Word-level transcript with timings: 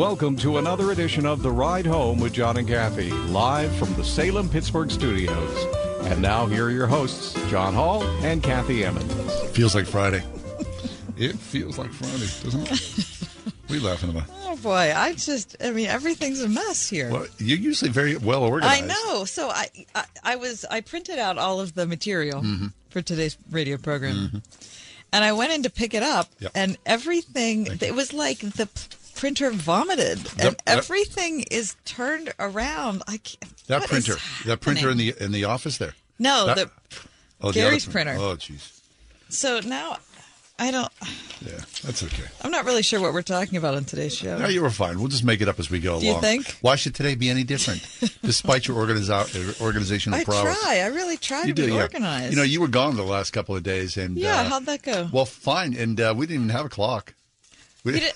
Welcome 0.00 0.36
to 0.38 0.56
another 0.56 0.92
edition 0.92 1.26
of 1.26 1.42
The 1.42 1.50
Ride 1.52 1.84
Home 1.84 2.20
with 2.20 2.32
John 2.32 2.56
and 2.56 2.66
Kathy, 2.66 3.10
live 3.10 3.70
from 3.76 3.92
the 3.96 4.02
Salem 4.02 4.48
Pittsburgh 4.48 4.90
studios. 4.90 5.66
And 6.06 6.22
now, 6.22 6.46
here 6.46 6.64
are 6.64 6.70
your 6.70 6.86
hosts, 6.86 7.34
John 7.50 7.74
Hall 7.74 8.02
and 8.24 8.42
Kathy 8.42 8.82
Emmons. 8.82 9.12
Feels 9.50 9.74
like 9.74 9.84
Friday. 9.84 10.22
it 11.18 11.36
feels 11.36 11.76
like 11.76 11.90
Friday, 11.92 12.30
doesn't 12.42 12.72
it? 12.72 13.28
What 13.66 13.78
are 13.78 13.82
laughing 13.82 14.08
about? 14.08 14.24
Oh 14.46 14.56
boy, 14.56 14.90
I 14.96 15.12
just 15.12 15.56
I 15.62 15.70
mean 15.70 15.88
everything's 15.88 16.40
a 16.40 16.48
mess 16.48 16.88
here. 16.88 17.10
Well, 17.10 17.26
you're 17.36 17.58
usually 17.58 17.90
very 17.90 18.16
well 18.16 18.42
organized. 18.42 18.82
I 18.82 18.86
know. 18.86 19.26
So 19.26 19.50
I, 19.50 19.66
I 19.94 20.04
I 20.24 20.36
was 20.36 20.64
I 20.64 20.80
printed 20.80 21.18
out 21.18 21.36
all 21.36 21.60
of 21.60 21.74
the 21.74 21.86
material 21.86 22.40
Mm-hmm. 22.40 22.68
for 22.88 23.02
today's 23.02 23.36
radio 23.50 23.76
program. 23.76 24.40
And 25.12 25.24
I 25.24 25.32
went 25.34 25.52
in 25.52 25.62
to 25.64 25.70
pick 25.70 25.92
it 25.92 26.02
up 26.02 26.28
Yep. 26.38 26.52
and 26.54 26.78
everything 26.86 27.66
it 27.82 27.94
was 27.94 28.12
like 28.14 28.38
the 28.38 28.66
p- 28.66 28.96
printer 29.20 29.50
vomited 29.50 30.18
and 30.38 30.56
everything 30.66 31.44
is 31.50 31.76
turned 31.84 32.32
around. 32.38 33.02
I 33.06 33.18
can't, 33.18 33.66
That 33.66 33.82
printer, 33.86 34.16
that 34.46 34.60
printer 34.60 34.90
in 34.90 34.96
the 34.96 35.14
in 35.20 35.30
the 35.32 35.44
office 35.44 35.76
there. 35.78 35.94
No, 36.18 36.46
that- 36.46 36.56
the 36.56 36.70
Oh, 37.42 37.52
Gary's 37.52 37.84
other 37.86 37.92
printer. 37.92 38.16
Oh, 38.18 38.36
jeez. 38.36 38.80
so 39.28 39.60
now 39.60 39.96
I 40.58 40.70
don't 40.70 40.92
Yeah, 41.40 41.52
that's 41.82 42.02
okay. 42.02 42.24
I'm 42.42 42.50
not 42.50 42.66
really 42.66 42.82
sure 42.82 43.00
what 43.00 43.14
we're 43.14 43.22
talking 43.22 43.56
about 43.56 43.74
on 43.74 43.84
today's 43.84 44.14
show. 44.14 44.36
No, 44.36 44.46
you 44.48 44.60
were 44.60 44.68
fine. 44.70 44.98
We'll 44.98 45.08
just 45.08 45.24
make 45.24 45.40
it 45.40 45.48
up 45.48 45.58
as 45.58 45.70
we 45.70 45.80
go 45.80 45.98
Do 46.00 46.04
you 46.04 46.12
along. 46.12 46.20
think? 46.22 46.56
Why 46.60 46.76
should 46.76 46.94
today 46.94 47.14
be 47.14 47.30
any 47.30 47.44
different, 47.44 47.80
despite 48.22 48.68
your 48.68 48.76
organiza- 48.76 49.58
organizational 49.62 50.22
problems. 50.22 50.48
I 50.48 50.52
prowess? 50.52 50.62
try. 50.64 50.78
I 50.80 50.86
really 50.88 51.16
try 51.16 51.40
You 51.44 51.54
to 51.54 51.62
do, 51.62 51.66
be 51.68 51.72
yeah. 51.72 51.82
organized. 51.82 52.30
You 52.32 52.36
know, 52.36 52.42
you 52.42 52.60
were 52.60 52.68
gone 52.68 52.96
the 52.96 53.02
last 53.04 53.30
couple 53.32 53.56
of 53.56 53.62
days, 53.62 53.96
and 53.96 54.16
Yeah, 54.18 54.40
uh, 54.40 54.44
how'd 54.50 54.66
that 54.66 54.82
go? 54.82 55.08
Well, 55.12 55.24
fine, 55.26 55.74
and 55.74 55.98
uh, 56.00 56.12
we 56.16 56.26
didn't 56.26 56.42
even 56.44 56.48
have 56.56 56.66
a 56.66 56.70
clock. 56.70 57.14
We, 57.84 57.94
You 57.94 58.00
did- 58.00 58.12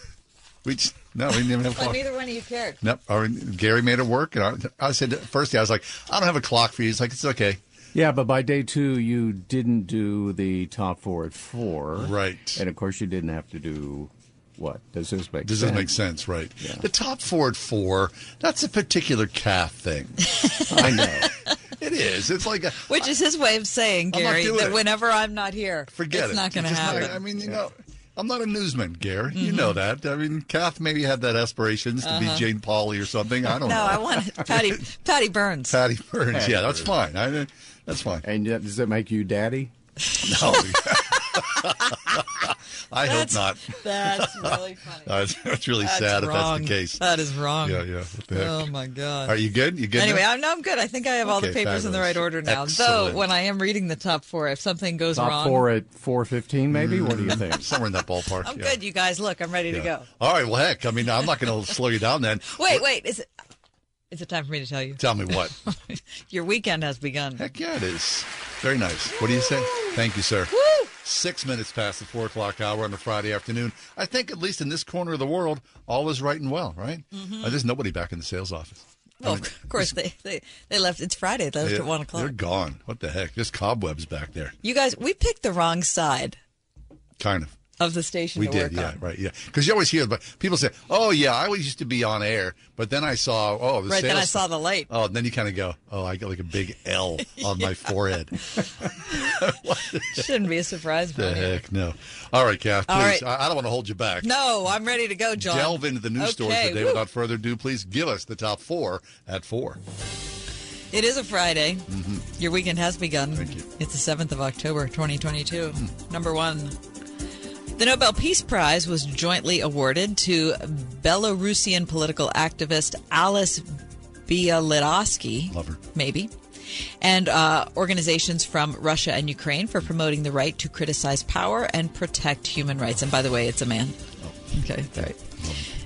we 0.65 0.75
just, 0.77 0.95
no, 1.15 1.29
we 1.29 1.35
didn't 1.35 1.51
even 1.53 1.65
have 1.65 1.79
a 1.79 1.81
Well, 1.83 1.93
neither 1.93 2.13
one 2.13 2.25
of 2.25 2.29
you 2.31 2.43
cared. 2.43 2.77
Nope. 2.83 3.01
Or 3.09 3.29
Gary 3.29 3.83
made 3.83 3.99
it 3.99 4.07
work, 4.07 4.35
and 4.37 4.45
I, 4.81 4.89
I 4.89 4.93
said 4.93 5.15
first 5.19 5.53
day 5.53 5.59
I 5.59 5.61
was 5.61 5.71
like, 5.71 5.85
I 6.11 6.19
don't 6.19 6.27
have 6.27 6.37
a 6.37 6.41
clock 6.41 6.73
for 6.73 6.83
you. 6.83 6.89
He's 6.89 7.01
like, 7.01 7.13
it's 7.13 7.25
okay. 7.25 7.59
Yeah, 7.93 8.11
but 8.11 8.25
by 8.25 8.43
day 8.43 8.63
two, 8.65 8.99
you 8.99 9.33
didn't 9.33 9.83
do 9.83 10.33
the 10.33 10.67
top 10.67 10.99
four 11.01 11.25
at 11.27 11.33
four. 11.33 11.95
Right. 12.09 12.57
And 12.59 12.69
of 12.69 12.75
course, 12.77 13.01
you 13.01 13.07
didn't 13.07 13.29
have 13.31 13.49
to 13.51 13.61
do 13.61 14.11
what? 14.57 14.81
Does 14.93 15.11
this 15.11 15.33
make 15.33 15.47
Does 15.47 15.61
sense? 15.61 15.71
this 15.73 15.79
make 15.79 15.89
sense? 15.91 16.27
Right. 16.29 16.51
Yeah. 16.59 16.75
The 16.81 16.89
top 16.89 17.21
four 17.21 17.49
at 17.49 17.57
four, 17.57 18.11
that's 18.41 18.63
a 18.65 18.69
particular 18.69 19.27
calf 19.27 19.73
thing. 19.73 20.09
I 20.83 20.91
know. 20.91 21.55
it 21.81 21.93
is. 21.93 22.31
It's 22.33 22.47
like 22.47 22.65
a. 22.65 22.71
Which 22.89 23.07
is 23.07 23.19
his 23.21 23.37
way 23.39 23.57
of 23.57 23.67
saying, 23.69 24.11
Gary, 24.11 24.47
that 24.47 24.69
it. 24.69 24.73
whenever 24.73 25.09
I'm 25.11 25.35
not 25.35 25.55
here, 25.55 25.87
Forget 25.91 26.25
it's 26.25 26.33
it. 26.33 26.37
not 26.37 26.53
going 26.53 26.65
to 26.65 26.71
It's 26.71 26.79
just 26.81 26.93
not- 26.95 27.03
happen. 27.03 27.17
I 27.17 27.19
mean, 27.21 27.41
you 27.41 27.49
know, 27.51 27.71
I'm 28.17 28.27
not 28.29 28.41
a 28.43 28.47
newsman, 28.47 28.93
Gary. 28.93 29.33
You 29.35 29.51
know 29.53 29.73
that. 29.73 30.07
I 30.07 30.15
mean, 30.15 30.43
Kath 30.43 30.79
maybe 30.79 31.03
had 31.03 31.21
that 31.23 31.35
aspirations 31.35 32.05
to 32.07 32.17
be 32.21 32.29
Jane 32.37 32.61
Pauley 32.61 33.01
or 33.03 33.07
something. 33.07 33.45
I 33.45 33.59
don't 33.59 33.73
Uh-huh. 33.73 33.87
no. 33.87 33.93
I 33.93 33.99
want 33.99 34.35
Patti 34.47 34.73
Patti 35.05 35.29
Burns. 35.29 35.71
Patti 35.73 35.99
Burns. 36.13 36.47
Yeah, 36.49 36.61
that's 36.61 36.81
fine. 36.81 37.17
I, 37.17 37.47
that's 37.87 38.03
fine. 38.03 38.21
And 38.25 38.45
does 38.47 38.79
it 38.79 38.89
make 38.89 39.11
you 39.11 39.25
daddy? 39.25 39.71
No. 40.43 40.53
I 42.93 43.07
hope 43.07 43.35
not. 43.35 43.57
That's 43.83 44.37
really 44.43 44.75
funny. 44.75 45.25
It's 45.45 45.69
really 45.69 45.85
That's 45.85 45.99
sad 45.99 46.25
wrong. 46.25 46.37
if 46.37 46.43
that's 46.43 46.61
the 46.61 46.67
case. 46.67 46.99
That 46.99 47.19
is 47.19 47.35
wrong. 47.35 47.71
Yeah, 47.71 47.83
yeah. 47.83 47.97
What 47.97 48.27
the 48.29 48.35
oh 48.35 48.59
heck? 48.59 48.69
Oh 48.69 48.71
my 48.71 48.87
god. 48.87 49.31
Are 49.31 49.37
you 49.37 49.51
good? 49.51 49.79
You 49.79 49.87
good? 49.87 50.03
Anyway, 50.03 50.21
now? 50.21 50.33
I'm 50.33 50.41
no, 50.41 50.53
I'm 50.53 50.63
good. 50.63 50.79
I 50.79 50.87
think 50.87 51.07
I 51.07 51.17
have 51.17 51.29
all 51.29 51.41
the 51.41 51.51
Okay, 51.51 51.65
papers 51.65 51.85
in 51.85 51.93
the 51.93 52.01
right 52.01 52.17
order 52.17 52.41
now. 52.41 52.65
Excellent. 52.65 53.13
Though 53.13 53.19
when 53.19 53.31
I 53.31 53.41
am 53.41 53.61
reading 53.61 53.89
the 53.89 53.97
top 53.97 54.25
four, 54.25 54.49
if 54.49 54.61
something 54.61 54.97
goes 54.97 55.17
Top 55.17 55.29
wrong, 55.29 55.47
four 55.47 55.71
at 55.71 55.93
four 55.93 56.25
fifteen, 56.25 56.73
maybe. 56.73 57.01
What 57.01 57.17
do 57.17 57.25
you 57.25 57.31
mm. 57.31 57.39
think? 57.39 57.55
somewhere 57.63 57.89
in 57.89 57.93
that 57.95 58.07
ballpark. 58.07 58.45
I'm 58.47 58.59
yeah. 58.59 58.71
good. 58.71 58.85
You 58.85 58.93
guys, 58.93 59.19
look, 59.19 59.41
I'm 59.41 59.51
ready 59.51 59.73
to 59.73 59.81
go. 59.81 60.03
All 60.21 60.33
right. 60.33 60.47
Well, 60.47 60.57
heck. 60.57 60.87
I 60.87 60.91
mean, 60.91 61.09
I'm 61.11 61.27
not 61.27 61.41
going 61.41 61.65
to 61.65 61.73
slow 61.73 61.89
you 61.89 61.99
down. 61.99 62.23
Then 62.23 62.41
Wait, 62.59 62.81
wait. 62.81 63.07
Is 63.07 63.21
it? 63.21 63.29
Is 64.11 64.23
it 64.23 64.29
time 64.29 64.45
for 64.45 64.53
me 64.53 64.61
to 64.61 64.67
tell 64.67 64.83
you? 64.83 64.95
tell 64.95 65.15
me 65.15 65.25
what. 65.25 65.53
Your 66.31 66.45
weekend 66.45 66.85
has 66.85 66.99
begun. 66.99 67.37
Heck 67.37 67.59
yeah, 67.59 67.75
it 67.75 67.83
is. 67.83 68.25
Very 68.61 68.79
nice. 68.79 69.11
What 69.21 69.27
do 69.27 69.33
you 69.33 69.41
say? 69.41 69.61
Thank 69.95 70.17
you, 70.17 70.23
sir. 70.23 70.47
Woo! 70.53 70.89
Six 71.05 71.45
minutes 71.45 71.71
past 71.71 71.99
the 71.99 72.07
four 72.07 72.27
o'clock 72.27 72.61
hour 72.61 72.85
on 72.85 72.93
a 72.95 72.97
Friday 72.97 73.33
afternoon. 73.33 73.73
I 73.97 74.07
think, 74.07 74.31
at 74.31 74.39
least 74.39 74.61
in 74.61 74.71
this 74.71 74.83
corner 74.85 75.13
of 75.13 75.19
the 75.19 75.27
world, 75.27 75.61
all 75.87 76.09
is 76.09 76.23
right 76.23 76.41
and 76.41 76.51
well, 76.51 76.75
right? 76.77 77.05
Uh, 77.13 77.49
there's 77.51 77.65
nobody 77.65 77.91
back 77.91 78.11
in 78.13 78.19
the 78.19 78.25
sales 78.25 78.53
office. 78.53 78.83
Mm-hmm. 79.23 79.25
Well, 79.25 79.35
of 79.35 79.69
course 79.69 79.93
they, 79.93 80.15
they 80.23 80.41
they 80.69 80.79
left. 80.79 81.01
It's 81.01 81.15
Friday. 81.15 81.51
They 81.51 81.61
left 81.61 81.73
They- 81.73 81.79
at 81.79 81.85
one 81.87 82.01
o'clock. 82.01 82.23
They're 82.23 82.33
gone. 82.33 82.81
What 82.87 83.01
the 83.01 83.11
heck? 83.11 83.35
There's 83.35 83.51
cobwebs 83.51 84.07
back 84.07 84.33
there. 84.33 84.55
You 84.63 84.75
guys, 84.75 84.97
we 84.97 85.15
picked 85.15 85.43
the 85.43 85.53
wrong 85.53 85.83
side 85.83 86.37
Kind 87.21 87.45
of. 87.45 87.57
Of 87.81 87.93
the 87.95 88.03
station 88.03 88.41
We 88.41 88.47
did, 88.47 88.73
yeah, 88.73 88.91
on. 88.91 88.99
right, 89.01 89.19
yeah. 89.19 89.31
Because 89.47 89.67
you 89.67 89.73
always 89.73 89.91
hear, 89.91 90.07
but 90.07 90.23
people 90.39 90.57
say, 90.57 90.71
"Oh, 90.89 91.11
yeah, 91.11 91.35
I 91.35 91.47
always 91.47 91.65
used 91.65 91.79
to 91.79 91.85
be 91.85 92.05
on 92.05 92.23
air," 92.23 92.55
but 92.77 92.91
then 92.91 93.03
I 93.03 93.17
saw, 93.17 93.59
oh, 93.61 93.83
the 93.83 93.89
Right, 93.89 94.03
then 94.03 94.17
I 94.17 94.25
saw 94.25 94.47
the 94.47 94.59
light. 94.59 94.87
Oh, 94.91 95.09
then 95.09 95.25
you 95.25 95.33
kind 95.33 95.49
of 95.49 95.57
go, 95.57 95.75
"Oh, 95.91 96.05
I 96.05 96.17
got 96.17 96.31
like 96.31 96.39
a 96.39 96.45
big 96.45 96.77
L 96.87 97.19
on 97.45 97.59
my 97.59 97.75
forehead." 97.75 98.29
Shouldn't 100.15 100.49
be 100.49 100.59
a 100.59 100.65
surprise. 100.65 101.13
the 101.13 101.23
Bonnie. 101.23 101.41
heck, 101.41 101.73
no. 101.73 101.95
All 102.33 102.45
right, 102.45 102.61
Kath, 102.61 102.87
please. 102.87 102.95
All 102.95 103.03
right. 103.03 103.23
I, 103.23 103.45
I 103.45 103.47
don't 103.49 103.57
want 103.57 103.67
to 103.67 103.71
hold 103.71 103.89
you 103.89 103.95
back. 103.95 104.25
No, 104.25 104.67
I'm 104.69 104.85
ready 104.85 105.09
to 105.09 105.15
go, 105.15 105.35
John. 105.35 105.57
Delve 105.57 105.85
into 105.85 106.01
the 106.01 106.11
news 106.11 106.31
stories 106.31 106.57
today 106.69 106.83
woo. 106.85 106.91
without 106.91 107.09
further 107.11 107.35
ado. 107.35 107.57
Please 107.57 107.85
give 107.85 108.09
us 108.09 108.25
the 108.25 108.37
top 108.37 108.61
four 108.61 109.03
at 109.27 109.45
four. 109.45 109.79
It 110.93 111.03
is 111.03 111.17
a 111.17 111.25
Friday. 111.25 111.77
Your 112.39 112.53
weekend 112.53 112.79
has 112.79 112.97
begun. 112.97 113.33
Mm-hmm. 113.33 113.45
Thank 113.45 113.57
you. 113.57 113.65
It's 113.81 114.05
the 114.05 114.15
7th 114.15 114.31
of 114.31 114.41
October, 114.41 114.87
2022. 114.87 115.73
Number 116.13 116.33
one. 116.33 116.71
The 117.77 117.87
Nobel 117.87 118.13
Peace 118.13 118.41
Prize 118.41 118.87
was 118.87 119.05
jointly 119.05 119.61
awarded 119.61 120.17
to 120.19 120.53
Belarusian 121.03 121.89
political 121.89 122.31
activist 122.35 122.95
Alice 123.11 123.61
her. 125.67 125.77
Maybe. 125.97 126.31
And 127.03 127.29
uh, 127.29 127.67
organizations 127.77 128.45
from 128.45 128.77
Russia 128.79 129.13
and 129.13 129.29
Ukraine 129.29 129.67
for 129.67 129.81
promoting 129.81 130.23
the 130.23 130.31
right 130.31 130.57
to 130.59 130.69
criticize 130.69 131.25
power 131.25 131.69
and 131.75 131.93
protect 131.93 132.47
human 132.47 132.79
rights. 132.79 133.03
And 133.03 133.11
by 133.11 133.23
the 133.23 133.31
way, 133.33 133.49
it's 133.49 133.61
a 133.61 133.67
man. 133.67 133.93
Okay, 134.61 134.85
all 134.97 135.03
right. 135.03 135.17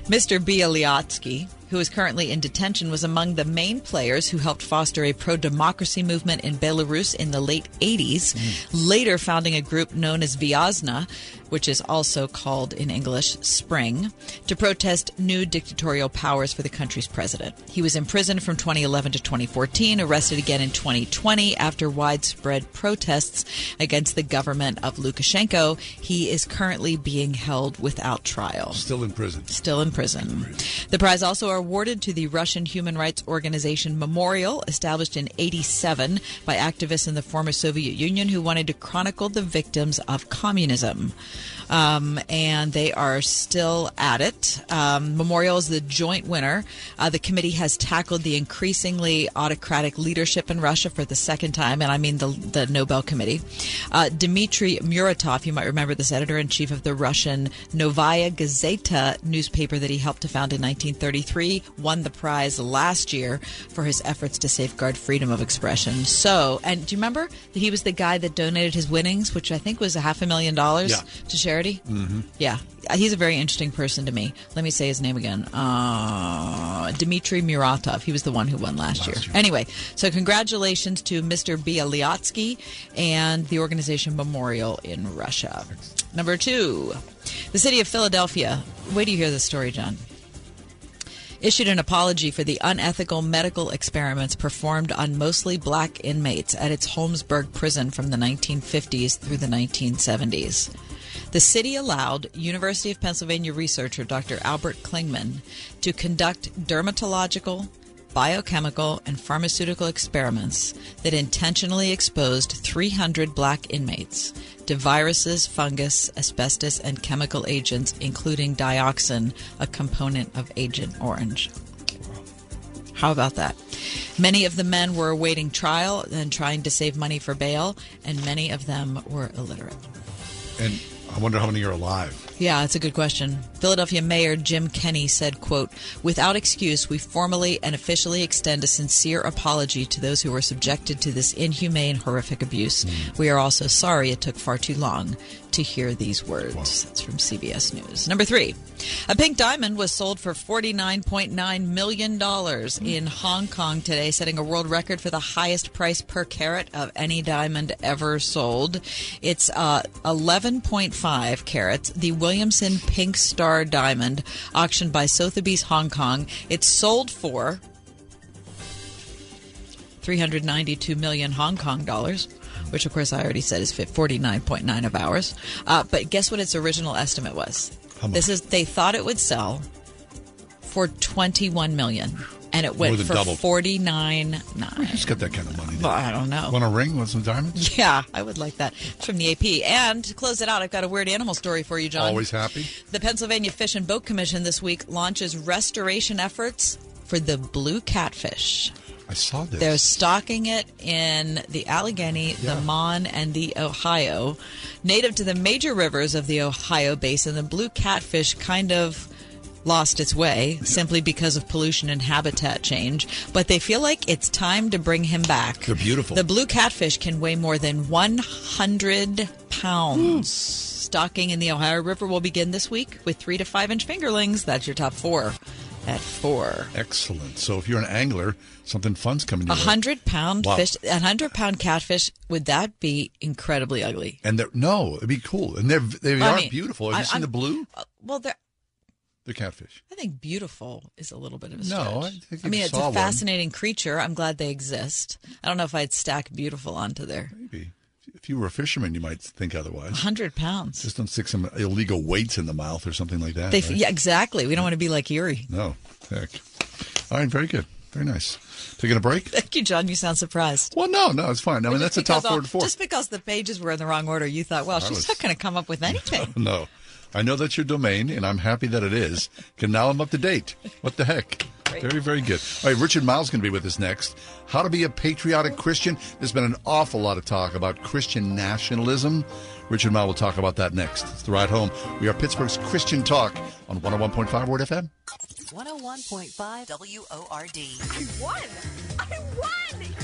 Mr. 0.08 0.38
Bialyatsky, 0.38 1.48
who 1.70 1.78
is 1.78 1.88
currently 1.88 2.30
in 2.30 2.40
detention, 2.40 2.90
was 2.90 3.04
among 3.04 3.34
the 3.34 3.44
main 3.44 3.80
players 3.80 4.28
who 4.28 4.38
helped 4.38 4.62
foster 4.62 5.04
a 5.04 5.12
pro 5.12 5.36
democracy 5.36 6.02
movement 6.02 6.42
in 6.44 6.56
Belarus 6.56 7.14
in 7.14 7.30
the 7.30 7.40
late 7.40 7.68
80s, 7.80 8.34
later 8.72 9.18
founding 9.18 9.54
a 9.54 9.60
group 9.62 9.94
known 9.94 10.22
as 10.22 10.36
Viasna, 10.36 11.08
which 11.50 11.68
is 11.68 11.80
also 11.82 12.26
called 12.28 12.74
in 12.74 12.90
English 12.90 13.38
Spring, 13.40 14.12
to 14.46 14.54
protest 14.54 15.10
new 15.18 15.46
dictatorial 15.46 16.08
powers 16.10 16.52
for 16.52 16.62
the 16.62 16.68
country's 16.68 17.06
president. 17.06 17.54
He 17.70 17.80
was 17.80 17.96
imprisoned 17.96 18.42
from 18.42 18.56
2011 18.56 19.12
to 19.12 19.22
2014, 19.22 20.00
arrested 20.00 20.38
again 20.38 20.60
in 20.60 20.70
2020 20.70 21.56
after 21.56 21.88
widespread 21.88 22.70
protests 22.74 23.44
against 23.80 24.14
the 24.14 24.22
government 24.22 24.78
of 24.82 24.96
Lukashenko. 24.96 25.78
He 25.80 26.30
is 26.30 26.44
currently 26.44 26.96
being 26.96 27.34
held 27.34 27.78
without 27.78 28.24
trial 28.24 28.72
Still 28.74 29.02
in 29.02 29.12
prison. 29.12 29.46
still 29.46 29.80
in 29.80 29.90
prison. 29.90 30.54
The 30.90 30.98
prize 30.98 31.22
also 31.22 31.48
awarded 31.58 32.00
to 32.02 32.12
the 32.12 32.26
Russian 32.28 32.64
human 32.64 32.96
rights 32.96 33.22
organization 33.28 33.98
Memorial, 33.98 34.64
established 34.66 35.16
in 35.16 35.28
87 35.38 36.20
by 36.46 36.56
activists 36.56 37.06
in 37.06 37.14
the 37.14 37.22
former 37.22 37.52
Soviet 37.52 37.94
Union 37.94 38.28
who 38.28 38.40
wanted 38.40 38.66
to 38.68 38.72
chronicle 38.72 39.28
the 39.28 39.42
victims 39.42 39.98
of 40.00 40.30
communism. 40.30 41.12
Um, 41.70 42.18
and 42.30 42.72
they 42.72 42.92
are 42.92 43.20
still 43.20 43.90
at 43.98 44.20
it. 44.20 44.62
Um, 44.70 45.16
Memorial 45.16 45.58
is 45.58 45.68
the 45.68 45.82
joint 45.82 46.26
winner. 46.26 46.64
Uh, 46.98 47.10
the 47.10 47.18
committee 47.18 47.50
has 47.50 47.76
tackled 47.76 48.22
the 48.22 48.36
increasingly 48.36 49.28
autocratic 49.36 49.98
leadership 49.98 50.50
in 50.50 50.60
Russia 50.60 50.88
for 50.88 51.04
the 51.04 51.14
second 51.14 51.52
time, 51.52 51.82
and 51.82 51.92
I 51.92 51.98
mean 51.98 52.18
the, 52.18 52.28
the 52.28 52.66
Nobel 52.66 53.02
Committee. 53.02 53.42
Uh, 53.92 54.08
Dmitry 54.08 54.76
Muratov, 54.76 55.44
you 55.44 55.52
might 55.52 55.66
remember 55.66 55.94
this 55.94 56.12
editor 56.12 56.38
in 56.38 56.48
chief 56.48 56.70
of 56.70 56.84
the 56.84 56.94
Russian 56.94 57.50
Novaya 57.74 58.30
Gazeta 58.30 59.22
newspaper 59.22 59.78
that 59.78 59.90
he 59.90 59.98
helped 59.98 60.22
to 60.22 60.28
found 60.28 60.52
in 60.52 60.62
1933, 60.62 61.47
Sherry 61.48 61.62
won 61.78 62.02
the 62.02 62.10
prize 62.10 62.58
last 62.60 63.12
year 63.12 63.38
for 63.70 63.84
his 63.84 64.02
efforts 64.04 64.38
to 64.38 64.48
safeguard 64.48 64.96
freedom 64.96 65.30
of 65.30 65.40
expression. 65.40 66.04
So, 66.04 66.60
and 66.64 66.84
do 66.86 66.94
you 66.94 66.98
remember 66.98 67.28
that 67.28 67.58
he 67.58 67.70
was 67.70 67.82
the 67.82 67.92
guy 67.92 68.18
that 68.18 68.34
donated 68.34 68.74
his 68.74 68.88
winnings, 68.88 69.34
which 69.34 69.50
I 69.52 69.58
think 69.58 69.80
was 69.80 69.96
a 69.96 70.00
half 70.00 70.22
a 70.22 70.26
million 70.26 70.54
dollars 70.54 70.90
Yeah. 70.90 71.00
to 71.28 71.38
charity? 71.38 71.80
Mm-hmm. 71.88 72.20
Yeah. 72.38 72.58
He's 72.94 73.12
a 73.12 73.16
very 73.16 73.36
interesting 73.36 73.70
person 73.70 74.06
to 74.06 74.12
me. 74.12 74.32
Let 74.54 74.62
me 74.64 74.70
say 74.70 74.88
his 74.88 75.00
name 75.00 75.16
again. 75.16 75.44
Uh, 75.52 76.90
Dmitry 76.92 77.42
Muratov. 77.42 78.02
He 78.02 78.12
was 78.12 78.22
the 78.22 78.32
one 78.32 78.48
who 78.48 78.56
won 78.56 78.76
last, 78.76 79.06
year. 79.06 79.16
Anyway, 79.34 79.66
so 79.94 80.10
congratulations 80.10 81.02
to 81.02 81.22
Mr. 81.22 81.56
Bialyatsky 81.58 82.58
and 82.96 83.46
the 83.48 83.58
organization 83.58 84.16
Memorial 84.16 84.80
in 84.84 85.14
Russia. 85.14 85.66
Number 86.14 86.36
two, 86.36 86.94
the 87.52 87.58
city 87.58 87.80
of 87.80 87.88
Philadelphia. 87.88 88.62
Wait 88.94 89.04
till 89.04 89.12
you 89.12 89.18
hear 89.18 89.30
this 89.30 89.44
story, 89.44 89.70
John 89.70 89.98
issued 91.40 91.68
an 91.68 91.78
apology 91.78 92.30
for 92.30 92.44
the 92.44 92.58
unethical 92.62 93.22
medical 93.22 93.70
experiments 93.70 94.34
performed 94.34 94.92
on 94.92 95.18
mostly 95.18 95.56
black 95.56 96.04
inmates 96.04 96.54
at 96.54 96.72
its 96.72 96.86
Holmesburg 96.86 97.52
prison 97.52 97.90
from 97.90 98.08
the 98.08 98.16
1950s 98.16 99.18
through 99.18 99.36
the 99.36 99.46
1970s. 99.46 100.74
The 101.30 101.40
city 101.40 101.76
allowed 101.76 102.30
University 102.34 102.90
of 102.90 103.00
Pennsylvania 103.00 103.52
researcher 103.52 104.04
Dr. 104.04 104.38
Albert 104.42 104.82
Kligman 104.82 105.42
to 105.82 105.92
conduct 105.92 106.66
dermatological, 106.66 107.68
biochemical, 108.18 109.00
and 109.06 109.20
pharmaceutical 109.20 109.86
experiments 109.86 110.74
that 111.04 111.14
intentionally 111.14 111.92
exposed 111.92 112.50
300 112.50 113.32
black 113.32 113.72
inmates 113.72 114.32
to 114.66 114.74
viruses, 114.74 115.46
fungus, 115.46 116.10
asbestos, 116.16 116.80
and 116.80 117.00
chemical 117.00 117.44
agents, 117.46 117.94
including 118.00 118.56
dioxin, 118.56 119.32
a 119.60 119.68
component 119.68 120.36
of 120.36 120.50
Agent 120.56 121.00
Orange. 121.00 121.48
How 122.92 123.12
about 123.12 123.36
that? 123.36 123.54
Many 124.18 124.46
of 124.46 124.56
the 124.56 124.64
men 124.64 124.96
were 124.96 125.10
awaiting 125.10 125.48
trial 125.50 126.04
and 126.10 126.32
trying 126.32 126.64
to 126.64 126.72
save 126.72 126.96
money 126.96 127.20
for 127.20 127.34
bail, 127.34 127.76
and 128.04 128.24
many 128.24 128.50
of 128.50 128.66
them 128.66 129.00
were 129.06 129.30
illiterate. 129.36 129.76
And 130.58 130.80
I 131.14 131.18
wonder 131.20 131.38
how 131.38 131.46
many 131.46 131.64
are 131.64 131.72
alive. 131.72 132.24
Yeah, 132.38 132.60
that's 132.60 132.76
a 132.76 132.78
good 132.80 132.94
question. 132.94 133.38
Philadelphia 133.54 134.00
Mayor 134.00 134.36
Jim 134.36 134.68
Kenney 134.68 135.08
said, 135.08 135.40
quote, 135.40 135.70
Without 136.02 136.36
excuse, 136.36 136.88
we 136.88 136.98
formally 136.98 137.58
and 137.62 137.74
officially 137.74 138.22
extend 138.22 138.62
a 138.62 138.68
sincere 138.68 139.20
apology 139.20 139.84
to 139.86 140.00
those 140.00 140.22
who 140.22 140.30
were 140.30 140.42
subjected 140.42 141.00
to 141.00 141.10
this 141.10 141.32
inhumane, 141.32 141.96
horrific 141.96 142.42
abuse. 142.42 142.84
Hmm. 142.84 143.18
We 143.18 143.30
are 143.30 143.38
also 143.38 143.66
sorry 143.66 144.10
it 144.10 144.20
took 144.20 144.36
far 144.36 144.58
too 144.58 144.74
long 144.74 145.16
to 145.52 145.62
hear 145.62 145.94
these 145.94 146.26
words. 146.26 146.84
That's 146.84 147.00
from 147.00 147.14
CBS 147.14 147.74
News. 147.74 148.08
Number 148.08 148.24
three, 148.24 148.54
a 149.08 149.16
pink 149.16 149.36
diamond 149.36 149.76
was 149.76 149.92
sold 149.92 150.20
for 150.20 150.32
$49.9 150.32 151.66
million 151.66 152.22
in 152.82 153.06
Hong 153.06 153.48
Kong 153.48 153.80
today, 153.80 154.10
setting 154.10 154.38
a 154.38 154.42
world 154.42 154.68
record 154.68 155.00
for 155.00 155.10
the 155.10 155.20
highest 155.20 155.72
price 155.72 156.02
per 156.02 156.24
carat 156.24 156.68
of 156.74 156.90
any 156.94 157.22
diamond 157.22 157.72
ever 157.82 158.18
sold. 158.18 158.80
It's 159.22 159.50
uh, 159.50 159.82
11.5 160.04 161.44
carats. 161.44 161.90
The 161.90 162.12
Williamson 162.12 162.78
Pink 162.78 163.16
Star 163.16 163.64
Diamond, 163.64 164.22
auctioned 164.54 164.92
by 164.92 165.06
Sotheby's 165.06 165.62
Hong 165.62 165.90
Kong. 165.90 166.26
It's 166.48 166.66
sold 166.66 167.10
for 167.10 167.60
392 170.08 170.96
million 170.96 171.32
Hong 171.32 171.58
Kong 171.58 171.84
dollars, 171.84 172.28
which 172.72 172.86
of 172.86 172.92
course 172.92 173.12
I 173.12 173.22
already 173.22 173.40
said 173.40 173.60
is 173.60 173.72
49.9 173.72 174.86
of 174.86 174.94
ours. 174.94 175.34
Uh, 175.66 175.84
but 175.90 176.10
guess 176.10 176.30
what 176.30 176.40
its 176.40 176.54
original 176.54 176.94
estimate 176.96 177.34
was? 177.34 177.76
This 178.08 178.28
is 178.28 178.42
they 178.42 178.64
thought 178.64 178.94
it 178.94 179.04
would 179.04 179.18
sell 179.18 179.60
for 180.60 180.86
21 180.86 181.74
million, 181.74 182.16
and 182.52 182.64
it 182.64 182.76
went 182.76 183.00
for 183.00 183.12
double. 183.14 183.32
49.9. 183.34 184.84
Who's 184.86 185.04
got 185.04 185.18
that 185.18 185.32
kind 185.32 185.48
of 185.48 185.56
money? 185.56 185.76
Well, 185.80 185.90
I 185.90 186.12
don't 186.12 186.28
know. 186.28 186.50
Want 186.52 186.64
a 186.64 186.68
ring 186.68 186.98
with 186.98 187.08
some 187.08 187.22
diamonds? 187.22 187.76
Yeah, 187.76 188.02
I 188.14 188.22
would 188.22 188.38
like 188.38 188.56
that. 188.58 188.74
It's 188.96 189.06
from 189.06 189.18
the 189.18 189.32
AP. 189.32 189.68
And 189.68 190.04
to 190.04 190.14
close 190.14 190.40
it 190.40 190.48
out, 190.48 190.62
I've 190.62 190.70
got 190.70 190.84
a 190.84 190.88
weird 190.88 191.08
animal 191.08 191.34
story 191.34 191.62
for 191.62 191.78
you, 191.78 191.88
John. 191.88 192.08
Always 192.08 192.30
happy. 192.30 192.66
The 192.92 193.00
Pennsylvania 193.00 193.50
Fish 193.50 193.74
and 193.74 193.86
Boat 193.86 194.04
Commission 194.04 194.42
this 194.44 194.62
week 194.62 194.84
launches 194.88 195.36
restoration 195.36 196.20
efforts 196.20 196.78
for 197.04 197.18
the 197.18 197.38
blue 197.38 197.80
catfish. 197.80 198.72
I 199.08 199.14
saw 199.14 199.44
this. 199.44 199.60
They're 199.60 199.78
stocking 199.78 200.46
it 200.46 200.66
in 200.80 201.42
the 201.48 201.66
Allegheny, 201.66 202.34
the 202.34 202.60
Mon, 202.60 203.06
and 203.06 203.32
the 203.32 203.54
Ohio. 203.56 204.36
Native 204.84 205.14
to 205.16 205.24
the 205.24 205.34
major 205.34 205.74
rivers 205.74 206.14
of 206.14 206.26
the 206.26 206.42
Ohio 206.42 206.94
basin, 206.94 207.34
the 207.34 207.42
blue 207.42 207.70
catfish 207.70 208.34
kind 208.34 208.70
of 208.70 209.08
lost 209.64 210.00
its 210.00 210.14
way 210.14 210.58
simply 210.62 211.00
because 211.00 211.36
of 211.36 211.48
pollution 211.48 211.90
and 211.90 212.00
habitat 212.00 212.62
change, 212.62 213.06
but 213.32 213.48
they 213.48 213.58
feel 213.58 213.80
like 213.80 214.08
it's 214.08 214.28
time 214.28 214.70
to 214.70 214.78
bring 214.78 215.04
him 215.04 215.22
back. 215.22 215.58
They're 215.60 215.74
beautiful. 215.74 216.16
The 216.16 216.24
blue 216.24 216.46
catfish 216.46 216.98
can 216.98 217.20
weigh 217.20 217.36
more 217.36 217.58
than 217.58 217.88
100 217.88 219.28
pounds. 219.50 220.16
Hmm. 220.16 220.22
Stocking 220.88 221.30
in 221.30 221.38
the 221.38 221.52
Ohio 221.52 221.82
River 221.82 222.06
will 222.06 222.20
begin 222.20 222.50
this 222.50 222.70
week 222.70 222.98
with 223.04 223.18
three 223.18 223.36
to 223.36 223.44
five 223.44 223.70
inch 223.70 223.86
fingerlings. 223.86 224.44
That's 224.44 224.66
your 224.66 224.74
top 224.74 224.94
four 224.94 225.34
at 225.88 226.00
four. 226.00 226.68
Excellent. 226.74 227.38
So 227.38 227.58
if 227.58 227.68
you're 227.68 227.78
an 227.78 227.86
angler, 227.86 228.36
something 228.64 228.94
fun's 228.94 229.24
coming 229.24 229.48
A 229.50 229.54
hundred 229.54 230.04
pound 230.04 230.46
Wow. 230.46 230.56
fish, 230.56 230.76
a 230.84 230.98
hundred 231.00 231.32
pound 231.32 231.58
catfish. 231.58 232.10
Would 232.28 232.44
that 232.46 232.78
be 232.80 233.10
incredibly 233.20 233.82
ugly? 233.82 234.20
And 234.22 234.38
they're 234.38 234.50
no, 234.54 234.96
it'd 234.96 235.08
be 235.08 235.18
cool. 235.20 235.56
And 235.56 235.70
they're 235.70 235.80
they 235.80 236.20
I 236.20 236.28
are 236.32 236.36
mean, 236.36 236.50
beautiful. 236.50 236.88
Have 236.90 236.96
I- 236.96 237.00
you 237.00 237.04
seen 237.06 237.12
I'm- 237.14 237.20
the 237.22 237.28
blue? 237.28 237.66
Uh, 237.74 237.84
Well, 238.02 238.18
they're, 238.20 238.36
The 239.26 239.34
catfish. 239.34 239.82
I 239.92 239.94
think 239.94 240.20
beautiful 240.20 240.90
is 240.96 241.10
a 241.10 241.16
little 241.18 241.38
bit 241.38 241.52
of 241.52 241.60
a 241.60 241.64
No, 241.64 242.00
stretch. 242.02 242.14
I 242.30 242.34
think 242.36 242.44
I 242.44 242.48
mean, 242.48 242.62
it's 242.62 242.72
a 242.72 242.78
one- 242.80 242.94
fascinating 242.94 243.50
creature. 243.50 243.98
I'm 244.00 244.14
glad 244.14 244.38
they 244.38 244.48
exist. 244.50 245.18
I 245.42 245.48
don't 245.48 245.56
know 245.58 245.64
if 245.64 245.74
I'd 245.74 245.92
stack 245.92 246.30
beautiful 246.32 246.74
onto 246.76 247.04
there. 247.04 247.30
Maybe. 247.36 247.72
If 248.14 248.28
you 248.28 248.38
were 248.38 248.46
a 248.46 248.50
fisherman, 248.50 248.94
you 248.94 249.00
might 249.00 249.20
think 249.20 249.54
otherwise. 249.54 249.98
hundred 250.00 250.34
pounds. 250.34 250.82
Just 250.82 250.96
don't 250.96 251.06
stick 251.08 251.28
some 251.28 251.50
illegal 251.56 252.02
weights 252.02 252.36
in 252.38 252.46
the 252.46 252.54
mouth 252.54 252.86
or 252.86 252.92
something 252.92 253.20
like 253.20 253.34
that. 253.34 253.52
They, 253.52 253.60
right? 253.60 253.70
yeah, 253.70 253.88
exactly. 253.88 254.46
We 254.46 254.54
don't 254.54 254.64
want 254.64 254.72
to 254.74 254.78
be 254.78 254.88
like 254.88 255.08
Yuri. 255.10 255.46
No. 255.48 255.76
Heck. 256.10 256.30
All 257.10 257.18
right. 257.18 257.28
Very 257.28 257.46
good. 257.46 257.66
Very 257.92 258.04
nice. 258.04 258.36
Taking 258.78 258.96
a 258.96 259.00
break? 259.00 259.24
Thank 259.28 259.56
you, 259.56 259.62
John. 259.62 259.88
You 259.88 259.94
sound 259.94 260.18
surprised. 260.18 260.74
Well, 260.76 260.90
no, 260.90 261.10
no, 261.10 261.30
it's 261.30 261.40
fine. 261.40 261.64
I 261.64 261.70
mean, 261.70 261.78
that's 261.78 261.96
a 261.96 262.02
top 262.02 262.24
all- 262.24 262.36
word 262.36 262.48
four. 262.48 262.60
Just 262.60 262.78
because 262.78 263.08
the 263.08 263.18
pages 263.18 263.60
were 263.60 263.70
in 263.70 263.78
the 263.78 263.86
wrong 263.86 264.08
order, 264.08 264.26
you 264.26 264.44
thought, 264.44 264.66
well, 264.66 264.80
she's 264.80 264.90
was- 264.98 265.08
not 265.08 265.18
going 265.18 265.34
to 265.34 265.38
come 265.40 265.56
up 265.56 265.68
with 265.68 265.82
anything. 265.82 266.32
No. 266.36 266.66
I 267.14 267.22
know 267.22 267.36
that's 267.36 267.56
your 267.56 267.64
domain, 267.64 268.10
and 268.10 268.26
I'm 268.26 268.38
happy 268.38 268.66
that 268.68 268.82
it 268.82 268.92
is. 268.92 269.30
And 269.60 269.72
now 269.72 269.88
I'm 269.88 270.00
up 270.00 270.10
to 270.10 270.18
date. 270.18 270.54
What 270.82 270.96
the 270.96 271.04
heck? 271.04 271.46
Very, 271.80 272.00
very 272.00 272.20
good. 272.20 272.40
All 272.64 272.72
right, 272.72 272.80
Richard 272.80 273.02
Mouw's 273.02 273.30
going 273.30 273.40
to 273.40 273.46
be 273.46 273.50
with 273.50 273.64
us 273.66 273.78
next. 273.78 274.16
How 274.46 274.62
to 274.62 274.70
be 274.70 274.84
a 274.84 274.88
patriotic 274.88 275.56
Christian. 275.56 275.98
There's 276.18 276.32
been 276.32 276.44
an 276.44 276.56
awful 276.64 277.00
lot 277.00 277.18
of 277.18 277.24
talk 277.24 277.54
about 277.54 277.82
Christian 277.82 278.34
nationalism. 278.34 279.24
Richard 279.68 279.92
Mouw 279.92 280.06
will 280.06 280.14
talk 280.14 280.38
about 280.38 280.56
that 280.56 280.72
next. 280.72 281.04
It's 281.04 281.22
the 281.22 281.32
ride 281.32 281.50
home. 281.50 281.70
We 282.00 282.08
are 282.08 282.14
Pittsburgh's 282.14 282.56
Christian 282.64 283.02
Talk 283.02 283.36
on 283.68 283.80
101.5 283.80 284.48
Word 284.48 284.62
FM. 284.62 284.88
101.5 285.50 286.70
WORD. 286.70 288.22
won! 288.22 288.42
I 288.98 289.18
won! 289.36 289.97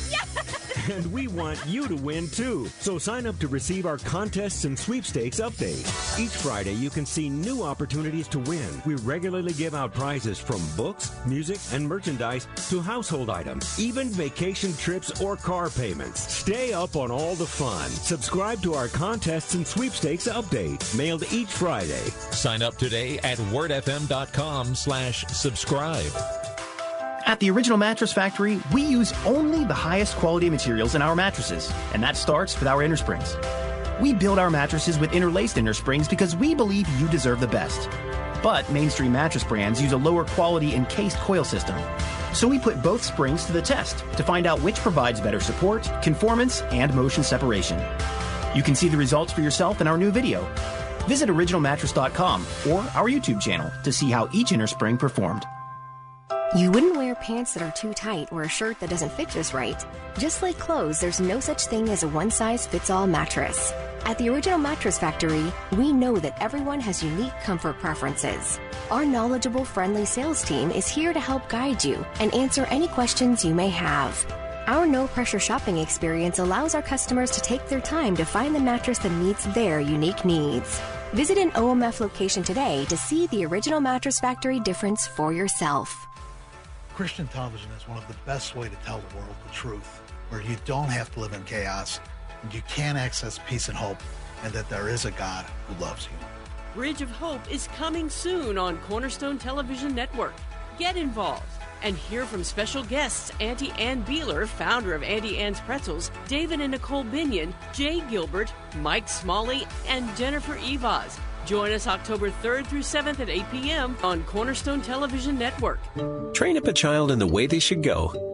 And 0.92 1.10
we 1.12 1.28
want 1.28 1.64
you 1.66 1.88
to 1.88 1.96
win 1.96 2.28
too. 2.28 2.66
So 2.80 2.98
sign 2.98 3.26
up 3.26 3.38
to 3.38 3.48
receive 3.48 3.86
our 3.86 3.98
contests 3.98 4.64
and 4.64 4.78
sweepstakes 4.78 5.40
update. 5.40 5.84
Each 6.18 6.30
Friday, 6.30 6.74
you 6.74 6.90
can 6.90 7.06
see 7.06 7.28
new 7.28 7.62
opportunities 7.62 8.28
to 8.28 8.38
win. 8.40 8.68
We 8.84 8.96
regularly 8.96 9.52
give 9.54 9.74
out 9.74 9.94
prizes 9.94 10.38
from 10.38 10.60
books, 10.76 11.10
music, 11.26 11.58
and 11.72 11.88
merchandise 11.88 12.46
to 12.68 12.80
household 12.80 13.30
items, 13.30 13.78
even 13.78 14.08
vacation 14.10 14.74
trips 14.74 15.20
or 15.20 15.36
car 15.36 15.70
payments. 15.70 16.32
Stay 16.32 16.72
up 16.72 16.96
on 16.96 17.10
all 17.10 17.34
the 17.34 17.46
fun. 17.46 17.90
Subscribe 17.90 18.60
to 18.62 18.74
our 18.74 18.88
contests 18.88 19.54
and 19.54 19.66
sweepstakes 19.66 20.28
update, 20.28 20.96
mailed 20.96 21.24
each 21.32 21.48
Friday. 21.48 22.04
Sign 22.30 22.62
up 22.62 22.76
today 22.76 23.18
at 23.18 23.38
wordfm.com 23.38 24.74
slash 24.74 25.24
subscribe. 25.26 26.53
At 27.26 27.40
the 27.40 27.50
Original 27.50 27.78
Mattress 27.78 28.12
Factory, 28.12 28.60
we 28.70 28.82
use 28.82 29.14
only 29.24 29.64
the 29.64 29.72
highest 29.72 30.16
quality 30.16 30.50
materials 30.50 30.94
in 30.94 31.00
our 31.00 31.16
mattresses, 31.16 31.72
and 31.94 32.02
that 32.02 32.18
starts 32.18 32.58
with 32.58 32.68
our 32.68 32.82
inner 32.82 32.98
springs. 32.98 33.38
We 33.98 34.12
build 34.12 34.38
our 34.38 34.50
mattresses 34.50 34.98
with 34.98 35.14
interlaced 35.14 35.56
inner 35.56 35.72
springs 35.72 36.06
because 36.06 36.36
we 36.36 36.54
believe 36.54 36.86
you 37.00 37.08
deserve 37.08 37.40
the 37.40 37.48
best. 37.48 37.88
But 38.42 38.70
mainstream 38.70 39.12
mattress 39.12 39.42
brands 39.42 39.80
use 39.80 39.92
a 39.92 39.96
lower 39.96 40.24
quality 40.24 40.74
encased 40.74 41.16
coil 41.16 41.44
system. 41.44 41.80
So 42.34 42.46
we 42.46 42.58
put 42.58 42.82
both 42.82 43.02
springs 43.02 43.46
to 43.46 43.52
the 43.52 43.62
test 43.62 44.04
to 44.18 44.22
find 44.22 44.46
out 44.46 44.60
which 44.60 44.76
provides 44.76 45.18
better 45.18 45.40
support, 45.40 45.90
conformance, 46.02 46.60
and 46.72 46.92
motion 46.94 47.22
separation. 47.22 47.82
You 48.54 48.62
can 48.62 48.74
see 48.74 48.88
the 48.90 48.98
results 48.98 49.32
for 49.32 49.40
yourself 49.40 49.80
in 49.80 49.86
our 49.86 49.96
new 49.96 50.10
video. 50.10 50.46
Visit 51.08 51.30
originalmattress.com 51.30 52.46
or 52.68 52.80
our 52.80 53.08
YouTube 53.08 53.40
channel 53.40 53.72
to 53.82 53.92
see 53.92 54.10
how 54.10 54.28
each 54.34 54.52
inner 54.52 54.66
spring 54.66 54.98
performed. 54.98 55.46
You 56.54 56.70
wouldn't 56.70 56.96
wear 56.96 57.16
pants 57.16 57.52
that 57.54 57.64
are 57.64 57.72
too 57.72 57.92
tight 57.92 58.30
or 58.30 58.42
a 58.42 58.48
shirt 58.48 58.78
that 58.78 58.88
doesn't 58.88 59.10
fit 59.10 59.28
just 59.28 59.52
right. 59.54 59.84
Just 60.16 60.40
like 60.40 60.56
clothes, 60.56 61.00
there's 61.00 61.18
no 61.18 61.40
such 61.40 61.66
thing 61.66 61.88
as 61.88 62.04
a 62.04 62.08
one 62.08 62.30
size 62.30 62.64
fits 62.64 62.90
all 62.90 63.08
mattress. 63.08 63.72
At 64.04 64.18
the 64.18 64.28
Original 64.28 64.58
Mattress 64.58 64.96
Factory, 64.96 65.52
we 65.72 65.92
know 65.92 66.16
that 66.18 66.40
everyone 66.40 66.78
has 66.78 67.02
unique 67.02 67.32
comfort 67.42 67.80
preferences. 67.80 68.60
Our 68.92 69.04
knowledgeable, 69.04 69.64
friendly 69.64 70.04
sales 70.04 70.44
team 70.44 70.70
is 70.70 70.86
here 70.86 71.12
to 71.12 71.18
help 71.18 71.48
guide 71.48 71.82
you 71.82 72.06
and 72.20 72.32
answer 72.32 72.66
any 72.66 72.86
questions 72.86 73.44
you 73.44 73.52
may 73.52 73.70
have. 73.70 74.24
Our 74.68 74.86
no 74.86 75.08
pressure 75.08 75.40
shopping 75.40 75.78
experience 75.78 76.38
allows 76.38 76.76
our 76.76 76.82
customers 76.82 77.32
to 77.32 77.40
take 77.40 77.66
their 77.66 77.80
time 77.80 78.14
to 78.16 78.24
find 78.24 78.54
the 78.54 78.60
mattress 78.60 79.00
that 79.00 79.10
meets 79.10 79.44
their 79.46 79.80
unique 79.80 80.24
needs. 80.24 80.80
Visit 81.14 81.36
an 81.36 81.50
OMF 81.50 81.98
location 81.98 82.44
today 82.44 82.84
to 82.84 82.96
see 82.96 83.26
the 83.26 83.44
Original 83.44 83.80
Mattress 83.80 84.20
Factory 84.20 84.60
difference 84.60 85.04
for 85.04 85.32
yourself. 85.32 86.06
Christian 86.94 87.26
television 87.26 87.72
is 87.72 87.88
one 87.88 87.98
of 87.98 88.06
the 88.06 88.14
best 88.24 88.54
way 88.54 88.68
to 88.68 88.76
tell 88.76 89.00
the 89.00 89.16
world 89.16 89.34
the 89.44 89.52
truth, 89.52 90.00
where 90.28 90.40
you 90.40 90.56
don't 90.64 90.88
have 90.88 91.12
to 91.14 91.20
live 91.20 91.32
in 91.32 91.42
chaos 91.42 91.98
and 92.42 92.54
you 92.54 92.62
can 92.68 92.96
access 92.96 93.40
peace 93.48 93.68
and 93.68 93.76
hope, 93.76 94.00
and 94.44 94.52
that 94.52 94.68
there 94.68 94.88
is 94.88 95.04
a 95.04 95.10
God 95.10 95.44
who 95.66 95.82
loves 95.82 96.06
you. 96.06 96.26
Bridge 96.72 97.02
of 97.02 97.10
Hope 97.10 97.50
is 97.50 97.66
coming 97.76 98.08
soon 98.08 98.56
on 98.58 98.78
Cornerstone 98.78 99.38
Television 99.38 99.92
Network. 99.92 100.34
Get 100.78 100.96
involved 100.96 101.42
and 101.82 101.96
hear 101.96 102.26
from 102.26 102.44
special 102.44 102.84
guests 102.84 103.32
Auntie 103.40 103.72
Anne 103.72 104.04
Beiler, 104.04 104.46
founder 104.46 104.94
of 104.94 105.02
Auntie 105.02 105.38
Anne's 105.38 105.60
Pretzels, 105.60 106.12
David 106.28 106.60
and 106.60 106.70
Nicole 106.70 107.04
Binion, 107.04 107.52
Jay 107.72 108.02
Gilbert, 108.08 108.52
Mike 108.78 109.08
Smalley, 109.08 109.66
and 109.88 110.16
Jennifer 110.16 110.54
Evas. 110.58 111.18
Join 111.44 111.72
us 111.72 111.86
October 111.86 112.30
3rd 112.30 112.66
through 112.66 112.80
7th 112.80 113.20
at 113.20 113.28
8 113.28 113.44
p.m. 113.50 113.96
on 114.02 114.24
Cornerstone 114.24 114.80
Television 114.80 115.38
Network. 115.38 115.78
Train 116.32 116.56
up 116.56 116.66
a 116.66 116.72
child 116.72 117.10
in 117.10 117.18
the 117.18 117.26
way 117.26 117.46
they 117.46 117.58
should 117.58 117.82
go. 117.82 118.33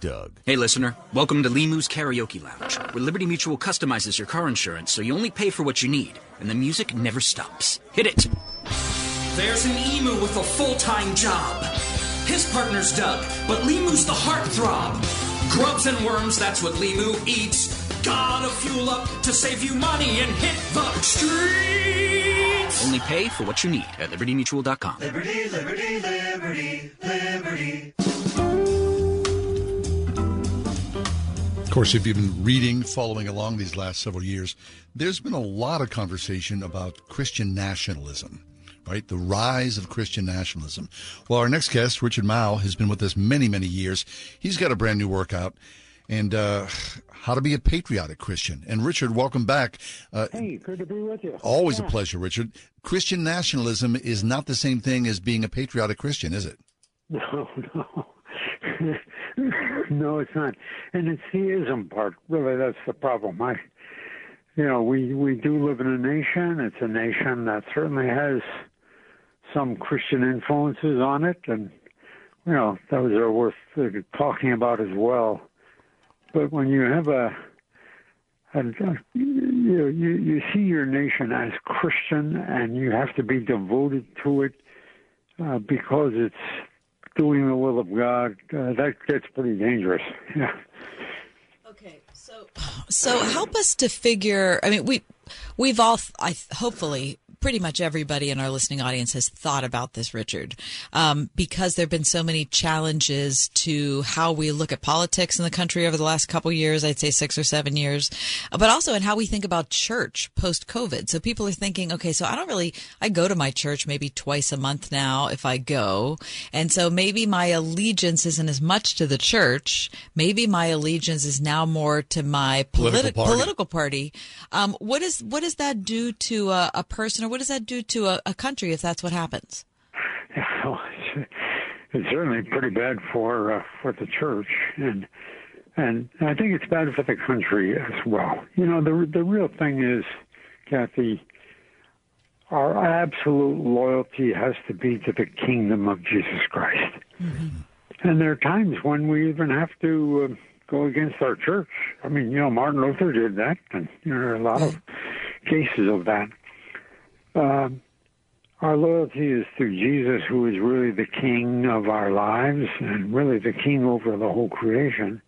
Doug. 0.00 0.40
Hey, 0.44 0.56
listener. 0.56 0.96
Welcome 1.12 1.42
to 1.42 1.48
Limu's 1.48 1.88
Karaoke 1.88 2.42
Lounge, 2.42 2.76
where 2.92 3.02
Liberty 3.02 3.26
Mutual 3.26 3.56
customizes 3.58 4.18
your 4.18 4.26
car 4.26 4.48
insurance 4.48 4.92
so 4.92 5.02
you 5.02 5.14
only 5.14 5.30
pay 5.30 5.50
for 5.50 5.62
what 5.62 5.82
you 5.82 5.88
need, 5.88 6.18
and 6.40 6.48
the 6.48 6.54
music 6.54 6.94
never 6.94 7.20
stops. 7.20 7.80
Hit 7.92 8.06
it! 8.06 8.26
There's 9.36 9.64
an 9.66 9.76
emu 9.76 10.20
with 10.20 10.36
a 10.36 10.42
full 10.42 10.74
time 10.76 11.14
job. 11.14 11.62
His 12.26 12.50
partner's 12.52 12.96
Doug, 12.96 13.24
but 13.46 13.62
Limu's 13.62 14.06
the 14.06 14.12
heartthrob. 14.12 15.00
Grubs 15.50 15.86
and 15.86 15.98
worms, 16.04 16.38
that's 16.38 16.62
what 16.62 16.74
Limu 16.74 17.26
eats. 17.26 17.86
Gotta 18.02 18.48
fuel 18.48 18.88
up 18.90 19.08
to 19.22 19.32
save 19.32 19.62
you 19.62 19.74
money 19.74 20.20
and 20.20 20.30
hit 20.36 20.56
the 20.74 20.92
streets. 21.00 22.84
Only 22.84 23.00
pay 23.00 23.28
for 23.28 23.44
what 23.44 23.64
you 23.64 23.70
need 23.70 23.86
at 23.98 24.10
libertymutual.com. 24.10 24.98
Liberty, 25.00 25.48
liberty, 25.48 26.00
liberty, 26.00 26.92
liberty. 27.02 28.55
Course, 31.76 31.94
if 31.94 32.06
you've 32.06 32.16
been 32.16 32.42
reading, 32.42 32.82
following 32.82 33.28
along 33.28 33.58
these 33.58 33.76
last 33.76 34.00
several 34.00 34.24
years, 34.24 34.56
there's 34.94 35.20
been 35.20 35.34
a 35.34 35.38
lot 35.38 35.82
of 35.82 35.90
conversation 35.90 36.62
about 36.62 37.06
Christian 37.10 37.54
nationalism, 37.54 38.42
right? 38.88 39.06
The 39.06 39.18
rise 39.18 39.76
of 39.76 39.90
Christian 39.90 40.24
nationalism. 40.24 40.88
Well, 41.28 41.38
our 41.38 41.50
next 41.50 41.68
guest, 41.68 42.00
Richard 42.00 42.24
Mouw, 42.24 42.62
has 42.62 42.74
been 42.76 42.88
with 42.88 43.02
us 43.02 43.14
many, 43.14 43.46
many 43.46 43.66
years. 43.66 44.06
He's 44.38 44.56
got 44.56 44.72
a 44.72 44.74
brand 44.74 44.98
new 44.98 45.06
workout 45.06 45.54
and 46.08 46.34
uh, 46.34 46.66
how 47.10 47.34
to 47.34 47.42
be 47.42 47.52
a 47.52 47.58
patriotic 47.58 48.16
Christian. 48.16 48.64
And 48.66 48.82
Richard, 48.82 49.14
welcome 49.14 49.44
back. 49.44 49.76
Uh, 50.14 50.28
hey, 50.32 50.56
good 50.56 50.78
to 50.78 50.86
be 50.86 51.02
with 51.02 51.22
you. 51.22 51.38
Always 51.42 51.78
yeah. 51.78 51.84
a 51.84 51.90
pleasure, 51.90 52.16
Richard. 52.16 52.52
Christian 52.84 53.22
nationalism 53.22 53.96
is 53.96 54.24
not 54.24 54.46
the 54.46 54.54
same 54.54 54.80
thing 54.80 55.06
as 55.06 55.20
being 55.20 55.44
a 55.44 55.48
patriotic 55.50 55.98
Christian, 55.98 56.32
is 56.32 56.46
it? 56.46 56.58
No, 57.10 57.46
no. 57.74 58.06
no, 59.90 60.18
it's 60.18 60.34
not. 60.34 60.54
And 60.92 61.08
it's 61.08 61.22
the 61.32 61.50
ism 61.50 61.88
part. 61.88 62.14
Really, 62.28 62.56
that's 62.56 62.78
the 62.86 62.94
problem. 62.94 63.40
I, 63.42 63.56
you 64.56 64.64
know, 64.64 64.82
we 64.82 65.14
we 65.14 65.34
do 65.34 65.66
live 65.66 65.80
in 65.80 65.86
a 65.86 65.98
nation. 65.98 66.60
It's 66.60 66.76
a 66.80 66.88
nation 66.88 67.44
that 67.44 67.64
certainly 67.74 68.06
has 68.06 68.40
some 69.52 69.76
Christian 69.76 70.22
influences 70.22 71.00
on 71.00 71.24
it, 71.24 71.40
and 71.46 71.70
you 72.46 72.52
know, 72.52 72.78
those 72.90 73.12
are 73.12 73.30
worth 73.30 73.54
talking 74.16 74.52
about 74.52 74.80
as 74.80 74.94
well. 74.94 75.42
But 76.32 76.52
when 76.52 76.68
you 76.68 76.82
have 76.82 77.08
a 77.08 77.36
uh, 78.54 78.62
you, 79.12 79.88
you 79.88 80.10
you 80.10 80.42
see 80.52 80.60
your 80.60 80.86
nation 80.86 81.32
as 81.32 81.52
Christian, 81.64 82.36
and 82.36 82.76
you 82.76 82.90
have 82.90 83.14
to 83.16 83.22
be 83.22 83.40
devoted 83.40 84.06
to 84.22 84.42
it 84.42 84.52
uh, 85.42 85.58
because 85.58 86.12
it's 86.14 86.34
doing 87.16 87.46
the 87.46 87.56
will 87.56 87.78
of 87.78 87.92
God, 87.94 88.36
uh, 88.52 88.72
that 88.74 88.94
gets 89.06 89.26
pretty 89.34 89.58
dangerous. 89.58 90.02
Okay, 91.68 92.00
so 92.14 92.46
so 92.88 93.18
help 93.18 93.54
us 93.54 93.74
to 93.74 93.88
figure. 93.88 94.60
I 94.62 94.70
mean, 94.70 94.86
we 94.86 95.02
we've 95.58 95.78
all, 95.78 95.98
I 96.18 96.34
hopefully 96.52 97.18
pretty 97.46 97.58
much 97.60 97.80
everybody 97.80 98.30
in 98.30 98.40
our 98.40 98.50
listening 98.50 98.80
audience 98.80 99.12
has 99.12 99.28
thought 99.28 99.62
about 99.62 99.92
this, 99.92 100.12
Richard, 100.12 100.56
um, 100.92 101.30
because 101.36 101.76
there 101.76 101.84
have 101.84 101.90
been 101.90 102.02
so 102.02 102.20
many 102.20 102.44
challenges 102.44 103.48
to 103.50 104.02
how 104.02 104.32
we 104.32 104.50
look 104.50 104.72
at 104.72 104.82
politics 104.82 105.38
in 105.38 105.44
the 105.44 105.50
country 105.50 105.86
over 105.86 105.96
the 105.96 106.02
last 106.02 106.26
couple 106.26 106.50
years. 106.50 106.84
I'd 106.84 106.98
say 106.98 107.12
six 107.12 107.38
or 107.38 107.44
seven 107.44 107.76
years, 107.76 108.10
but 108.50 108.68
also 108.68 108.94
in 108.94 109.02
how 109.02 109.14
we 109.14 109.26
think 109.26 109.44
about 109.44 109.70
church 109.70 110.28
post 110.34 110.66
COVID. 110.66 111.08
So 111.08 111.20
people 111.20 111.46
are 111.46 111.52
thinking, 111.52 111.92
okay, 111.92 112.12
so 112.12 112.26
I 112.26 112.34
don't 112.34 112.48
really, 112.48 112.74
I 113.00 113.10
go 113.10 113.28
to 113.28 113.36
my 113.36 113.52
church 113.52 113.86
maybe 113.86 114.08
twice 114.08 114.50
a 114.50 114.56
month 114.56 114.90
now 114.90 115.28
if 115.28 115.46
I 115.46 115.58
go. 115.58 116.18
And 116.52 116.72
so 116.72 116.90
maybe 116.90 117.26
my 117.26 117.46
allegiance 117.46 118.26
isn't 118.26 118.48
as 118.48 118.60
much 118.60 118.96
to 118.96 119.06
the 119.06 119.18
church. 119.18 119.88
Maybe 120.16 120.48
my 120.48 120.66
allegiance 120.66 121.24
is 121.24 121.40
now 121.40 121.64
more 121.64 122.02
to 122.02 122.24
my 122.24 122.66
politi- 122.72 122.90
political 122.90 123.12
party. 123.12 123.32
Political 123.36 123.66
party. 123.66 124.12
Um, 124.50 124.76
what 124.80 125.02
is, 125.02 125.22
what 125.22 125.44
does 125.44 125.54
that 125.54 125.84
do 125.84 126.10
to 126.10 126.50
a, 126.50 126.72
a 126.74 126.82
person 126.82 127.24
or 127.24 127.28
what 127.28 127.35
does 127.38 127.48
that 127.48 127.66
do 127.66 127.82
to 127.82 128.06
a, 128.06 128.20
a 128.26 128.34
country 128.34 128.72
if 128.72 128.82
that's 128.82 129.02
what 129.02 129.12
happens? 129.12 129.64
Well, 130.64 130.80
it's, 131.16 131.30
it's 131.92 132.10
certainly 132.10 132.42
pretty 132.42 132.70
bad 132.70 132.96
for 133.12 133.52
uh, 133.52 133.62
for 133.80 133.92
the 133.92 134.06
church, 134.06 134.48
and 134.76 135.06
and 135.76 136.08
I 136.20 136.34
think 136.34 136.52
it's 136.52 136.66
bad 136.68 136.88
for 136.94 137.04
the 137.04 137.14
country 137.14 137.78
as 137.78 138.04
well. 138.04 138.44
You 138.56 138.66
know, 138.66 138.82
the 138.82 139.08
the 139.10 139.22
real 139.22 139.48
thing 139.58 139.82
is, 139.82 140.04
Kathy, 140.68 141.22
our 142.50 142.84
absolute 142.84 143.62
loyalty 143.62 144.32
has 144.32 144.54
to 144.68 144.74
be 144.74 144.98
to 144.98 145.12
the 145.12 145.26
kingdom 145.26 145.88
of 145.88 146.02
Jesus 146.02 146.42
Christ. 146.50 146.96
Mm-hmm. 147.20 148.08
And 148.08 148.20
there 148.20 148.30
are 148.30 148.36
times 148.36 148.76
when 148.82 149.08
we 149.08 149.28
even 149.28 149.50
have 149.50 149.70
to 149.82 150.30
uh, 150.30 150.34
go 150.70 150.86
against 150.86 151.16
our 151.20 151.34
church. 151.34 151.68
I 152.04 152.08
mean, 152.08 152.30
you 152.30 152.38
know, 152.38 152.50
Martin 152.50 152.80
Luther 152.80 153.12
did 153.12 153.36
that, 153.36 153.58
and 153.72 153.88
you 154.04 154.12
know, 154.12 154.20
there 154.20 154.30
are 154.30 154.36
a 154.36 154.42
lot 154.42 154.62
of 154.62 154.76
cases 155.44 155.88
of 155.88 156.04
that. 156.04 156.28
Uh, 157.36 157.68
our 158.62 158.76
loyalty 158.76 159.32
is 159.32 159.44
to 159.58 159.68
Jesus, 159.68 160.22
who 160.26 160.46
is 160.46 160.58
really 160.58 160.90
the 160.90 161.06
king 161.06 161.66
of 161.66 161.88
our 161.88 162.10
lives 162.10 162.68
and 162.80 163.14
really 163.14 163.38
the 163.38 163.52
king 163.52 163.84
over 163.84 164.16
the 164.16 164.32
whole 164.32 164.48
creation. 164.48 165.20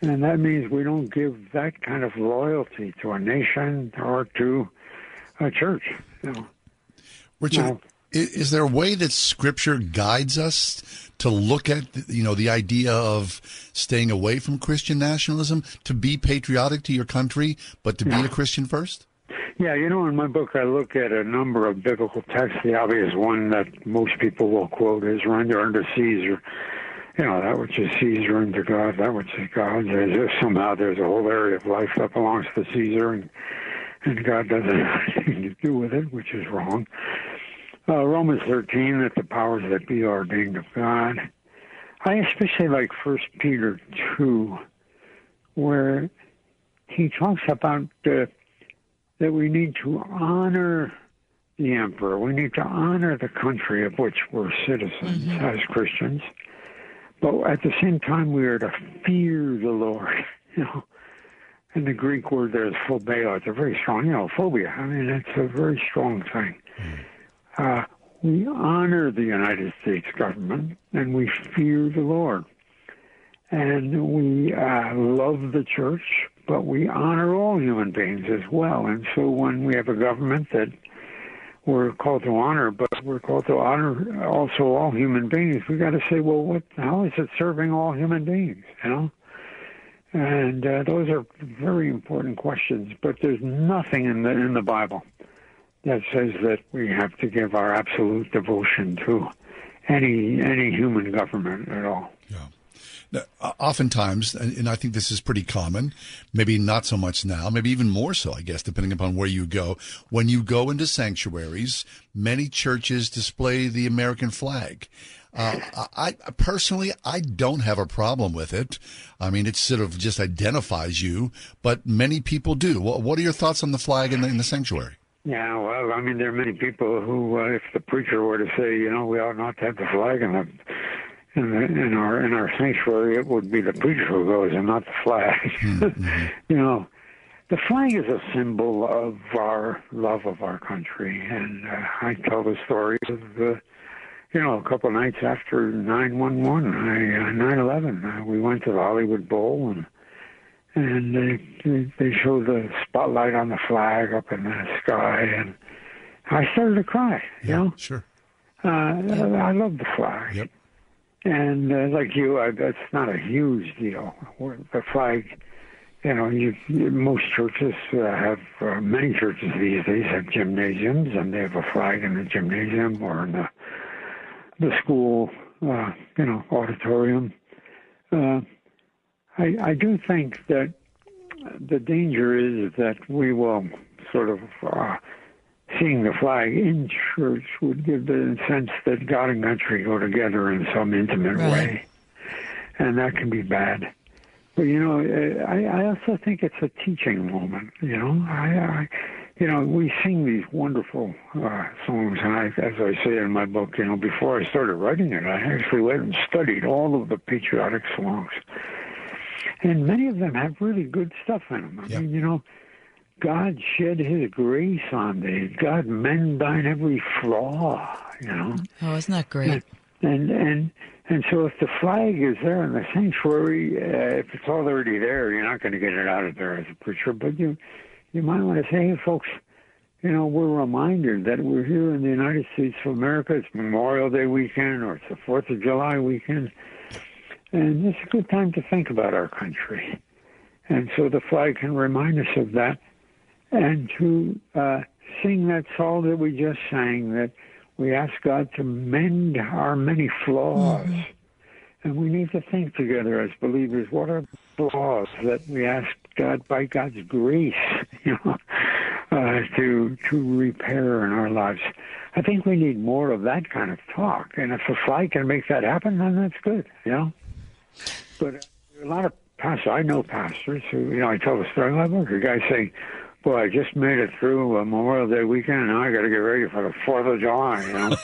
And 0.00 0.22
that 0.22 0.38
means 0.38 0.70
we 0.70 0.84
don't 0.84 1.12
give 1.12 1.52
that 1.52 1.82
kind 1.82 2.04
of 2.04 2.16
loyalty 2.16 2.94
to 3.02 3.10
a 3.10 3.18
nation 3.18 3.92
or 3.98 4.26
to 4.38 4.68
a 5.40 5.50
church. 5.50 5.82
You 6.22 6.32
know. 6.32 6.46
Richard, 7.40 7.62
now, 7.62 7.80
is 8.12 8.52
there 8.52 8.62
a 8.62 8.68
way 8.68 8.94
that 8.94 9.10
Scripture 9.10 9.78
guides 9.78 10.38
us 10.38 11.10
to 11.18 11.28
look 11.28 11.68
at, 11.68 11.84
you 12.08 12.22
know, 12.22 12.34
the 12.34 12.48
idea 12.48 12.92
of 12.92 13.40
staying 13.72 14.10
away 14.10 14.38
from 14.38 14.58
Christian 14.58 14.98
nationalism, 14.98 15.64
to 15.84 15.94
be 15.94 16.16
patriotic 16.16 16.84
to 16.84 16.92
your 16.92 17.04
country, 17.04 17.58
but 17.82 17.98
to 17.98 18.04
be 18.04 18.20
a 18.20 18.28
Christian 18.28 18.66
first? 18.66 19.06
Yeah, 19.58 19.74
you 19.74 19.88
know, 19.88 20.06
in 20.06 20.16
my 20.16 20.26
book, 20.26 20.50
I 20.54 20.62
look 20.62 20.96
at 20.96 21.12
a 21.12 21.22
number 21.24 21.66
of 21.66 21.82
biblical 21.82 22.22
texts. 22.22 22.58
The 22.64 22.74
obvious 22.74 23.14
one 23.14 23.50
that 23.50 23.86
most 23.86 24.18
people 24.18 24.50
will 24.50 24.68
quote 24.68 25.04
is 25.04 25.20
render 25.26 25.60
unto 25.60 25.82
Caesar, 25.94 26.42
you 27.18 27.24
know, 27.24 27.40
that 27.40 27.58
which 27.58 27.78
is 27.78 27.90
Caesar 28.00 28.38
unto 28.38 28.64
God, 28.64 28.96
that 28.98 29.12
which 29.12 29.28
is 29.38 29.48
God's. 29.54 29.88
As 29.88 30.10
if 30.10 30.30
somehow 30.40 30.74
there's 30.74 30.98
a 30.98 31.04
whole 31.04 31.28
area 31.28 31.56
of 31.56 31.66
life 31.66 31.90
that 31.96 32.12
belongs 32.12 32.46
to 32.54 32.64
Caesar 32.72 33.12
and, 33.12 33.30
and 34.04 34.24
God 34.24 34.48
doesn't 34.48 34.68
have 34.84 35.00
anything 35.16 35.42
to 35.42 35.54
do 35.62 35.74
with 35.74 35.92
it, 35.92 36.12
which 36.12 36.32
is 36.32 36.46
wrong. 36.48 36.86
Uh, 37.88 38.04
Romans 38.04 38.40
13, 38.48 39.00
that 39.00 39.12
the 39.16 39.24
powers 39.24 39.64
that 39.70 39.86
be 39.86 40.02
are 40.02 40.18
ordained 40.18 40.56
of 40.56 40.64
God. 40.74 41.16
I 42.04 42.14
especially 42.14 42.68
like 42.68 42.90
First 43.04 43.24
Peter 43.40 43.78
2, 44.16 44.56
where 45.54 46.08
he 46.88 47.10
talks 47.10 47.42
about 47.48 47.82
uh, 48.06 48.26
that 49.20 49.32
we 49.32 49.48
need 49.48 49.76
to 49.84 50.02
honor 50.10 50.92
the 51.58 51.74
emperor. 51.74 52.18
We 52.18 52.32
need 52.32 52.54
to 52.54 52.62
honor 52.62 53.16
the 53.16 53.28
country 53.28 53.84
of 53.84 53.98
which 53.98 54.16
we're 54.32 54.50
citizens 54.66 55.28
as 55.40 55.60
Christians. 55.68 56.22
But 57.20 57.42
at 57.42 57.62
the 57.62 57.72
same 57.80 58.00
time, 58.00 58.32
we 58.32 58.46
are 58.46 58.58
to 58.58 58.72
fear 59.06 59.56
the 59.56 59.70
Lord. 59.70 60.24
You 60.56 60.64
know, 60.64 60.82
and 61.74 61.86
the 61.86 61.92
Greek 61.92 62.32
word 62.32 62.52
there 62.52 62.66
is 62.66 62.74
phobeo. 62.88 63.36
It's 63.36 63.46
a 63.46 63.52
very 63.52 63.78
strong, 63.80 64.06
you 64.06 64.10
know, 64.10 64.28
phobia. 64.36 64.70
I 64.70 64.84
mean, 64.84 65.08
it's 65.08 65.28
a 65.36 65.46
very 65.46 65.80
strong 65.88 66.24
thing. 66.32 66.60
Uh, 67.56 67.84
we 68.22 68.48
honor 68.48 69.12
the 69.12 69.22
United 69.22 69.72
States 69.82 70.06
government 70.18 70.76
and 70.92 71.14
we 71.14 71.30
fear 71.54 71.88
the 71.88 72.00
Lord. 72.00 72.44
And 73.52 74.12
we 74.12 74.52
uh, 74.52 74.94
love 74.94 75.52
the 75.52 75.64
church, 75.64 76.02
but 76.50 76.66
we 76.66 76.88
honor 76.88 77.32
all 77.32 77.60
human 77.60 77.92
beings 77.92 78.26
as 78.28 78.50
well. 78.50 78.86
And 78.86 79.06
so 79.14 79.30
when 79.30 79.62
we 79.64 79.76
have 79.76 79.88
a 79.88 79.94
government 79.94 80.48
that 80.52 80.66
we're 81.64 81.92
called 81.92 82.24
to 82.24 82.36
honor, 82.36 82.72
but 82.72 83.04
we're 83.04 83.20
called 83.20 83.46
to 83.46 83.58
honor 83.58 84.26
also 84.26 84.74
all 84.74 84.90
human 84.90 85.28
beings, 85.28 85.62
we 85.68 85.76
got 85.76 85.90
to 85.90 86.00
say, 86.10 86.18
well, 86.18 86.42
what? 86.42 86.64
How 86.76 87.04
is 87.04 87.12
it 87.16 87.28
serving 87.38 87.72
all 87.72 87.92
human 87.92 88.24
beings? 88.24 88.64
You 88.82 88.90
know. 88.90 89.10
And 90.12 90.66
uh, 90.66 90.82
those 90.82 91.08
are 91.08 91.24
very 91.40 91.88
important 91.88 92.36
questions, 92.36 92.94
but 93.00 93.20
there's 93.22 93.40
nothing 93.40 94.06
in 94.06 94.24
the 94.24 94.30
in 94.30 94.54
the 94.54 94.62
Bible 94.62 95.04
that 95.84 96.00
says 96.12 96.32
that 96.42 96.58
we 96.72 96.88
have 96.88 97.16
to 97.18 97.28
give 97.28 97.54
our 97.54 97.72
absolute 97.72 98.32
devotion 98.32 98.96
to 99.06 99.28
any 99.86 100.42
any 100.42 100.72
human 100.72 101.12
government 101.12 101.68
at 101.68 101.84
all. 101.84 102.10
Now, 103.12 103.22
oftentimes, 103.40 104.34
and, 104.34 104.68
I 104.68 104.76
think 104.76 104.94
this 104.94 105.10
is 105.10 105.20
pretty 105.20 105.42
common, 105.42 105.92
maybe 106.32 106.58
not 106.58 106.86
so 106.86 106.96
much 106.96 107.24
now, 107.24 107.50
maybe 107.50 107.70
even 107.70 107.88
more 107.88 108.14
so, 108.14 108.32
I 108.32 108.42
guess, 108.42 108.62
depending 108.62 108.92
upon 108.92 109.16
where 109.16 109.26
you 109.26 109.46
go. 109.46 109.76
When 110.10 110.28
you 110.28 110.44
go 110.44 110.70
into 110.70 110.86
sanctuaries, 110.86 111.84
many 112.14 112.48
churches 112.48 113.10
display 113.10 113.66
the 113.66 113.86
American 113.86 114.30
flag. 114.30 114.88
Uh, 115.32 115.58
I, 115.96 116.12
personally, 116.36 116.92
I 117.04 117.20
don't 117.20 117.60
have 117.60 117.78
a 117.78 117.86
problem 117.86 118.32
with 118.32 118.52
it. 118.52 118.78
I 119.20 119.30
mean, 119.30 119.46
it 119.46 119.56
sort 119.56 119.80
of 119.80 119.96
just 119.98 120.18
identifies 120.18 121.02
you, 121.02 121.30
but 121.62 121.86
many 121.86 122.20
people 122.20 122.54
do. 122.54 122.80
What, 122.80 123.02
what 123.02 123.18
are 123.18 123.22
your 123.22 123.32
thoughts 123.32 123.62
on 123.62 123.72
the 123.72 123.78
flag 123.78 124.12
in 124.12 124.22
the, 124.22 124.28
in 124.28 124.38
the 124.38 124.44
sanctuary? 124.44 124.96
Yeah, 125.24 125.58
well, 125.58 125.92
I 125.92 126.00
mean, 126.00 126.18
there 126.18 126.30
are 126.30 126.32
many 126.32 126.52
people 126.54 127.00
who, 127.02 127.38
uh, 127.38 127.44
if 127.50 127.62
the 127.74 127.80
preacher 127.80 128.22
were 128.22 128.38
to 128.38 128.46
say, 128.56 128.76
you 128.78 128.90
know, 128.90 129.04
we 129.04 129.20
ought 129.20 129.36
not 129.36 129.56
to 129.58 129.66
have 129.66 129.76
the 129.76 129.86
flag 129.92 130.22
in 130.22 130.32
the 130.32 130.48
in, 131.34 131.50
the, 131.50 131.62
in 131.64 131.94
our 131.94 132.24
in 132.24 132.32
our 132.32 132.50
sanctuary, 132.58 133.16
it 133.16 133.26
would 133.26 133.50
be 133.50 133.60
the 133.60 133.72
preacher 133.72 134.06
who 134.06 134.26
goes 134.26 134.52
and 134.52 134.66
not 134.66 134.84
the 134.84 134.92
flag. 135.04 135.38
you 136.48 136.56
know, 136.56 136.86
the 137.48 137.58
flag 137.68 137.94
is 137.94 138.06
a 138.06 138.20
symbol 138.34 138.84
of 138.84 139.18
our 139.38 139.82
love 139.92 140.26
of 140.26 140.42
our 140.42 140.58
country, 140.58 141.20
and 141.20 141.66
uh, 141.68 141.82
I 142.02 142.14
tell 142.28 142.42
the 142.42 142.56
story 142.64 142.98
of 143.08 143.20
the. 143.36 143.60
You 144.32 144.40
know, 144.40 144.58
a 144.58 144.62
couple 144.62 144.88
of 144.88 144.94
nights 144.94 145.16
after 145.24 145.72
911, 145.72 146.72
I, 146.72 147.16
uh, 147.16 147.32
9/11, 147.32 148.20
uh, 148.20 148.24
we 148.24 148.40
went 148.40 148.62
to 148.62 148.70
the 148.70 148.78
Hollywood 148.78 149.28
Bowl 149.28 149.70
and 149.70 149.84
and 150.74 151.16
they 151.16 151.92
they 151.98 152.12
showed 152.22 152.46
the 152.46 152.68
spotlight 152.86 153.34
on 153.34 153.48
the 153.48 153.58
flag 153.66 154.14
up 154.14 154.30
in 154.30 154.44
the 154.44 154.66
sky, 154.82 155.22
and 155.22 155.54
I 156.30 156.44
started 156.52 156.76
to 156.76 156.84
cry. 156.84 157.22
You 157.42 157.56
know, 157.56 157.74
sure. 157.76 158.04
Uh, 158.62 158.68
I 158.68 159.52
love 159.52 159.78
the 159.78 159.86
flag. 159.96 160.36
Yep. 160.36 160.50
And 161.24 161.72
uh, 161.72 161.96
like 161.96 162.16
you, 162.16 162.40
I, 162.40 162.50
that's 162.50 162.78
not 162.92 163.08
a 163.08 163.18
huge 163.18 163.76
deal. 163.78 164.14
The 164.38 164.82
flag, 164.92 165.24
you 166.02 166.14
know, 166.14 166.28
you, 166.28 166.54
you 166.68 166.90
most 166.90 167.24
churches 167.36 167.74
uh, 167.92 167.98
have 167.98 168.38
uh, 168.60 168.80
many 168.80 169.12
churches 169.12 169.50
these 169.58 169.84
days 169.84 170.04
have 170.06 170.30
gymnasiums, 170.30 171.14
and 171.14 171.34
they 171.34 171.38
have 171.38 171.56
a 171.56 171.64
flag 171.72 172.02
in 172.02 172.14
the 172.14 172.24
gymnasium 172.24 173.02
or 173.02 173.24
in 173.24 173.32
the 173.32 173.48
the 174.60 174.70
school, 174.82 175.30
uh, 175.62 175.90
you 176.18 176.26
know, 176.26 176.44
auditorium. 176.50 177.32
Uh, 178.12 178.40
I, 179.38 179.56
I 179.62 179.74
do 179.74 179.98
think 180.06 180.46
that 180.48 180.74
the 181.58 181.78
danger 181.78 182.36
is 182.36 182.72
that 182.76 182.96
we 183.08 183.32
will 183.32 183.66
sort 184.12 184.28
of 184.28 184.40
uh, 184.62 184.96
seeing 185.78 186.02
the 186.02 186.12
flag 186.12 186.56
in 186.56 186.88
church 187.14 187.44
would 187.60 187.84
give 187.84 188.06
the 188.06 188.36
sense 188.48 188.70
that 188.86 189.06
God 189.06 189.30
and 189.30 189.42
country 189.42 189.84
go 189.84 189.98
together 189.98 190.50
in 190.50 190.66
some 190.74 190.94
intimate 190.94 191.38
way, 191.38 191.84
and 192.78 192.98
that 192.98 193.16
can 193.16 193.30
be 193.30 193.42
bad. 193.42 193.92
But 194.56 194.62
you 194.62 194.80
know, 194.80 195.00
I, 195.46 195.64
I 195.64 195.86
also 195.86 196.18
think 196.22 196.42
it's 196.42 196.54
a 196.60 196.68
teaching 196.84 197.30
moment. 197.30 197.70
You 197.80 197.96
know, 197.96 198.26
I, 198.28 198.48
I 198.58 198.88
you 199.40 199.46
know, 199.46 199.64
we 199.64 199.90
sing 200.04 200.26
these 200.26 200.44
wonderful 200.52 201.14
uh, 201.34 201.64
songs, 201.86 202.18
and 202.22 202.32
I, 202.34 202.46
as 202.58 202.74
I 202.78 203.02
say 203.02 203.16
in 203.16 203.30
my 203.30 203.46
book, 203.46 203.78
you 203.78 203.86
know, 203.86 203.96
before 203.96 204.38
I 204.38 204.44
started 204.44 204.74
writing 204.74 205.14
it, 205.14 205.24
I 205.24 205.40
actually 205.40 205.80
went 205.80 206.02
and 206.02 206.16
studied 206.28 206.66
all 206.66 207.00
of 207.00 207.08
the 207.08 207.16
patriotic 207.16 207.82
songs, 207.96 208.28
and 209.62 209.86
many 209.86 210.08
of 210.08 210.18
them 210.18 210.34
have 210.34 210.56
really 210.60 210.84
good 210.84 211.12
stuff 211.24 211.42
in 211.48 211.62
them. 211.62 211.80
I 211.82 211.88
mean, 211.88 212.12
you 212.12 212.20
know, 212.20 212.42
God 213.20 213.60
shed 213.76 213.98
His 213.98 214.30
grace 214.30 214.80
on 214.92 215.20
thee. 215.20 215.54
God 215.60 215.86
mend 215.86 216.40
thine 216.40 216.66
every 216.66 217.02
flaw. 217.20 217.96
You 218.20 218.28
know. 218.28 218.56
Oh, 218.82 218.96
isn't 218.96 219.12
that 219.12 219.30
great? 219.30 219.62
And 220.02 220.30
and 220.30 220.70
and 221.08 221.24
so 221.30 221.46
if 221.46 221.52
the 221.60 221.68
flag 221.80 222.22
is 222.22 222.36
there 222.42 222.62
in 222.62 222.72
the 222.72 222.84
sanctuary, 222.94 223.76
uh, 223.76 224.18
if 224.18 224.26
it's 224.32 224.48
already 224.48 224.98
there, 224.98 225.32
you're 225.32 225.44
not 225.44 225.60
going 225.60 225.72
to 225.72 225.78
get 225.78 225.92
it 225.92 226.06
out 226.06 226.24
of 226.24 226.36
there 226.36 226.56
as 226.56 226.66
a 226.70 226.84
preacher. 226.84 227.12
But 227.12 227.38
you 227.38 227.56
you 228.12 228.22
might 228.22 228.42
want 228.42 228.64
to 228.64 228.70
say, 228.70 228.88
hey, 228.88 229.00
folks, 229.04 229.28
you 230.02 230.10
know, 230.10 230.26
we're 230.26 230.48
reminded 230.48 231.24
that 231.26 231.40
we're 231.40 231.64
here 231.64 231.94
in 231.94 232.02
the 232.02 232.08
United 232.08 232.46
States 232.54 232.76
of 232.84 232.92
America. 232.92 233.34
It's 233.34 233.48
Memorial 233.52 234.08
Day 234.08 234.26
weekend, 234.26 234.82
or 234.82 234.96
it's 234.96 235.04
the 235.10 235.16
Fourth 235.26 235.50
of 235.50 235.62
July 235.62 235.98
weekend, 235.98 236.50
and 237.52 237.84
it's 237.86 237.98
a 238.02 238.08
good 238.08 238.28
time 238.30 238.52
to 238.52 238.62
think 238.70 238.88
about 238.88 239.12
our 239.12 239.28
country. 239.28 240.00
And 240.68 240.90
so 240.96 241.08
the 241.08 241.20
flag 241.28 241.56
can 241.56 241.74
remind 241.74 242.18
us 242.18 242.28
of 242.36 242.52
that, 242.52 242.78
and 243.50 243.90
to 243.98 244.40
uh, 244.54 244.82
sing 245.22 245.48
that 245.48 245.64
song 245.76 246.08
that 246.08 246.18
we 246.18 246.36
just 246.36 246.60
sang 246.70 247.12
that 247.14 247.30
we 247.76 247.94
ask 247.94 248.12
God 248.22 248.48
to 248.56 248.64
mend 248.64 249.38
our 249.38 249.74
many 249.74 250.10
flaws. 250.24 250.88
And 251.82 251.96
we 251.96 252.10
need 252.10 252.30
to 252.32 252.42
think 252.42 252.74
together 252.76 253.20
as 253.20 253.30
believers 253.40 253.90
what 253.90 254.10
are 254.10 254.20
the 254.56 254.70
flaws 254.70 255.08
that 255.24 255.48
we 255.48 255.66
ask 255.66 255.88
God 256.14 256.46
by 256.46 256.66
God's 256.66 257.00
grace, 257.08 257.54
you 258.04 258.18
know, 258.24 258.36
uh, 259.10 259.40
to 259.56 259.96
to 260.10 260.36
repair 260.36 261.06
in 261.06 261.12
our 261.12 261.30
lives. 261.30 261.60
I 262.16 262.22
think 262.22 262.44
we 262.44 262.56
need 262.56 262.78
more 262.78 263.12
of 263.12 263.22
that 263.22 263.48
kind 263.48 263.70
of 263.70 263.78
talk. 263.94 264.36
And 264.36 264.52
if 264.52 264.60
a 264.68 264.74
flag 264.84 265.12
can 265.12 265.26
make 265.26 265.48
that 265.48 265.62
happen, 265.62 265.98
then 265.98 266.16
that's 266.16 266.40
good, 266.42 266.66
you 266.84 266.92
know. 266.92 267.12
But 268.18 268.34
uh, 268.34 268.84
a 268.84 268.86
lot 268.86 269.04
of 269.06 269.12
pastors, 269.38 269.72
I 269.72 269.82
know 269.82 270.02
pastors 270.02 270.62
who, 270.70 270.78
you 270.90 271.00
know, 271.00 271.08
I 271.08 271.16
tell 271.16 271.38
the 271.38 271.50
story 271.52 271.72
my 271.72 271.86
book. 271.86 272.10
A 272.10 272.18
guy 272.18 272.40
saying, 272.48 272.72
"Boy, 273.22 273.42
I 273.42 273.48
just 273.48 273.76
made 273.76 273.98
it 273.98 274.10
through 274.18 274.52
Memorial 274.52 275.08
Day 275.08 275.24
weekend, 275.24 275.58
and 275.60 275.68
now 275.68 275.82
I 275.82 275.92
got 275.92 276.02
to 276.02 276.08
get 276.08 276.16
ready 276.16 276.48
for 276.48 276.62
the 276.62 276.74
Fourth 276.84 277.06
of 277.06 277.20
July." 277.20 277.64
You 277.66 277.72
know, 277.72 277.96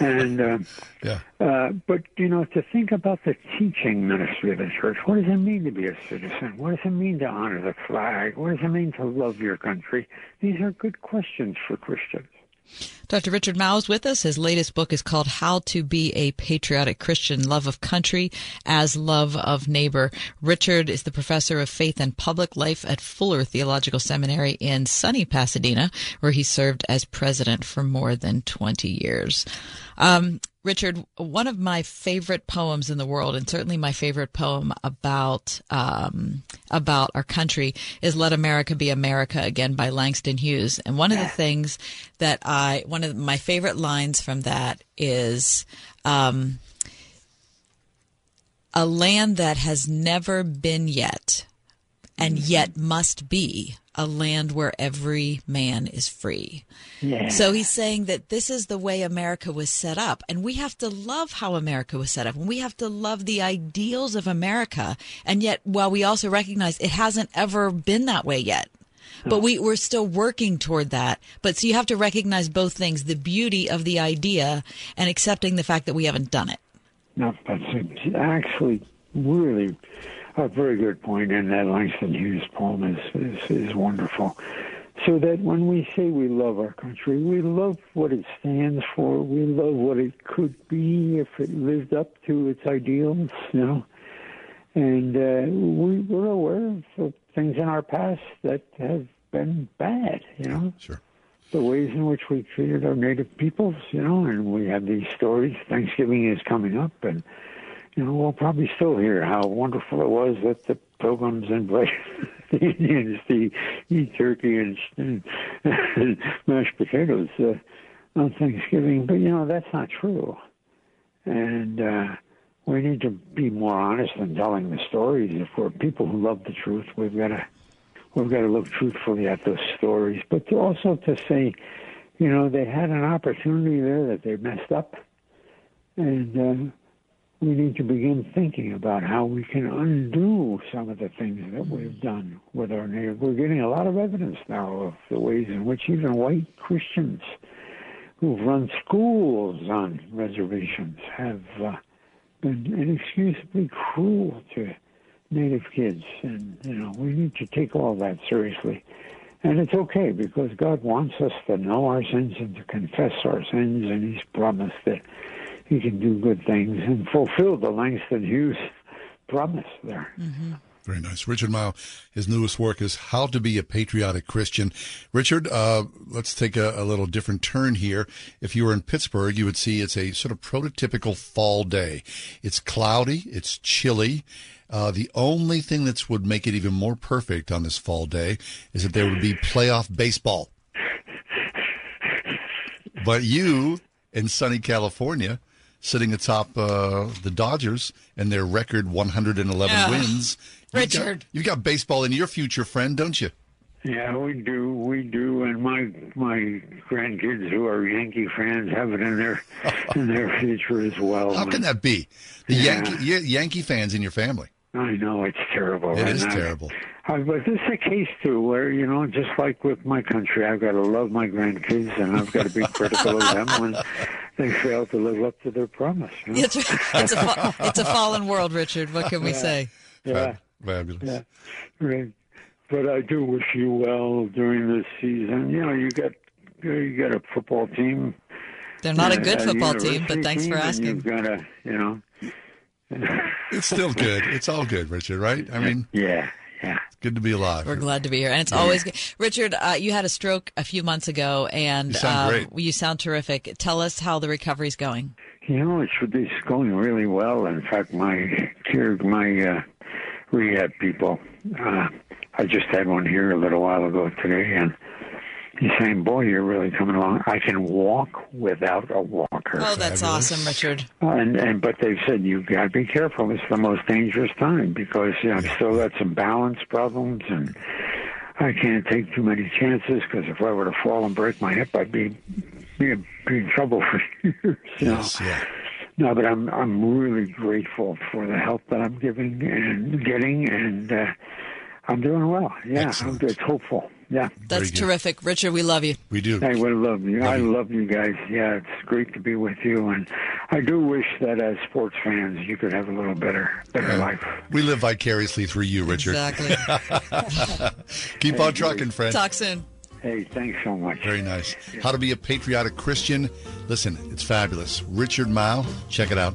and 0.00 0.40
uh, 0.40 0.58
yeah. 1.02 1.20
uh, 1.40 1.72
but 1.86 2.02
you 2.16 2.28
know, 2.28 2.44
to 2.44 2.62
think 2.72 2.92
about 2.92 3.20
the 3.24 3.34
teaching 3.58 4.06
ministry 4.06 4.52
of 4.52 4.58
the 4.58 4.70
church. 4.80 4.98
What 5.06 5.16
does 5.16 5.26
it 5.26 5.36
mean 5.36 5.64
to 5.64 5.70
be 5.70 5.86
a 5.86 5.96
citizen? 6.08 6.54
What 6.56 6.70
does 6.70 6.80
it 6.84 6.90
mean 6.90 7.18
to 7.20 7.26
honor 7.26 7.60
the 7.60 7.74
flag? 7.86 8.36
What 8.36 8.50
does 8.50 8.64
it 8.64 8.68
mean 8.68 8.92
to 8.92 9.04
love 9.04 9.40
your 9.40 9.56
country? 9.56 10.08
These 10.40 10.60
are 10.60 10.70
good 10.72 11.00
questions 11.02 11.56
for 11.66 11.76
Christians. 11.76 12.28
Dr. 13.08 13.30
Richard 13.30 13.56
Mouw 13.56 13.76
is 13.76 13.88
with 13.88 14.06
us. 14.06 14.22
His 14.22 14.38
latest 14.38 14.74
book 14.74 14.90
is 14.90 15.02
called 15.02 15.26
How 15.26 15.58
to 15.66 15.82
Be 15.82 16.12
a 16.14 16.32
Patriotic 16.32 16.98
Christian 16.98 17.46
Love 17.46 17.66
of 17.66 17.82
Country 17.82 18.32
as 18.64 18.96
Love 18.96 19.36
of 19.36 19.68
Neighbor. 19.68 20.10
Richard 20.40 20.88
is 20.88 21.02
the 21.02 21.10
professor 21.10 21.60
of 21.60 21.68
faith 21.68 22.00
and 22.00 22.16
public 22.16 22.56
life 22.56 22.86
at 22.88 23.02
Fuller 23.02 23.44
Theological 23.44 24.00
Seminary 24.00 24.52
in 24.52 24.86
sunny 24.86 25.26
Pasadena, 25.26 25.90
where 26.20 26.32
he 26.32 26.42
served 26.42 26.86
as 26.88 27.04
president 27.04 27.66
for 27.66 27.82
more 27.82 28.16
than 28.16 28.40
20 28.42 28.88
years. 28.88 29.44
Um, 30.02 30.40
Richard, 30.64 31.04
one 31.16 31.46
of 31.46 31.60
my 31.60 31.82
favorite 31.82 32.48
poems 32.48 32.90
in 32.90 32.98
the 32.98 33.06
world, 33.06 33.36
and 33.36 33.48
certainly 33.48 33.76
my 33.76 33.92
favorite 33.92 34.32
poem 34.32 34.72
about 34.82 35.60
um, 35.70 36.42
about 36.72 37.10
our 37.14 37.22
country, 37.22 37.74
is 38.02 38.16
"Let 38.16 38.32
America 38.32 38.74
Be 38.74 38.90
America 38.90 39.40
Again" 39.40 39.74
by 39.74 39.90
Langston 39.90 40.38
Hughes. 40.38 40.80
And 40.80 40.98
one 40.98 41.12
of 41.12 41.18
the 41.18 41.28
things 41.28 41.78
that 42.18 42.40
I, 42.42 42.82
one 42.84 43.04
of 43.04 43.14
my 43.14 43.36
favorite 43.36 43.76
lines 43.76 44.20
from 44.20 44.40
that 44.40 44.82
is, 44.98 45.64
um, 46.04 46.58
"A 48.74 48.84
land 48.84 49.36
that 49.36 49.56
has 49.56 49.86
never 49.86 50.42
been 50.42 50.88
yet, 50.88 51.46
and 52.18 52.40
yet 52.40 52.76
must 52.76 53.28
be." 53.28 53.76
A 53.94 54.06
land 54.06 54.52
where 54.52 54.72
every 54.78 55.42
man 55.46 55.86
is 55.86 56.08
free. 56.08 56.64
Yeah. 57.00 57.28
So 57.28 57.52
he's 57.52 57.68
saying 57.68 58.06
that 58.06 58.30
this 58.30 58.48
is 58.48 58.66
the 58.66 58.78
way 58.78 59.02
America 59.02 59.52
was 59.52 59.68
set 59.68 59.98
up. 59.98 60.22
And 60.28 60.42
we 60.42 60.54
have 60.54 60.78
to 60.78 60.88
love 60.88 61.32
how 61.32 61.56
America 61.56 61.98
was 61.98 62.10
set 62.10 62.26
up. 62.26 62.34
And 62.34 62.48
we 62.48 62.58
have 62.58 62.76
to 62.78 62.88
love 62.88 63.26
the 63.26 63.42
ideals 63.42 64.14
of 64.14 64.26
America. 64.26 64.96
And 65.26 65.42
yet, 65.42 65.60
while 65.64 65.90
we 65.90 66.04
also 66.04 66.30
recognize 66.30 66.78
it 66.78 66.90
hasn't 66.90 67.28
ever 67.34 67.70
been 67.70 68.06
that 68.06 68.24
way 68.24 68.38
yet, 68.38 68.70
but 69.24 69.40
we 69.40 69.58
we're 69.58 69.76
still 69.76 70.06
working 70.06 70.58
toward 70.58 70.90
that. 70.90 71.20
But 71.42 71.56
so 71.56 71.66
you 71.66 71.74
have 71.74 71.86
to 71.86 71.96
recognize 71.96 72.48
both 72.48 72.72
things: 72.72 73.04
the 73.04 73.14
beauty 73.14 73.68
of 73.68 73.84
the 73.84 73.98
idea 73.98 74.64
and 74.96 75.08
accepting 75.08 75.56
the 75.56 75.62
fact 75.62 75.86
that 75.86 75.94
we 75.94 76.06
haven't 76.06 76.30
done 76.30 76.48
it. 76.50 76.58
No, 77.16 77.34
that's 77.46 77.62
actually 78.16 78.82
really 79.14 79.76
a 80.36 80.48
very 80.48 80.76
good 80.76 81.02
point, 81.02 81.30
and 81.32 81.50
that 81.50 81.66
Langston 81.66 82.14
Hughes 82.14 82.42
poem 82.52 82.84
is, 82.84 82.98
is, 83.14 83.50
is 83.50 83.74
wonderful. 83.74 84.36
So 85.06 85.18
that 85.18 85.40
when 85.40 85.66
we 85.66 85.88
say 85.96 86.10
we 86.10 86.28
love 86.28 86.60
our 86.60 86.72
country, 86.74 87.18
we 87.18 87.42
love 87.42 87.78
what 87.94 88.12
it 88.12 88.24
stands 88.38 88.84
for. 88.94 89.22
We 89.22 89.46
love 89.46 89.74
what 89.74 89.98
it 89.98 90.22
could 90.24 90.54
be 90.68 91.18
if 91.18 91.28
it 91.40 91.52
lived 91.52 91.92
up 91.92 92.22
to 92.26 92.48
its 92.48 92.64
ideals, 92.66 93.30
you 93.52 93.66
know. 93.66 93.86
And 94.74 95.16
uh, 95.16 95.50
we, 95.50 96.00
we're 96.00 96.28
aware 96.28 96.80
of 96.98 97.14
things 97.34 97.56
in 97.56 97.64
our 97.64 97.82
past 97.82 98.22
that 98.42 98.62
have 98.78 99.06
been 99.32 99.68
bad, 99.78 100.22
you 100.38 100.48
know. 100.48 100.72
Sure. 100.78 101.00
The 101.50 101.62
ways 101.62 101.90
in 101.90 102.06
which 102.06 102.30
we 102.30 102.42
treated 102.42 102.86
our 102.86 102.94
native 102.94 103.36
peoples, 103.36 103.74
you 103.90 104.02
know, 104.02 104.24
and 104.24 104.46
we 104.46 104.66
have 104.66 104.86
these 104.86 105.06
stories. 105.16 105.56
Thanksgiving 105.68 106.30
is 106.30 106.40
coming 106.42 106.78
up, 106.78 106.92
and 107.02 107.22
you 107.94 108.04
know 108.04 108.12
we'll 108.14 108.32
probably 108.32 108.70
still 108.76 108.96
hear 108.96 109.24
how 109.24 109.42
wonderful 109.42 110.00
it 110.00 110.08
was 110.08 110.36
that 110.44 110.66
the 110.66 110.76
pilgrims 111.00 111.46
invited 111.48 111.90
the 112.50 112.58
Indians 112.58 113.20
to 113.28 113.50
eat 113.90 114.16
turkey 114.16 114.58
and, 114.58 114.78
and, 114.96 115.22
and 115.64 116.18
mashed 116.46 116.76
potatoes 116.76 117.28
uh, 117.38 117.54
on 118.18 118.34
Thanksgiving. 118.38 119.06
But 119.06 119.14
you 119.14 119.30
know 119.30 119.46
that's 119.46 119.72
not 119.72 119.88
true, 119.90 120.36
and. 121.24 121.80
uh 121.80 122.16
we 122.66 122.80
need 122.80 123.00
to 123.00 123.10
be 123.10 123.50
more 123.50 123.74
honest 123.78 124.12
in 124.16 124.34
telling 124.34 124.70
the 124.70 124.78
stories. 124.88 125.32
If 125.34 125.48
we're 125.56 125.70
people 125.70 126.06
who 126.06 126.22
love 126.22 126.44
the 126.44 126.52
truth, 126.52 126.86
we've 126.96 127.16
got 127.16 127.28
to 127.28 127.44
we've 128.14 128.30
got 128.30 128.40
to 128.40 128.48
look 128.48 128.66
truthfully 128.70 129.26
at 129.28 129.44
those 129.44 129.58
stories. 129.76 130.22
But 130.28 130.46
to 130.48 130.58
also 130.58 130.96
to 130.96 131.16
say, 131.28 131.54
you 132.18 132.28
know, 132.28 132.48
they 132.48 132.64
had 132.64 132.90
an 132.90 133.04
opportunity 133.04 133.80
there 133.80 134.06
that 134.08 134.22
they 134.22 134.36
messed 134.36 134.70
up, 134.70 134.94
and 135.96 136.70
uh, 136.70 136.72
we 137.42 137.48
need 137.48 137.76
to 137.76 137.82
begin 137.82 138.24
thinking 138.34 138.72
about 138.72 139.02
how 139.02 139.26
we 139.26 139.44
can 139.44 139.66
undo 139.66 140.58
some 140.72 140.88
of 140.88 140.98
the 140.98 141.10
things 141.18 141.52
that 141.52 141.66
we've 141.66 142.00
done 142.00 142.40
with 142.54 142.72
our 142.72 142.88
native. 142.88 143.20
We're 143.20 143.34
getting 143.34 143.60
a 143.60 143.68
lot 143.68 143.86
of 143.86 143.98
evidence 143.98 144.38
now 144.48 144.72
of 144.72 144.94
the 145.10 145.18
ways 145.18 145.48
in 145.48 145.66
which 145.66 145.82
even 145.88 146.14
white 146.14 146.46
Christians 146.56 147.20
who've 148.16 148.40
run 148.40 148.70
schools 148.84 149.68
on 149.68 150.00
reservations 150.12 150.98
have. 151.16 151.42
Uh, 151.62 151.72
been 152.42 152.66
inexcusably 152.74 153.70
cruel 153.72 154.42
to 154.54 154.74
native 155.30 155.62
kids, 155.74 156.02
and 156.22 156.58
you 156.64 156.74
know 156.74 156.92
we 156.98 157.12
need 157.12 157.34
to 157.36 157.46
take 157.46 157.74
all 157.74 157.94
that 157.94 158.18
seriously. 158.28 158.84
And 159.44 159.58
it's 159.58 159.72
okay 159.72 160.12
because 160.12 160.50
God 160.56 160.84
wants 160.84 161.14
us 161.20 161.32
to 161.46 161.56
know 161.56 161.86
our 161.86 162.02
sins 162.04 162.34
and 162.38 162.54
to 162.56 162.64
confess 162.64 163.12
our 163.24 163.42
sins, 163.50 163.90
and 163.90 164.14
He's 164.14 164.22
promised 164.34 164.76
that 164.84 165.00
He 165.72 165.80
can 165.80 165.98
do 166.00 166.18
good 166.18 166.44
things 166.44 166.82
and 166.84 167.08
fulfill 167.08 167.56
the 167.56 167.70
Langston 167.70 168.22
Hughes 168.22 168.58
promise 169.26 169.64
there. 169.82 170.12
Mm-hmm. 170.18 170.52
Very 170.84 171.00
nice. 171.00 171.26
Richard 171.26 171.48
Mouw, 171.48 171.74
his 172.10 172.28
newest 172.28 172.58
work 172.58 172.82
is 172.82 172.96
How 172.96 173.26
to 173.28 173.40
Be 173.40 173.56
a 173.56 173.62
Patriotic 173.62 174.26
Christian. 174.26 174.70
Richard, 175.14 175.48
uh, 175.48 175.84
let's 176.06 176.34
take 176.34 176.58
a, 176.58 176.78
a, 176.78 176.84
little 176.84 177.06
different 177.06 177.40
turn 177.40 177.76
here. 177.76 178.06
If 178.42 178.54
you 178.54 178.66
were 178.66 178.74
in 178.74 178.82
Pittsburgh, 178.82 179.38
you 179.38 179.46
would 179.46 179.56
see 179.56 179.80
it's 179.80 179.96
a 179.96 180.12
sort 180.12 180.30
of 180.32 180.42
prototypical 180.42 181.16
fall 181.16 181.64
day. 181.64 182.02
It's 182.42 182.60
cloudy, 182.60 183.22
it's 183.24 183.56
chilly. 183.56 184.24
Uh, 184.68 184.90
the 184.90 185.10
only 185.14 185.62
thing 185.62 185.86
that 185.86 186.10
would 186.10 186.26
make 186.26 186.46
it 186.46 186.54
even 186.54 186.74
more 186.74 186.96
perfect 186.96 187.50
on 187.50 187.62
this 187.62 187.78
fall 187.78 188.04
day 188.04 188.36
is 188.74 188.82
that 188.82 188.92
there 188.92 189.08
would 189.08 189.22
be 189.22 189.32
playoff 189.32 189.94
baseball. 189.96 190.50
But 193.06 193.22
you 193.22 193.80
in 194.12 194.28
sunny 194.28 194.58
California, 194.58 195.40
sitting 195.82 196.14
atop 196.14 196.56
uh, 196.56 197.08
the 197.22 197.30
Dodgers 197.30 197.92
and 198.16 198.32
their 198.32 198.46
record 198.46 198.90
111 198.90 199.90
wins, 199.90 200.38
Richard. 200.72 201.26
You 201.32 201.42
got, 201.42 201.56
you 201.56 201.56
got 201.56 201.62
baseball 201.62 202.04
in 202.04 202.12
your 202.12 202.26
future, 202.26 202.64
friend, 202.64 202.96
don't 202.96 203.20
you? 203.20 203.30
Yeah, 203.84 204.16
we 204.16 204.32
do, 204.34 204.72
we 204.72 205.02
do, 205.02 205.42
and 205.42 205.60
my 205.60 205.88
my 206.14 206.36
grandkids 206.88 207.50
who 207.50 207.66
are 207.66 207.84
Yankee 207.86 208.28
fans 208.36 208.70
have 208.70 208.92
it 208.92 209.00
in 209.00 209.18
their 209.18 209.42
in 209.96 210.06
their 210.06 210.38
future 210.38 210.80
as 210.86 210.96
well. 211.00 211.34
How 211.34 211.44
can 211.46 211.62
that 211.62 211.82
be? 211.82 212.06
The 212.46 212.54
Yeah. 212.54 212.84
Yankee 212.84 213.26
Yankee 213.26 213.62
fans 213.62 213.92
in 213.92 214.00
your 214.00 214.12
family. 214.12 214.46
I 214.74 214.92
know 214.92 215.24
it's 215.24 215.36
terrible. 215.52 215.98
It 215.98 216.06
is 216.08 216.24
I- 216.24 216.32
terrible. 216.32 216.70
I, 217.06 217.18
but 217.18 217.44
this 217.44 217.54
is 217.54 217.72
a 217.72 217.76
case 217.76 218.08
too, 218.22 218.40
where 218.40 218.70
you 218.70 218.86
know, 218.86 219.06
just 219.06 219.30
like 219.36 219.64
with 219.64 219.84
my 219.84 220.02
country, 220.02 220.46
I've 220.46 220.60
got 220.60 220.72
to 220.72 220.82
love 220.82 221.10
my 221.10 221.26
grandkids, 221.26 221.98
and 222.00 222.16
I've 222.16 222.30
got 222.32 222.44
to 222.46 222.50
be 222.50 222.64
critical 222.72 223.20
of 223.20 223.34
them 223.34 223.60
when 223.60 223.76
they 224.36 224.50
fail 224.50 224.86
to 224.86 224.96
live 224.98 225.22
up 225.24 225.40
to 225.42 225.50
their 225.50 225.66
promise. 225.66 226.12
You 226.26 226.34
know? 226.34 226.40
It's, 226.40 226.56
it's 226.56 227.12
a 227.12 227.54
it's 227.60 227.78
a 227.80 227.84
fallen 227.84 228.26
world, 228.26 228.52
Richard. 228.52 228.92
What 228.94 229.06
can 229.06 229.22
we 229.24 229.30
Yeah. 229.32 229.36
say? 229.36 229.68
Yeah. 230.04 230.36
Fabulous. 230.64 231.02
Yeah, 231.02 231.22
right. 231.80 232.12
But 232.70 232.88
I 232.88 233.00
do 233.00 233.24
wish 233.24 233.44
you 233.54 233.72
well 233.72 234.26
during 234.26 234.68
this 234.76 234.86
season. 235.00 235.50
You 235.50 235.66
know, 235.66 235.72
you 235.72 235.90
got 235.90 236.12
you 236.62 236.96
got 236.96 237.14
a 237.14 237.20
football 237.34 237.66
team. 237.66 238.14
They're 238.82 238.94
not 238.94 239.12
a 239.12 239.20
uh, 239.20 239.24
good 239.24 239.42
football 239.42 239.74
team, 239.74 240.04
but 240.08 240.22
thanks 240.22 240.44
for 240.44 240.50
team, 240.50 240.58
and 240.58 240.62
asking. 240.62 240.86
You've 240.86 241.04
got 241.04 241.26
a, 241.26 241.46
you 241.64 241.72
know. 241.78 242.00
It's 243.52 243.66
still 243.66 243.92
good. 243.92 244.24
It's 244.26 244.48
all 244.48 244.64
good, 244.64 244.90
Richard. 244.90 245.18
Right? 245.18 245.48
I 245.52 245.58
mean, 245.58 245.86
yeah, 245.92 246.30
yeah. 246.62 246.78
It's 246.88 246.96
good 247.00 247.14
to 247.16 247.20
be 247.20 247.32
alive. 247.32 247.66
We're 247.66 247.76
glad 247.76 248.04
to 248.04 248.08
be 248.08 248.18
here, 248.18 248.30
and 248.30 248.40
it's 248.40 248.52
always 248.52 248.84
good. 248.84 248.94
Richard. 249.18 249.54
Uh, 249.58 249.74
you 249.78 249.92
had 249.92 250.04
a 250.04 250.08
stroke 250.08 250.52
a 250.56 250.64
few 250.64 250.82
months 250.82 251.08
ago, 251.08 251.46
and 251.52 251.88
You 251.88 251.94
sound 251.94 252.34
um, 252.36 252.44
great. 252.48 252.64
you 252.64 252.72
sound 252.72 253.00
terrific. 253.00 253.52
Tell 253.58 253.80
us 253.80 253.98
how 253.98 254.18
the 254.18 254.28
recovery's 254.28 254.76
going. 254.76 255.14
You 255.48 255.58
know, 255.64 255.80
it's, 255.80 255.92
it's 256.00 256.44
going 256.46 256.72
really 256.74 257.06
well. 257.06 257.46
In 257.46 257.62
fact, 257.62 257.92
my 257.92 258.52
care, 258.70 258.96
my 258.98 259.40
uh, 259.40 259.62
rehab 260.30 260.70
people, 260.80 261.18
uh, 261.58 261.88
I 262.34 262.44
just 262.46 262.66
had 262.66 262.86
one 262.86 263.04
here 263.06 263.32
a 263.32 263.36
little 263.36 263.60
while 263.60 263.84
ago 263.84 264.08
today, 264.22 264.54
and 264.54 264.74
he's 265.58 265.70
saying, 265.78 266.04
"Boy, 266.04 266.22
you're 266.22 266.42
really 266.42 266.70
coming 266.70 266.96
along. 266.96 267.22
I 267.26 267.38
can 267.38 267.64
walk 267.64 268.32
without 268.32 268.90
a 268.90 269.00
walker." 269.00 269.58
Oh, 269.60 269.74
that's 269.76 270.02
awesome, 270.02 270.44
Richard. 270.46 270.84
Uh, 271.02 271.08
and 271.10 271.36
and 271.36 271.60
but 271.60 271.76
they've 271.80 271.98
said 272.06 272.22
you've 272.22 272.46
got 272.46 272.64
to 272.64 272.70
be 272.70 272.86
careful. 272.86 273.30
It's 273.30 273.42
the 273.50 273.56
most 273.56 273.86
dangerous 273.86 274.30
time 274.38 274.72
because 274.72 275.14
you 275.22 275.30
know, 275.30 275.36
I've 275.36 275.50
still 275.56 275.76
got 275.76 275.92
some 275.98 276.14
balance 276.14 276.58
problems, 276.68 277.22
and 277.28 277.54
I 278.38 278.52
can't 278.52 278.86
take 278.86 279.14
too 279.14 279.22
many 279.22 279.50
chances 279.58 280.02
because 280.02 280.24
if 280.28 280.40
I 280.40 280.52
were 280.52 280.64
to 280.64 280.76
fall 280.82 281.04
and 281.04 281.14
break 281.14 281.40
my 281.40 281.52
hip, 281.52 281.74
I'd 281.74 281.92
be 281.92 282.16
be, 282.78 282.94
be 283.26 283.38
in 283.38 283.50
trouble 283.54 283.82
for 283.82 284.02
years. 284.22 284.58
You 284.78 284.86
know? 284.86 284.96
Yes, 284.96 285.20
yeah. 285.20 285.44
No, 285.98 286.14
but 286.14 286.24
I'm 286.24 286.48
I'm 286.50 286.98
really 286.98 287.30
grateful 287.30 287.98
for 288.10 288.26
the 288.26 288.38
help 288.38 288.62
that 288.70 288.80
I'm 288.80 288.98
giving 288.98 289.42
and 289.42 290.04
getting, 290.04 290.48
and 290.48 290.90
uh, 290.90 291.06
I'm 291.88 292.00
doing 292.00 292.28
well. 292.28 292.52
Yeah, 292.66 292.92
I'm 293.00 293.18
it's 293.20 293.40
hopeful. 293.40 293.90
Yeah, 294.12 294.28
That's 294.46 294.70
terrific, 294.70 295.24
Richard. 295.24 295.52
We 295.52 295.62
love 295.62 295.84
you. 295.84 295.94
We 296.10 296.20
do. 296.20 296.38
I 296.44 296.54
would 296.54 296.72
love 296.72 297.02
you. 297.02 297.22
I 297.22 297.38
love 297.38 297.70
you 297.70 297.86
guys. 297.86 298.14
Yeah, 298.30 298.56
it's 298.56 298.84
great 298.84 299.14
to 299.14 299.20
be 299.20 299.36
with 299.36 299.56
you, 299.64 299.88
and 299.88 300.06
I 300.50 300.60
do 300.60 300.78
wish 300.84 301.06
that 301.22 301.40
as 301.40 301.56
sports 301.70 301.96
fans, 302.04 302.38
you 302.46 302.58
could 302.58 302.74
have 302.74 302.90
a 302.90 302.92
little 302.92 303.14
better, 303.14 303.64
better 303.72 303.96
life. 303.96 304.22
We 304.50 304.60
live 304.60 304.80
vicariously 304.80 305.46
through 305.46 305.62
you, 305.62 305.84
Richard. 305.84 306.14
Exactly. 306.14 306.56
Keep 308.20 308.38
on 308.38 308.52
trucking, 308.52 308.90
friend. 308.90 309.14
Talk 309.14 309.32
soon. 309.32 309.64
Hey, 310.02 310.24
thanks 310.24 310.58
so 310.62 310.76
much. 310.76 311.02
Very 311.02 311.22
nice. 311.22 311.54
How 311.82 311.90
to 311.92 311.98
be 311.98 312.10
a 312.10 312.16
patriotic 312.16 312.76
Christian. 312.76 313.30
Listen, 313.68 313.96
it's 314.10 314.22
fabulous. 314.22 314.82
Richard 314.82 315.28
Mouw, 315.28 315.64
check 315.88 316.10
it 316.10 316.18
out. 316.18 316.34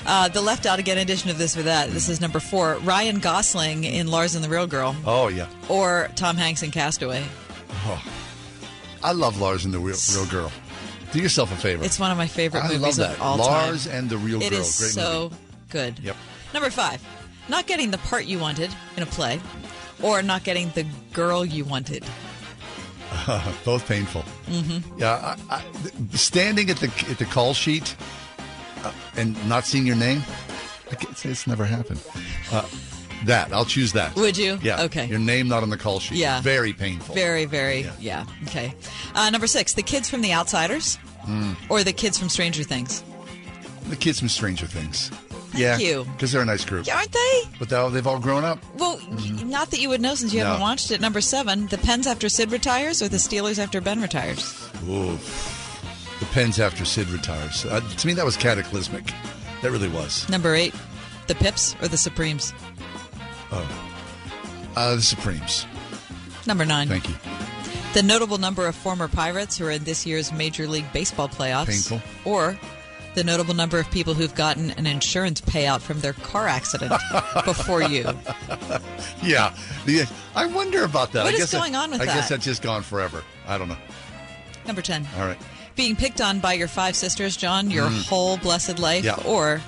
Uh, 0.06 0.28
the 0.28 0.40
left 0.40 0.64
out 0.66 0.78
again 0.78 0.98
edition 0.98 1.30
of 1.30 1.38
this 1.38 1.56
or 1.56 1.62
that. 1.62 1.90
This 1.90 2.08
is 2.08 2.20
number 2.20 2.40
four. 2.40 2.76
Ryan 2.82 3.18
Gosling 3.18 3.84
in 3.84 4.08
Lars 4.08 4.34
and 4.34 4.42
the 4.44 4.48
Real 4.48 4.66
Girl, 4.66 4.96
Oh 5.06 5.28
yeah. 5.28 5.46
or 5.68 6.08
Tom 6.16 6.36
Hanks 6.36 6.62
in 6.62 6.70
Castaway. 6.70 7.22
Oh, 7.86 8.02
I 9.02 9.12
love 9.12 9.40
Lars 9.40 9.64
and 9.64 9.72
the 9.72 9.78
Real, 9.78 9.96
Real 10.14 10.26
Girl. 10.26 10.52
Do 11.12 11.18
yourself 11.20 11.52
a 11.52 11.56
favor. 11.56 11.84
It's 11.84 11.98
one 11.98 12.10
of 12.10 12.18
my 12.18 12.26
favorite 12.28 12.64
I 12.64 12.68
movies 12.68 12.98
love 12.98 13.08
that. 13.08 13.16
of 13.16 13.22
all 13.22 13.36
Lars 13.38 13.86
time. 13.86 13.96
and 13.96 14.10
the 14.10 14.16
Real 14.18 14.40
It 14.42 14.50
Girl. 14.50 14.60
is 14.60 14.78
Great 14.78 14.90
so 14.92 15.22
movie. 15.24 15.36
good. 15.70 15.98
Yep. 15.98 16.16
Number 16.54 16.70
five, 16.70 17.02
not 17.48 17.66
getting 17.66 17.90
the 17.90 17.98
part 17.98 18.26
you 18.26 18.38
wanted 18.38 18.70
in 18.96 19.02
a 19.02 19.06
play, 19.06 19.40
or 20.02 20.22
not 20.22 20.44
getting 20.44 20.70
the 20.70 20.84
girl 21.12 21.44
you 21.44 21.64
wanted. 21.64 22.04
Both 23.64 23.86
painful. 23.88 24.22
Mm-hmm. 24.46 24.98
Yeah, 25.00 25.36
I, 25.50 25.56
I, 25.56 25.62
standing 26.16 26.70
at 26.70 26.76
the 26.76 26.86
at 27.10 27.18
the 27.18 27.24
call 27.24 27.54
sheet 27.54 27.96
uh, 28.84 28.92
and 29.16 29.36
not 29.48 29.64
seeing 29.64 29.84
your 29.86 29.96
name, 29.96 30.22
I 30.90 30.94
can't 30.94 31.16
say 31.18 31.30
it's 31.30 31.46
never 31.46 31.64
happened. 31.64 32.00
Uh, 32.52 32.64
that 33.26 33.52
I'll 33.52 33.64
choose 33.64 33.92
that. 33.92 34.14
Would 34.16 34.36
you? 34.36 34.58
Yeah. 34.62 34.82
Okay. 34.82 35.06
Your 35.06 35.18
name 35.18 35.48
not 35.48 35.62
on 35.62 35.70
the 35.70 35.76
call 35.76 36.00
sheet. 36.00 36.18
Yeah. 36.18 36.40
Very 36.40 36.72
painful. 36.72 37.14
Very, 37.14 37.44
very, 37.44 37.86
yeah. 37.98 38.24
Okay. 38.44 38.74
Uh, 39.14 39.30
number 39.30 39.46
six, 39.46 39.74
the 39.74 39.82
kids 39.82 40.08
from 40.08 40.22
The 40.22 40.32
Outsiders, 40.32 40.98
Mm. 41.26 41.54
or 41.68 41.84
the 41.84 41.92
kids 41.92 42.18
from 42.18 42.30
Stranger 42.30 42.62
Things. 42.62 43.04
The 43.90 43.96
kids 43.96 44.18
from 44.20 44.28
Stranger 44.30 44.66
Things. 44.66 45.10
Thank 45.50 45.54
yeah. 45.62 45.76
you. 45.78 46.04
Because 46.12 46.32
they're 46.32 46.40
a 46.42 46.46
nice 46.46 46.64
group. 46.64 46.86
Aren't 46.90 47.12
they? 47.12 47.42
But 47.58 47.68
they've 47.92 48.06
all 48.06 48.18
grown 48.20 48.44
up. 48.44 48.58
Well, 48.76 48.98
y- 49.10 49.42
not 49.44 49.70
that 49.72 49.80
you 49.80 49.88
would 49.90 50.00
know 50.00 50.14
since 50.14 50.32
you 50.32 50.40
No. 50.40 50.46
haven't 50.46 50.60
watched 50.62 50.90
it. 50.92 51.00
Number 51.00 51.20
seven, 51.20 51.66
the 51.66 51.76
Pens 51.78 52.06
after 52.06 52.28
Sid 52.30 52.52
retires, 52.52 53.02
or 53.02 53.08
the 53.08 53.16
Steelers 53.18 53.58
after 53.58 53.80
Ben 53.82 54.00
retires. 54.00 54.54
Ooh. 54.88 55.18
The 56.20 56.26
Pens 56.32 56.58
after 56.60 56.84
Sid 56.84 57.08
retires. 57.08 57.64
Uh, 57.66 57.80
to 57.80 58.06
me, 58.06 58.14
that 58.14 58.24
was 58.24 58.36
cataclysmic. 58.36 59.04
That 59.62 59.72
really 59.72 59.88
was. 59.88 60.28
Number 60.28 60.54
eight, 60.54 60.74
the 61.26 61.34
Pips 61.34 61.74
or 61.82 61.88
the 61.88 61.98
Supremes. 61.98 62.54
Oh. 63.52 63.86
Uh, 64.76 64.94
the 64.96 65.02
Supremes. 65.02 65.66
Number 66.46 66.64
nine, 66.64 66.88
Thank 66.88 67.08
you. 67.08 67.14
the 67.94 68.02
notable 68.02 68.38
number 68.38 68.66
of 68.66 68.74
former 68.74 69.08
Pirates 69.08 69.58
who 69.58 69.66
are 69.66 69.70
in 69.70 69.84
this 69.84 70.06
year's 70.06 70.32
Major 70.32 70.66
League 70.66 70.90
Baseball 70.92 71.28
playoffs. 71.28 71.66
Painful. 71.66 72.00
Or 72.24 72.58
the 73.14 73.24
notable 73.24 73.54
number 73.54 73.78
of 73.78 73.90
people 73.90 74.14
who've 74.14 74.34
gotten 74.36 74.70
an 74.72 74.86
insurance 74.86 75.40
payout 75.40 75.80
from 75.80 76.00
their 76.00 76.12
car 76.12 76.46
accident 76.46 76.92
before 77.44 77.82
you. 77.82 78.04
Yeah. 79.22 79.54
The, 79.84 80.08
I 80.34 80.46
wonder 80.46 80.84
about 80.84 81.12
that. 81.12 81.24
What 81.24 81.32
I 81.32 81.34
is 81.34 81.40
guess 81.40 81.50
that- 81.50 81.58
going 81.58 81.74
on 81.76 81.90
with 81.90 82.00
I 82.00 82.06
guess 82.06 82.28
that's 82.28 82.44
just 82.44 82.62
gone 82.62 82.82
forever. 82.82 83.22
I 83.48 83.58
don't 83.58 83.68
know. 83.68 83.76
Number 84.66 84.82
10. 84.82 85.06
All 85.18 85.26
right. 85.26 85.38
Being 85.76 85.96
picked 85.96 86.20
on 86.20 86.40
by 86.40 86.52
your 86.54 86.68
five 86.68 86.94
sisters, 86.94 87.36
John, 87.36 87.70
your 87.70 87.86
Mm. 87.88 88.06
whole 88.08 88.36
blessed 88.36 88.78
life. 88.78 89.04
Yeah. 89.04 89.16
Or 89.26 89.60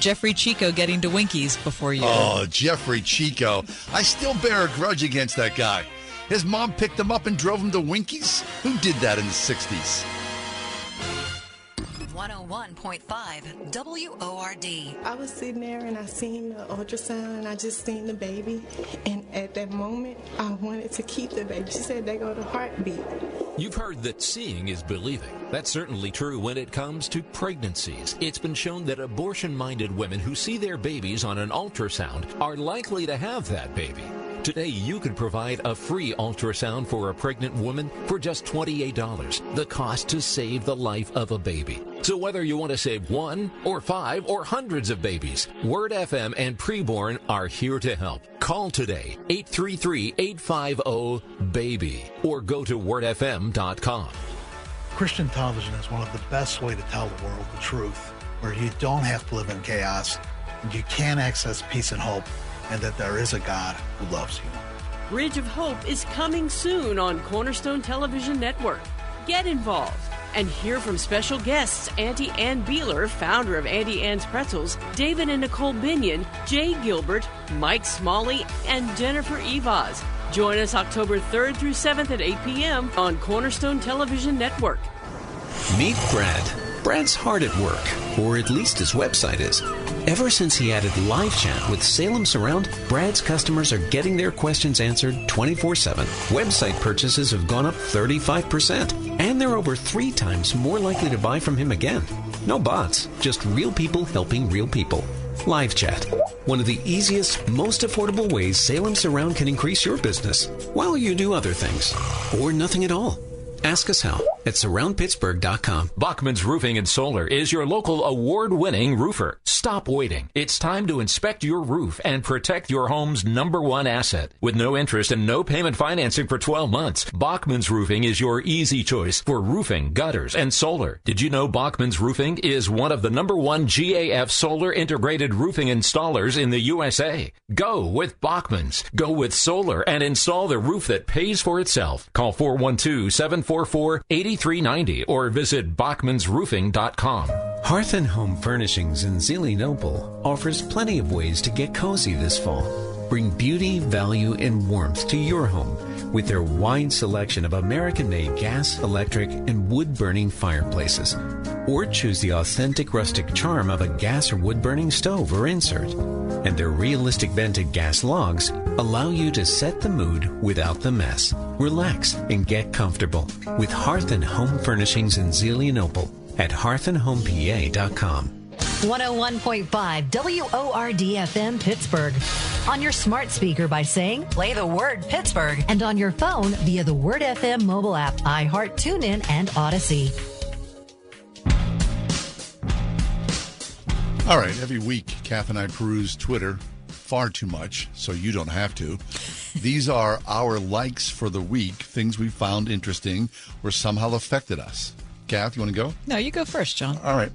Jeffrey 0.00 0.32
Chico 0.32 0.70
getting 0.70 1.00
to 1.00 1.08
Winky's 1.08 1.56
before 1.58 1.92
you. 1.94 2.02
Oh, 2.04 2.46
Jeffrey 2.48 3.00
Chico. 3.00 3.64
I 3.92 4.02
still 4.02 4.34
bear 4.34 4.66
a 4.66 4.68
grudge 4.68 5.02
against 5.02 5.36
that 5.36 5.56
guy. 5.56 5.84
His 6.28 6.44
mom 6.44 6.72
picked 6.72 7.00
him 7.00 7.10
up 7.10 7.26
and 7.26 7.36
drove 7.36 7.60
him 7.60 7.70
to 7.72 7.80
Winky's? 7.80 8.42
Who 8.62 8.76
did 8.78 8.94
that 8.96 9.18
in 9.18 9.24
the 9.24 9.32
60s? 9.32 10.17
101.5 12.48 14.20
WORD. 14.20 14.96
I 15.04 15.14
was 15.14 15.30
sitting 15.30 15.60
there 15.60 15.84
and 15.84 15.98
I 15.98 16.06
seen 16.06 16.48
the 16.50 16.64
ultrasound 16.64 17.38
and 17.38 17.46
I 17.46 17.54
just 17.54 17.84
seen 17.84 18.06
the 18.06 18.14
baby. 18.14 18.64
And 19.04 19.26
at 19.34 19.52
that 19.54 19.70
moment, 19.70 20.16
I 20.38 20.52
wanted 20.54 20.90
to 20.92 21.02
keep 21.02 21.30
the 21.30 21.44
baby. 21.44 21.70
She 21.70 21.78
said 21.78 22.06
they 22.06 22.16
go 22.16 22.32
to 22.32 22.42
heartbeat. 22.42 23.04
You've 23.58 23.74
heard 23.74 24.02
that 24.02 24.22
seeing 24.22 24.68
is 24.68 24.82
believing. 24.82 25.28
That's 25.50 25.70
certainly 25.70 26.10
true 26.10 26.38
when 26.38 26.56
it 26.56 26.72
comes 26.72 27.06
to 27.10 27.22
pregnancies. 27.22 28.16
It's 28.20 28.38
been 28.38 28.54
shown 28.54 28.86
that 28.86 28.98
abortion 28.98 29.54
minded 29.54 29.94
women 29.94 30.18
who 30.18 30.34
see 30.34 30.56
their 30.56 30.78
babies 30.78 31.24
on 31.24 31.36
an 31.36 31.50
ultrasound 31.50 32.40
are 32.40 32.56
likely 32.56 33.04
to 33.06 33.16
have 33.16 33.46
that 33.50 33.74
baby. 33.74 34.04
Today, 34.42 34.66
you 34.66 35.00
can 35.00 35.14
provide 35.14 35.60
a 35.64 35.74
free 35.74 36.14
ultrasound 36.14 36.86
for 36.86 37.10
a 37.10 37.14
pregnant 37.14 37.54
woman 37.56 37.90
for 38.06 38.18
just 38.18 38.44
$28, 38.46 39.54
the 39.54 39.66
cost 39.66 40.08
to 40.08 40.22
save 40.22 40.64
the 40.64 40.76
life 40.76 41.14
of 41.16 41.32
a 41.32 41.38
baby. 41.38 41.82
So, 42.02 42.16
whether 42.16 42.42
you 42.42 42.56
want 42.56 42.70
to 42.72 42.78
save 42.78 43.10
one, 43.10 43.50
or 43.64 43.80
five, 43.80 44.24
or 44.26 44.44
hundreds 44.44 44.90
of 44.90 45.02
babies, 45.02 45.48
Word 45.64 45.92
FM 45.92 46.34
and 46.38 46.56
Preborn 46.56 47.18
are 47.28 47.46
here 47.46 47.78
to 47.80 47.96
help. 47.96 48.22
Call 48.40 48.70
today, 48.70 49.18
833 49.28 50.14
850 50.16 51.26
BABY, 51.52 52.10
or 52.22 52.40
go 52.40 52.64
to 52.64 52.78
wordfm.com. 52.78 54.08
Christian 54.90 55.28
television 55.28 55.74
is 55.74 55.90
one 55.90 56.02
of 56.02 56.12
the 56.12 56.20
best 56.30 56.62
way 56.62 56.74
to 56.74 56.82
tell 56.82 57.08
the 57.08 57.24
world 57.24 57.46
the 57.54 57.60
truth, 57.60 57.98
where 58.40 58.54
you 58.54 58.70
don't 58.78 59.02
have 59.02 59.28
to 59.28 59.34
live 59.34 59.50
in 59.50 59.60
chaos, 59.62 60.18
and 60.62 60.72
you 60.72 60.82
can 60.88 61.18
access 61.18 61.62
peace 61.70 61.92
and 61.92 62.00
hope, 62.00 62.24
and 62.70 62.80
that 62.80 62.96
there 62.98 63.18
is 63.18 63.32
a 63.32 63.40
God 63.40 63.76
who 63.98 64.06
loves 64.14 64.38
you. 64.38 64.50
Bridge 65.08 65.38
of 65.38 65.46
Hope 65.46 65.88
is 65.88 66.04
coming 66.04 66.48
soon 66.48 66.98
on 66.98 67.20
Cornerstone 67.20 67.80
Television 67.80 68.38
Network. 68.38 68.80
Get 69.26 69.46
involved 69.46 69.96
and 70.34 70.48
hear 70.48 70.78
from 70.80 70.98
special 70.98 71.38
guests 71.40 71.90
Auntie 71.98 72.30
Anne 72.32 72.62
Beiler, 72.64 73.08
founder 73.08 73.56
of 73.56 73.66
Auntie 73.66 74.02
Anne's 74.02 74.26
Pretzels, 74.26 74.76
David 74.94 75.28
and 75.28 75.40
Nicole 75.40 75.72
Binion, 75.72 76.26
Jay 76.46 76.74
Gilbert, 76.82 77.28
Mike 77.54 77.84
Smalley, 77.84 78.44
and 78.66 78.94
Jennifer 78.96 79.38
Evaz. 79.38 80.04
Join 80.32 80.58
us 80.58 80.74
October 80.74 81.18
3rd 81.18 81.56
through 81.56 81.70
7th 81.70 82.10
at 82.10 82.20
8 82.20 82.36
p.m. 82.44 82.90
on 82.96 83.16
Cornerstone 83.18 83.80
Television 83.80 84.38
Network. 84.38 84.78
Meet 85.78 85.96
Brad. 86.10 86.77
Brad's 86.88 87.14
hard 87.14 87.42
at 87.42 87.54
work, 87.58 88.18
or 88.18 88.38
at 88.38 88.48
least 88.48 88.78
his 88.78 88.92
website 88.92 89.40
is. 89.40 89.60
Ever 90.08 90.30
since 90.30 90.54
he 90.56 90.72
added 90.72 90.96
live 91.02 91.36
chat 91.38 91.68
with 91.68 91.82
Salem 91.82 92.24
Surround, 92.24 92.70
Brad's 92.88 93.20
customers 93.20 93.74
are 93.74 93.90
getting 93.90 94.16
their 94.16 94.32
questions 94.32 94.80
answered 94.80 95.14
24 95.28 95.74
7. 95.74 96.06
Website 96.30 96.80
purchases 96.80 97.30
have 97.30 97.46
gone 97.46 97.66
up 97.66 97.74
35%, 97.74 99.20
and 99.20 99.38
they're 99.38 99.58
over 99.58 99.76
three 99.76 100.10
times 100.10 100.54
more 100.54 100.78
likely 100.78 101.10
to 101.10 101.18
buy 101.18 101.38
from 101.38 101.58
him 101.58 101.72
again. 101.72 102.02
No 102.46 102.58
bots, 102.58 103.06
just 103.20 103.44
real 103.44 103.70
people 103.70 104.06
helping 104.06 104.48
real 104.48 104.66
people. 104.66 105.04
Live 105.46 105.74
chat. 105.74 106.06
One 106.46 106.58
of 106.58 106.64
the 106.64 106.80
easiest, 106.86 107.46
most 107.48 107.82
affordable 107.82 108.32
ways 108.32 108.56
Salem 108.56 108.94
Surround 108.94 109.36
can 109.36 109.46
increase 109.46 109.84
your 109.84 109.98
business 109.98 110.46
while 110.72 110.96
you 110.96 111.14
do 111.14 111.34
other 111.34 111.52
things. 111.52 111.94
Or 112.40 112.50
nothing 112.50 112.82
at 112.86 112.92
all. 112.92 113.18
Ask 113.64 113.90
us 113.90 114.02
how 114.02 114.20
at 114.46 114.54
surroundpittsburgh.com. 114.54 115.90
Bachman's 115.96 116.44
Roofing 116.44 116.78
and 116.78 116.88
Solar 116.88 117.26
is 117.26 117.52
your 117.52 117.66
local 117.66 118.04
award 118.04 118.52
winning 118.52 118.96
roofer. 118.98 119.38
Stop 119.44 119.88
waiting. 119.88 120.30
It's 120.34 120.58
time 120.58 120.86
to 120.86 121.00
inspect 121.00 121.44
your 121.44 121.60
roof 121.60 122.00
and 122.04 122.24
protect 122.24 122.70
your 122.70 122.88
home's 122.88 123.24
number 123.24 123.60
one 123.60 123.86
asset. 123.86 124.32
With 124.40 124.54
no 124.54 124.76
interest 124.76 125.10
and 125.10 125.26
no 125.26 125.44
payment 125.44 125.76
financing 125.76 126.26
for 126.28 126.38
12 126.38 126.70
months, 126.70 127.10
Bachman's 127.10 127.70
Roofing 127.70 128.04
is 128.04 128.20
your 128.20 128.40
easy 128.42 128.82
choice 128.82 129.20
for 129.20 129.40
roofing, 129.40 129.92
gutters, 129.92 130.34
and 130.34 130.54
solar. 130.54 131.00
Did 131.04 131.20
you 131.20 131.28
know 131.28 131.48
Bachman's 131.48 132.00
Roofing 132.00 132.38
is 132.38 132.70
one 132.70 132.92
of 132.92 133.02
the 133.02 133.10
number 133.10 133.36
one 133.36 133.66
GAF 133.66 134.30
solar 134.30 134.72
integrated 134.72 135.34
roofing 135.34 135.68
installers 135.68 136.40
in 136.40 136.50
the 136.50 136.60
USA? 136.60 137.32
Go 137.52 137.84
with 137.84 138.20
Bachman's. 138.20 138.84
Go 138.94 139.10
with 139.10 139.34
solar 139.34 139.82
and 139.82 140.02
install 140.02 140.48
the 140.48 140.58
roof 140.58 140.86
that 140.86 141.06
pays 141.06 141.40
for 141.42 141.60
itself. 141.60 142.08
Call 142.12 142.32
412 142.32 143.12
744 143.48 144.02
8390 144.10 145.04
or 145.04 145.30
visit 145.30 145.74
bachmansroofing.com. 145.74 147.30
Hearth 147.64 147.94
and 147.94 148.06
Home 148.06 148.36
Furnishings 148.36 149.04
in 149.04 149.16
Zelienople 149.16 150.22
offers 150.24 150.60
plenty 150.60 150.98
of 150.98 151.12
ways 151.12 151.40
to 151.42 151.50
get 151.50 151.74
cozy 151.74 152.12
this 152.12 152.38
fall. 152.38 152.87
Bring 153.08 153.30
beauty, 153.30 153.78
value, 153.78 154.34
and 154.34 154.68
warmth 154.68 155.08
to 155.08 155.16
your 155.16 155.46
home 155.46 155.76
with 156.12 156.26
their 156.26 156.42
wide 156.42 156.92
selection 156.92 157.44
of 157.44 157.54
American 157.54 158.08
made 158.08 158.36
gas, 158.36 158.78
electric, 158.80 159.30
and 159.30 159.70
wood 159.70 159.94
burning 159.94 160.30
fireplaces. 160.30 161.14
Or 161.66 161.84
choose 161.86 162.20
the 162.20 162.32
authentic 162.32 162.94
rustic 162.94 163.34
charm 163.34 163.70
of 163.70 163.80
a 163.80 163.88
gas 163.88 164.32
or 164.32 164.36
wood 164.36 164.62
burning 164.62 164.90
stove 164.90 165.32
or 165.32 165.46
insert. 165.46 165.92
And 166.44 166.56
their 166.56 166.70
realistic 166.70 167.30
vented 167.30 167.72
gas 167.72 168.04
logs 168.04 168.50
allow 168.78 169.10
you 169.10 169.30
to 169.32 169.44
set 169.44 169.80
the 169.80 169.88
mood 169.88 170.42
without 170.42 170.80
the 170.80 170.92
mess. 170.92 171.34
Relax 171.58 172.14
and 172.14 172.46
get 172.46 172.72
comfortable 172.72 173.28
with 173.58 173.70
Hearth 173.70 174.12
and 174.12 174.24
Home 174.24 174.58
Furnishings 174.58 175.18
in 175.18 175.28
Zelienople 175.28 176.10
at 176.38 176.50
hearthandhomepa.com. 176.50 178.37
101.5 178.82 180.12
WORD 180.14 180.98
FM 180.98 181.60
Pittsburgh. 181.60 182.14
On 182.68 182.80
your 182.80 182.92
smart 182.92 183.30
speaker 183.30 183.66
by 183.66 183.82
saying, 183.82 184.24
play 184.26 184.54
the 184.54 184.64
word 184.64 185.04
Pittsburgh. 185.08 185.64
And 185.68 185.82
on 185.82 185.96
your 185.96 186.12
phone 186.12 186.52
via 186.64 186.84
the 186.84 186.94
Word 186.94 187.22
FM 187.22 187.64
mobile 187.64 187.96
app, 187.96 188.16
iHeart, 188.18 188.76
TuneIn, 188.76 189.28
and 189.28 189.48
Audacy. 189.50 190.12
All 194.28 194.38
right, 194.38 194.56
every 194.62 194.78
week, 194.78 195.06
Kath 195.24 195.50
and 195.50 195.58
I 195.58 195.66
peruse 195.66 196.14
Twitter 196.14 196.58
far 196.86 197.30
too 197.30 197.46
much, 197.46 197.88
so 197.94 198.12
you 198.12 198.30
don't 198.30 198.50
have 198.50 198.74
to. 198.76 198.98
These 199.60 199.88
are 199.88 200.20
our 200.28 200.58
likes 200.58 201.08
for 201.08 201.30
the 201.30 201.40
week, 201.40 201.74
things 201.74 202.18
we 202.18 202.28
found 202.28 202.68
interesting 202.68 203.30
or 203.64 203.70
somehow 203.70 204.14
affected 204.14 204.60
us. 204.60 204.92
Kath, 205.26 205.56
you 205.56 205.62
want 205.62 205.74
to 205.74 205.82
go? 205.82 205.94
No, 206.06 206.16
you 206.16 206.30
go 206.30 206.44
first, 206.44 206.76
John. 206.76 206.98
All 206.98 207.16
right. 207.16 207.32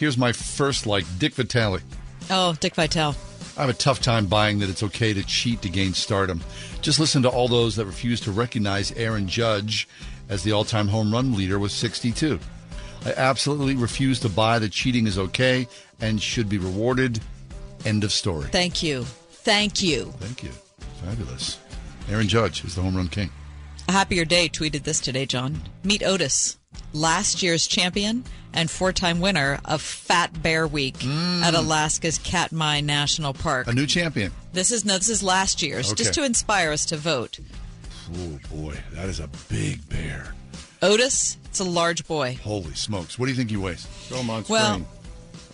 Here's 0.00 0.16
my 0.16 0.32
first 0.32 0.86
like 0.86 1.04
Dick 1.18 1.34
Vitale. 1.34 1.80
Oh, 2.30 2.54
Dick 2.58 2.74
Vitale. 2.74 3.14
I 3.58 3.60
have 3.60 3.68
a 3.68 3.74
tough 3.74 4.00
time 4.00 4.24
buying 4.24 4.58
that 4.60 4.70
it's 4.70 4.82
okay 4.82 5.12
to 5.12 5.22
cheat 5.22 5.60
to 5.60 5.68
gain 5.68 5.92
stardom. 5.92 6.40
Just 6.80 6.98
listen 6.98 7.20
to 7.24 7.28
all 7.28 7.48
those 7.48 7.76
that 7.76 7.84
refuse 7.84 8.18
to 8.22 8.32
recognize 8.32 8.92
Aaron 8.92 9.28
Judge 9.28 9.86
as 10.30 10.42
the 10.42 10.52
all 10.52 10.64
time 10.64 10.88
home 10.88 11.12
run 11.12 11.34
leader 11.34 11.58
with 11.58 11.70
62. 11.70 12.40
I 13.04 13.12
absolutely 13.12 13.76
refuse 13.76 14.20
to 14.20 14.30
buy 14.30 14.58
that 14.58 14.72
cheating 14.72 15.06
is 15.06 15.18
okay 15.18 15.68
and 16.00 16.22
should 16.22 16.48
be 16.48 16.56
rewarded. 16.56 17.20
End 17.84 18.02
of 18.02 18.10
story. 18.10 18.46
Thank 18.46 18.82
you. 18.82 19.04
Thank 19.04 19.82
you. 19.82 20.06
Thank 20.18 20.42
you. 20.42 20.50
Fabulous. 21.04 21.58
Aaron 22.08 22.26
Judge 22.26 22.64
is 22.64 22.74
the 22.74 22.80
home 22.80 22.96
run 22.96 23.08
king. 23.08 23.28
A 23.86 23.92
happier 23.92 24.24
day 24.24 24.48
tweeted 24.48 24.84
this 24.84 24.98
today, 24.98 25.26
John. 25.26 25.60
Meet 25.84 26.04
Otis, 26.04 26.56
last 26.92 27.42
year's 27.42 27.66
champion 27.66 28.24
and 28.52 28.70
four 28.70 28.92
time 28.92 29.20
winner 29.20 29.60
of 29.64 29.80
Fat 29.80 30.42
Bear 30.42 30.66
Week 30.66 30.96
mm. 30.98 31.42
at 31.42 31.54
Alaska's 31.54 32.18
Katmai 32.18 32.80
National 32.80 33.32
Park. 33.32 33.66
A 33.66 33.72
new 33.72 33.86
champion. 33.86 34.32
This 34.52 34.72
is 34.72 34.84
no, 34.84 34.98
this 34.98 35.08
is 35.08 35.22
last 35.22 35.62
year's, 35.62 35.92
just 35.92 36.14
to 36.14 36.24
inspire 36.24 36.70
us 36.72 36.84
to 36.86 36.96
vote. 36.96 37.38
Oh 38.12 38.38
boy, 38.50 38.76
that 38.92 39.08
is 39.08 39.20
a 39.20 39.28
big 39.48 39.88
bear. 39.88 40.34
Otis, 40.82 41.36
it's 41.44 41.60
a 41.60 41.64
large 41.64 42.06
boy. 42.06 42.38
Holy 42.42 42.74
smokes! 42.74 43.18
What 43.18 43.26
do 43.26 43.32
you 43.32 43.36
think 43.36 43.50
he 43.50 43.56
weighs? 43.56 43.86
Show 44.08 44.16
him 44.16 44.30
on 44.30 44.44
Well- 44.48 44.74
screen. 44.74 44.86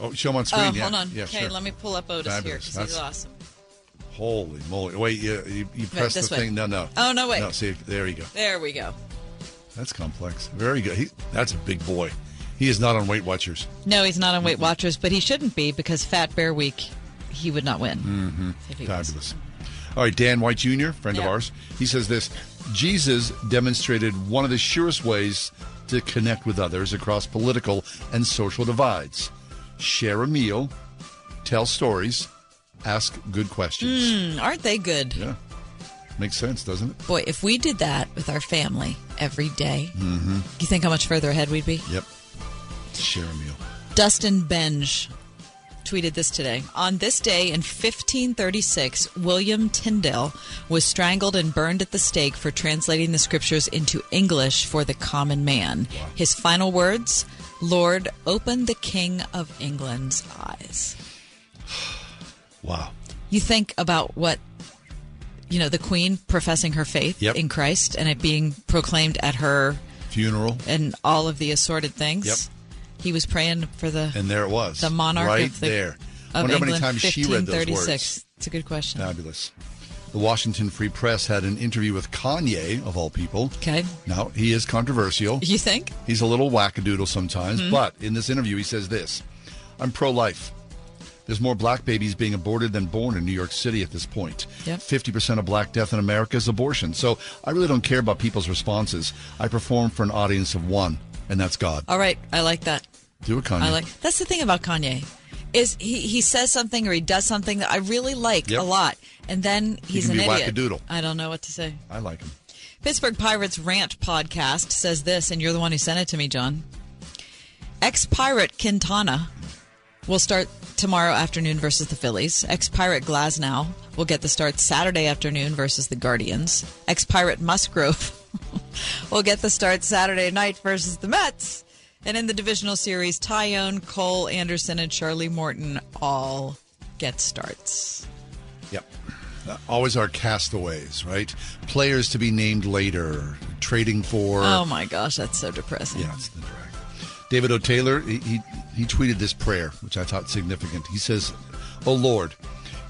oh, 0.01 0.13
show 0.13 0.31
him 0.31 0.37
on 0.37 0.43
uh, 0.43 0.45
screen. 0.45 0.65
Oh, 0.67 0.73
yeah. 0.73 0.83
hold 0.83 0.95
on. 0.95 1.11
Yeah, 1.13 1.25
okay, 1.25 1.41
sure. 1.41 1.51
let 1.51 1.63
me 1.63 1.73
pull 1.73 1.97
up 1.97 2.09
Otis 2.09 2.33
here 2.33 2.55
because 2.55 2.67
he's 2.67 2.75
That's- 2.75 2.99
awesome. 2.99 3.33
Holy 4.13 4.61
moly! 4.71 4.97
Wait, 4.97 5.21
you, 5.21 5.43
you, 5.47 5.69
you 5.75 5.87
press 5.89 6.15
the 6.15 6.35
way. 6.35 6.43
thing. 6.43 6.55
No, 6.55 6.65
no. 6.65 6.89
Oh, 6.97 7.13
no, 7.13 7.29
wait. 7.29 7.41
No, 7.41 7.51
see, 7.51 7.73
there 7.73 8.07
you 8.07 8.15
go. 8.15 8.25
There 8.33 8.59
we 8.59 8.73
go. 8.73 8.95
That's 9.77 9.93
complex. 9.93 10.49
Very 10.49 10.81
good. 10.81 10.97
He, 10.97 11.09
that's 11.33 11.53
a 11.53 11.59
big 11.59 11.85
boy. 11.85 12.11
He 12.59 12.69
is 12.69 12.81
not 12.81 12.97
on 12.97 13.07
Weight 13.07 13.25
Watchers. 13.25 13.67
No, 13.85 14.03
he's 14.03 14.19
not 14.19 14.35
on 14.35 14.43
Weight 14.43 14.59
Watchers, 14.59 14.97
but 14.97 15.13
he 15.13 15.21
shouldn't 15.21 15.55
be 15.55 15.73
because 15.73 16.05
Fat 16.05 16.35
Bear 16.35 16.55
Week, 16.55 16.89
he 17.31 17.51
would 17.51 17.65
not 17.65 17.81
win. 17.81 17.99
Mm-hmm. 17.99 18.51
He 18.79 18.87
was. 18.87 19.09
Fabulous. 19.09 19.35
All 19.97 20.03
right, 20.03 20.15
Dan 20.15 20.41
White 20.41 20.59
Jr., 20.59 20.91
friend 20.91 21.19
of 21.19 21.25
ours, 21.25 21.53
he 21.79 21.87
says 21.87 22.09
this 22.09 22.31
Jesus 22.73 23.33
demonstrated 23.49 24.13
one 24.29 24.45
of 24.45 24.51
the 24.51 24.59
surest 24.59 25.05
ways 25.05 25.53
to 25.89 26.01
connect 26.03 26.47
with 26.47 26.59
others 26.59 26.93
across 26.93 27.27
political 27.27 27.85
and 28.13 28.27
social 28.27 28.65
divides. 28.65 29.31
Share 29.79 30.23
a 30.23 30.27
meal, 30.27 30.69
tell 31.45 31.65
stories, 31.65 32.29
ask 32.85 33.19
good 33.31 33.49
questions. 33.49 34.37
Mm, 34.37 34.43
aren't 34.43 34.63
they 34.63 34.79
good? 34.79 35.15
Yeah. 35.15 35.35
Makes 36.19 36.37
sense, 36.37 36.65
doesn't 36.65 36.91
it? 36.91 37.07
Boy, 37.07 37.25
if 37.27 37.43
we 37.43 37.59
did 37.59 37.79
that 37.79 38.09
with 38.15 38.29
our 38.29 38.41
family 38.41 38.97
every 39.19 39.51
day, 39.51 39.91
Mm-hmm. 39.97 40.39
you 40.61 40.67
think 40.67 40.83
how 40.85 40.91
much 40.91 41.07
further 41.07 41.31
ahead 41.31 41.51
we'd 41.51 41.67
be? 41.67 41.83
Yep. 41.91 42.05
Share 42.95 43.25
a 43.25 43.35
meal. 43.35 43.55
Dustin 43.95 44.41
Benge 44.43 45.09
tweeted 45.85 46.15
this 46.15 46.31
today. 46.31 46.63
On 46.75 46.97
this 46.99 47.21
day 47.21 47.49
in 47.49 47.61
1536, 47.61 49.15
William 49.17 49.69
Tyndale 49.69 50.33
was 50.69 50.85
strangled 50.85 51.37
and 51.37 51.55
burned 51.55 51.81
at 51.83 51.93
the 51.93 51.99
stake 51.99 52.35
for 52.35 52.51
translating 52.51 53.13
the 53.13 53.19
scriptures 53.19 53.69
into 53.69 54.03
English 54.11 54.65
for 54.67 54.83
the 54.85 54.95
common 54.95 55.45
man. 55.45 55.87
His 56.15 56.35
final 56.35 56.73
words 56.73 57.25
Lord, 57.63 58.09
open 58.27 58.65
the 58.67 58.75
King 58.75 59.23
of 59.33 59.51
England's 59.61 60.23
eyes. 60.41 60.97
Wow. 62.63 62.91
You 63.31 63.39
think 63.39 63.73
about 63.79 64.17
what, 64.17 64.41
you 65.49 65.59
know, 65.59 65.69
the 65.69 65.79
Queen 65.79 66.19
professing 66.29 66.73
her 66.75 66.85
faith 66.85 67.21
Yep. 67.23 67.37
in 67.37 67.49
Christ 67.49 67.95
and 67.97 68.09
it 68.09 68.21
being 68.21 68.53
proclaimed 68.67 69.19
at 69.23 69.37
her 69.37 69.77
Funeral. 70.11 70.59
and 70.67 70.95
all 71.05 71.29
of 71.29 71.39
the 71.39 71.51
assorted 71.53 71.95
things. 71.95 72.27
Yep. 72.27 72.39
He 73.03 73.13
was 73.13 73.27
praying 73.27 73.67
for 73.77 73.91
the 73.91 74.11
And 74.15 74.29
there 74.31 74.43
it 74.45 74.51
was. 74.51 74.81
the 74.81 74.91
monarch 74.91 75.27
right 75.29 75.47
of 75.47 75.61
the, 75.61 75.69
there. 75.69 75.97
of 76.35 76.43
Wonder 76.43 76.55
how 76.59 76.65
many 76.65 76.79
times 76.79 77.01
she 77.03 77.23
read 77.23 77.47
those 77.47 77.55
1536. 77.67 77.89
words. 77.89 78.25
It's 78.39 78.47
a 78.47 78.51
good 78.51 78.65
question. 78.65 79.01
Fabulous. 79.01 79.53
The 80.13 80.19
Washington 80.19 80.71
Free 80.71 80.89
Press 80.89 81.27
had 81.27 81.43
an 81.43 81.59
interview 81.59 81.93
with 81.93 82.11
Kanye, 82.11 82.85
of 82.87 82.97
all 82.97 83.11
people. 83.11 83.51
Okay. 83.57 83.85
Now, 84.07 84.31
he 84.35 84.53
is 84.53 84.65
controversial. 84.65 85.41
You 85.43 85.59
think? 85.59 85.93
He's 86.07 86.23
a 86.23 86.27
little 86.27 86.51
wackadoodle 86.51 87.07
sometimes, 87.09 87.61
Mhm. 87.61 87.71
but 87.71 87.95
in 88.01 88.15
this 88.15 88.31
interview, 88.31 88.57
he 88.57 88.63
says 88.63 88.89
this 88.89 89.23
I'm 89.79 89.93
pro 89.93 90.11
life. 90.11 90.53
There's 91.27 91.41
more 91.41 91.55
black 91.55 91.85
babies 91.85 92.15
being 92.15 92.35
aborted 92.35 92.73
than 92.73 92.87
born 92.87 93.17
in 93.17 93.25
New 93.25 93.33
York 93.33 93.53
City 93.53 93.83
at 93.83 93.91
this 93.91 94.07
point. 94.07 94.47
Yep. 94.65 94.79
50% 94.79 95.39
of 95.39 95.45
black 95.45 95.73
death 95.73 95.93
in 95.93 95.99
America 95.99 96.37
is 96.37 96.47
abortion. 96.49 96.95
So 96.95 97.19
I 97.45 97.51
really 97.51 97.67
don't 97.69 97.83
care 97.83 97.99
about 97.99 98.19
people's 98.19 98.49
responses. 98.49 99.13
I 99.41 99.49
perform 99.49 99.91
for 99.91 100.05
an 100.05 100.11
audience 100.13 100.55
of 100.55 100.69
one, 100.69 100.99
and 101.29 101.39
that's 101.41 101.57
God. 101.57 101.85
All 101.89 101.99
right, 101.99 102.19
I 102.33 102.41
like 102.43 102.61
that. 102.63 102.87
Do 103.25 103.39
it, 103.39 103.45
Kanye. 103.45 103.63
I 103.63 103.71
like. 103.71 104.01
That's 104.01 104.19
the 104.19 104.25
thing 104.25 104.41
about 104.43 104.63
Kanye, 104.63 105.05
is 105.53 105.77
he 105.81 106.01
he 106.01 106.21
says 106.21 106.53
something 106.53 106.87
or 106.87 106.93
he 106.93 107.01
does 107.01 107.25
something 107.25 107.59
that 107.59 107.71
I 107.73 107.79
really 107.79 108.15
like 108.15 108.49
Yep. 108.49 108.61
a 108.61 108.65
lot, 108.65 108.97
and 109.29 109.43
then 109.43 109.79
He 109.87 109.95
he's 109.95 110.07
can 110.09 110.21
an 110.21 110.31
idiot. 110.31 110.81
I 110.89 111.01
don't 111.01 111.17
know 111.17 111.29
what 111.29 111.43
to 111.43 111.53
say. 111.53 111.75
I 111.91 111.99
like 111.99 112.21
him. 112.21 112.31
Pittsburgh 112.83 113.19
Pirates 113.19 113.59
Rant 113.59 113.99
podcast 113.99 114.71
says 114.71 115.03
this, 115.03 115.33
and 115.33 115.43
you're 115.43 115.53
the 115.53 115.59
one 115.59 115.73
who 115.73 115.79
sent 115.79 115.99
it 115.99 116.07
to 116.09 116.17
me, 116.17 116.29
John. 116.29 116.63
Ex 117.83 118.07
Pirate 118.07 118.59
Quintana 118.59 119.29
will 120.07 120.19
start 120.19 120.49
tomorrow 120.77 121.13
afternoon 121.13 121.59
versus 121.59 121.89
the 121.89 121.97
Phillies. 121.97 122.45
Ex 122.49 122.69
Pirate 122.69 123.05
Glasnow 123.05 123.67
will 123.97 124.05
get 124.05 124.21
the 124.21 124.29
start 124.29 124.59
Saturday 124.61 125.07
afternoon 125.07 125.55
versus 125.55 125.89
the 125.89 125.97
Guardians. 125.97 126.65
Ex 126.87 127.05
Pirate 127.05 127.41
Musgrove 127.41 128.13
will 129.11 129.23
get 129.23 129.41
the 129.41 129.51
start 129.51 129.83
Saturday 129.83 130.31
night 130.31 130.59
versus 130.59 130.99
the 130.99 131.09
Mets. 131.09 131.65
And 132.05 132.17
in 132.17 132.27
the 132.27 132.35
divisional 132.35 132.77
series, 132.77 133.19
Taillon, 133.19 133.85
Cole, 133.85 134.29
Anderson, 134.29 134.79
and 134.79 134.93
Charlie 134.93 135.29
Morton 135.29 135.81
all 136.01 136.57
get 136.99 137.21
starts. 137.21 138.07
Yep. 138.71 138.85
Uh, 139.49 139.57
always 139.69 139.97
our 139.97 140.09
castaways, 140.09 141.05
right? 141.05 141.35
Players 141.67 142.09
to 142.11 142.19
be 142.19 142.31
named 142.31 142.65
later, 142.65 143.37
trading 143.61 144.03
for. 144.03 144.43
Oh 144.43 144.65
my 144.65 144.85
gosh, 144.85 145.17
that's 145.17 145.39
so 145.39 145.51
depressing. 145.51 146.03
Yeah, 146.03 146.17
it's 147.31 147.41
the 147.41 147.49
drag. 147.49 147.51
David 147.51 147.51
O. 147.53 147.59
Taylor, 147.59 148.01
he, 148.01 148.19
he, 148.19 148.41
he 148.75 148.85
tweeted 148.85 149.19
this 149.19 149.33
prayer, 149.33 149.71
which 149.83 149.97
I 149.97 150.05
thought 150.05 150.31
significant. 150.31 150.87
He 150.89 150.99
says, 150.99 151.33
O 151.87 151.95
Lord, 151.95 152.35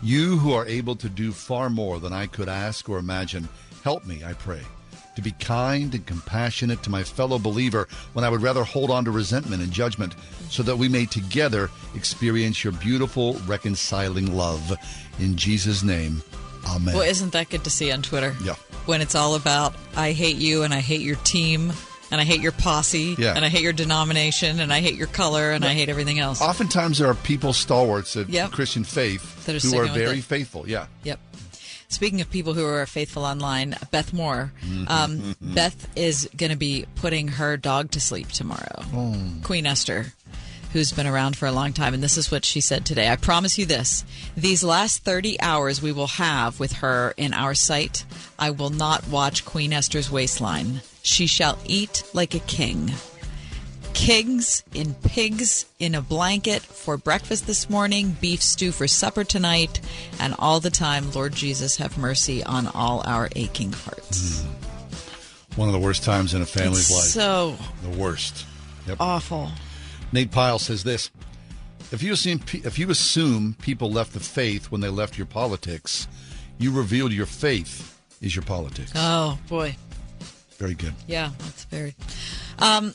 you 0.03 0.39
who 0.39 0.53
are 0.53 0.67
able 0.67 0.97
to 0.97 1.09
do 1.09 1.33
far 1.33 1.71
more 1.71 1.99
than 1.99 2.13
I 2.13 2.27
could 2.27 2.49
ask 2.49 2.89
or 2.89 2.99
imagine, 2.99 3.49
help 3.83 4.07
me, 4.07 4.23
I 4.25 4.35
pray, 4.35 4.63
to 5.17 5.23
be 5.23 5.33
kind 5.33 5.95
and 5.95 6.07
compassionate 6.07 6.83
to 6.83 6.91
my 6.91 7.03
fellow 7.03 7.39
believer 7.39 7.89
when 8.13 8.25
I 8.25 8.29
would 8.29 8.43
rather 8.43 8.65
hold 8.65 8.91
on 8.91 9.05
to 9.07 9.11
resentment 9.11 9.63
and 9.63 9.73
judgment, 9.73 10.15
so 10.51 10.63
that 10.63 10.77
we 10.77 10.89
may 10.89 11.07
together 11.07 11.71
experience 11.95 12.63
your 12.63 12.73
beautiful, 12.75 13.35
reconciling 13.47 14.37
love. 14.37 14.77
In 15.19 15.37
Jesus' 15.37 15.83
name, 15.83 16.23
Amen. 16.69 16.95
Well, 16.95 17.09
isn't 17.09 17.33
that 17.33 17.49
good 17.49 17.65
to 17.65 17.71
see 17.71 17.93
on 17.93 18.03
Twitter? 18.03 18.35
Yeah. 18.43 18.55
When 18.87 19.01
it's 19.01 19.15
all 19.15 19.35
about, 19.35 19.75
I 19.97 20.13
hate 20.13 20.37
you 20.37 20.63
and 20.63 20.75
I 20.75 20.81
hate 20.81 21.01
your 21.01 21.17
team 21.17 21.73
and 22.11 22.21
I 22.21 22.25
hate 22.25 22.41
your 22.41 22.53
posse 22.53 23.17
Yeah. 23.19 23.35
and 23.35 23.45
I 23.45 23.49
hate 23.49 23.63
your 23.63 23.73
denomination 23.73 24.61
and 24.61 24.73
I 24.73 24.81
hate 24.81 24.95
your 24.97 25.07
color 25.09 25.53
and 25.53 25.65
I 25.65 25.75
hate 25.75 25.89
everything 25.89 26.19
else. 26.19 26.41
Oftentimes, 26.41 26.99
there 26.99 27.09
are 27.09 27.15
people 27.15 27.53
stalwarts 27.53 28.17
of 28.17 28.31
Yep. 28.31 28.51
Christian 28.53 28.85
faith 28.85 29.45
That 29.47 29.57
are 29.57 29.69
who 29.69 29.79
are 29.79 29.87
very 29.87 30.19
it. 30.19 30.25
faithful. 30.25 30.69
Yeah. 30.69 30.87
Yep. 31.05 31.21
Speaking 31.89 32.21
of 32.21 32.29
people 32.31 32.55
who 32.55 32.65
are 32.67 32.85
faithful 32.87 33.25
online, 33.25 33.77
Beth 33.93 34.13
Moore. 34.13 34.53
Um, 34.89 35.37
Beth 35.41 35.89
is 35.95 36.29
going 36.37 36.51
to 36.51 36.57
be 36.57 36.85
putting 36.97 37.29
her 37.29 37.57
dog 37.57 37.93
to 37.93 38.01
sleep 38.01 38.29
tomorrow. 38.33 38.83
Oh. 38.93 39.17
Queen 39.45 39.67
Esther, 39.67 40.13
who's 40.73 40.91
been 40.93 41.07
around 41.07 41.37
for 41.37 41.47
a 41.47 41.53
long 41.53 41.73
time. 41.73 41.95
And 41.95 42.03
this 42.03 42.17
is 42.19 42.29
what 42.31 42.45
she 42.45 42.61
said 42.61 42.85
today. 42.85 43.09
I 43.09 43.15
promise 43.17 43.57
you 43.57 43.67
this 43.67 44.05
these 44.37 44.65
last 44.65 45.05
30 45.05 45.41
hours 45.41 45.81
we 45.81 45.93
will 45.93 46.09
have 46.09 46.59
with 46.59 46.73
her 46.75 47.15
in 47.17 47.33
our 47.33 47.55
sight, 47.55 48.05
I 48.37 48.51
will 48.51 48.71
not 48.71 49.07
watch 49.09 49.45
Queen 49.45 49.73
Esther's 49.73 50.11
waistline. 50.11 50.81
She 51.07 51.29
shall 51.29 51.57
eat 51.65 52.03
like 52.15 52.35
a 52.35 52.41
king. 52.41 52.91
Kings 53.95 54.65
in 54.75 54.93
pigs 54.95 55.65
in 55.79 55.95
a 55.95 56.03
blanket 56.03 56.63
for 56.63 56.97
breakfast 56.97 57.47
this 57.47 57.71
morning, 57.71 58.17
beef 58.21 58.43
stew 58.43 58.73
for 58.73 58.89
supper 58.89 59.23
tonight, 59.23 59.81
and 60.19 60.35
all 60.39 60.59
the 60.59 60.69
time, 60.69 61.13
Lord 61.13 61.33
Jesus, 61.33 61.77
have 61.77 61.97
mercy 61.97 62.43
on 62.43 62.67
all 62.67 63.03
our 63.07 63.29
aching 63.37 63.73
hearts. 63.73 64.43
Mm. 64.43 65.57
One 65.57 65.69
of 65.69 65.73
the 65.73 65.79
worst 65.81 66.03
times 66.03 66.35
in 66.35 66.43
a 66.43 66.47
family's 66.47 66.91
It's 66.91 66.91
life. 66.91 67.05
so 67.05 67.57
the 67.89 67.97
worst. 67.97 68.45
Yep. 68.89 68.97
awful. 69.01 69.51
Nate 70.13 70.33
Pyle 70.33 70.59
says 70.59 70.83
this: 70.83 71.11
If 71.93 72.03
you 72.03 72.13
assume 72.13 72.41
if 72.53 72.79
you 72.81 72.91
assume 72.91 73.57
people 73.63 73.91
left 73.93 74.13
the 74.13 74.21
faith 74.21 74.73
when 74.73 74.81
they 74.81 74.89
left 74.91 75.17
your 75.17 75.27
politics, 75.27 76.09
you 76.59 76.73
revealed 76.73 77.13
your 77.13 77.27
faith 77.27 77.99
is 78.21 78.35
your 78.35 78.43
politics. 78.45 78.93
Oh 78.97 79.39
boy, 79.49 79.77
Very 80.59 80.75
good. 80.75 80.95
yeah, 81.07 81.31
that's 81.39 81.65
very. 81.65 81.95
Um, 82.59 82.95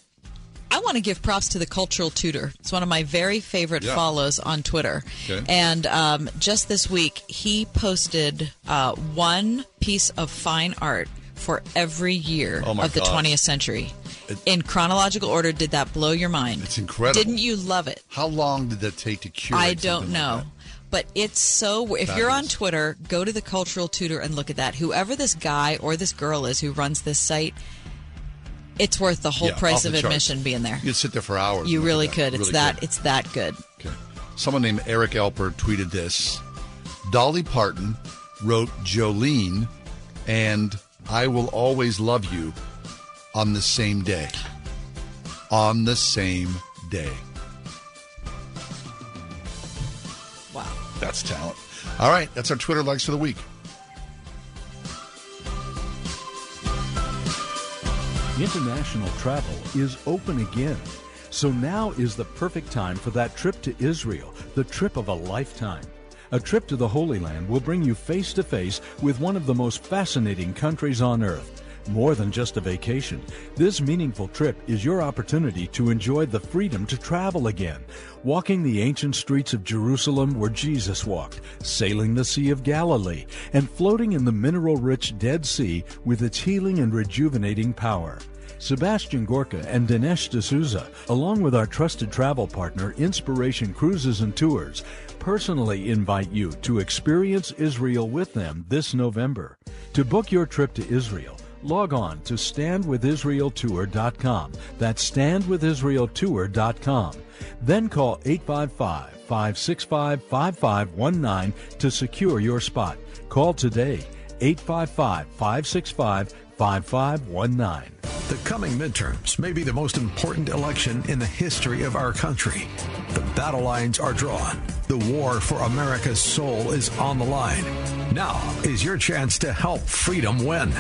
I 0.74 0.80
want 0.80 0.96
to 0.96 1.02
give 1.02 1.22
props 1.22 1.50
to 1.50 1.60
the 1.60 1.66
cultural 1.66 2.10
tutor. 2.10 2.54
It's 2.60 2.72
one 2.72 2.82
of 2.82 2.88
my 2.90 3.04
very 3.04 3.40
favorite 3.42 3.84
Yeah. 3.84 3.94
follows 3.94 4.40
on 4.40 4.64
Twitter. 4.64 5.04
Okay. 5.30 5.44
And 5.50 5.86
um, 5.88 6.30
just 6.40 6.70
this 6.70 6.90
week, 6.90 7.22
he 7.28 7.66
posted 7.66 8.52
uh, 8.68 8.94
one 8.96 9.66
piece 9.82 10.12
of 10.12 10.32
fine 10.32 10.74
art 10.82 11.10
for 11.36 11.62
every 11.76 12.14
year 12.14 12.64
Oh, 12.66 12.72
of 12.82 12.94
the 12.94 13.02
gosh. 13.02 13.10
20th 13.26 13.40
century. 13.40 13.92
It- 14.30 14.38
In 14.46 14.62
chronological 14.62 15.28
order, 15.30 15.52
did 15.52 15.72
that 15.72 15.92
blow 15.92 16.12
your 16.12 16.30
mind? 16.30 16.62
It's 16.64 16.78
incredible. 16.78 17.22
Didn't 17.22 17.40
you 17.40 17.58
love 17.58 17.88
it? 17.90 18.02
How 18.10 18.28
long 18.28 18.70
did 18.70 18.80
that 18.80 18.96
take 18.96 19.22
to 19.22 19.30
curate? 19.30 19.62
I 19.62 19.74
don't 19.74 20.04
something 20.04 20.14
like 20.14 20.46
know. 20.46 20.52
But 20.92 21.06
it's 21.16 21.40
so. 21.40 21.96
If 21.96 22.16
you're 22.18 22.30
on 22.30 22.46
Twitter, 22.46 22.98
go 23.08 23.24
to 23.26 23.32
the 23.32 23.42
cultural 23.42 23.88
tutor 23.88 24.20
and 24.20 24.36
look 24.36 24.50
at 24.50 24.58
that. 24.58 24.76
Whoever 24.76 25.16
this 25.16 25.34
guy 25.34 25.78
or 25.82 25.96
this 25.98 26.12
girl 26.14 26.46
is 26.46 26.60
who 26.60 26.74
runs 26.74 27.02
this 27.02 27.18
site, 27.18 27.54
it's 28.78 29.00
worth 29.00 29.22
the 29.24 29.32
whole 29.32 29.48
Yeah, 29.50 29.58
price 29.58 29.86
of 29.86 29.94
charts. 29.94 30.04
admission 30.06 30.44
being 30.44 30.64
there. 30.64 30.76
You 30.76 30.82
could 30.88 30.96
sit 30.96 31.14
there 31.14 31.22
for 31.22 31.38
hours. 31.38 31.72
You 31.72 31.82
really 31.82 32.08
could. 32.10 32.34
It's 32.34 32.40
Really 32.40 32.52
that. 32.54 32.76
could. 32.76 32.84
It's 32.84 32.98
that 33.00 33.32
good. 33.34 33.56
Okay. 33.80 33.90
Someone 34.36 34.62
named 34.64 34.82
Eric 34.86 35.12
Elper 35.12 35.52
tweeted 35.54 35.92
this. 35.92 36.40
Dolly 37.12 37.44
Parton 37.44 37.96
wrote 38.44 38.70
Jolene 38.84 39.68
and 40.28 40.78
I 41.10 41.28
Will 41.28 41.48
Always 41.48 42.00
Love 42.00 42.32
You 42.34 42.54
on 43.34 43.54
the 43.54 43.62
same 43.62 44.02
day. 44.04 44.28
On 45.52 45.84
the 45.86 45.96
same 45.96 46.50
day. 46.90 47.12
That's 51.02 51.24
talent. 51.24 51.58
All 52.00 52.12
right, 52.12 52.34
that's 52.36 52.52
our 52.52 52.58
Twitter 52.58 52.84
likes 52.84 53.04
for 53.04 53.12
the 53.12 53.18
week. 53.18 53.38
International 58.40 59.10
travel 59.18 59.56
is 59.76 59.98
open 60.08 60.40
again. 60.42 60.78
So 61.32 61.52
now 61.52 61.92
is 61.92 62.16
the 62.16 62.26
perfect 62.26 62.72
time 62.72 62.96
for 62.96 63.10
that 63.12 63.36
trip 63.36 63.62
to 63.64 63.76
Israel, 63.80 64.34
the 64.56 64.64
trip 64.64 64.96
of 64.96 65.08
a 65.08 65.14
lifetime. 65.14 65.84
A 66.32 66.40
trip 66.40 66.68
to 66.68 66.76
the 66.76 66.88
Holy 66.88 67.20
Land 67.20 67.50
will 67.50 67.60
bring 67.60 67.84
you 67.84 67.94
face 67.94 68.32
to 68.34 68.44
face 68.44 68.80
with 69.02 69.20
one 69.20 69.36
of 69.36 69.46
the 69.46 69.54
most 69.54 69.84
fascinating 69.84 70.54
countries 70.54 71.02
on 71.02 71.24
earth. 71.24 71.61
More 71.90 72.16
than 72.16 72.32
just 72.32 72.58
a 72.58 72.62
vacation, 72.62 73.22
this 73.56 73.82
meaningful 73.82 74.28
trip 74.28 74.56
is 74.68 74.86
your 74.86 75.02
opportunity 75.02 75.68
to 75.68 75.90
enjoy 75.90 76.26
the 76.26 76.40
freedom 76.40 76.86
to 76.86 76.98
travel 76.98 77.48
again, 77.48 77.84
walking 78.24 78.62
the 78.62 78.82
ancient 78.82 79.16
streets 79.16 79.54
of 79.54 79.64
Jerusalem 79.64 80.36
where 80.36 80.50
Jesus 80.50 81.06
walked, 81.06 81.42
sailing 81.64 82.14
the 82.14 82.24
Sea 82.24 82.52
of 82.52 82.64
Galilee, 82.64 83.26
and 83.54 83.70
floating 83.70 84.14
in 84.14 84.26
the 84.26 84.32
mineral 84.32 84.78
rich 84.78 85.18
Dead 85.18 85.46
Sea 85.46 85.84
with 86.06 86.22
its 86.22 86.40
healing 86.40 86.80
and 86.80 86.94
rejuvenating 86.94 87.74
power. 87.74 88.20
Sebastian 88.60 89.26
Gorka 89.26 89.68
and 89.68 89.88
Dinesh 89.88 90.30
D'Souza, 90.30 90.88
along 91.10 91.42
with 91.42 91.56
our 91.56 91.66
trusted 91.66 92.12
travel 92.12 92.48
partner 92.48 92.94
Inspiration 93.00 93.74
Cruises 93.74 94.22
and 94.22 94.36
Tours, 94.36 94.84
personally 95.18 95.90
invite 95.90 96.32
you 96.32 96.52
to 96.52 96.78
experience 96.78 97.52
Israel 97.54 98.08
with 98.08 98.36
them 98.36 98.66
this 98.70 98.94
November. 98.94 99.58
To 99.94 100.06
book 100.06 100.32
your 100.32 100.46
trip 100.46 100.76
to 100.76 100.88
Israel, 100.90 101.38
log 101.64 101.94
on 101.94 102.22
to 102.22 102.36
standwithisraeltour.com. 102.36 104.54
That's 104.80 105.10
standwithisraeltour.com. 105.10 107.14
Then 107.62 107.90
call 107.90 108.20
855 108.26 109.12
565 109.12 110.24
5519 110.24 111.54
to 111.80 111.92
secure 111.92 112.40
your 112.40 112.60
spot. 112.60 112.98
Call 113.30 113.54
today 113.54 114.00
855 114.42 115.28
565 115.28 116.34
5519. 116.58 117.92
The 118.28 118.36
coming 118.44 118.74
midterms 118.74 119.40
may 119.40 119.52
be 119.52 119.64
the 119.64 119.74
most 119.74 119.98
important 119.98 120.50
election 120.50 121.04
in 121.10 121.20
the 121.20 121.26
history 121.26 121.84
of 121.84 121.96
our 121.96 122.14
country. 122.14 122.68
The 123.10 123.22
battle 123.36 123.62
lines 123.62 124.00
are 124.00 124.14
drawn. 124.14 124.62
The 124.92 125.14
war 125.14 125.40
for 125.40 125.58
America's 125.60 126.20
soul 126.20 126.72
is 126.72 126.90
on 126.98 127.18
the 127.18 127.24
line. 127.24 127.64
Now 128.14 128.42
is 128.66 128.84
your 128.84 128.98
chance 128.98 129.40
to 129.40 129.54
help 129.54 129.80
freedom 129.80 130.44
win. 130.44 130.74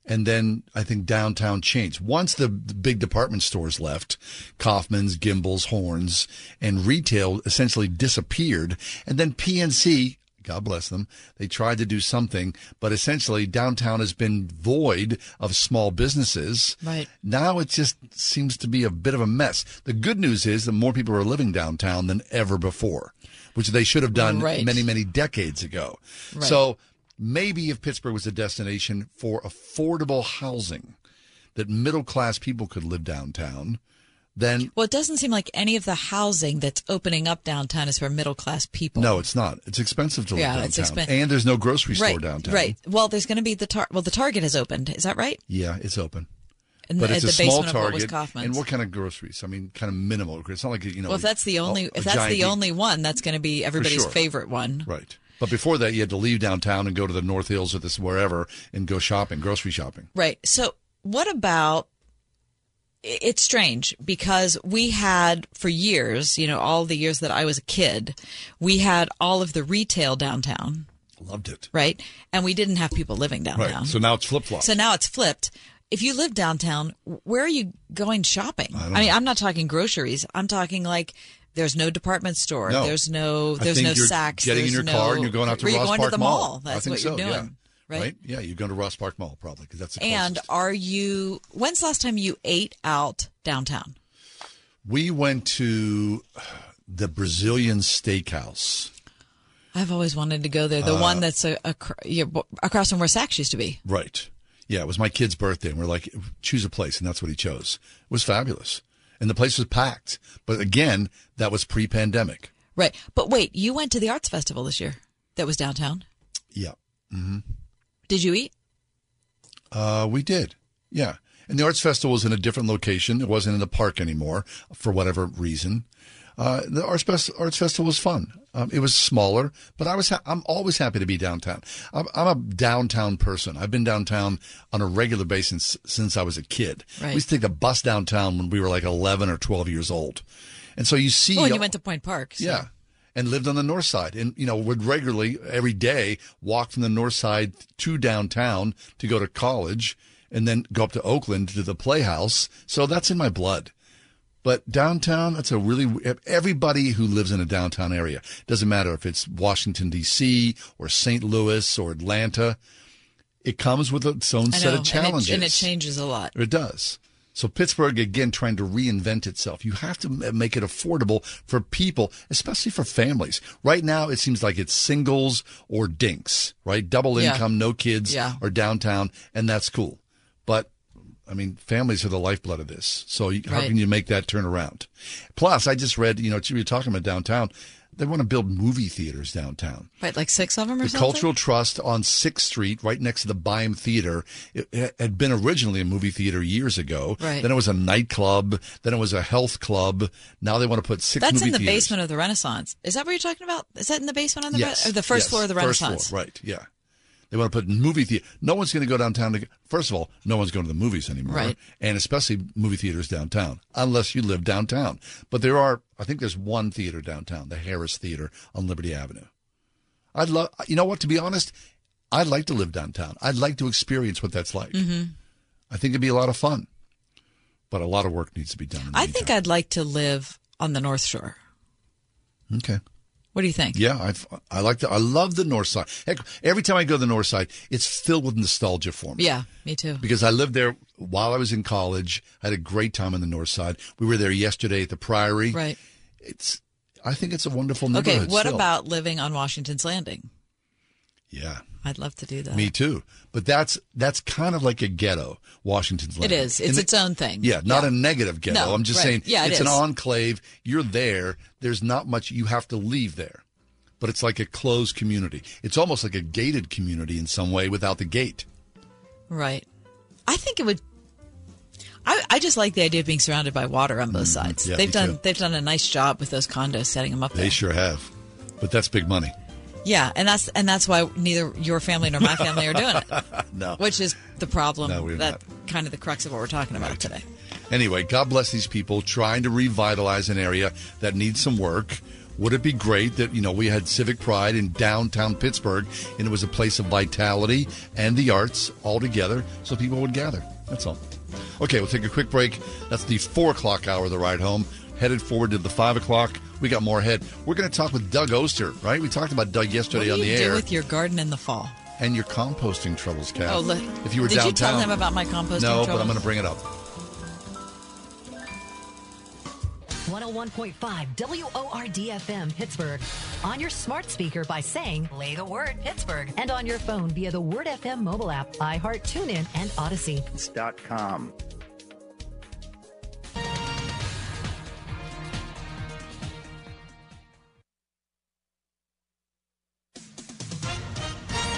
And 0.07 0.24
then 0.26 0.62
I 0.74 0.84
think 0.84 1.04
downtown 1.04 1.61
changed. 1.62 2.00
Once 2.00 2.34
the, 2.34 2.46
the 2.48 2.74
big 2.74 2.98
department 3.00 3.42
stores 3.42 3.80
left, 3.80 4.16
Kaufmann's, 4.59 5.16
Gimbel's, 5.16 5.66
Horne's, 5.66 6.28
and 6.61 6.86
retail 6.86 7.40
essentially 7.44 7.88
disappeared. 7.88 8.76
And 9.04 9.18
then 9.18 9.32
PNC, 9.34 10.16
God 10.44 10.62
bless 10.62 10.88
them, 10.88 11.09
they 11.38 11.48
tried 11.48 11.78
to 11.78 11.86
do 11.86 11.98
something, 11.98 12.54
but 12.78 12.92
essentially 12.92 13.48
downtown 13.48 13.98
has 13.98 14.12
been 14.12 14.46
void 14.46 15.18
of 15.40 15.57
small 15.57 15.90
businesses. 15.90 16.76
Right. 16.84 17.09
Now 17.24 17.59
it 17.59 17.68
just 17.68 17.96
seems 18.16 18.57
to 18.59 18.68
be 18.68 18.84
a 18.84 18.90
bit 18.90 19.14
of 19.14 19.20
a 19.20 19.26
mess. 19.26 19.64
The 19.84 19.92
good 19.92 20.20
news 20.20 20.46
is 20.46 20.66
that 20.66 20.72
more 20.72 20.92
people 20.92 21.16
are 21.16 21.24
living 21.24 21.50
downtown 21.50 22.07
than 22.07 22.22
ever 22.30 22.59
before, 22.59 23.12
which 23.54 23.68
they 23.68 23.82
should 23.82 24.04
have 24.04 24.14
done 24.14 24.38
Right. 24.38 24.64
many, 24.64 24.84
many 24.84 25.02
decades 25.02 25.64
ago. 25.64 25.98
Right. 26.32 26.44
So 26.44 26.78
maybe 27.19 27.71
if 27.71 27.81
Pittsburgh 27.81 28.12
was 28.14 28.27
a 28.27 28.33
destination 28.33 29.09
for 29.17 29.41
affordable 29.43 30.25
housing, 30.25 30.95
that 31.55 31.69
middle 31.69 32.05
class 32.05 32.39
people 32.39 32.67
could 32.67 32.85
live 32.85 33.05
downtown, 33.05 33.79
then 34.37 34.71
Well, 34.75 34.85
it 34.85 34.91
doesn't 34.91 35.17
seem 35.17 35.31
like 35.31 35.51
any 35.55 35.77
of 35.77 35.87
the 35.87 35.95
housing 35.95 36.61
that's 36.61 36.83
opening 36.91 37.27
up 37.27 37.43
downtown 37.43 37.89
is 37.89 37.99
for 37.99 38.11
middle 38.11 38.35
class 38.35 38.67
people. 38.67 39.03
no, 39.03 39.19
it's 39.19 39.35
not. 39.35 39.59
It's 39.67 39.79
expensive 39.79 40.27
to 40.27 40.35
live 40.35 40.41
Yeah, 40.43 40.64
it's 40.64 40.77
downtown, 40.77 41.07
expen- 41.07 41.09
and 41.23 41.31
there's 41.31 41.47
no 41.47 41.57
grocery 41.57 41.95
store 41.95 42.09
right, 42.09 42.21
downtown. 42.21 42.53
Right. 42.55 42.77
Well, 42.87 43.09
there's 43.09 43.25
going 43.25 43.37
to 43.37 43.43
be 43.43 43.55
the 43.55 43.67
tar- 43.67 43.89
well, 43.91 44.03
the 44.03 44.11
Target 44.11 44.43
has 44.43 44.55
opened. 44.55 44.91
Is 44.91 45.05
that 45.05 45.17
right? 45.17 45.41
Yeah, 45.49 45.79
it's 45.81 45.97
open. 45.97 46.27
In 46.91 46.99
but 46.99 47.09
the- 47.09 47.14
it's 47.17 47.25
a 47.25 47.29
the 47.29 47.33
small 47.33 47.62
basement 47.62 47.69
of 47.79 47.83
what 47.83 47.95
was 47.95 48.05
Target. 48.05 48.35
And 48.45 48.55
what 48.55 48.67
kind 48.67 48.83
of 48.83 48.91
groceries? 48.91 49.43
I 49.43 49.47
mean, 49.47 49.71
kind 49.75 49.89
of 49.89 49.95
minimal. 49.97 50.43
It's 50.51 50.62
not 50.62 50.71
like 50.71 50.85
you 50.85 51.01
know. 51.01 51.09
well, 51.09 51.17
if 51.17 51.23
that's 51.23 51.43
the 51.45 51.59
only 51.61 51.87
a- 51.87 51.89
a 51.89 51.91
if 51.99 52.05
that's 52.05 52.27
the 52.31 52.45
only 52.45 52.73
one, 52.73 53.01
that's 53.01 53.23
going 53.23 53.33
to 53.35 53.41
be 53.41 53.64
everybody's 53.64 54.03
sure. 54.03 54.11
favorite 54.11 54.51
one. 54.51 54.85
Right. 54.87 55.17
But 55.39 55.51
before 55.51 55.78
that, 55.78 55.93
you 55.93 56.01
had 56.01 56.11
to 56.11 56.16
leave 56.16 56.41
downtown 56.41 56.87
and 56.87 56.97
go 56.97 57.07
to 57.07 57.12
the 57.12 57.22
North 57.22 57.49
Hills 57.49 57.74
or 57.74 57.78
this 57.78 57.99
wherever 57.99 58.49
and 58.72 58.87
go 58.87 58.99
shopping, 58.99 59.41
grocery 59.41 59.70
shopping. 59.70 60.09
Right. 60.14 60.39
So, 60.45 60.74
what 61.03 61.30
about 61.30 61.89
it's 63.03 63.43
strange 63.43 63.95
because 64.05 64.59
we 64.64 64.91
had 64.91 65.47
for 65.55 65.68
years, 65.68 66.39
you 66.39 66.47
know, 66.49 66.59
all 66.59 66.84
the 66.84 66.97
years 66.97 67.20
that 67.20 67.30
I 67.30 67.45
was 67.45 67.59
a 67.59 67.62
kid, 67.62 68.14
we 68.59 68.78
had 68.78 69.09
all 69.20 69.43
of 69.43 69.53
the 69.53 69.62
retail 69.62 70.16
downtown, 70.16 70.87
Loved 71.20 71.49
it. 71.49 71.68
right? 71.72 72.03
And 72.32 72.45
we 72.45 72.53
didn't 72.55 72.76
have 72.76 72.91
people 72.91 73.16
living 73.16 73.43
downtown. 73.45 73.82
Right. 73.82 73.87
So 73.87 73.99
now 73.99 74.14
it's 74.14 74.26
flip 74.26 74.45
flop. 74.45 74.62
So 74.62 74.74
now 74.74 74.95
it's 74.95 75.07
flipped. 75.07 75.51
If 75.89 76.03
you 76.03 76.16
live 76.16 76.34
downtown, 76.34 76.95
where 77.05 77.43
are 77.45 77.49
you 77.49 77.72
going 77.95 78.24
shopping? 78.24 78.74
I 78.74 78.87
I, 78.87 78.89
mean, 78.89 79.07
know. 79.09 79.14
I'm 79.14 79.24
not 79.24 79.37
talking 79.37 79.68
groceries. 79.68 80.26
I'm 80.34 80.49
talking 80.49 80.82
like 80.82 81.14
there's 81.57 81.74
no 81.74 81.90
department 81.90 82.36
store. 82.36 82.70
No. 82.70 82.84
There's 82.84 83.11
no 83.11 83.57
I 83.61 83.64
there's 83.64 83.76
think 83.78 83.88
no 83.88 83.92
you're 83.94 84.07
Saks. 84.07 84.44
Getting 84.44 84.66
in 84.68 84.72
your 84.72 84.84
no, 84.84 84.92
car 84.92 85.14
and 85.14 85.22
you're 85.22 85.32
going 85.32 85.48
out 85.48 85.59
to 85.59 85.66
Ross 85.66 85.74
going 85.86 85.98
Park 85.98 86.11
to 86.12 86.16
the 86.16 86.18
Mall. 86.18 86.38
mall. 86.38 86.62
I 86.64 86.74
That's 86.74 86.84
think 86.84 86.92
what 86.92 87.00
so, 87.00 87.16
you're 87.16 87.26
yeah. 87.28 87.36
doing. 87.36 87.57
Right? 87.88 88.16
Yeah, 88.24 88.40
you're 88.40 88.57
going 88.57 88.70
to 88.70 88.74
Ross 88.74 88.96
Park 88.96 89.16
Mall 89.18 89.38
probably 89.40 89.64
because 89.64 89.78
that's 89.78 89.94
the 89.94 90.02
And 90.04 90.34
closest. 90.36 90.50
are 90.50 90.72
you? 90.72 91.40
When's 91.50 91.80
the 91.80 91.86
last 91.86 92.00
time 92.02 92.18
you 92.18 92.36
ate 92.44 92.76
out 92.84 93.28
downtown? 93.44 93.96
we 94.88 95.11
went 95.11 95.44
to 95.44 96.22
the 96.86 97.09
Brazilian 97.09 97.78
Steakhouse. 97.78 98.90
I've 99.74 99.90
always 99.92 100.14
wanted 100.16 100.44
to 100.44 100.48
go 100.48 100.68
there. 100.68 100.80
The 100.82 100.94
Uh, 100.94 101.00
one 101.00 101.18
that's 101.20 101.44
a, 101.44 101.59
a, 101.64 101.74
across 102.62 102.90
from 102.90 102.98
where 103.00 103.09
Saks 103.09 103.36
used 103.38 103.50
to 103.50 103.57
be. 103.57 103.80
Right. 103.84 104.28
Yeah, 104.68 104.80
it 104.80 104.86
was 104.86 104.98
my 104.98 105.09
kid's 105.09 105.34
birthday, 105.34 105.70
and 105.70 105.78
we're 105.78 105.86
like, 105.86 106.09
choose 106.40 106.64
a 106.64 106.70
place, 106.70 106.98
and 106.98 107.07
that's 107.07 107.20
what 107.20 107.28
he 107.28 107.34
chose. 107.36 107.78
It 108.02 108.11
was 108.11 108.22
fabulous, 108.22 108.80
and 109.21 109.29
the 109.31 109.35
place 109.35 109.59
was 109.59 109.67
packed. 109.67 110.19
But 110.45 110.61
again, 110.61 111.11
that 111.37 111.53
was 111.53 111.64
pre-pandemic. 111.64 112.51
Right. 112.75 112.95
But 113.14 113.31
wait, 113.31 113.55
you 113.55 113.73
went 113.75 113.93
to 113.93 114.01
the 114.01 114.11
arts 114.11 114.29
festival 114.29 114.64
this 114.64 114.81
year. 114.81 114.97
That 115.37 115.47
was 115.47 115.57
downtown. 115.57 116.05
Yeah. 116.51 116.73
hmm 117.11 117.39
Did 118.09 118.23
you 118.23 118.35
eat? 118.35 118.53
Uh, 119.73 120.07
we 120.11 120.23
did. 120.23 120.55
Yeah. 120.91 121.17
And 121.49 121.59
the 121.59 121.64
Arts 121.64 121.81
Festival 121.81 122.12
was 122.12 122.25
in 122.25 122.33
a 122.33 122.37
different 122.37 122.69
location. 122.69 123.21
It 123.21 123.29
wasn't 123.29 123.55
in 123.55 123.61
the 123.61 123.67
park 123.67 124.01
anymore 124.01 124.45
for 124.73 124.91
whatever 124.91 125.27
reason. 125.27 125.85
Uh, 126.39 126.61
the 126.68 126.84
Arts, 126.84 127.03
Fest- 127.03 127.30
Arts 127.39 127.57
Festival 127.57 127.87
was 127.87 127.99
fun. 127.99 128.32
Um, 128.53 128.70
it 128.72 128.80
was 128.80 128.95
smaller, 128.95 129.53
but 129.78 129.87
I 129.87 129.97
was 129.97 130.11
ha- 130.11 130.20
I'm 130.26 130.43
always 130.47 130.78
happy 130.78 130.99
to 130.99 131.07
be 131.07 131.16
downtown. 131.16 131.62
I'm, 131.95 132.07
I'm 132.14 132.26
a 132.26 132.34
downtown 132.34 133.16
person. 133.16 133.57
I've 133.57 133.70
been 133.70 133.84
downtown 133.84 134.39
on 134.72 134.80
a 134.82 134.87
regular 134.87 135.24
basis 135.24 135.76
since 135.87 136.16
I 136.16 136.22
was 136.22 136.37
a 136.39 136.43
kid. 136.43 136.84
Right. 137.01 137.09
We 137.09 137.14
used 137.14 137.28
to 137.30 137.37
take 137.37 137.43
the 137.43 137.49
bus 137.49 137.80
downtown 137.82 138.37
when 138.39 138.51
we 138.51 138.61
were 138.61 138.68
like 138.68 138.82
11 138.84 139.28
or 139.30 139.39
12 139.39 139.68
years 139.68 139.91
old. 139.91 140.22
And 140.76 140.87
so 140.87 140.97
you 140.97 141.09
see 141.11 141.39
Oh, 141.39 141.45
and 141.45 141.55
you 141.55 141.61
went 141.61 141.72
to 141.72 141.78
Point 141.78 142.03
Park. 142.03 142.34
so- 142.34 142.45
yeah. 142.45 142.64
And 143.14 143.28
lived 143.28 143.49
on 143.49 143.55
the 143.55 143.62
north 143.62 143.87
side 143.87 144.14
and, 144.14 144.34
you 144.37 144.45
know, 144.45 144.57
would 144.57 144.84
regularly 144.84 145.39
every 145.49 145.72
day 145.72 146.18
walk 146.43 146.70
from 146.72 146.82
the 146.82 146.91
north 146.91 147.14
side 147.14 147.55
to 147.78 147.97
downtown 147.97 148.74
to 148.99 149.07
go 149.09 149.18
to 149.18 149.26
college 149.26 149.97
and 150.30 150.47
then 150.47 150.66
go 150.70 150.84
up 150.84 150.93
to 150.93 151.01
Oakland 151.01 151.49
to 151.51 151.62
the 151.62 151.74
Playhouse. 151.74 152.51
So 152.66 152.87
that's 152.87 153.11
in 153.11 153.16
my 153.16 153.30
blood. 153.30 153.70
But 154.47 154.70
downtown, 154.70 155.34
that's 155.34 155.51
a 155.51 155.59
really, 155.59 155.88
everybody 156.24 156.90
who 156.90 157.03
lives 157.05 157.32
in 157.32 157.40
a 157.40 157.44
downtown 157.44 157.92
area, 157.92 158.22
doesn't 158.47 158.68
matter 158.68 158.94
if 158.94 159.05
it's 159.05 159.26
Washington, 159.26 159.90
D.C. 159.90 160.55
or 160.78 160.88
St. 160.88 161.24
Louis 161.24 161.76
or 161.80 161.90
Atlanta, 161.90 162.57
it 163.44 163.59
comes 163.59 163.90
with 163.90 164.07
its 164.07 164.32
own 164.32 164.53
set 164.53 164.68
of 164.72 164.78
and 164.78 164.86
it- 164.86 164.88
challenges. 164.88 165.30
and 165.30 165.42
it 165.42 165.51
changes 165.51 165.99
a 165.99 166.07
lot. 166.07 166.30
It 166.36 166.49
does. 166.49 167.01
So 167.32 167.49
Pittsburgh 167.49 167.99
again 167.99 168.30
trying 168.30 168.55
to 168.59 168.62
reinvent 168.62 169.26
itself. 169.26 169.64
You 169.64 169.72
have 169.72 169.99
to 169.99 170.09
make 170.09 170.57
it 170.57 170.62
affordable 170.62 171.24
for 171.49 171.61
people, 171.61 172.12
especially 172.30 172.70
for 172.70 172.84
families. 172.84 173.40
Right 173.64 173.82
now 173.82 174.11
it 174.11 174.20
seems 174.20 174.44
like 174.44 174.59
it's 174.61 174.72
singles 174.72 175.42
or 175.68 175.88
dinks, 175.88 176.55
right? 176.64 176.88
Double 176.88 177.20
Yeah. 177.20 177.32
income, 177.32 177.59
no 177.59 177.72
kids 177.72 178.14
Yeah. 178.14 178.34
or 178.40 178.49
downtown 178.51 179.11
and 179.34 179.49
that's 179.49 179.70
cool. 179.70 179.99
But 180.47 180.70
I 181.29 181.35
mean, 181.35 181.57
families 181.57 182.05
are 182.05 182.09
the 182.09 182.18
lifeblood 182.18 182.61
of 182.61 182.68
this. 182.68 183.05
So 183.09 183.31
you, 183.31 183.43
how 183.47 183.57
Right. 183.57 183.68
can 183.68 183.77
you 183.77 183.87
make 183.87 184.07
that 184.07 184.27
turn 184.29 184.45
around? 184.45 184.87
Plus, 185.35 185.66
I 185.66 185.74
just 185.74 185.99
read, 185.99 186.20
you 186.20 186.31
know, 186.31 186.41
you 186.45 186.57
were 186.57 186.62
talking 186.64 186.93
about 186.93 187.03
downtown. 187.03 187.51
They 187.99 188.05
want 188.05 188.20
to 188.20 188.27
build 188.27 188.51
movie 188.51 188.89
theaters 188.89 189.33
downtown. 189.33 189.89
Right, 190.03 190.14
like 190.14 190.29
six 190.29 190.59
of 190.59 190.68
them 190.68 190.79
or 190.81 190.85
The 190.85 190.91
something. 190.91 191.01
Cultural 191.01 191.33
Trust 191.33 191.81
on 191.81 192.03
Sixth 192.03 192.45
Street, 192.47 192.83
right 192.83 193.01
next 193.01 193.22
to 193.22 193.29
the 193.29 193.35
Byham 193.35 193.74
Theater, 193.74 194.22
it 194.53 194.95
had 195.01 195.16
been 195.16 195.33
originally 195.33 195.81
a 195.81 195.85
movie 195.87 196.11
theater 196.11 196.43
years 196.43 196.77
ago. 196.77 197.16
Right. 197.20 197.41
Then 197.41 197.51
it 197.51 197.55
was 197.55 197.68
a 197.68 197.72
nightclub. 197.72 198.61
Then 198.83 198.93
it 198.93 198.99
was 198.99 199.14
a 199.14 199.22
health 199.22 199.61
club. 199.61 200.11
Now 200.43 200.59
they 200.59 200.66
want 200.66 200.85
to 200.85 200.87
put 200.87 201.01
six. 201.01 201.22
That's 201.22 201.41
in 201.41 201.53
the 201.53 201.59
theaters. 201.59 201.74
basement 201.74 202.03
of 202.03 202.09
the 202.11 202.18
Renaissance. 202.18 202.77
Is 202.85 202.95
that 202.95 203.07
what 203.07 203.12
you're 203.12 203.18
talking 203.18 203.45
about? 203.47 203.66
Is 203.77 203.87
that 203.89 203.99
in 204.01 204.07
the 204.07 204.12
basement 204.12 204.45
of 204.47 204.53
the 204.53 204.59
Yes. 204.59 204.85
Re- 204.85 204.91
or 204.91 204.93
the 204.93 205.03
first 205.03 205.24
Yes. 205.24 205.31
floor 205.31 205.43
of 205.45 205.49
the 205.49 205.55
Renaissance? 205.55 205.95
First 205.95 206.09
floor, 206.11 206.20
right? 206.20 206.41
Yeah. 206.45 206.64
They 207.31 207.37
want 207.37 207.51
to 207.53 207.59
put 207.59 207.68
movie 207.68 208.05
theater. 208.05 208.24
No 208.41 208.55
one's 208.55 208.72
going 208.72 208.87
to 208.87 208.89
go 208.89 208.97
downtown 208.97 209.33
to. 209.33 209.49
First 209.66 209.91
of 209.91 209.97
all, 209.97 210.11
no 210.24 210.37
one's 210.37 210.53
going 210.53 210.64
to 210.64 210.68
the 210.72 210.79
movies 210.79 211.11
anymore, 211.11 211.35
Right. 211.37 211.59
And 211.81 211.97
especially 211.97 212.45
movie 212.55 212.77
theaters 212.77 213.09
downtown, 213.09 213.61
unless 213.74 214.14
you 214.14 214.22
live 214.22 214.45
downtown. 214.45 215.01
But 215.29 215.43
there 215.43 215.59
are, 215.59 215.83
I 215.99 216.05
think, 216.05 216.20
there's 216.20 216.37
one 216.37 216.70
theater 216.70 217.01
downtown, 217.01 217.49
the 217.49 217.57
Harris 217.57 217.99
Theater 217.99 218.31
on 218.55 218.66
Liberty 218.68 218.95
Avenue. 218.95 219.27
I'd 220.14 220.29
love. 220.31 220.51
You 220.68 220.77
know 220.77 220.85
what? 220.85 221.01
To 221.01 221.07
be 221.09 221.18
honest, 221.18 221.53
I'd 222.12 222.29
like 222.29 222.45
to 222.47 222.55
live 222.55 222.70
downtown. 222.72 223.16
I'd 223.20 223.37
like 223.37 223.57
to 223.59 223.66
experience 223.66 224.22
what 224.22 224.31
that's 224.33 224.55
like. 224.55 224.70
Mhm. 224.70 225.11
I 225.70 225.77
think 225.77 225.93
it'd 225.93 226.01
be 226.01 226.09
a 226.09 226.14
lot 226.14 226.29
of 226.29 226.37
fun, 226.37 226.68
but 227.70 227.81
a 227.81 227.87
lot 227.87 228.07
of 228.07 228.12
work 228.12 228.37
needs 228.37 228.53
to 228.53 228.57
be 228.57 228.66
done. 228.66 228.93
I 228.95 229.09
think 229.09 229.31
I'd 229.31 229.49
like 229.49 229.68
to 229.70 229.83
live 229.83 230.39
on 230.61 230.72
the 230.74 230.81
North 230.81 231.03
Shore. 231.03 231.37
Okay. 232.55 232.79
What 233.37 233.43
do 233.43 233.49
you 233.49 233.53
think? 233.53 233.78
Yeah, 233.78 233.99
I've, 234.01 234.26
I 234.51 234.61
like 234.61 234.78
the, 234.78 234.89
I 234.89 234.97
love 234.97 235.34
the 235.34 235.45
North 235.45 235.66
Side. 235.66 235.89
Heck, 236.07 236.16
every 236.43 236.62
time 236.62 236.78
I 236.78 236.84
go 236.84 236.95
to 236.95 236.99
the 236.99 237.07
North 237.07 237.26
Side, 237.26 237.49
it's 237.70 237.87
filled 237.87 238.24
with 238.24 238.34
nostalgia 238.34 238.93
for 238.93 239.14
me. 239.14 239.24
Yeah, 239.24 239.43
me 239.66 239.76
too. 239.76 239.99
Because 240.01 240.22
I 240.22 240.30
lived 240.30 240.55
there 240.55 240.74
while 240.97 241.34
I 241.34 241.37
was 241.37 241.53
in 241.53 241.62
college. 241.62 242.22
I 242.43 242.47
had 242.47 242.55
a 242.55 242.57
great 242.57 242.95
time 242.95 243.12
on 243.12 243.20
the 243.20 243.26
North 243.26 243.51
Side. 243.51 243.76
We 243.99 244.07
were 244.07 244.16
there 244.16 244.30
yesterday 244.30 244.84
at 244.84 244.89
the 244.89 244.97
Priory. 244.97 245.51
Right. 245.51 245.76
It's. 246.18 246.62
I 247.05 247.12
think 247.12 247.34
it's 247.34 247.45
a 247.45 247.51
wonderful 247.51 247.91
neighborhood. 247.91 248.22
Okay, 248.22 248.32
what 248.32 248.47
still. 248.47 248.55
about 248.55 248.89
living 248.89 249.20
on 249.20 249.34
Washington's 249.34 249.84
Landing? 249.84 250.30
Yeah, 251.31 251.59
I'd 251.85 251.99
love 251.99 252.14
to 252.16 252.27
do 252.27 252.43
that. 252.43 252.55
me 252.57 252.70
too. 252.70 253.03
But 253.33 253.45
that's 253.45 253.79
that's 253.95 254.20
kind 254.20 254.55
of 254.55 254.62
like 254.62 254.81
a 254.83 254.89
ghetto, 254.89 255.39
Washington's 255.64 256.16
It 256.16 256.20
Landing. 256.20 256.39
is. 256.39 256.61
It's 256.61 256.70
And 256.70 256.79
its 256.79 256.95
own 256.95 257.14
thing. 257.14 257.41
Yeah, 257.43 257.61
not 257.64 257.85
a 257.85 257.91
negative 257.91 258.41
ghetto. 258.41 258.59
No, 258.64 258.74
I'm 258.74 258.85
just 258.85 258.99
right. 258.99 259.05
saying 259.05 259.22
Yeah, 259.27 259.45
it 259.45 259.51
it's 259.53 259.61
an 259.61 259.66
enclave. 259.66 260.41
You're 260.64 260.83
there. 260.83 261.37
There's 261.61 261.83
not 261.83 262.07
much 262.07 262.31
you 262.31 262.47
have 262.47 262.66
to 262.68 262.77
leave 262.77 263.16
there. 263.16 263.43
But 263.99 264.11
it's 264.11 264.22
like 264.22 264.39
a 264.39 264.47
closed 264.47 264.95
community. 264.95 265.43
It's 265.62 265.77
almost 265.79 266.05
like 266.05 266.14
a 266.14 266.20
gated 266.20 266.68
community 266.70 267.18
in 267.18 267.27
some 267.27 267.51
way 267.51 267.68
without 267.70 267.97
the 267.99 268.05
gate. 268.05 268.45
Right. 269.29 269.66
I 270.29 270.37
think 270.37 270.61
it 270.61 270.66
would. 270.66 270.81
I, 272.05 272.22
I 272.31 272.39
just 272.39 272.57
like 272.57 272.74
the 272.74 272.83
idea 272.83 273.01
of 273.01 273.07
being 273.07 273.20
surrounded 273.20 273.53
by 273.55 273.66
water 273.66 274.01
on 274.01 274.11
both 274.12 274.29
sides. 274.29 274.62
Mm-hmm. 274.62 274.70
Yeah, 274.72 274.77
they've 274.77 274.93
done 274.93 275.09
too. 275.14 275.20
they've 275.22 275.37
done 275.39 275.55
a 275.55 275.61
nice 275.61 275.89
job 275.89 276.20
with 276.20 276.31
those 276.31 276.47
condos 276.47 276.87
setting 276.87 277.11
them 277.11 277.22
up 277.22 277.33
They 277.33 277.43
there. 277.43 277.51
sure 277.51 277.72
have. 277.72 278.09
But 278.61 278.70
that's 278.70 278.89
big 278.89 279.09
money. 279.09 279.33
Yeah, 279.87 280.11
and 280.16 280.26
that's 280.26 280.49
and 280.49 280.68
that's 280.68 280.89
why 280.89 281.09
neither 281.14 281.53
your 281.59 281.78
family 281.78 282.11
nor 282.11 282.20
my 282.20 282.34
family 282.34 282.66
are 282.66 282.72
doing 282.72 282.97
it. 282.97 283.05
No. 283.53 283.76
Which 283.76 284.01
is 284.03 284.14
the 284.39 284.47
problem. 284.47 284.91
No, 284.91 285.03
we're 285.03 285.16
that 285.16 285.43
kind 285.66 285.87
of 285.87 285.91
the 285.91 285.97
crux 285.97 286.26
of 286.26 286.32
what 286.32 286.39
we're 286.39 286.47
talking 286.47 286.76
about 286.76 287.01
today. 287.01 287.22
Anyway, 287.70 288.03
God 288.03 288.28
bless 288.28 288.53
these 288.53 288.66
people 288.66 289.01
trying 289.01 289.45
to 289.45 289.51
revitalize 289.51 290.28
an 290.28 290.37
area 290.39 290.72
that 291.01 291.14
needs 291.14 291.41
some 291.41 291.57
work. 291.57 292.01
Would 292.37 292.53
it 292.53 292.62
be 292.62 292.74
great 292.74 293.16
that, 293.16 293.34
you 293.34 293.41
know, 293.41 293.53
we 293.53 293.68
had 293.68 293.89
Civic 293.89 294.20
Pride 294.20 294.57
in 294.57 294.72
downtown 294.72 295.34
Pittsburgh 295.37 295.87
and 296.18 296.28
it 296.28 296.30
was 296.30 296.43
a 296.43 296.49
place 296.49 296.78
of 296.78 296.87
vitality 296.87 297.66
and 297.97 298.14
the 298.14 298.28
arts 298.28 298.70
all 298.82 299.01
together 299.01 299.43
so 299.62 299.74
people 299.74 300.01
would 300.03 300.12
gather? 300.12 300.43
That's 300.68 300.87
all. 300.87 300.99
Okay, 301.62 301.78
we'll 301.80 301.89
take 301.89 302.05
a 302.05 302.11
quick 302.11 302.28
break. 302.28 302.59
That's 302.91 303.05
the 303.05 303.16
four 303.16 303.53
o'clock 303.53 303.89
hour 303.89 304.05
of 304.05 304.11
the 304.11 304.18
ride 304.18 304.41
home. 304.41 304.66
Headed 304.99 305.20
forward 305.20 305.51
to 305.53 305.59
the 305.59 305.68
five 305.68 305.97
o'clock. 305.97 306.38
We 306.61 306.68
got 306.68 306.82
more 306.82 307.01
ahead. 307.01 307.22
We're 307.44 307.55
going 307.55 307.68
to 307.70 307.76
talk 307.76 307.92
with 307.92 308.11
Doug 308.11 308.32
Oster, 308.32 308.70
right? 308.82 309.01
We 309.01 309.09
talked 309.09 309.32
about 309.32 309.53
Doug 309.53 309.66
yesterday 309.68 310.07
what 310.11 310.14
on 310.14 310.20
do 310.20 310.26
you 310.26 310.36
the 310.36 310.42
do 310.42 310.49
air. 310.51 310.55
with 310.55 310.72
your 310.72 310.82
garden 310.84 311.18
in 311.18 311.30
the 311.30 311.36
fall? 311.36 311.68
and 311.99 312.14
your 312.14 312.24
composting 312.24 312.94
troubles, 312.94 313.32
Kath. 313.32 313.55
Oh, 313.55 313.61
look. 313.61 313.82
if 314.05 314.14
you 314.14 314.20
were 314.20 314.28
Did 314.28 314.34
downtown, 314.36 314.49
you 314.49 314.53
tell 314.53 314.78
him 314.80 314.90
about 314.90 315.14
my 315.14 315.24
composting 315.24 315.62
No, 315.62 315.86
but? 315.86 315.99
I'm 315.99 316.07
going 316.07 316.18
to 316.18 316.22
bring 316.22 316.36
it 316.38 316.44
up. 316.44 316.59
101.5 320.07 321.53
WORD-FM 321.53 322.55
Pittsburgh. 322.55 323.01
On 323.42 323.59
your 323.59 323.70
smart 323.70 324.09
speaker 324.11 324.44
by 324.44 324.61
saying, 324.61 325.07
play 325.09 325.34
the 325.34 325.44
word 325.44 325.76
Pittsburgh. 325.82 326.32
And 326.36 326.51
on 326.51 326.64
your 326.66 326.78
phone 326.78 327.09
via 327.11 327.30
the 327.30 327.40
Word 327.40 327.66
FM 327.66 328.03
mobile 328.03 328.30
app, 328.30 328.53
iHeart, 328.57 329.03
TuneIn, 329.03 329.47
and 329.55 329.70
Audacy. 329.70 330.22
com. 330.86 331.32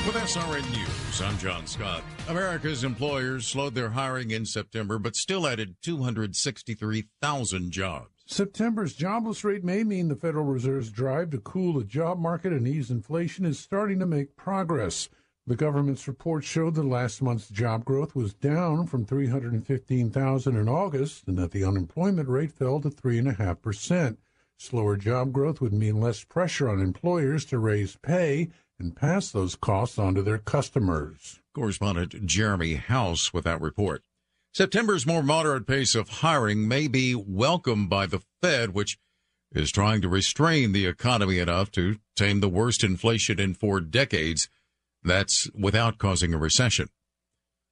With 0.09 0.17
SRN 0.17 0.71
News, 0.75 1.21
I'm 1.21 1.37
John 1.37 1.67
Scott. 1.67 2.03
America's 2.31 2.83
employers 2.83 3.47
slowed 3.47 3.75
their 3.75 3.91
hiring 3.91 4.31
in 4.31 4.47
September, 4.47 4.99
but 4.99 5.15
still 5.15 5.47
added 5.47 5.77
263,000 5.83 7.71
jobs. 7.71 8.09
September's 8.25 8.95
jobless 8.95 9.45
rate 9.45 9.65
may 9.65 9.85
mean 9.85 10.09
the 10.09 10.17
Federal 10.17 10.47
Reserve's 10.47 10.91
drive 10.91 11.29
to 11.33 11.39
cool 11.41 11.75
the 11.75 11.85
job 11.85 12.19
market 12.19 12.55
and 12.55 12.67
ease 12.67 12.91
inflation 12.91 13.45
is 13.45 13.59
starting 13.59 13.99
to 13.99 14.07
make 14.07 14.35
progress. 14.35 15.11
The 15.47 15.57
government's 15.57 16.09
report 16.09 16.43
showed 16.43 16.77
that 16.77 16.85
last 16.85 17.21
month's 17.21 17.51
job 17.51 17.85
growth 17.85 18.15
was 18.15 18.33
down 18.33 18.87
from 18.87 19.05
315,000 19.05 20.57
in 20.57 20.69
August 20.71 21.29
and 21.29 21.37
that 21.37 21.51
the 21.51 21.65
unemployment 21.65 22.31
rate 22.31 22.53
fell 22.53 22.81
to 22.81 22.89
3.5%. 22.89 24.17
Slower 24.57 24.97
job 24.97 25.33
growth 25.33 25.61
would 25.61 25.75
mean 25.75 26.01
less 26.01 26.25
pressure 26.25 26.71
on 26.71 26.81
employers 26.81 27.45
to 27.45 27.59
raise 27.59 27.97
pay 27.97 28.49
and 28.79 28.97
pass 28.97 29.31
those 29.31 29.57
costs 29.57 29.99
on 29.99 30.15
to 30.15 30.23
their 30.23 30.39
customers. 30.39 31.41
Correspondent 31.55 32.27
Jeremy 32.27 32.75
House 32.75 33.33
with 33.33 33.45
that 33.45 33.61
report. 33.61 34.03
September's 34.53 35.07
more 35.07 35.23
moderate 35.23 35.67
pace 35.67 35.95
of 35.95 36.09
hiring 36.09 36.67
may 36.67 36.89
be 36.89 37.15
welcomed 37.15 37.91
by 37.91 38.07
the 38.07 38.23
Fed, 38.41 38.75
which 38.75 38.99
is 39.53 39.71
trying 39.71 40.01
to 40.03 40.09
restrain 40.09 40.73
the 40.73 40.87
economy 40.87 41.39
enough 41.39 41.71
to 41.73 41.97
tame 42.17 42.41
the 42.41 42.49
worst 42.49 42.85
inflation 42.85 43.41
in 43.41 43.55
four 43.55 43.81
decades. 43.81 44.49
That's 45.03 45.51
without 45.55 45.99
causing 45.99 46.35
a 46.35 46.39
recession. 46.39 46.89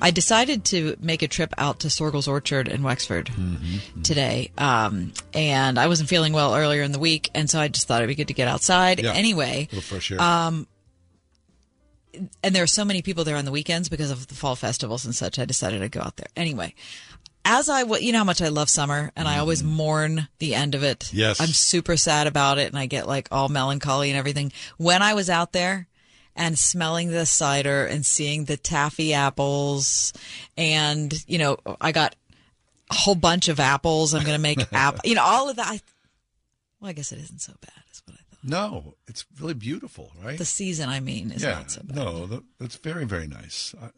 I 0.00 0.10
decided 0.10 0.64
to 0.66 0.96
make 1.00 1.22
a 1.22 1.28
trip 1.28 1.52
out 1.58 1.80
to 1.80 1.88
Soergel's 1.88 2.28
Orchard 2.28 2.68
in 2.68 2.82
Wexford 2.82 3.26
Mm-hmm, 3.26 4.02
today. 4.02 4.50
Um, 4.58 5.12
and 5.34 5.78
I 5.78 5.86
wasn't 5.86 6.08
feeling 6.08 6.32
well 6.32 6.54
earlier 6.54 6.82
in 6.82 6.92
the 6.92 6.98
week, 6.98 7.30
and 7.34 7.48
so 7.50 7.60
I 7.60 7.68
just 7.68 7.86
thought 7.88 8.00
it'd 8.02 8.08
be 8.08 8.14
good 8.14 8.28
to 8.28 8.34
get 8.34 8.48
outside. 8.48 9.00
Yeah. 9.02 9.12
Anyway, 9.12 9.68
A 9.70 9.74
little 9.74 9.80
fresh 9.82 10.10
air. 10.12 10.20
um, 10.20 10.66
and 12.42 12.54
there 12.54 12.62
are 12.62 12.66
so 12.68 12.84
many 12.84 13.00
people 13.02 13.24
there 13.24 13.36
on 13.36 13.44
the 13.46 13.50
weekends 13.52 13.88
because 13.88 14.10
of 14.10 14.26
the 14.28 14.34
fall 14.34 14.54
festivals 14.56 15.04
and 15.04 15.14
such. 15.14 15.38
I 15.38 15.44
decided 15.44 15.80
to 15.80 15.88
go 15.88 16.00
out 16.00 16.16
there 16.16 16.26
anyway. 16.36 16.74
As 17.44 17.68
I, 17.68 17.80
w- 17.82 18.04
you 18.04 18.12
know 18.12 18.18
how 18.18 18.24
much 18.24 18.40
I 18.42 18.48
love 18.48 18.68
summer, 18.70 19.10
and 19.16 19.26
I 19.26 19.38
always 19.38 19.64
mourn 19.64 20.28
the 20.38 20.54
end 20.54 20.74
of 20.76 20.84
it. 20.84 21.00
Mm-hmm. 21.00 21.16
Yes. 21.16 21.40
I'm 21.40 21.48
super 21.48 21.96
sad 21.96 22.26
about 22.28 22.58
it, 22.58 22.68
and 22.68 22.78
I 22.78 22.86
get 22.86 23.08
like 23.08 23.28
all 23.32 23.48
melancholy 23.48 24.10
and 24.10 24.18
everything. 24.18 24.52
When 24.76 25.02
I 25.02 25.14
was 25.14 25.28
out 25.30 25.52
there 25.52 25.88
and 26.34 26.58
smelling 26.58 27.10
the 27.10 27.26
cider 27.26 27.84
and 27.86 28.04
seeing 28.06 28.44
the 28.46 28.56
taffy 28.56 29.12
apples, 29.14 30.12
and 30.56 31.12
you 31.26 31.38
know, 31.38 31.58
I 31.80 31.92
got 31.92 32.14
a 32.90 32.94
whole 32.94 33.14
bunch 33.14 33.48
of 33.48 33.60
apples. 33.60 34.14
I'm 34.14 34.22
going 34.24 34.36
to 34.36 34.42
make 34.42 34.58
app, 34.72 35.00
you 35.04 35.14
know, 35.14 35.22
all 35.22 35.48
of 35.50 35.56
that. 35.56 35.66
I, 35.66 35.80
well, 36.80 36.90
I 36.90 36.92
guess 36.92 37.12
it 37.12 37.18
isn't 37.20 37.40
so 37.40 37.52
bad. 37.60 37.72
Is 37.92 38.02
what 38.06 38.14
I 38.16 38.22
thought 38.34 38.44
No, 38.44 38.94
it's 39.06 39.24
really 39.40 39.54
beautiful, 39.54 40.10
right? 40.24 40.38
the 40.38 40.44
season. 40.44 40.88
I 40.88 41.00
mean, 41.00 41.30
is 41.30 41.42
yeah, 41.42 41.52
not 41.54 41.70
so 41.70 41.82
bad. 41.84 41.96
no, 41.96 42.42
that's 42.58 42.76
very, 42.76 43.04
very 43.04 43.26
nice. 43.26 43.74
I, 43.80 43.90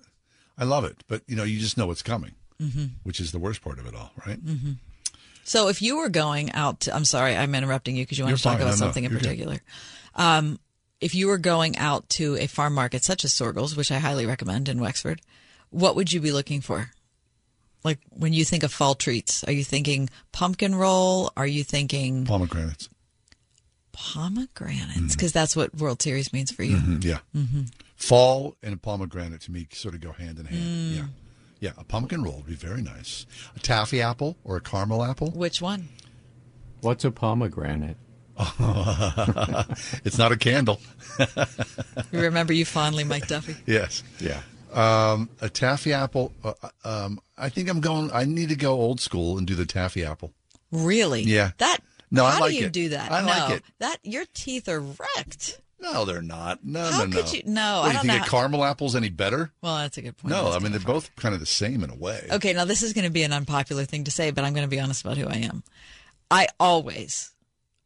I 0.58 0.64
love 0.64 0.84
it, 0.84 1.02
but 1.08 1.22
you 1.26 1.34
know, 1.36 1.44
you 1.44 1.58
just 1.58 1.76
know 1.76 1.86
what's 1.86 2.02
coming, 2.02 2.32
Mhm. 2.62 2.90
which 3.02 3.20
is 3.20 3.32
the 3.32 3.38
worst 3.40 3.62
part 3.62 3.78
of 3.78 3.86
it 3.86 3.94
all, 3.94 4.12
right? 4.26 4.36
hmm 4.38 4.72
So 5.44 5.68
if 5.68 5.82
you 5.82 5.96
were 5.96 6.08
going 6.08 6.52
out, 6.52 6.80
to, 6.80 6.94
I'm 6.94 7.04
sorry, 7.04 7.36
I'm 7.36 7.54
interrupting 7.54 7.96
you 7.96 8.04
because 8.04 8.18
you 8.18 8.24
want 8.24 8.30
You're 8.32 8.36
to 8.38 8.42
talk 8.44 8.52
fine. 8.58 8.62
about 8.62 8.70
No, 8.70 8.76
no, 8.76 8.86
something 8.86 9.04
in 9.04 9.10
you're 9.10 9.20
particular. 9.20 9.60
Um, 10.14 10.58
if 11.04 11.14
you 11.14 11.26
were 11.28 11.38
going 11.38 11.76
out 11.76 12.08
to 12.08 12.36
a 12.36 12.46
farm 12.46 12.74
market 12.74 13.04
such 13.04 13.24
as 13.24 13.32
Soergel's, 13.34 13.76
which 13.76 13.92
I 13.92 13.98
highly 13.98 14.24
recommend 14.26 14.68
in 14.68 14.80
Wexford, 14.80 15.20
what 15.70 15.94
would 15.96 16.12
you 16.12 16.20
be 16.20 16.32
looking 16.32 16.60
for? 16.62 16.90
Like 17.84 17.98
when 18.08 18.32
you 18.32 18.44
think 18.44 18.62
of 18.62 18.72
fall 18.72 18.94
treats, 18.94 19.44
are 19.44 19.52
you 19.52 19.64
thinking 19.64 20.08
pumpkin 20.32 20.74
roll? 20.74 21.30
Are 21.36 21.46
you 21.46 21.62
thinking 21.62 22.24
Pomegranates. 22.24 22.88
pomegranates? 23.92 25.14
Because 25.14 25.32
that's 25.32 25.54
what 25.54 25.74
World 25.74 26.00
Series 26.00 26.32
means 26.32 26.50
for 26.50 26.62
you. 26.62 26.76
Mhm, 26.76 27.04
yeah. 27.04 27.18
Mhm. 27.34 27.70
Fall 27.96 28.56
and 28.62 28.74
a 28.74 28.76
pomegranate 28.76 29.42
to 29.42 29.52
me 29.52 29.66
sort 29.72 29.94
of 29.94 30.00
go 30.00 30.12
hand 30.12 30.38
in 30.38 30.46
hand. 30.46 30.62
Mm. 30.64 30.96
Yeah. 30.96 31.06
Yeah, 31.60 31.72
a 31.78 31.84
pumpkin 31.84 32.22
roll 32.22 32.36
would 32.36 32.46
be 32.46 32.54
very 32.54 32.82
nice. 32.82 33.26
A 33.56 33.60
taffy 33.60 34.00
apple 34.02 34.36
or 34.44 34.56
a 34.56 34.60
caramel 34.60 35.02
apple. 35.04 35.30
Which 35.30 35.62
one? 35.62 35.88
What's 36.80 37.04
a 37.04 37.10
pomegranate? 37.10 37.96
it's 40.04 40.18
not 40.18 40.32
a 40.32 40.36
candle. 40.36 40.80
You 42.12 42.20
remember 42.20 42.52
you 42.52 42.64
fondly, 42.64 43.04
Mike 43.04 43.28
Duffy? 43.28 43.56
yes. 43.66 44.02
Yeah. 44.20 44.40
Um, 44.72 45.30
a 45.40 45.48
taffy 45.48 45.92
apple. 45.92 46.32
Uh, 46.42 46.52
um, 46.84 47.20
I 47.38 47.48
think 47.48 47.68
I'm 47.68 47.80
going. 47.80 48.10
I 48.12 48.24
need 48.24 48.48
to 48.48 48.56
go 48.56 48.72
old 48.72 49.00
school 49.00 49.38
and 49.38 49.46
do 49.46 49.54
the 49.54 49.66
taffy 49.66 50.04
apple. 50.04 50.32
Really? 50.72 51.22
Yeah. 51.22 51.52
That. 51.58 51.78
No, 52.10 52.24
I 52.24 52.32
how 52.32 52.40
like 52.40 52.50
do 52.50 52.56
you 52.56 52.66
it. 52.66 52.72
do 52.72 52.88
that? 52.90 53.12
I 53.12 53.20
no, 53.20 53.26
like 53.26 53.50
it. 53.58 53.62
That 53.78 53.98
your 54.02 54.24
teeth 54.34 54.68
are 54.68 54.80
wrecked. 54.80 55.60
No, 55.80 56.04
they're 56.04 56.22
not. 56.22 56.64
No, 56.64 56.82
How 56.84 57.00
no, 57.00 57.06
no. 57.06 57.16
could 57.22 57.32
you- 57.32 57.42
no, 57.44 57.80
What, 57.82 57.86
I 57.86 57.88
do 57.88 57.94
don't 57.96 58.04
you 58.06 58.10
think 58.12 58.22
know 58.22 58.26
a 58.26 58.40
caramel 58.40 58.64
apple's 58.64 58.96
any 58.96 59.10
better? 59.10 59.52
Well, 59.60 59.76
that's 59.78 59.98
a 59.98 60.02
good 60.02 60.16
point. 60.16 60.30
No, 60.32 60.44
That's 60.44 60.56
I 60.56 60.58
mean 60.60 60.72
they're 60.72 60.80
both 60.80 61.14
kind 61.16 61.34
of 61.34 61.40
the 61.40 61.46
same 61.46 61.84
in 61.84 61.90
a 61.90 61.94
way. 61.94 62.26
Okay, 62.30 62.54
now 62.54 62.64
this 62.64 62.82
is 62.82 62.94
going 62.94 63.04
to 63.04 63.10
be 63.10 63.22
an 63.22 63.32
unpopular 63.34 63.84
thing 63.84 64.04
to 64.04 64.10
say, 64.10 64.30
but 64.30 64.44
I'm 64.44 64.54
going 64.54 64.64
to 64.64 64.70
be 64.70 64.80
honest 64.80 65.04
about 65.04 65.18
who 65.18 65.26
I 65.28 65.34
am. 65.44 65.62
I 66.30 66.46
always 66.58 67.33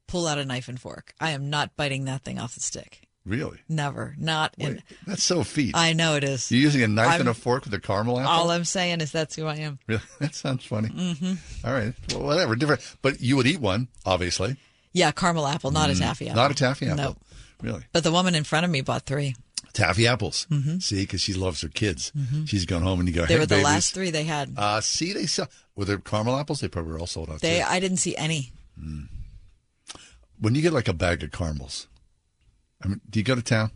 pull 0.09 0.27
out 0.27 0.39
a 0.39 0.45
knife 0.45 0.67
and 0.69 0.81
fork. 0.81 1.15
I 1.21 1.31
am 1.31 1.49
not 1.51 1.77
biting 1.77 2.07
that 2.07 2.23
thing 2.25 2.39
off 2.41 2.55
the 2.55 2.61
stick. 2.61 3.03
Really? 3.25 3.59
Never. 3.69 4.15
Not 4.19 4.55
in. 4.59 4.83
That's 5.07 5.23
so 5.23 5.45
feet. 5.45 5.77
I 5.77 5.93
know 5.93 6.15
it 6.17 6.25
is. 6.25 6.51
You're 6.51 6.63
using 6.63 6.83
a 6.83 6.89
knife 6.89 7.09
I'm- 7.11 7.21
and 7.21 7.29
a 7.29 7.35
fork 7.35 7.65
with 7.65 7.75
a 7.75 7.79
caramel 7.81 8.19
apple. 8.19 8.33
All 8.33 8.51
I'm 8.51 8.65
saying 8.65 9.01
is 9.03 9.13
that's 9.13 9.37
who 9.37 9.47
I 9.47 9.57
am. 9.57 9.79
Really? 9.87 10.01
That 10.21 10.35
sounds 10.35 10.65
funny. 10.65 10.89
hmm 10.89 11.35
All 11.65 11.73
right. 11.73 11.93
Well, 12.11 12.23
whatever. 12.23 12.57
Different. 12.57 12.81
But 13.03 13.21
you 13.21 13.37
would 13.37 13.47
eat 13.47 13.61
one, 13.61 13.89
obviously. 14.07 14.57
Yeah, 14.95 15.11
caramel 15.13 15.47
apple, 15.47 15.71
not 15.71 15.91
a 15.91 15.93
Mm, 15.93 15.99
taffy 15.99 16.29
apple. 16.29 16.43
Not 16.43 16.51
a 16.51 16.55
taffy 16.55 16.87
apple. 16.87 16.97
No. 16.97 17.17
Really. 17.63 17.85
But 17.93 18.03
the 18.03 18.11
woman 18.13 18.35
in 18.35 18.45
front 18.45 18.65
of 18.65 18.71
me 18.71 18.81
bought 18.81 19.03
three. 19.05 19.37
Taffy 19.75 20.07
apples. 20.07 20.47
Mhm. 20.51 20.83
See, 20.83 21.03
because 21.03 21.21
she 21.21 21.35
loves 21.35 21.61
her 21.61 21.69
kids. 21.69 22.11
Mhm. 22.17 22.49
She's 22.49 22.65
gone 22.65 22.81
home 22.83 22.99
and 23.01 23.09
you 23.09 23.15
go, 23.15 23.27
They 23.27 23.35
hey, 23.35 23.41
were 23.41 23.47
the 23.47 23.57
babies. 23.57 23.65
last 23.65 23.95
three 23.95 24.11
they 24.11 24.25
had. 24.25 24.55
Uh, 24.57 24.81
see, 24.81 25.13
they 25.13 25.27
sell. 25.27 25.49
Were 25.77 25.85
there 25.85 25.99
caramel 25.99 26.39
apples? 26.39 26.61
They 26.61 26.69
probably 26.69 26.93
were 26.93 26.99
all 26.99 27.07
sold 27.07 27.29
out. 27.29 27.41
They, 27.43 27.59
too. 27.59 27.65
I 27.69 27.79
didn't 27.79 27.99
see 27.99 28.17
any. 28.17 28.53
When 30.41 30.55
you 30.55 30.63
get 30.63 30.73
like 30.73 30.89
a 30.89 30.93
bag 30.93 31.23
of 31.23 31.33
caramels, 31.33 31.87
I 32.83 32.89
mean, 32.89 33.01
do 33.09 33.19
you 33.19 33.25
go 33.25 33.35
to 33.35 33.43
town? 33.43 33.71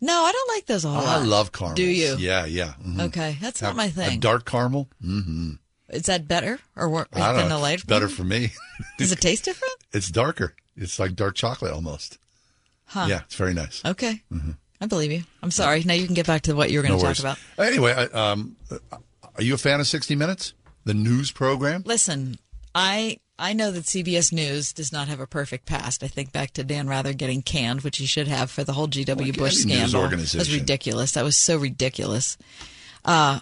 No, 0.00 0.12
I 0.24 0.32
don't 0.32 0.48
like 0.56 0.66
those 0.66 0.84
a 0.84 0.88
whole 0.88 0.98
I 1.06 1.16
lot. 1.18 1.26
love 1.26 1.52
caramels. 1.52 1.76
Do 1.76 1.84
you? 1.84 2.16
Yeah, 2.18 2.44
yeah. 2.46 2.74
mhm. 2.84 3.00
Okay, 3.08 3.36
that's 3.40 3.60
Have 3.60 3.70
not 3.70 3.76
my 3.76 3.84
A 3.86 3.88
thing. 3.90 4.20
dark 4.20 4.44
caramel? 4.44 4.88
Mm-hmm. 5.04 5.52
Is 5.90 6.02
that 6.04 6.26
better 6.26 6.58
or 6.76 6.88
wor- 6.88 7.06
I 7.12 7.18
don't 7.32 7.36
than 7.36 7.48
the 7.50 7.58
light? 7.58 7.74
It's 7.74 7.84
better 7.84 8.08
for 8.08 8.24
me. 8.24 8.52
Does 8.98 9.12
it 9.12 9.20
taste 9.20 9.44
different? 9.44 9.74
it's 9.92 10.10
darker. 10.10 10.54
It's 10.76 10.98
like 10.98 11.14
dark 11.14 11.34
chocolate 11.34 11.72
almost. 11.72 12.18
Huh. 12.86 13.06
Yeah, 13.08 13.20
it's 13.26 13.34
very 13.34 13.54
nice. 13.54 13.82
Okay. 13.84 14.22
I 14.80 14.86
believe 14.86 15.12
you. 15.12 15.22
I'm 15.42 15.50
sorry. 15.50 15.82
Now 15.84 15.94
you 15.94 16.06
can 16.06 16.14
get 16.14 16.26
back 16.26 16.42
to 16.42 16.54
what 16.54 16.70
you 16.70 16.78
were 16.78 16.82
going 16.86 16.98
No 17.00 17.06
to 17.06 17.14
talk 17.14 17.18
about. 17.20 17.38
Anyway, 17.58 17.92
I- 17.92 18.30
um, 18.30 18.56
are 19.36 19.42
you 19.42 19.54
a 19.54 19.58
fan 19.58 19.80
of 19.80 19.86
60 19.86 20.14
Minutes, 20.16 20.54
the 20.84 20.94
news 20.94 21.30
program? 21.30 21.82
Listen, 21.86 22.38
I 22.74 23.18
I 23.42 23.54
know 23.54 23.72
that 23.72 23.84
CBS 23.84 24.32
News 24.32 24.72
does 24.72 24.92
not 24.92 25.08
have 25.08 25.18
a 25.18 25.26
perfect 25.26 25.66
past. 25.66 26.04
I 26.04 26.06
think 26.06 26.30
back 26.30 26.52
to 26.52 26.62
Dan 26.62 26.88
Rather 26.88 27.12
getting 27.12 27.42
canned, 27.42 27.80
which 27.80 27.98
he 27.98 28.06
should 28.06 28.28
have 28.28 28.52
for 28.52 28.62
the 28.62 28.72
whole 28.72 28.86
GW 28.86 29.18
Like 29.18 29.36
Bush 29.36 29.56
scandal. 29.56 30.08
That 30.08 30.16
was 30.16 30.54
ridiculous. 30.54 31.12
That 31.12 31.24
was 31.24 31.36
so 31.36 31.56
ridiculous. 31.58 32.38
Uh, 33.04 33.40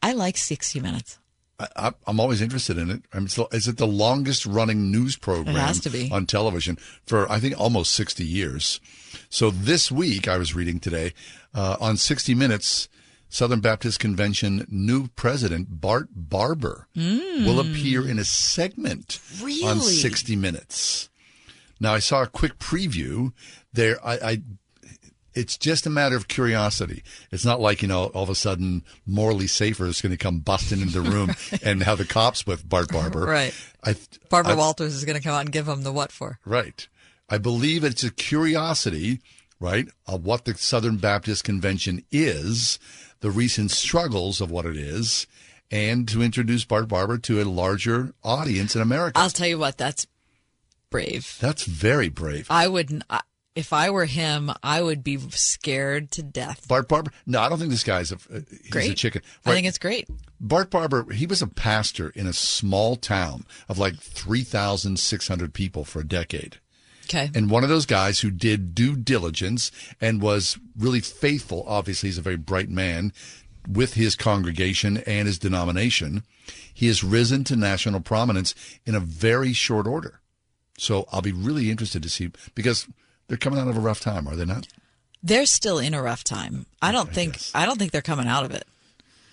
I 0.00 0.12
like 0.12 0.36
60 0.36 0.78
Minutes. 0.78 1.18
I, 1.58 1.66
I, 1.76 1.92
I'm 2.06 2.20
always 2.20 2.40
interested 2.40 2.78
in 2.78 2.90
it. 2.90 3.02
I 3.12 3.18
mean, 3.18 3.28
is 3.50 3.66
it 3.66 3.76
the 3.76 3.88
longest 3.88 4.46
running 4.46 4.92
news 4.92 5.16
program 5.16 5.56
It 5.56 5.58
has 5.58 5.80
to 5.80 5.90
be. 5.90 6.08
on 6.12 6.26
television 6.26 6.78
for, 7.06 7.28
I 7.30 7.40
think, 7.40 7.58
almost 7.58 7.92
60 7.92 8.24
years? 8.24 8.80
So 9.28 9.50
this 9.50 9.90
week, 9.90 10.28
I 10.28 10.38
was 10.38 10.54
reading 10.54 10.78
today 10.78 11.12
uh, 11.52 11.76
on 11.80 11.96
60 11.96 12.36
Minutes, 12.36 12.88
Southern 13.28 13.60
Baptist 13.60 13.98
Convention 13.98 14.66
new 14.70 15.08
president 15.08 15.80
Bart 15.80 16.08
Barber 16.14 16.88
Mm. 16.96 17.44
will 17.44 17.60
appear 17.60 18.08
in 18.08 18.18
a 18.18 18.24
segment 18.24 19.20
on 19.64 19.80
60 19.80 20.36
Minutes. 20.36 21.08
Now, 21.80 21.92
I 21.94 21.98
saw 21.98 22.22
a 22.22 22.26
quick 22.26 22.58
preview 22.58 23.32
there. 23.72 23.98
I, 24.06 24.14
I 24.18 24.42
it's 25.34 25.58
just 25.58 25.84
a 25.84 25.90
matter 25.90 26.16
of 26.16 26.28
curiosity. 26.28 27.02
It's 27.30 27.44
not 27.44 27.60
like, 27.60 27.82
you 27.82 27.88
know, 27.88 28.06
all 28.06 28.22
of 28.22 28.30
a 28.30 28.34
sudden 28.34 28.82
Morley 29.04 29.46
Safer 29.46 29.84
is 29.86 30.00
going 30.00 30.12
to 30.12 30.16
come 30.16 30.38
busting 30.38 30.80
into 30.80 31.02
the 31.02 31.10
room 31.10 31.34
and 31.62 31.82
have 31.82 31.98
the 31.98 32.06
cops 32.06 32.46
with 32.46 32.66
Bart 32.66 32.88
Barber. 32.88 33.20
Right. 33.26 33.54
I, 33.84 33.96
Barbara 34.30 34.52
I- 34.54 34.56
Walters 34.56 34.94
is 34.94 35.04
going 35.04 35.18
to 35.18 35.22
come 35.22 35.34
out 35.34 35.42
and 35.42 35.52
give 35.52 35.68
him 35.68 35.82
the 35.82 35.92
what 35.92 36.10
for. 36.10 36.38
Right. 36.46 36.88
I 37.28 37.36
believe 37.36 37.84
it's 37.84 38.02
a 38.04 38.10
curiosity, 38.10 39.20
right, 39.60 39.88
of 40.06 40.24
what 40.24 40.46
the 40.46 40.54
Southern 40.54 40.96
Baptist 40.96 41.44
Convention 41.44 42.02
is, 42.10 42.78
the 43.20 43.30
recent 43.30 43.70
struggles 43.70 44.40
of 44.40 44.50
what 44.50 44.66
it 44.66 44.76
is, 44.76 45.26
and 45.70 46.08
to 46.08 46.22
introduce 46.22 46.64
Bart 46.64 46.88
Barber 46.88 47.18
to 47.18 47.40
a 47.40 47.44
larger 47.44 48.12
audience 48.22 48.76
in 48.76 48.82
America. 48.82 49.18
I'll 49.18 49.30
tell 49.30 49.48
you 49.48 49.58
what, 49.58 49.78
that's 49.78 50.06
brave. 50.90 51.36
That's 51.40 51.64
very 51.64 52.08
brave. 52.08 52.46
I 52.50 52.68
wouldn't. 52.68 53.02
I, 53.10 53.20
if 53.54 53.72
I 53.72 53.88
were 53.88 54.04
him, 54.04 54.52
I 54.62 54.82
would 54.82 55.02
be 55.02 55.18
scared 55.30 56.10
to 56.12 56.22
death. 56.22 56.68
Bart 56.68 56.88
Barber? 56.88 57.10
No, 57.24 57.40
I 57.40 57.48
don't 57.48 57.58
think 57.58 57.70
this 57.70 57.84
guy's 57.84 58.12
a, 58.12 58.16
uh, 58.16 58.40
he's 58.50 58.66
a 58.66 58.70
Great. 58.70 58.96
chicken. 58.98 59.22
I 59.46 59.54
think 59.54 59.66
it's 59.66 59.78
great. 59.78 60.08
Bart 60.38 60.68
Barber, 60.70 61.10
he 61.10 61.26
was 61.26 61.40
a 61.40 61.46
pastor 61.46 62.10
in 62.10 62.26
a 62.26 62.34
small 62.34 62.96
town 62.96 63.46
of 63.66 63.78
like 63.78 63.96
3,600 63.96 65.54
people 65.54 65.84
for 65.86 66.00
a 66.00 66.06
decade. 66.06 66.58
Okay. 67.08 67.30
And 67.34 67.50
one 67.50 67.62
of 67.62 67.68
those 67.68 67.86
guys 67.86 68.20
who 68.20 68.30
did 68.30 68.74
due 68.74 68.96
diligence 68.96 69.70
and 70.00 70.20
was 70.20 70.58
really 70.76 71.00
faithful. 71.00 71.64
Obviously, 71.66 72.08
he's 72.08 72.18
a 72.18 72.22
very 72.22 72.36
bright 72.36 72.68
man 72.68 73.12
with 73.68 73.94
his 73.94 74.16
congregation 74.16 74.98
and 74.98 75.26
his 75.26 75.38
denomination. 75.38 76.24
He 76.72 76.88
has 76.88 77.02
risen 77.02 77.44
to 77.44 77.56
national 77.56 78.00
prominence 78.00 78.54
in 78.84 78.94
a 78.94 79.00
very 79.00 79.52
short 79.52 79.86
order. 79.86 80.20
So 80.78 81.06
I'll 81.10 81.22
be 81.22 81.32
really 81.32 81.70
interested 81.70 82.02
to 82.02 82.10
see 82.10 82.30
because 82.54 82.86
they're 83.28 83.36
coming 83.36 83.58
out 83.58 83.68
of 83.68 83.76
a 83.76 83.80
rough 83.80 84.00
time, 84.00 84.28
are 84.28 84.36
they 84.36 84.44
not? 84.44 84.68
They're 85.22 85.46
still 85.46 85.78
in 85.78 85.94
a 85.94 86.02
rough 86.02 86.22
time. 86.22 86.66
I 86.82 86.92
don't 86.92 87.12
think. 87.12 87.40
I 87.54 87.66
don't 87.66 87.78
think 87.78 87.92
they're 87.92 88.02
coming 88.02 88.28
out 88.28 88.44
of 88.44 88.50
it. 88.52 88.66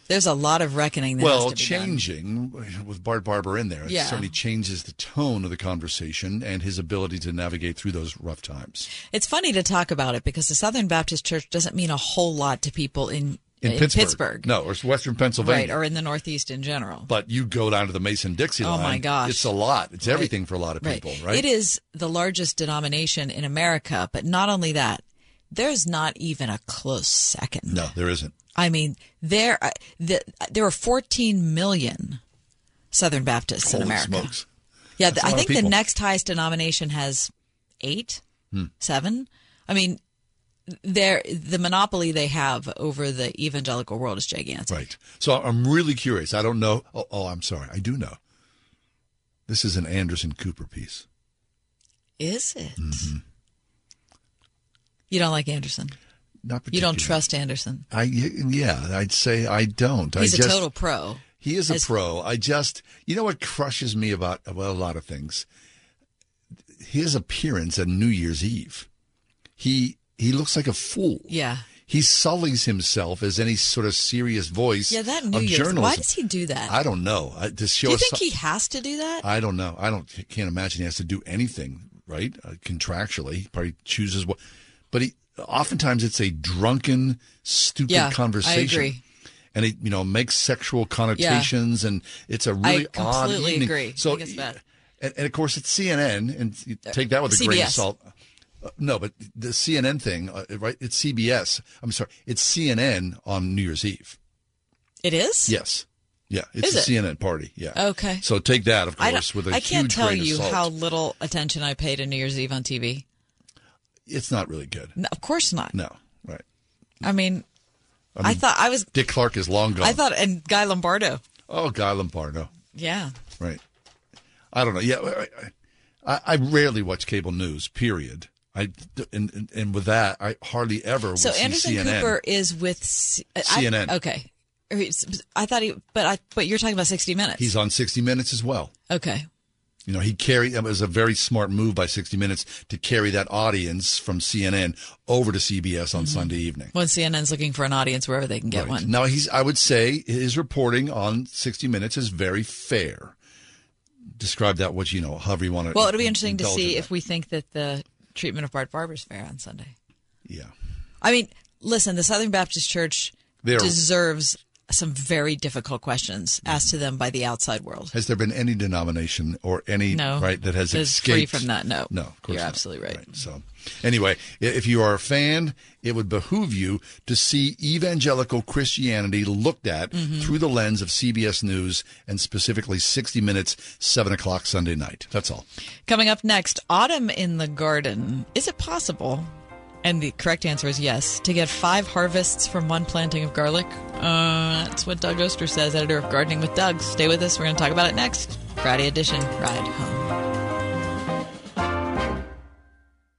There's 0.08 0.26
a 0.26 0.34
lot 0.34 0.62
of 0.62 0.76
reckoning 0.76 1.18
that 1.18 1.24
well, 1.24 1.50
has 1.50 1.60
to 1.60 1.70
be 1.70 1.76
done. 1.78 1.86
changing 1.98 2.86
with 2.86 3.04
Bart 3.04 3.24
Barber 3.24 3.58
in 3.58 3.70
there, 3.70 3.86
it 3.86 3.92
Yeah. 3.92 4.06
certainly 4.06 4.30
changes 4.30 4.84
the 4.84 4.92
tone 4.94 5.44
of 5.44 5.50
the 5.50 5.58
conversation 5.58 6.44
and 6.44 6.62
his 6.62 6.78
ability 6.78 7.20
to 7.20 7.32
navigate 7.32 7.78
through 7.78 7.94
those 7.94 8.18
rough 8.20 8.42
times. 8.42 8.88
It's 9.12 9.26
funny 9.28 9.52
to 9.54 9.64
talk 9.64 9.92
about 9.92 10.16
it 10.16 10.24
because 10.24 10.48
the 10.48 10.56
Southern 10.56 10.88
Baptist 10.88 11.26
Church 11.26 11.50
doesn't 11.50 11.76
mean 11.76 11.90
a 11.90 11.98
whole 11.98 12.36
lot 12.36 12.62
to 12.64 12.72
people 12.72 13.10
in 13.10 13.40
In, 13.62 13.80
Pittsburgh. 13.80 14.46
No, 14.46 14.62
or 14.64 14.74
Western 14.84 15.16
Pennsylvania. 15.16 15.68
right, 15.68 15.74
or 15.74 15.86
in 15.86 15.94
the 15.94 16.02
Northeast 16.02 16.52
in 16.52 16.64
general. 16.64 17.06
But 17.08 17.30
you 17.30 17.46
go 17.46 17.70
down 17.70 17.88
to 17.88 17.94
the 17.94 18.02
Mason 18.02 18.34
Dixie 18.36 18.66
Oh, 18.66 18.78
my 18.78 18.98
gosh. 18.98 19.30
It's 19.30 19.46
a 19.46 19.52
lot. 19.52 19.92
It's 19.94 20.06
Right. 20.06 20.14
everything 20.14 20.46
for 20.46 20.56
a 20.56 20.60
lot 20.60 20.76
of 20.76 20.84
people, 20.84 21.14
right? 21.24 21.38
It 21.38 21.46
is 21.46 21.80
the 21.94 22.10
largest 22.10 22.58
denomination 22.58 23.32
in 23.32 23.46
America, 23.46 24.10
but 24.12 24.26
not 24.26 24.50
only 24.50 24.74
that, 24.74 25.02
there's 25.50 25.88
not 25.88 26.18
even 26.18 26.50
a 26.50 26.60
close 26.66 27.08
second. 27.08 27.62
No, 27.64 27.88
there 27.96 28.10
isn't. 28.10 28.34
I 28.56 28.70
mean, 28.70 28.96
there 29.22 29.58
uh, 29.64 29.72
the, 30.00 30.22
there 30.52 30.66
are 30.66 30.72
14 30.72 31.54
million 31.54 32.20
Southern 32.92 33.24
Baptists 33.24 33.74
in 33.74 33.82
Holy 33.82 33.92
America. 33.92 34.08
smokes. 34.08 34.46
Yeah, 34.98 35.10
a 35.10 35.26
I 35.26 35.32
think 35.32 35.48
the 35.50 35.62
next 35.68 35.98
highest 35.98 36.28
denomination 36.28 36.90
has 36.92 37.32
eight, 37.82 38.22
Hmm. 38.52 38.66
seven. 38.80 39.28
I 39.68 39.74
mean, 39.74 40.00
there 40.84 41.24
the 41.34 41.58
monopoly 41.58 42.12
they 42.12 42.28
have 42.28 42.72
over 42.78 43.12
the 43.12 43.34
evangelical 43.44 43.98
world 43.98 44.18
is 44.20 44.26
gigantic. 44.28 44.76
Right. 44.78 44.98
So 45.20 45.42
I'm 45.42 45.68
really 45.68 45.96
curious. 45.96 46.34
I 46.34 46.42
don't 46.44 46.60
know. 46.60 46.84
Oh, 46.94 47.06
oh, 47.12 47.26
I'm 47.28 47.42
sorry. 47.42 47.68
I 47.74 47.80
do 47.80 47.98
know. 47.98 48.16
This 49.48 49.66
is 49.66 49.76
an 49.76 49.86
Anderson 49.88 50.34
Cooper 50.34 50.66
piece. 50.68 51.08
Is 52.20 52.54
it? 52.56 52.76
Mm-hmm. 52.80 53.18
You 55.10 55.20
don't 55.20 55.32
like 55.32 55.48
Anderson? 55.50 55.90
Not 56.44 56.64
You 56.72 56.82
don't 56.82 57.00
trust 57.00 57.34
Anderson. 57.34 57.86
I 57.92 58.04
yeah, 58.04 58.88
I'd 58.92 59.12
say 59.14 59.46
I 59.48 59.66
don't. 59.66 60.14
He's 60.16 60.34
I 60.34 60.36
a 60.36 60.38
just, 60.38 60.50
total 60.50 60.70
pro. 60.70 61.16
He 61.40 61.56
is 61.56 61.70
a 61.72 61.76
As- 61.76 61.86
pro. 61.86 62.22
I 62.22 62.36
just, 62.38 62.82
you 63.06 63.16
know 63.16 63.24
what 63.26 63.40
crushes 63.42 63.96
me 63.96 64.12
about, 64.12 64.42
about 64.46 64.70
a 64.70 64.80
lot 64.80 64.96
of 64.96 65.06
things? 65.06 65.46
His 66.80 67.16
appearance 67.16 67.80
at 67.80 67.88
New 67.88 68.08
Year's 68.08 68.44
Eve. 68.44 68.90
He 69.56 69.98
he 70.18 70.32
looks 70.32 70.56
like 70.56 70.68
a 70.68 70.74
fool. 70.74 71.20
Yeah. 71.28 71.58
He 71.86 72.02
sullies 72.02 72.66
himself 72.66 73.22
as 73.24 73.40
any 73.40 73.56
sort 73.56 73.86
of 73.86 73.94
serious 73.94 74.48
voice 74.48 74.92
Yeah, 74.92 75.02
that 75.04 75.26
New 75.26 75.38
of 75.38 75.44
Year's. 75.44 75.58
journalism. 75.58 75.82
Why 75.84 75.96
does 75.96 76.12
he 76.12 76.24
do 76.24 76.46
that? 76.48 76.72
I 76.72 76.82
don't 76.82 77.04
know. 77.04 77.34
I, 77.38 77.50
to 77.50 77.68
show 77.68 77.88
do 77.88 77.92
you 77.92 77.98
think 77.98 78.10
some- 78.18 78.20
he 78.20 78.30
has 78.32 78.68
to 78.70 78.82
do 78.82 78.98
that? 78.98 79.24
I 79.26 79.40
don't 79.40 79.56
know. 79.58 79.76
I 79.78 79.90
don't 79.90 80.08
can't 80.30 80.48
imagine 80.50 80.80
he 80.80 80.86
has 80.86 80.96
to 80.96 81.04
do 81.04 81.22
anything 81.26 81.90
right 82.08 82.36
uh, 82.44 82.52
contractually. 82.66 83.34
He 83.36 83.48
probably 83.52 83.76
chooses 83.86 84.26
what, 84.26 84.38
but 84.92 85.02
he 85.02 85.14
oftentimes 85.40 86.04
it's 86.04 86.20
a 86.22 86.30
drunken, 86.30 87.20
stupid 87.44 87.92
Yeah, 87.92 88.08
I 88.08 88.12
conversation. 88.12 88.80
agree. 88.80 89.04
And 89.56 89.66
it 89.66 89.76
you 89.84 89.90
know 89.92 90.04
makes 90.04 90.36
sexual 90.36 90.86
connotations, 90.86 91.84
and 91.84 92.02
it's 92.28 92.48
a 92.48 92.54
really 92.56 92.88
odd 92.98 93.26
completely 93.28 93.52
evening. 93.54 93.70
agree. 93.70 93.88
I 93.90 93.94
So, 93.96 94.12
think 94.12 94.22
it's 94.22 94.34
bad. 94.34 94.62
and, 95.02 95.14
and 95.16 95.26
of 95.28 95.32
course 95.32 95.58
it's 95.58 95.72
CNN, 95.78 96.40
and 96.40 96.56
you 96.68 96.76
take 96.92 97.10
that 97.10 97.22
with 97.22 97.40
a 97.40 97.46
grain 97.46 97.62
of 97.62 97.70
salt. 97.70 98.00
Uh, 98.64 98.70
no, 98.80 98.98
but 98.98 99.12
the 99.36 99.50
CNN 99.50 100.02
thing, 100.02 100.30
uh, 100.30 100.46
right? 100.58 100.76
It's 100.80 101.00
CBS. 101.04 101.62
I'm 101.84 101.92
sorry, 101.92 102.10
it's 102.26 102.42
CNN 102.44 103.18
on 103.26 103.54
New 103.54 103.62
Year's 103.62 103.86
Eve. 103.86 104.18
It 105.04 105.14
is. 105.14 105.50
Yes. 105.50 105.86
Yeah, 106.30 106.46
it's 106.56 106.70
Is 106.70 106.76
a 106.90 106.92
it? 106.94 107.04
CNN 107.04 107.20
party. 107.20 107.52
Yeah. 107.56 107.74
Okay. 107.90 108.20
So 108.24 108.40
take 108.40 108.64
that, 108.64 108.88
of 108.88 108.96
I, 108.98 109.12
course, 109.12 109.34
don't- 109.34 109.46
with 109.46 109.54
a 109.54 109.56
I 109.56 109.60
can't 109.60 109.92
tell 109.92 110.16
you 110.16 110.42
how 110.42 110.70
little 110.70 111.16
attention 111.22 111.62
I 111.62 111.76
paid 111.76 111.98
to 111.98 112.08
New 112.08 112.16
Year's 112.16 112.40
Eve 112.40 112.52
on 112.52 112.64
TV. 112.64 113.06
It's 114.08 114.32
not 114.32 114.50
really 114.50 114.66
good. 114.66 114.90
No, 114.96 115.08
of 115.12 115.22
course 115.22 115.54
not. 115.54 115.74
No, 115.74 115.90
right. 116.28 116.42
I 117.04 117.12
mean, 117.12 117.44
I, 118.16 118.30
mean, 118.30 118.38
thought 118.38 118.56
I 118.58 118.70
was. 118.70 118.84
Dick 118.86 119.08
Clark 119.08 119.38
is 119.38 119.48
long 119.50 119.74
gone. 119.74 119.86
I 119.88 119.94
thought, 119.94 120.14
and 120.18 120.44
Guy 120.44 120.66
Lombardo. 120.66 121.20
Oh, 121.50 121.70
Guy 121.70 121.92
Lombardo. 121.92 122.50
Yeah. 122.74 123.12
Right. 123.40 123.60
I 124.52 124.64
don't 124.66 124.74
know. 124.74 124.80
Yeah, 124.80 124.98
I, 126.06 126.14
I, 126.16 126.20
I 126.26 126.36
rarely 126.36 126.82
watch 126.82 127.08
cable 127.08 127.32
news. 127.32 127.68
Period. 127.68 128.28
I 128.56 128.70
and, 129.12 129.34
and, 129.34 129.50
and 129.56 129.74
with 129.74 129.86
that, 129.86 130.18
I 130.20 130.36
hardly 130.44 130.84
ever 130.86 131.18
So 131.18 131.32
Anderson 131.32 131.74
CNN. 131.74 132.02
Cooper 132.02 132.22
is 132.24 132.54
with 132.54 132.84
C- 132.84 133.26
I- 133.36 133.40
CNN. 133.42 133.92
okay. 133.94 134.30
I 135.36 135.46
thought 135.46 135.62
he, 135.62 135.76
but 135.94 136.06
I, 136.08 136.18
but 136.34 136.48
you're 136.48 136.58
talking 136.58 136.74
about 136.74 136.88
60 136.88 137.14
Minutes. 137.14 137.40
He's 137.40 137.56
on 137.56 137.70
60 137.70 138.02
Minutes 138.02 138.34
as 138.34 138.44
well. 138.44 138.72
okay. 138.90 139.26
You 139.86 139.94
know, 139.94 140.00
he 140.00 140.14
carried. 140.14 140.54
It 140.54 140.64
was 140.64 140.82
a 140.82 140.88
very 140.88 141.14
smart 141.14 141.50
move 141.52 141.76
by 141.76 141.88
60 141.88 142.16
Minutes 142.16 142.46
to 142.70 142.78
carry 142.78 143.10
that 143.12 143.28
audience 143.30 143.98
from 143.98 144.20
CNN 144.20 144.78
over 145.08 145.32
to 145.32 145.40
CBS 145.40 145.94
on 145.94 146.04
mm-hmm. 146.04 146.20
Sunday 146.20 146.38
evening. 146.38 146.70
When 146.72 146.88
CNN's 146.88 147.32
looking 147.32 147.52
for 147.52 147.66
an 147.66 147.74
audience 147.74 148.08
wherever 148.08 148.28
they 148.28 148.40
can 148.40 148.50
get 148.50 148.62
Right. 148.62 148.82
one. 148.82 148.92
Now 148.92 149.04
he's 149.06 149.28
I 149.30 149.42
would 149.42 149.58
say 149.58 150.04
his 150.08 150.38
reporting 150.38 150.90
on 150.90 151.26
60 151.26 151.68
minutes 151.68 151.98
is 151.98 152.10
very 152.10 152.44
fair. 152.44 153.18
Describe 154.18 154.58
that 154.58 154.74
what 154.74 154.92
you 154.94 155.02
know, 155.02 155.18
however 155.18 155.44
you 155.44 155.52
want 155.52 155.68
to 155.68 155.74
Well, 155.74 155.88
it'll 155.88 155.98
be 155.98 156.08
interesting 156.08 156.38
to 156.38 156.46
see 156.46 156.74
in 156.74 156.80
if 156.80 156.90
we 156.90 157.02
think 157.02 157.30
that 157.30 157.52
the 157.52 157.84
treatment 158.14 158.46
of 158.46 158.52
Bart 158.52 158.72
Barber's 158.72 159.04
fair 159.04 159.26
on 159.26 159.38
Sunday. 159.40 159.76
Yeah. 160.26 160.52
I 161.02 161.12
mean, 161.12 161.28
listen, 161.60 161.96
the 161.98 162.04
Southern 162.04 162.32
Baptist 162.32 162.70
Church 162.70 163.12
They're- 163.44 163.60
deserves 163.60 164.38
some 164.72 164.92
very 164.92 165.36
difficult 165.36 165.82
questions 165.82 166.42
asked 166.46 166.70
to 166.70 166.78
them 166.78 166.98
by 166.98 167.10
the 167.10 167.26
outside 167.26 167.62
world. 167.62 167.92
Has 167.94 168.08
there 168.08 168.16
been 168.16 168.32
any 168.32 168.56
denomination 168.56 169.38
or 169.44 169.62
any 169.68 169.94
No. 169.94 170.20
right 170.20 170.42
that 170.42 170.56
has 170.56 170.74
escaped 170.74 171.30
free 171.32 171.40
from 171.40 171.48
that. 171.48 171.66
No. 171.68 171.86
No, 171.92 172.02
of 172.04 172.22
course 172.22 172.36
You're 172.36 172.44
not. 172.44 172.48
absolutely 172.50 172.88
right. 172.88 173.06
So, 173.14 173.44
anyway, 173.84 174.16
if 174.40 174.66
you 174.66 174.82
are 174.82 174.94
a 174.94 175.00
fan, 175.00 175.54
it 175.84 175.94
would 175.96 176.08
behoove 176.10 176.54
you 176.54 176.80
to 177.06 177.16
see 177.16 177.56
evangelical 177.62 178.42
Christianity 178.42 179.26
looked 179.26 179.68
at 179.68 179.92
Mhm. 179.92 180.22
through 180.24 180.40
the 180.40 180.50
lens 180.50 180.82
of 180.82 180.90
CBS 180.92 181.44
News 181.44 181.84
and 182.08 182.20
specifically 182.20 182.80
60 182.80 183.20
Minutes, 183.22 183.56
7 183.80 184.12
o'clock 184.14 184.46
Sunday 184.46 184.76
night. 184.76 185.08
That's 185.12 185.30
all. 185.30 185.46
Coming 185.88 186.08
up 186.10 186.24
next, 186.24 186.60
autumn 186.70 187.10
in 187.10 187.38
the 187.38 187.48
garden. 187.48 188.26
Is 188.34 188.48
it 188.48 188.58
possible? 188.58 189.26
And 189.84 190.02
the 190.02 190.12
correct 190.12 190.46
answer 190.46 190.68
is 190.68 190.80
yes. 190.80 191.20
To 191.22 191.34
get 191.34 191.50
five 191.50 191.88
harvests 191.88 192.48
from 192.48 192.68
one 192.68 192.86
planting 192.86 193.24
of 193.26 193.34
garlic. 193.34 193.68
Uh, 193.96 194.66
that's 194.66 194.88
what 194.88 195.02
Doug 195.02 195.20
Oster 195.20 195.48
says, 195.48 195.76
editor 195.76 195.98
of 195.98 196.10
Gardening 196.10 196.40
with 196.40 196.54
Doug. 196.56 196.80
Stay 196.82 197.08
with 197.08 197.22
us. 197.22 197.38
We're 197.38 197.46
going 197.46 197.56
to 197.56 197.62
talk 197.62 197.72
about 197.72 197.90
it 197.90 197.96
next. 197.96 198.40
Friday 198.58 198.88
edition. 198.88 199.20
Ride 199.20 199.68
home. 199.68 200.04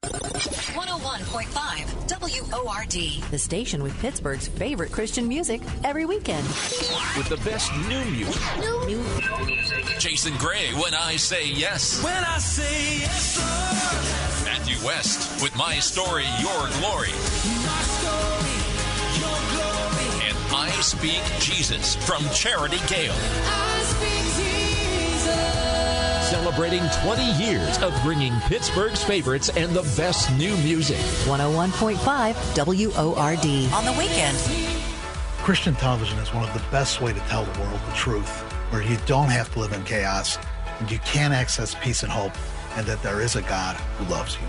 101.5 0.04 2.64
WORD. 2.64 2.92
The 3.30 3.38
station 3.38 3.82
with 3.82 3.98
Pittsburgh's 4.00 4.48
favorite 4.48 4.92
Christian 4.92 5.26
music 5.28 5.60
every 5.82 6.04
weekend. 6.06 6.46
With 7.16 7.28
the 7.28 7.36
best 7.44 7.72
new 7.88 8.04
music. 8.06 8.40
New 8.58 8.86
music. 8.86 9.24
Jason 9.98 10.34
Gray, 10.38 10.70
When 10.74 10.94
I 10.94 11.16
Say 11.16 11.48
Yes. 11.48 12.02
When 12.02 12.24
I 12.24 12.38
say 12.38 12.98
yes, 13.00 13.36
sir, 13.36 14.33
Matthew 14.64 14.86
West 14.86 15.42
with 15.42 15.54
My 15.56 15.78
Story, 15.78 16.24
Your 16.40 16.68
Glory. 16.80 17.12
my 17.12 17.82
story, 17.84 18.56
your 19.20 19.36
glory. 19.52 20.08
And 20.26 20.36
I 20.54 20.70
Speak 20.80 21.20
Jesus 21.38 21.96
from 21.96 22.24
Charity 22.30 22.78
Gale. 22.86 23.12
I 23.12 23.82
speak 23.82 24.24
Jesus. 24.40 26.30
Celebrating 26.30 26.80
20 27.02 27.44
years 27.44 27.76
of 27.82 27.94
bringing 28.02 28.32
Pittsburgh's 28.46 29.04
favorites 29.04 29.50
and 29.54 29.74
the 29.74 29.82
best 29.98 30.32
new 30.38 30.56
music. 30.58 30.96
101.5 31.26 31.98
WORD. 32.56 33.72
On 33.74 33.84
the 33.84 33.92
weekend. 33.98 34.38
Christian 35.42 35.74
television 35.74 36.18
is 36.20 36.32
one 36.32 36.48
of 36.48 36.54
the 36.54 36.64
best 36.70 37.02
way 37.02 37.12
to 37.12 37.20
tell 37.20 37.44
the 37.44 37.60
world 37.60 37.80
the 37.86 37.92
truth, 37.92 38.40
where 38.70 38.80
you 38.82 38.96
don't 39.04 39.28
have 39.28 39.52
to 39.52 39.58
live 39.58 39.74
in 39.74 39.84
chaos, 39.84 40.38
and 40.80 40.90
you 40.90 40.98
can 41.00 41.32
access 41.32 41.74
peace 41.82 42.02
and 42.02 42.10
hope, 42.10 42.32
and 42.76 42.86
that 42.86 43.02
there 43.02 43.20
is 43.20 43.36
a 43.36 43.42
God 43.42 43.76
who 43.76 44.04
loves 44.06 44.36
you. 44.36 44.46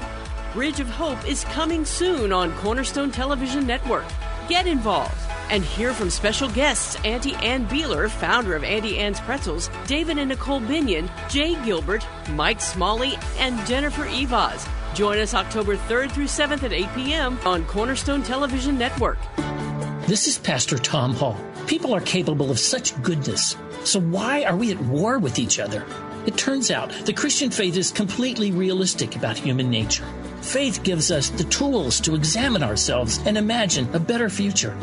Bridge 0.53 0.79
of 0.79 0.89
Hope 0.89 1.27
is 1.27 1.43
coming 1.45 1.83
soon 1.83 2.31
on 2.31 2.53
Cornerstone 2.57 3.11
Television 3.11 3.67
Network. 3.67 4.05
Get 4.47 4.67
involved 4.67 5.15
and 5.49 5.63
hear 5.63 5.93
from 5.93 6.09
special 6.09 6.49
guests 6.49 6.95
Auntie 7.03 7.35
Anne 7.35 7.67
Beiler, 7.67 8.09
founder 8.09 8.55
of 8.55 8.63
Auntie 8.63 8.97
Anne's 8.97 9.19
Pretzels, 9.19 9.69
David 9.85 10.17
and 10.17 10.29
Nicole 10.29 10.61
Binion, 10.61 11.09
Jay 11.29 11.61
Gilbert, 11.65 12.07
Mike 12.31 12.61
Smalley, 12.61 13.17
and 13.37 13.65
Jennifer 13.67 14.05
Eivaz. 14.05 14.67
Join 14.95 15.19
us 15.19 15.33
October 15.33 15.75
3rd 15.75 16.11
through 16.11 16.25
7th 16.25 16.63
at 16.63 16.71
8 16.71 16.87
p.m. 16.95 17.37
on 17.45 17.65
Cornerstone 17.65 18.23
Television 18.23 18.77
Network. 18.77 19.17
This 20.07 20.27
is 20.27 20.37
Pastor 20.37 20.77
Tom 20.77 21.13
Hall. 21.13 21.37
People 21.67 21.93
are 21.93 22.01
capable 22.01 22.49
of 22.49 22.59
such 22.59 22.99
goodness. 23.03 23.57
So 23.83 23.99
why 23.99 24.43
are 24.43 24.55
we 24.55 24.71
at 24.71 24.79
war 24.79 25.19
with 25.19 25.37
each 25.37 25.59
other? 25.59 25.85
It 26.25 26.37
turns 26.37 26.71
out 26.71 26.91
the 27.05 27.13
Christian 27.13 27.51
faith 27.51 27.77
is 27.77 27.91
completely 27.91 28.51
realistic 28.51 29.15
about 29.15 29.37
human 29.37 29.69
nature. 29.69 30.05
Faith 30.41 30.83
gives 30.83 31.11
us 31.11 31.29
the 31.29 31.43
tools 31.45 31.99
to 32.01 32.15
examine 32.15 32.63
ourselves 32.63 33.19
and 33.25 33.37
imagine 33.37 33.87
a 33.93 33.99
better 33.99 34.29
future. 34.29 34.75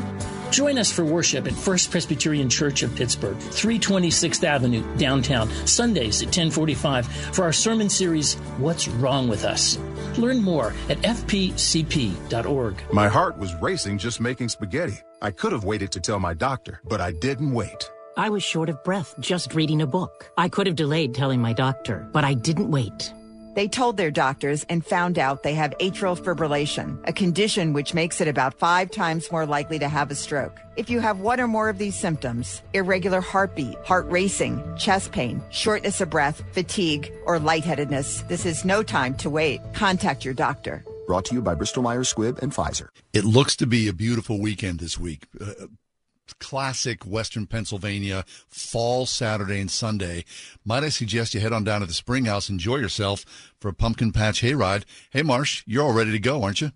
Join 0.50 0.76
us 0.76 0.92
for 0.92 1.04
worship 1.04 1.46
at 1.46 1.54
First 1.54 1.90
Presbyterian 1.90 2.50
Church 2.50 2.82
of 2.82 2.94
Pittsburgh, 2.94 3.38
326th 3.38 4.44
Avenue, 4.44 4.84
downtown, 4.98 5.48
Sundays 5.66 6.20
at 6.20 6.26
1045 6.26 7.06
for 7.06 7.44
our 7.44 7.52
sermon 7.52 7.88
series, 7.88 8.34
What's 8.58 8.86
Wrong 8.86 9.28
with 9.28 9.44
Us? 9.44 9.78
Learn 10.18 10.42
more 10.42 10.74
at 10.90 10.98
fpcp.org. 10.98 12.82
My 12.92 13.08
heart 13.08 13.38
was 13.38 13.54
racing 13.62 13.96
just 13.98 14.20
making 14.20 14.50
spaghetti. 14.50 15.00
I 15.22 15.30
could 15.30 15.52
have 15.52 15.64
waited 15.64 15.90
to 15.92 16.00
tell 16.00 16.20
my 16.20 16.34
doctor, 16.34 16.80
but 16.84 17.00
I 17.00 17.12
didn't 17.12 17.52
wait. 17.52 17.90
I 18.16 18.28
was 18.28 18.42
short 18.42 18.68
of 18.68 18.84
breath 18.84 19.14
just 19.20 19.54
reading 19.54 19.80
a 19.80 19.86
book. 19.86 20.30
I 20.36 20.48
could 20.48 20.66
have 20.66 20.76
delayed 20.76 21.14
telling 21.14 21.40
my 21.40 21.54
doctor, 21.54 22.06
but 22.12 22.24
I 22.24 22.34
didn't 22.34 22.70
wait. 22.70 23.12
They 23.54 23.68
told 23.68 23.96
their 23.96 24.10
doctors 24.10 24.64
and 24.68 24.84
found 24.84 25.18
out 25.18 25.42
they 25.42 25.54
have 25.54 25.74
atrial 25.78 26.18
fibrillation, 26.18 26.98
a 27.06 27.12
condition 27.12 27.72
which 27.72 27.94
makes 27.94 28.20
it 28.20 28.28
about 28.28 28.58
five 28.58 28.90
times 28.90 29.30
more 29.30 29.44
likely 29.44 29.78
to 29.78 29.88
have 29.88 30.10
a 30.10 30.14
stroke. 30.14 30.58
If 30.76 30.88
you 30.88 31.00
have 31.00 31.20
one 31.20 31.40
or 31.40 31.46
more 31.46 31.68
of 31.68 31.78
these 31.78 31.94
symptoms, 31.94 32.62
irregular 32.72 33.20
heartbeat, 33.20 33.76
heart 33.84 34.06
racing, 34.08 34.62
chest 34.78 35.12
pain, 35.12 35.42
shortness 35.50 36.00
of 36.00 36.08
breath, 36.10 36.42
fatigue, 36.52 37.12
or 37.26 37.38
lightheadedness, 37.38 38.22
this 38.22 38.46
is 38.46 38.64
no 38.64 38.82
time 38.82 39.14
to 39.16 39.28
wait. 39.28 39.60
Contact 39.74 40.24
your 40.24 40.34
doctor. 40.34 40.84
Brought 41.06 41.26
to 41.26 41.34
you 41.34 41.42
by 41.42 41.54
Bristol 41.54 41.82
Myers 41.82 42.12
Squibb 42.12 42.38
and 42.38 42.52
Pfizer. 42.52 42.88
It 43.12 43.24
looks 43.24 43.56
to 43.56 43.66
be 43.66 43.88
a 43.88 43.92
beautiful 43.92 44.40
weekend 44.40 44.80
this 44.80 44.98
week. 44.98 45.26
Uh, 45.38 45.66
classic 46.38 47.04
Western 47.04 47.46
Pennsylvania 47.46 48.24
fall 48.48 49.06
Saturday 49.06 49.60
and 49.60 49.70
Sunday. 49.70 50.24
Might 50.64 50.84
I 50.84 50.88
suggest 50.88 51.34
you 51.34 51.40
head 51.40 51.52
on 51.52 51.64
down 51.64 51.80
to 51.80 51.86
the 51.86 51.92
Spring 51.92 52.24
House, 52.24 52.48
enjoy 52.48 52.76
yourself 52.76 53.24
for 53.60 53.68
a 53.68 53.74
pumpkin 53.74 54.12
patch 54.12 54.42
hayride. 54.42 54.84
Hey, 55.10 55.22
Marsh, 55.22 55.62
you're 55.66 55.84
all 55.84 55.92
ready 55.92 56.12
to 56.12 56.18
go, 56.18 56.42
aren't 56.42 56.60
you? 56.60 56.72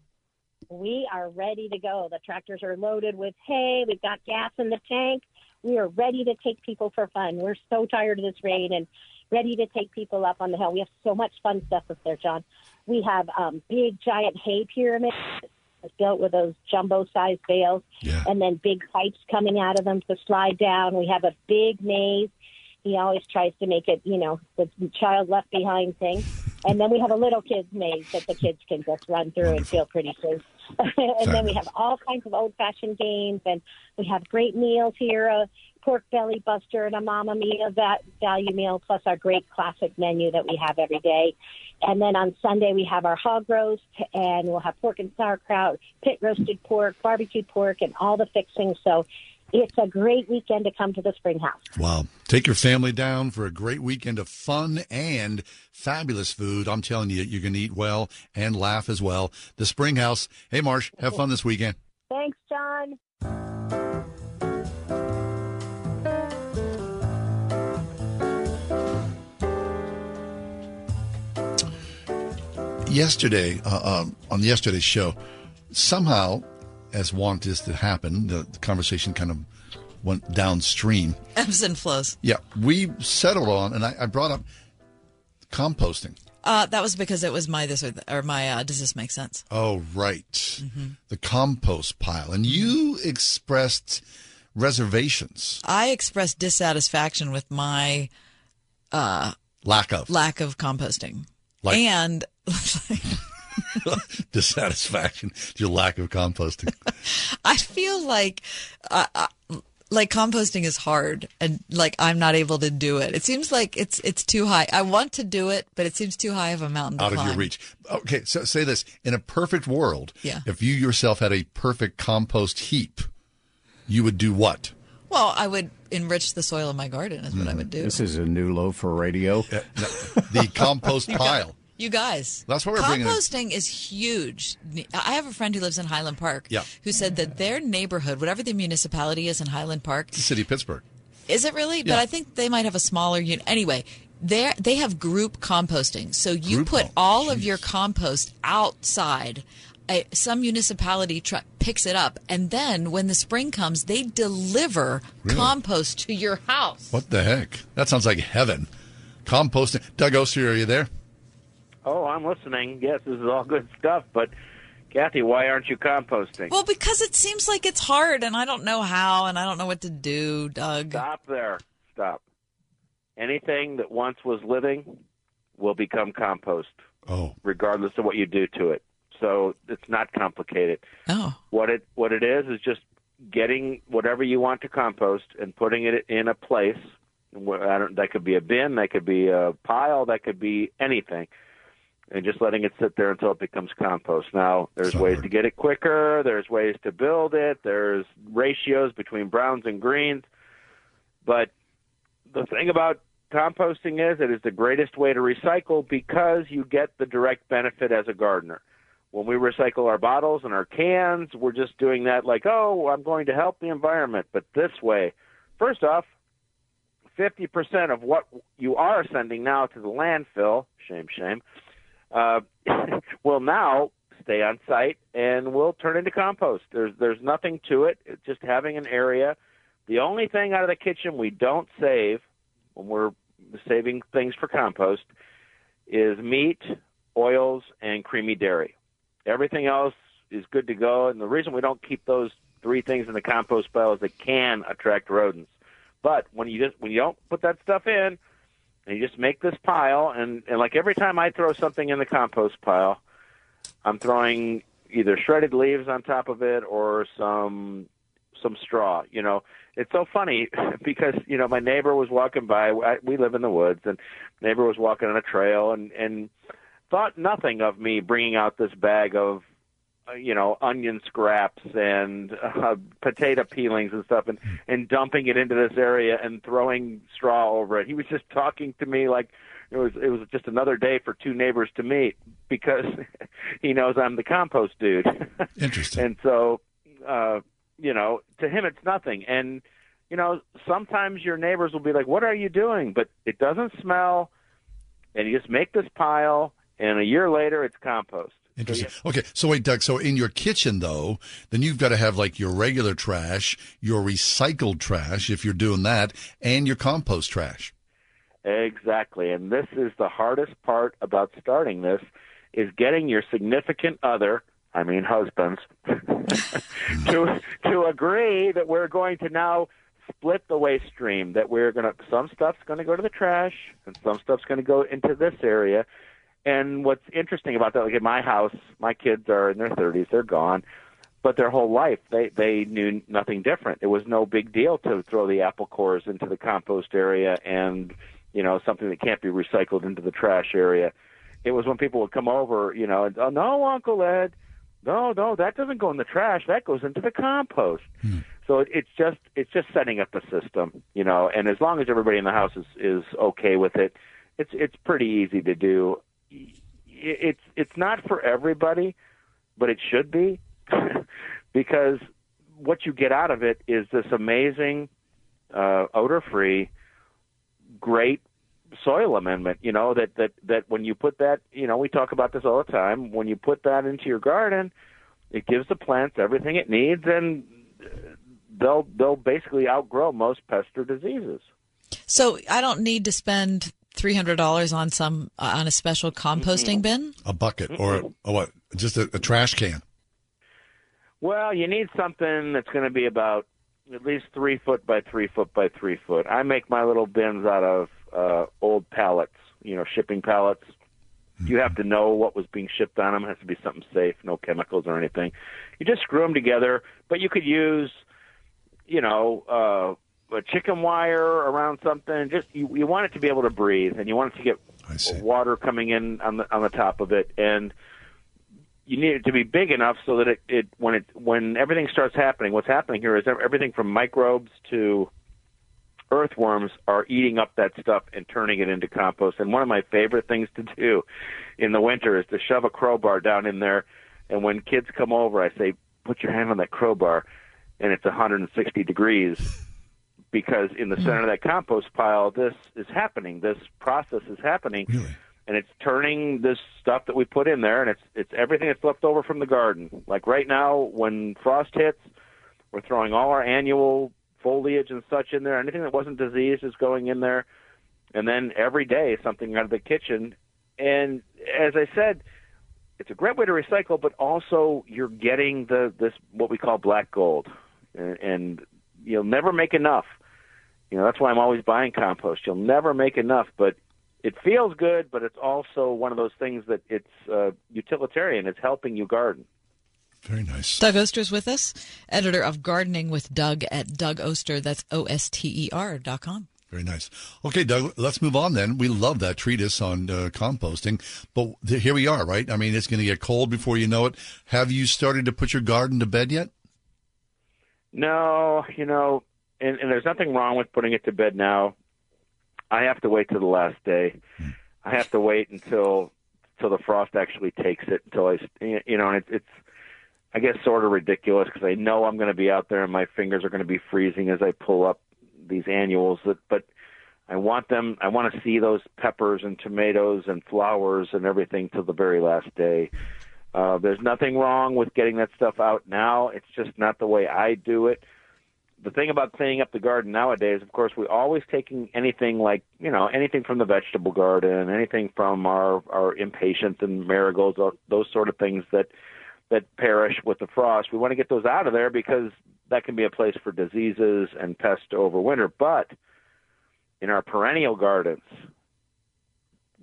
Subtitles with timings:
[0.69, 2.09] We are ready to go.
[2.11, 3.85] The tractors are loaded with hay.
[3.87, 5.23] We've got gas in the tank.
[5.63, 7.37] We are ready to take people for fun.
[7.37, 8.87] We're so tired of this rain and
[9.31, 10.73] ready to take people up on the hill.
[10.73, 12.45] We have so much fun stuff up there, John.
[12.87, 15.17] We have um, big, giant hay pyramids
[15.99, 17.83] built with those jumbo-sized bales,
[18.27, 20.95] and then big pipes coming out of them to slide down.
[20.95, 22.31] We have a big maze.
[22.83, 24.69] He always tries to make it, you know, the
[25.01, 26.23] child left behind thing.
[26.65, 29.51] And then we have a little kids maze that the kids can just run through
[29.51, 30.43] and feel pretty safe.
[30.97, 33.61] and then we have all kinds of old-fashioned games, and
[33.97, 35.49] we have great meals here: a
[35.83, 40.33] pork belly buster and a mama meal, that value meal, plus our great classic menu
[40.33, 41.35] that we have every day.
[41.83, 43.83] And then on Sunday we have our hog roast,
[44.15, 48.79] and we'll have pork and sauerkraut, pit roasted pork, barbecue pork, and all the fixings.
[48.83, 49.07] So
[49.53, 51.61] it's a great weekend to come to the Spring House.
[51.79, 52.07] Wow.
[52.27, 56.67] Take your family down for a great weekend of fun and fabulous food.
[56.67, 59.33] I'm telling you, you're going to eat well and laugh as well.
[59.57, 60.29] The Spring House.
[60.51, 61.77] Hey, Marsh, have fun this weekend.
[62.09, 62.99] Thanks, John.
[72.97, 75.15] Yesterday uh, um, on yesterday's show,
[75.71, 76.43] somehow,
[76.93, 79.39] as want is to happen, the, the conversation kind of
[80.03, 81.15] went downstream.
[81.37, 82.17] Ebbs and flows.
[82.23, 84.43] Yeah, we settled on, and I, I brought up
[85.53, 86.17] composting.
[86.45, 88.95] Uh, that was because it was my this or, th- or my uh, does this
[88.95, 89.45] make sense?
[89.51, 90.87] Oh, right, Mm-hmm.
[91.09, 94.03] the compost pile, and you expressed
[94.55, 98.09] reservations, I expressed dissatisfaction with my
[98.93, 99.33] uh,
[99.65, 101.27] lack of lack of composting,
[101.65, 102.25] Like- and
[104.33, 106.73] dissatisfaction, your lack of composting.
[107.45, 108.43] I feel like
[108.91, 109.27] uh, uh,
[109.91, 113.15] like composting is hard, and like I'm not able to do it.
[113.15, 114.67] It seems like it's it's too high.
[114.73, 117.13] I want to do it, but it seems too high of a mountain to out
[117.13, 117.29] of climb.
[117.29, 117.59] your reach.
[117.91, 120.41] Okay, so say this: in a perfect world, Yeah.
[120.47, 123.01] if you yourself had a perfect compost heap,
[123.89, 124.73] you would do what?
[125.09, 127.25] Well, I would enrich the soil of my garden.
[127.25, 127.83] Is what I would do.
[127.83, 129.43] This is a new low for radio.
[129.43, 131.55] the compost pile.
[131.79, 134.57] You guys, That's what we're composting is huge.
[134.95, 136.47] I have a friend who lives in Highland Park.
[136.49, 136.63] Yeah.
[136.85, 140.49] Who said that their neighborhood, whatever the municipality is in Highland Park, The city of
[140.49, 140.83] Pittsburgh.
[141.29, 141.83] is it really?
[141.83, 143.45] But I think they might have a smaller unit.
[143.47, 143.85] Anyway,
[144.23, 146.15] they they have group composting.
[146.15, 149.43] So you Group put all of your compost outside.
[149.89, 155.01] A, some municipality tr- picks it up, and then when the spring comes, they deliver
[155.23, 155.37] Really?
[155.39, 156.89] compost to your house.
[156.91, 157.61] What the heck?
[157.77, 158.67] That sounds like heaven.
[159.27, 159.83] Composting.
[159.97, 160.89] Doug Oster, are you there?
[161.87, 162.81] Oh, I'm listening.
[162.83, 164.05] Yes, this is all good stuff.
[164.13, 164.31] But
[164.91, 166.51] Kathy, why aren't you composting?
[166.51, 169.57] Well, because it seems like it's hard, and I don't know how, and I don't
[169.57, 170.91] know what to do, Doug.
[170.91, 171.59] Stop there.
[171.95, 172.23] Stop.
[173.17, 174.99] Anything that once was living
[175.57, 176.69] will become compost.
[177.09, 177.35] Oh.
[177.45, 178.83] Regardless of what you do to it.
[179.21, 180.81] So it's not complicated.
[181.09, 181.35] Oh.
[181.51, 182.81] What it what it is is just
[183.31, 186.77] getting whatever you want to compost and putting it in a place.
[187.35, 190.73] I don't, that could be a bin, that could be a pile, that could be
[190.81, 191.29] anything,
[192.11, 194.29] and just letting it sit there until it becomes compost.
[194.33, 196.23] Now, there's ways to get it quicker.
[196.23, 197.59] There's ways to build it.
[197.65, 200.23] There's ratios between browns and greens.
[201.25, 201.51] But
[202.33, 203.01] the thing about
[203.33, 207.91] composting is it is the greatest way to recycle because you get the direct benefit
[207.91, 208.63] as a gardener.
[209.11, 213.03] When we recycle our bottles and our cans, we're just doing that like, oh, I'm
[213.03, 214.27] going to help the environment.
[214.33, 215.13] But this way,
[215.59, 216.05] first off,
[217.19, 218.27] 50% of what
[218.59, 221.43] you are sending now to the landfill, shame, shame,
[222.17, 222.41] uh,
[223.23, 223.91] will now
[224.23, 226.65] stay on site and will turn into compost.
[226.73, 227.99] There's there's nothing to it.
[228.07, 229.37] It's just having an area.
[229.87, 232.21] The only thing out of the kitchen we don't save
[232.75, 233.13] when we're
[233.69, 235.05] saving things for compost
[235.87, 236.61] is meat,
[237.17, 238.75] oils, and creamy dairy.
[239.25, 239.95] Everything else
[240.31, 242.33] is good to go, and the reason we don't keep those
[242.63, 245.51] three things in the compost pile is they can attract rodents.
[246.03, 248.19] But when you just when you don't put that stuff in,
[248.87, 251.99] and you just make this pile, and and like every time I throw something in
[251.99, 253.01] the compost pile,
[253.85, 257.89] I'm throwing either shredded leaves on top of it or some
[258.43, 259.03] some straw.
[259.11, 259.43] You know,
[259.77, 260.49] it's so funny
[260.85, 262.71] because you know my neighbor was walking by.
[262.71, 263.99] I, we live in the woods, and
[264.41, 266.31] neighbor was walking on a trail and and
[266.91, 269.43] thought nothing of me bringing out this bag of
[270.15, 274.39] you know onion scraps and uh, potato peelings and stuff and
[274.69, 277.87] and dumping it into this area and throwing straw over it.
[277.87, 279.31] He was just talking to me like
[279.71, 282.17] it was it was just another day for two neighbors to meet
[282.49, 282.85] because
[283.63, 285.07] he knows I'm the compost dude.
[285.61, 286.05] Interesting.
[286.05, 286.61] and so
[287.07, 287.41] uh
[287.79, 289.25] you know to him it's nothing.
[289.25, 289.63] And
[290.09, 292.93] you know sometimes your neighbors will be like what are you doing?
[292.93, 294.31] But it doesn't smell
[295.15, 298.89] and you just make this pile and a year later it's compost Interesting.
[299.05, 299.83] Okay, so wait, Doug.
[299.83, 301.19] So in your kitchen, though,
[301.51, 305.83] then you've got to have like your regular trash, your recycled trash, if you're doing
[305.83, 307.75] that, and your compost trash.
[308.45, 309.33] Exactly.
[309.33, 312.01] And this is the hardest part about starting this
[312.53, 314.43] is getting your significant other,
[314.73, 319.69] I mean husbands, to to agree that we're going to now
[320.09, 323.09] split the waste stream that we're going to some stuff's going to go to the
[323.09, 323.55] trash
[323.85, 325.85] and some stuff's going to go into this area.
[326.47, 330.09] And what's interesting about that like at my house, my kids are in their 30s,
[330.11, 330.65] they're gone
[331.27, 333.81] but their whole life they they knew nothing different.
[333.83, 337.93] It was no big deal to throw the apple cores into the compost area and
[338.33, 340.93] you know something that can't be recycled into the trash area.
[341.43, 344.37] It was when people would come over, you know, and oh no, Uncle Ed,
[344.85, 346.43] no, no, that doesn't go in the trash.
[346.47, 347.83] That goes into the compost.
[348.03, 348.19] Hmm.
[348.47, 351.29] So it, it's just it's just setting up the system, you know.
[351.29, 353.97] And as long as everybody in the house is is okay with it,
[354.39, 356.01] it's it's pretty easy to do.
[356.31, 358.95] It- It's it's not for everybody,
[359.59, 360.41] but it should be
[361.53, 361.99] because
[362.57, 364.89] what you get out of it is this amazing
[365.53, 366.71] uh, odor-free,
[367.81, 368.21] great
[368.83, 369.59] soil amendment.
[369.63, 372.45] You know that that that when you put that, you know, we talk about this
[372.45, 373.13] all the time.
[373.13, 374.73] When you put that into your garden,
[375.31, 377.45] it gives the plants everything it needs, and
[378.59, 381.41] they'll they'll basically outgrow most pest or diseases.
[382.07, 386.13] So I don't need to spend three hundred dollars on some uh, on a special
[386.13, 387.15] composting bin.
[387.25, 388.51] A bucket or a what?
[388.77, 389.83] Just a, a trash can.
[391.21, 393.47] Well, you need something that's going to be about
[393.93, 396.27] at least three foot by three foot by three foot.
[396.29, 399.33] I make my little bins out of uh, old pallets,
[399.63, 400.65] you know, shipping pallets.
[401.39, 403.25] You have to know what was being shipped on them.
[403.25, 405.33] It has to be something safe, no chemicals or anything.
[405.79, 407.91] You just screw them together, but you could use,
[408.87, 409.95] you know, uh,
[410.33, 412.29] a chicken wire around something.
[412.31, 414.43] Just you, you want it to be able to breathe, and you want it to
[414.43, 414.61] get
[415.23, 417.73] water coming in on the on the top of it, and
[418.85, 421.89] you need it to be big enough so that it, it when it when everything
[421.91, 425.11] starts happening, what's happening here is everything from microbes to
[426.13, 429.41] earthworms are eating up that stuff and turning it into compost.
[429.41, 431.03] And one of my favorite things to do
[431.59, 433.85] in the winter is to shove a crowbar down in there.
[434.31, 435.75] And when kids come over, I say,
[436.05, 437.25] put your hand on that crowbar,
[437.81, 439.66] and it's 160 degrees
[440.37, 443.41] because in the center of that compost pile, this is happening.
[443.41, 444.85] This process is happening.
[445.49, 448.85] And it's turning this stuff that we put in there, and it's it's everything that's
[448.85, 450.03] left over from the garden.
[450.07, 452.01] Like right now, when frost hits,
[452.71, 455.59] we're throwing all our annual foliage and such in there.
[455.59, 457.47] Anything that wasn't diseased is going in there.
[458.13, 460.35] And then every day, something out of the kitchen.
[460.79, 461.23] And
[461.59, 462.23] as I said,
[462.99, 466.77] it's a great way to recycle, but also you're getting the this what we call
[466.77, 467.47] black gold,
[467.97, 468.61] and, and
[469.03, 470.05] you'll never make enough.
[470.91, 472.47] You know that's why I'm always buying compost.
[472.47, 473.77] You'll never make enough, but
[474.23, 475.11] it feels good.
[475.11, 478.47] But it's also one of those things that it's uh, utilitarian.
[478.47, 479.45] It's helping you garden.
[480.23, 480.79] Very nice.
[480.79, 481.73] Doug Oster is with us,
[482.09, 484.61] editor of Gardening with Doug at Doug Oster.
[484.61, 486.49] That's O S T E R dot com.
[486.71, 487.09] Very nice.
[487.45, 488.77] Okay, Doug, let's move on then.
[488.77, 491.01] We love that treatise on uh, composting,
[491.33, 492.51] but th- here we are, right?
[492.51, 494.17] I mean, it's going to get cold before you know it.
[494.47, 496.51] Have you started to put your garden to bed yet?
[497.93, 499.23] No, you know,
[499.61, 501.75] and, and there's nothing wrong with putting it to bed now.
[502.71, 504.21] I have to wait till the last day.
[504.85, 506.13] I have to wait until
[506.57, 508.03] until the frost actually takes it.
[508.07, 509.49] Until I, you know, it, it's
[510.35, 512.93] I guess sort of ridiculous because I know I'm going to be out there and
[512.93, 515.01] my fingers are going to be freezing as I pull up
[515.49, 516.19] these annuals.
[516.25, 516.65] That, but
[517.29, 517.97] I want them.
[518.01, 522.21] I want to see those peppers and tomatoes and flowers and everything till the very
[522.21, 522.91] last day.
[523.55, 526.29] Uh, there's nothing wrong with getting that stuff out now.
[526.29, 528.05] It's just not the way I do it.
[528.83, 532.63] The thing about cleaning up the garden nowadays, of course, we're always taking anything like
[532.79, 537.59] you know anything from the vegetable garden, anything from our our impatiens and marigolds,
[537.89, 538.87] those- sort of things that
[539.49, 540.93] that perish with the frost.
[540.93, 542.31] We want to get those out of there because
[542.69, 545.51] that can be a place for diseases and pests to overwinter.
[545.59, 545.91] But
[547.01, 548.23] in our perennial gardens,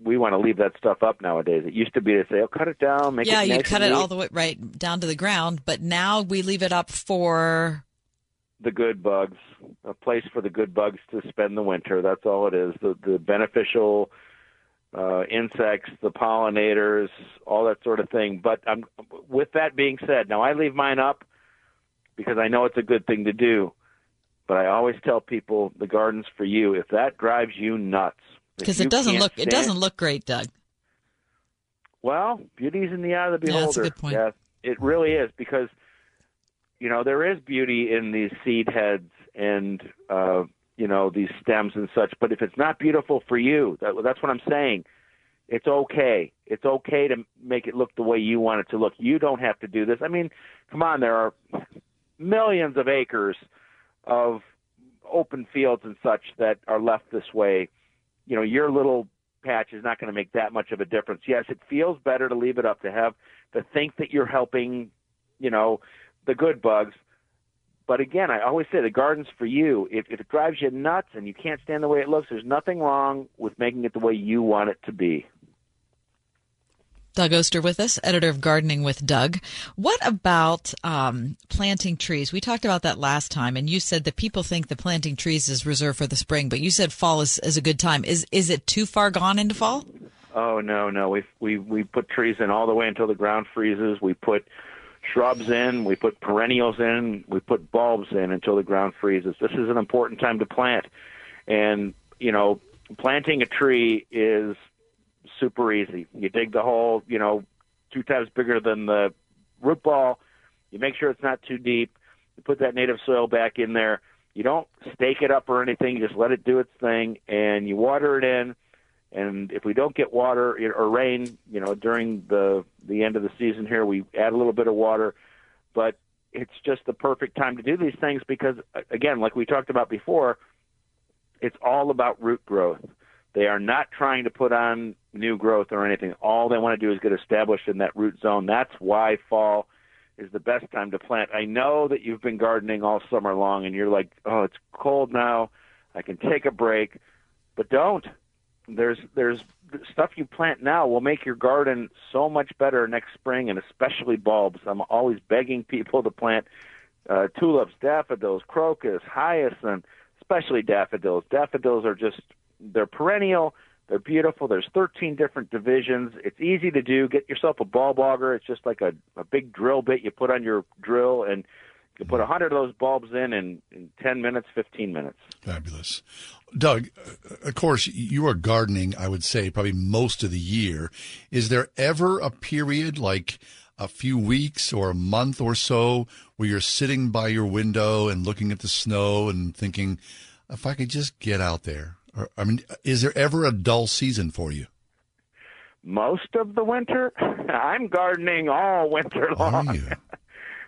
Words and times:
we 0.04 0.18
want 0.18 0.34
to 0.34 0.38
leave 0.38 0.58
that 0.58 0.74
stuff 0.78 1.02
up 1.02 1.22
nowadays. 1.22 1.64
It 1.66 1.74
used 1.74 1.94
to 1.94 2.02
be 2.02 2.14
to 2.14 2.26
say, 2.30 2.42
"Oh, 2.42 2.48
cut 2.48 2.68
it 2.68 2.78
down, 2.80 3.16
make 3.16 3.28
it 3.28 3.32
yeah, 3.32 3.42
it 3.42 3.48
you 3.48 3.54
nice 3.56 3.70
cut 3.70 3.82
it 3.82 3.90
neat." 3.90 3.96
all 3.96 4.08
the 4.08 4.16
way 4.18 4.28
right 4.32 4.78
down 4.78 5.00
to 5.00 5.08
the 5.08 5.16
ground, 5.16 5.62
but 5.66 5.82
now 5.82 6.22
we 6.22 6.42
leave 6.42 6.62
it 6.64 6.72
up 6.74 6.90
for 6.90 7.86
the 8.64 8.72
good 8.72 9.04
bugs, 9.04 9.38
a 9.84 9.94
place 9.94 10.24
for 10.32 10.42
the 10.42 10.50
good 10.50 10.74
bugs 10.74 11.00
to 11.12 11.22
spend 11.30 11.58
the 11.58 11.64
winter. 11.64 12.02
That's 12.02 12.26
all 12.26 12.48
it 12.48 12.54
is. 12.54 12.74
The 12.82 12.96
the 13.06 13.20
beneficial 13.20 14.10
uh, 14.98 15.24
insects, 15.26 15.90
the 16.02 16.12
pollinators, 16.12 17.10
all 17.46 17.66
that 17.66 17.78
sort 17.84 18.00
of 18.00 18.10
thing. 18.10 18.42
But 18.44 18.68
um, 18.68 18.84
with 19.30 19.52
that 19.54 19.76
being 19.76 19.98
said, 20.06 20.30
now 20.30 20.42
I 20.42 20.54
leave 20.54 20.76
mine 20.76 21.00
up 21.00 21.24
because 22.16 22.38
I 22.38 22.48
know 22.48 22.66
it's 22.66 22.78
a 22.78 22.84
good 22.84 23.06
thing 23.06 23.26
to 23.26 23.34
do. 23.34 23.74
But 24.48 24.58
I 24.58 24.68
always 24.68 24.96
tell 25.04 25.22
people 25.22 25.72
the 25.80 25.88
garden's 25.88 26.26
for 26.36 26.44
you. 26.44 26.74
If 26.74 26.90
that 26.90 27.18
drives 27.18 27.54
you 27.56 27.78
nuts, 27.78 28.20
because 28.58 28.80
it 28.80 28.90
doesn't 28.90 29.18
look 29.18 29.34
it 29.38 29.50
doesn't 29.50 29.78
look 29.78 29.98
great, 29.98 30.26
Doug. 30.26 30.48
Well, 32.02 32.42
beauty's 32.58 32.92
in 32.92 33.02
the 33.02 33.16
eye 33.16 33.28
of 33.28 33.40
the 33.40 33.46
beholder. 33.46 33.60
Yeah, 33.60 33.66
that's 33.66 33.78
a 33.78 33.82
good 33.82 33.96
point. 33.96 34.14
Yeah, 34.16 34.32
it 34.62 34.82
really 34.82 35.12
is 35.14 35.32
because 35.38 35.70
you 36.84 36.90
know 36.90 37.02
there 37.02 37.32
is 37.32 37.40
beauty 37.40 37.94
in 37.94 38.12
these 38.12 38.30
seed 38.44 38.68
heads 38.68 39.10
and 39.36 39.82
uh, 40.10 40.44
you 40.76 40.86
know 40.86 41.10
these 41.10 41.30
stems 41.42 41.72
and 41.76 41.88
such. 41.96 42.14
But 42.20 42.34
if 42.34 42.42
it's 42.42 42.58
not 42.58 42.78
beautiful 42.78 43.24
for 43.30 43.38
you, 43.38 43.78
that, 43.80 43.94
that's 44.04 44.22
what 44.22 44.30
I'm 44.30 44.42
saying. 44.50 44.84
It's 45.48 45.66
okay. 45.66 46.34
It's 46.46 46.66
okay 46.66 47.08
to 47.08 47.16
make 47.42 47.68
it 47.68 47.74
look 47.74 47.96
the 47.96 48.04
way 48.04 48.18
you 48.18 48.42
want 48.42 48.60
it 48.60 48.70
to 48.72 48.78
look. 48.78 48.92
You 48.98 49.18
don't 49.18 49.40
have 49.40 49.58
to 49.60 49.68
do 49.68 49.86
this. 49.86 50.00
I 50.04 50.10
mean, 50.10 50.30
come 50.72 50.84
on, 50.84 51.00
there 51.00 51.16
are 51.16 51.34
millions 52.20 52.76
of 52.76 52.90
acres 52.90 53.38
of 54.04 54.42
open 55.10 55.48
fields 55.54 55.84
and 55.86 55.96
such 56.04 56.22
that 56.38 56.58
are 56.68 56.82
left 56.82 57.10
this 57.14 57.34
way. 57.34 57.70
You 58.28 58.36
know, 58.36 58.42
your 58.42 58.70
little 58.70 59.08
patch 59.42 59.72
is 59.72 59.86
not 59.86 60.00
going 60.00 60.08
to 60.08 60.14
make 60.14 60.34
that 60.34 60.52
much 60.52 60.72
of 60.74 60.82
a 60.82 60.86
difference. 60.86 61.22
Yes, 61.30 61.46
it 61.48 61.60
feels 61.70 61.98
better 62.04 62.28
to 62.28 62.36
leave 62.36 62.58
it 62.58 62.66
up 62.66 62.82
to 62.82 62.92
have 62.92 63.14
to 63.54 63.66
think 63.74 63.96
that 63.98 64.12
you're 64.12 64.26
helping, 64.26 64.92
you 65.40 65.50
know, 65.50 65.80
the 66.26 66.36
good 66.36 66.62
bugs. 66.62 66.94
But 67.86 68.00
again, 68.00 68.32
I 68.32 68.42
always 68.42 68.68
say 68.72 68.82
the 68.82 68.90
garden's 68.90 69.28
for 69.38 69.46
you. 69.46 69.88
If, 69.92 70.06
if 70.10 70.20
it 70.22 70.30
drives 70.30 70.62
you 70.62 70.72
nuts 70.72 71.10
and 71.14 71.28
you 71.28 71.34
can't 71.34 71.60
stand 71.64 71.84
the 71.84 71.90
way 71.90 72.00
it 72.00 72.08
looks, 72.08 72.28
there's 72.30 72.46
nothing 72.46 72.80
wrong 72.80 73.28
with 73.38 73.58
making 73.60 73.84
it 73.84 73.94
the 73.94 74.00
way 74.00 74.14
you 74.14 74.42
want 74.42 74.70
it 74.70 74.78
to 74.86 74.94
be. 74.94 75.26
Doug 77.16 77.32
Oster 77.32 77.62
with 77.62 77.80
us, 77.80 78.00
editor 78.04 78.30
of 78.30 78.42
Gardening 78.42 78.82
with 78.82 79.06
Doug. 79.06 79.40
What 79.76 80.00
about 80.06 80.74
um, 80.84 81.38
planting 81.48 81.96
trees? 81.96 82.34
We 82.34 82.42
talked 82.42 82.66
about 82.66 82.82
that 82.82 82.98
last 82.98 83.32
time, 83.32 83.56
and 83.56 83.70
you 83.70 83.80
said 83.80 84.06
that 84.06 84.16
people 84.16 84.42
think 84.42 84.68
that 84.68 84.80
planting 84.80 85.16
trees 85.16 85.48
is 85.48 85.64
reserved 85.64 86.00
for 86.00 86.08
the 86.08 86.16
spring, 86.16 86.50
but 86.50 86.60
you 86.60 86.72
said 86.72 86.92
fall 86.92 87.22
is, 87.22 87.38
is 87.40 87.56
a 87.56 87.62
good 87.62 87.78
time. 87.78 88.04
Is 88.04 88.26
is 88.32 88.50
it 88.50 88.66
too 88.66 88.88
far 88.88 89.12
gone 89.12 89.38
into 89.38 89.54
fall? 89.54 89.86
Oh 90.34 90.60
no, 90.60 90.90
no. 90.90 91.10
We 91.10 91.24
we 91.40 91.60
we 91.60 91.84
put 91.84 92.10
trees 92.10 92.38
in 92.40 92.50
all 92.50 92.66
the 92.66 92.74
way 92.74 92.88
until 92.88 93.06
the 93.06 93.14
ground 93.14 93.46
freezes. 93.54 94.02
We 94.02 94.16
put 94.16 94.48
shrubs 95.12 95.50
in, 95.50 95.84
we 95.84 95.96
put 95.96 96.20
perennials 96.20 96.80
in, 96.80 97.24
we 97.28 97.40
put 97.40 97.72
bulbs 97.72 98.08
in 98.12 98.32
until 98.32 98.56
the 98.56 98.64
ground 98.64 98.94
freezes. 99.00 99.36
This 99.42 99.52
is 99.52 99.70
an 99.70 99.78
important 99.78 100.20
time 100.20 100.40
to 100.40 100.46
plant. 100.46 100.86
And, 101.48 101.94
you 102.20 102.32
know, 102.32 102.62
planting 102.98 103.42
a 103.42 103.46
tree 103.46 104.06
is 104.12 104.56
super 105.40 105.72
easy. 105.74 106.08
You 106.14 106.30
dig 106.30 106.52
the 106.54 106.62
hole, 106.62 107.04
you 107.08 107.20
know, 107.20 107.44
two 107.92 108.04
times 108.04 108.30
bigger 108.34 108.60
than 108.60 108.86
the 108.86 109.14
root 109.62 109.84
ball. 109.84 110.20
You 110.72 110.80
make 110.80 110.96
sure 110.96 111.10
it's 111.10 111.24
not 111.24 111.42
too 111.44 111.58
deep. 111.58 111.96
You 112.38 112.44
put 112.44 112.60
that 112.60 112.76
native 112.76 112.98
soil 113.06 113.28
back 113.28 113.60
in 113.60 113.74
there. 113.74 114.02
You 114.34 114.44
don't 114.44 114.68
stake 114.96 115.22
it 115.22 115.32
up 115.32 115.50
or 115.50 115.62
anything. 115.62 115.98
You 115.98 116.08
just 116.08 116.18
let 116.18 116.32
it 116.32 116.44
do 116.44 116.60
its 116.60 116.72
thing, 116.80 117.20
and 117.28 117.68
you 117.68 117.76
water 117.76 118.18
it 118.18 118.24
in. 118.24 118.56
And 119.14 119.52
if 119.52 119.64
we 119.64 119.74
don't 119.74 119.96
get 119.96 120.12
water 120.12 120.58
or 120.76 120.90
rain, 120.90 121.38
you 121.52 121.60
know, 121.60 121.76
during 121.76 122.26
the 122.28 122.66
the 122.88 123.04
end 123.04 123.16
of 123.16 123.24
the 123.24 123.30
season 123.38 123.66
here, 123.66 123.86
we 123.86 124.04
add 124.18 124.34
a 124.34 124.38
little 124.38 124.54
bit 124.54 124.68
of 124.68 124.74
water. 124.74 125.14
But 125.74 125.98
it's 126.32 126.52
just 126.66 126.86
the 126.86 126.94
perfect 126.94 127.38
time 127.38 127.58
to 127.58 127.64
do 127.64 127.78
these 127.78 127.96
things 128.02 128.22
because, 128.28 128.56
again, 128.90 129.20
like 129.20 129.36
we 129.36 129.46
talked 129.46 129.70
about 129.70 129.90
before, 129.90 130.40
it's 131.42 131.56
all 131.64 131.92
about 131.92 132.22
root 132.22 132.44
growth. 132.46 132.80
They 133.34 133.46
are 133.46 133.60
not 133.60 133.88
trying 133.92 134.24
to 134.26 134.30
put 134.30 134.52
on 134.52 134.96
new 135.14 135.38
growth 135.38 135.68
or 135.72 135.86
anything. 135.86 136.14
All 136.22 136.50
they 136.50 136.58
want 136.58 136.80
to 136.80 136.86
do 136.86 136.92
is 136.92 137.00
get 137.00 137.14
established 137.14 137.68
in 137.68 137.80
that 137.80 137.96
root 137.96 138.20
zone. 138.22 138.46
That's 138.46 138.74
why 138.80 139.18
fall 139.30 139.68
is 140.18 140.32
the 140.32 140.40
best 140.40 140.66
time 140.72 140.92
to 140.92 141.00
plant. 141.00 141.32
I 141.34 141.46
know 141.46 141.88
that 141.88 142.02
you've 142.02 142.22
been 142.22 142.38
gardening 142.38 142.84
all 142.84 143.02
summer 143.10 143.34
long 143.34 143.66
and 143.66 143.74
you're 143.74 143.90
like, 143.90 144.12
"Oh, 144.26 144.44
it's 144.44 144.58
cold 144.72 145.12
now. 145.12 145.50
I 145.96 146.04
can 146.04 146.18
take 146.18 146.46
a 146.46 146.52
break." 146.52 146.98
But 147.56 147.70
don't. 147.70 148.06
There's 148.68 148.98
there's 149.16 149.40
stuff 149.92 150.12
you 150.16 150.26
plant 150.26 150.62
now 150.62 150.88
will 150.88 151.02
make 151.02 151.26
your 151.26 151.36
garden 151.36 151.90
so 152.12 152.30
much 152.30 152.52
better 152.58 152.88
next 152.88 153.14
spring 153.14 153.50
and 153.50 153.60
especially 153.60 154.16
bulbs. 154.16 154.60
I'm 154.66 154.82
always 154.90 155.20
begging 155.28 155.64
people 155.64 156.04
to 156.04 156.12
plant 156.12 156.48
uh, 157.10 157.28
tulips, 157.40 157.74
daffodils, 157.82 158.44
crocus, 158.48 159.02
hyacinth, 159.06 159.86
especially 160.22 160.62
daffodils. 160.62 161.24
Daffodils 161.30 161.86
are 161.86 161.96
just 161.96 162.22
they're 162.60 162.86
perennial, 162.86 163.54
They're 163.90 164.00
beautiful. 164.00 164.48
There's 164.48 164.68
13 164.74 165.16
different 165.16 165.50
divisions. 165.50 166.14
It's 166.24 166.40
easy 166.40 166.72
to 166.72 166.82
do. 166.82 167.08
Get 167.10 167.28
yourself 167.28 167.60
a 167.60 167.66
bulb 167.66 168.00
auger. 168.00 168.34
It's 168.34 168.46
just 168.46 168.66
like 168.66 168.82
a, 168.82 168.94
a 169.18 169.24
big 169.26 169.52
drill 169.52 169.82
bit 169.82 170.02
you 170.02 170.12
put 170.12 170.32
on 170.32 170.44
your 170.44 170.64
drill, 170.82 171.24
and 171.24 171.46
you 171.94 172.06
can 172.06 172.08
put 172.08 172.20
a 172.20 172.24
100 172.24 172.52
of 172.52 172.52
those 172.52 172.74
bulbs 172.76 173.12
in, 173.12 173.34
in 173.34 173.62
in 173.72 173.90
10 174.02 174.22
minutes, 174.22 174.48
15 174.56 174.92
minutes. 174.92 175.18
Fabulous. 175.42 176.02
Doug, 176.58 176.90
of 177.44 177.56
course, 177.56 177.88
you 177.88 178.26
are 178.28 178.34
gardening, 178.34 178.96
I 178.98 179.08
would 179.08 179.24
say, 179.24 179.50
probably 179.50 179.74
most 179.74 180.24
of 180.24 180.32
the 180.32 180.40
year. 180.40 180.92
Is 181.32 181.50
there 181.50 181.68
ever 181.78 182.20
a 182.20 182.30
period 182.30 182.98
like 182.98 183.40
a 183.78 183.88
few 183.88 184.18
weeks 184.18 184.72
or 184.72 184.90
a 184.90 184.96
month 184.96 185.42
or 185.42 185.56
so 185.56 186.08
where 186.36 186.50
you're 186.50 186.62
sitting 186.62 187.10
by 187.10 187.28
your 187.28 187.46
window 187.46 188.08
and 188.08 188.26
looking 188.26 188.52
at 188.52 188.60
the 188.60 188.68
snow 188.68 189.30
and 189.30 189.56
thinking, 189.56 190.00
if 190.50 190.66
I 190.66 190.74
could 190.74 190.90
just 190.90 191.20
get 191.20 191.42
out 191.42 191.64
there? 191.64 191.98
Or, 192.16 192.30
I 192.38 192.44
mean, 192.44 192.62
is 192.84 193.02
there 193.02 193.18
ever 193.18 193.46
a 193.46 193.52
dull 193.52 193.88
season 193.88 194.32
for 194.32 194.52
you? 194.52 194.68
Most 195.84 196.36
of 196.36 196.56
the 196.56 196.64
winter, 196.64 197.12
I'm 197.20 197.88
gardening 197.88 198.50
all 198.50 198.90
winter 198.90 199.30
long. 199.38 199.80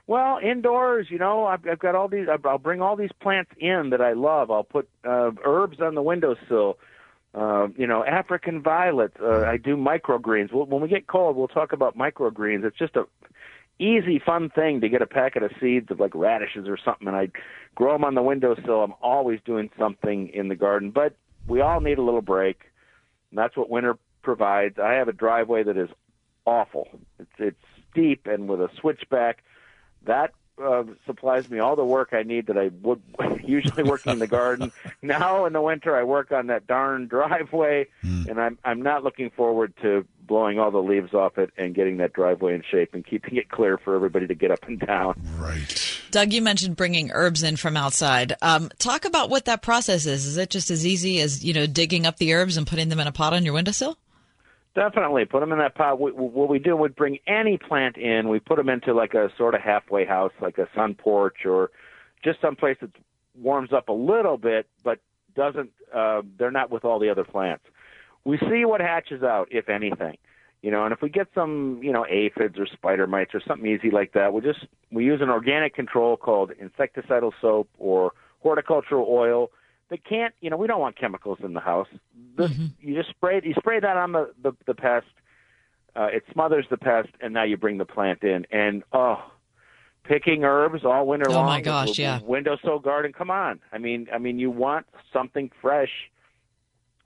Well, 0.08 0.38
indoors, 0.38 1.08
you 1.10 1.18
know, 1.18 1.46
I've, 1.46 1.68
I've 1.68 1.80
got 1.80 1.96
all 1.96 2.08
these. 2.08 2.28
I'll 2.46 2.58
bring 2.60 2.82
all 2.82 2.96
these 2.96 3.12
plants 3.22 3.52
in 3.58 3.90
that 3.90 4.02
I 4.02 4.14
love. 4.14 4.52
I'll 4.52 4.64
put 4.64 4.88
uh, 5.04 5.32
herbs 5.44 5.80
on 5.82 5.96
the 5.96 6.02
windowsill. 6.02 6.78
Uh, 7.34 7.68
you 7.76 7.88
know, 7.88 8.06
African 8.06 8.62
violet. 8.62 9.14
Uh, 9.22 9.42
I 9.42 9.58
do 9.58 9.76
microgreens. 9.76 10.54
Well, 10.54 10.66
when 10.68 10.82
we 10.82 10.88
get 10.88 11.08
cold, 11.08 11.36
we'll 11.36 11.48
talk 11.48 11.74
about 11.74 11.98
microgreens. 11.98 12.64
It's 12.64 12.78
just 12.78 12.96
a 12.96 13.06
easy, 13.80 14.22
fun 14.24 14.50
thing 14.50 14.82
to 14.82 14.90
get 14.90 15.02
a 15.02 15.08
packet 15.08 15.44
of 15.44 15.52
seeds 15.60 15.92
of 15.92 16.00
like 16.00 16.16
radishes 16.16 16.68
or 16.68 16.78
something, 16.78 17.08
and 17.08 17.18
I 17.18 17.30
grow 17.74 17.94
them 17.94 18.06
on 18.06 18.16
the 18.16 18.22
windowsill. 18.22 18.84
I'm 18.84 18.94
always 19.02 19.40
doing 19.44 19.70
something 19.78 20.30
in 20.30 20.48
the 20.48 20.56
garden, 20.56 20.92
but 20.92 21.16
we 21.48 21.62
all 21.62 21.82
need 21.82 21.98
a 21.98 22.02
little 22.04 22.22
break. 22.22 22.62
And 23.32 23.38
that's 23.38 23.58
what 23.58 23.70
winter 23.70 23.98
provides. 24.22 24.80
I 24.80 24.94
have 24.94 25.08
a 25.08 25.14
driveway 25.14 25.64
that 25.64 25.78
is 25.78 25.90
awful. 26.46 26.88
It's 27.20 27.30
it's 27.38 27.58
steep 27.92 28.28
and 28.28 28.48
with 28.48 28.62
a 28.62 28.70
switchback. 28.80 29.44
That 30.06 30.34
uh, 30.62 30.84
supplies 31.06 31.50
me 31.50 31.60
all 31.60 31.76
the 31.76 31.86
work 31.86 32.10
I 32.14 32.24
need 32.24 32.48
that 32.48 32.58
I 32.58 32.70
would 32.82 33.02
usually 33.44 33.84
working 33.84 34.14
in 34.14 34.20
the 34.20 34.28
garden. 34.28 34.72
Now 35.02 35.46
in 35.46 35.54
the 35.54 35.62
winter, 35.62 35.96
I 35.96 36.04
work 36.04 36.32
on 36.32 36.48
that 36.48 36.66
darn 36.66 37.08
driveway, 37.10 37.88
and 38.02 38.42
I'm 38.42 38.58
I'm 38.64 38.82
not 38.82 39.04
looking 39.04 39.30
forward 39.30 39.74
to 39.84 40.04
blowing 40.26 40.58
all 40.58 40.72
the 40.72 40.82
leaves 40.82 41.14
off 41.14 41.38
it 41.38 41.52
and 41.58 41.76
getting 41.76 41.98
that 41.98 42.12
driveway 42.14 42.56
in 42.56 42.64
shape 42.64 42.96
and 42.96 43.06
keeping 43.06 43.36
it 43.36 43.50
clear 43.50 43.78
for 43.78 43.96
everybody 43.96 44.26
to 44.26 44.34
get 44.34 44.50
up 44.50 44.64
and 44.68 44.80
down. 44.80 45.22
Right. 45.38 46.02
Doug, 46.10 46.34
you 46.34 46.42
mentioned 46.42 46.76
bringing 46.76 47.12
herbs 47.12 47.44
in 47.44 47.56
from 47.56 47.78
outside. 47.78 48.36
Um, 48.42 48.72
talk 48.80 49.06
about 49.06 49.30
what 49.30 49.46
that 49.46 49.62
process 49.62 50.08
is. 50.08 50.26
Is 50.26 50.38
it 50.38 50.50
just 50.50 50.72
as 50.72 50.86
easy 50.88 51.22
as 51.22 51.44
you 51.44 51.54
know 51.54 51.68
digging 51.68 52.08
up 52.08 52.18
the 52.18 52.34
herbs 52.34 52.58
and 52.58 52.66
putting 52.66 52.90
them 52.90 53.00
in 53.00 53.06
a 53.06 53.12
pot 53.12 53.34
on 53.34 53.46
your 53.46 53.54
windowsill? 53.54 53.96
Definitely 54.76 55.24
put 55.24 55.40
them 55.40 55.54
in 55.54 55.60
that 55.60 55.74
pot. 55.76 56.00
What 56.00 56.50
we 56.50 56.60
do, 56.60 56.76
we 56.76 56.90
bring 56.90 57.20
any 57.28 57.58
plant 57.58 57.96
in. 57.96 58.28
We 58.28 58.40
put 58.40 58.58
them 58.58 58.68
into 58.68 58.94
like 58.94 59.14
a 59.14 59.30
sort 59.38 59.56
of 59.56 59.62
halfway 59.62 60.06
house, 60.06 60.34
like 60.42 60.58
a 60.58 60.68
sun 60.76 60.96
porch, 60.96 61.46
or 61.46 61.72
just 62.24 62.42
some 62.42 62.58
place 62.58 62.76
that 62.82 62.92
warms 63.42 63.72
up 63.72 63.88
a 63.88 63.94
little 63.94 64.38
bit, 64.38 64.68
but 64.84 65.00
doesn't. 65.34 65.72
Uh, 65.94 66.24
they're 66.38 66.52
not 66.52 66.72
with 66.72 66.84
all 66.84 67.00
the 67.00 67.10
other 67.10 67.24
plants. 67.24 67.64
We 68.26 68.38
see 68.50 68.66
what 68.66 68.82
hatches 68.82 69.24
out, 69.24 69.48
if 69.50 69.70
anything. 69.70 70.18
You 70.62 70.72
know, 70.72 70.84
and 70.84 70.92
if 70.92 71.02
we 71.02 71.10
get 71.10 71.28
some, 71.34 71.80
you 71.82 71.94
know, 71.94 72.06
aphids 72.10 72.58
or 72.58 72.66
spider 72.66 73.08
mites 73.08 73.36
or 73.36 73.42
something 73.48 73.70
easy 73.70 73.92
like 73.92 74.14
that, 74.14 74.34
we 74.34 74.42
just 74.42 74.66
we 74.92 75.06
use 75.06 75.22
an 75.22 75.30
organic 75.30 75.74
control 75.74 76.18
called 76.18 76.52
insecticidal 76.62 77.32
soap 77.40 77.70
or 77.78 78.12
horticultural 78.42 79.08
oil 79.10 79.52
that 79.90 80.04
can't 80.04 80.34
you 80.42 80.50
know 80.50 80.58
we 80.58 80.68
don't 80.68 80.80
want 80.82 80.98
chemicals 80.98 81.40
in 81.44 81.54
the 81.54 81.60
house. 81.60 81.88
This 82.38 82.52
you 82.80 82.96
just 82.96 83.10
spray 83.10 83.42
you 83.44 83.54
spray 83.58 83.80
that 83.80 83.98
on 83.98 84.12
the 84.14 84.32
the, 84.42 84.54
the 84.68 84.74
pest 84.74 85.06
uh, 85.96 86.08
it 86.12 86.24
smothers 86.34 86.66
the 86.70 86.78
pest 86.78 87.10
and 87.22 87.34
now 87.34 87.44
you 87.44 87.56
bring 87.58 87.78
the 87.78 87.86
plant 87.86 88.24
in. 88.24 88.46
And 88.52 88.84
oh 88.94 89.24
picking 90.04 90.44
herbs 90.44 90.86
all 90.86 91.08
winter 91.08 91.26
Oh, 91.30 91.34
long 91.34 91.46
my 91.48 91.62
gosh, 91.62 91.88
with- 91.90 92.00
yeah. 92.00 92.18
with 92.20 92.26
windowsill 92.28 92.80
garden. 92.80 93.12
Come 93.14 93.32
on. 93.32 93.60
I 93.72 93.78
mean 93.78 94.08
i 94.14 94.18
mean 94.18 94.40
you 94.40 94.52
want 94.52 94.86
something 95.14 95.52
fresh 95.62 95.92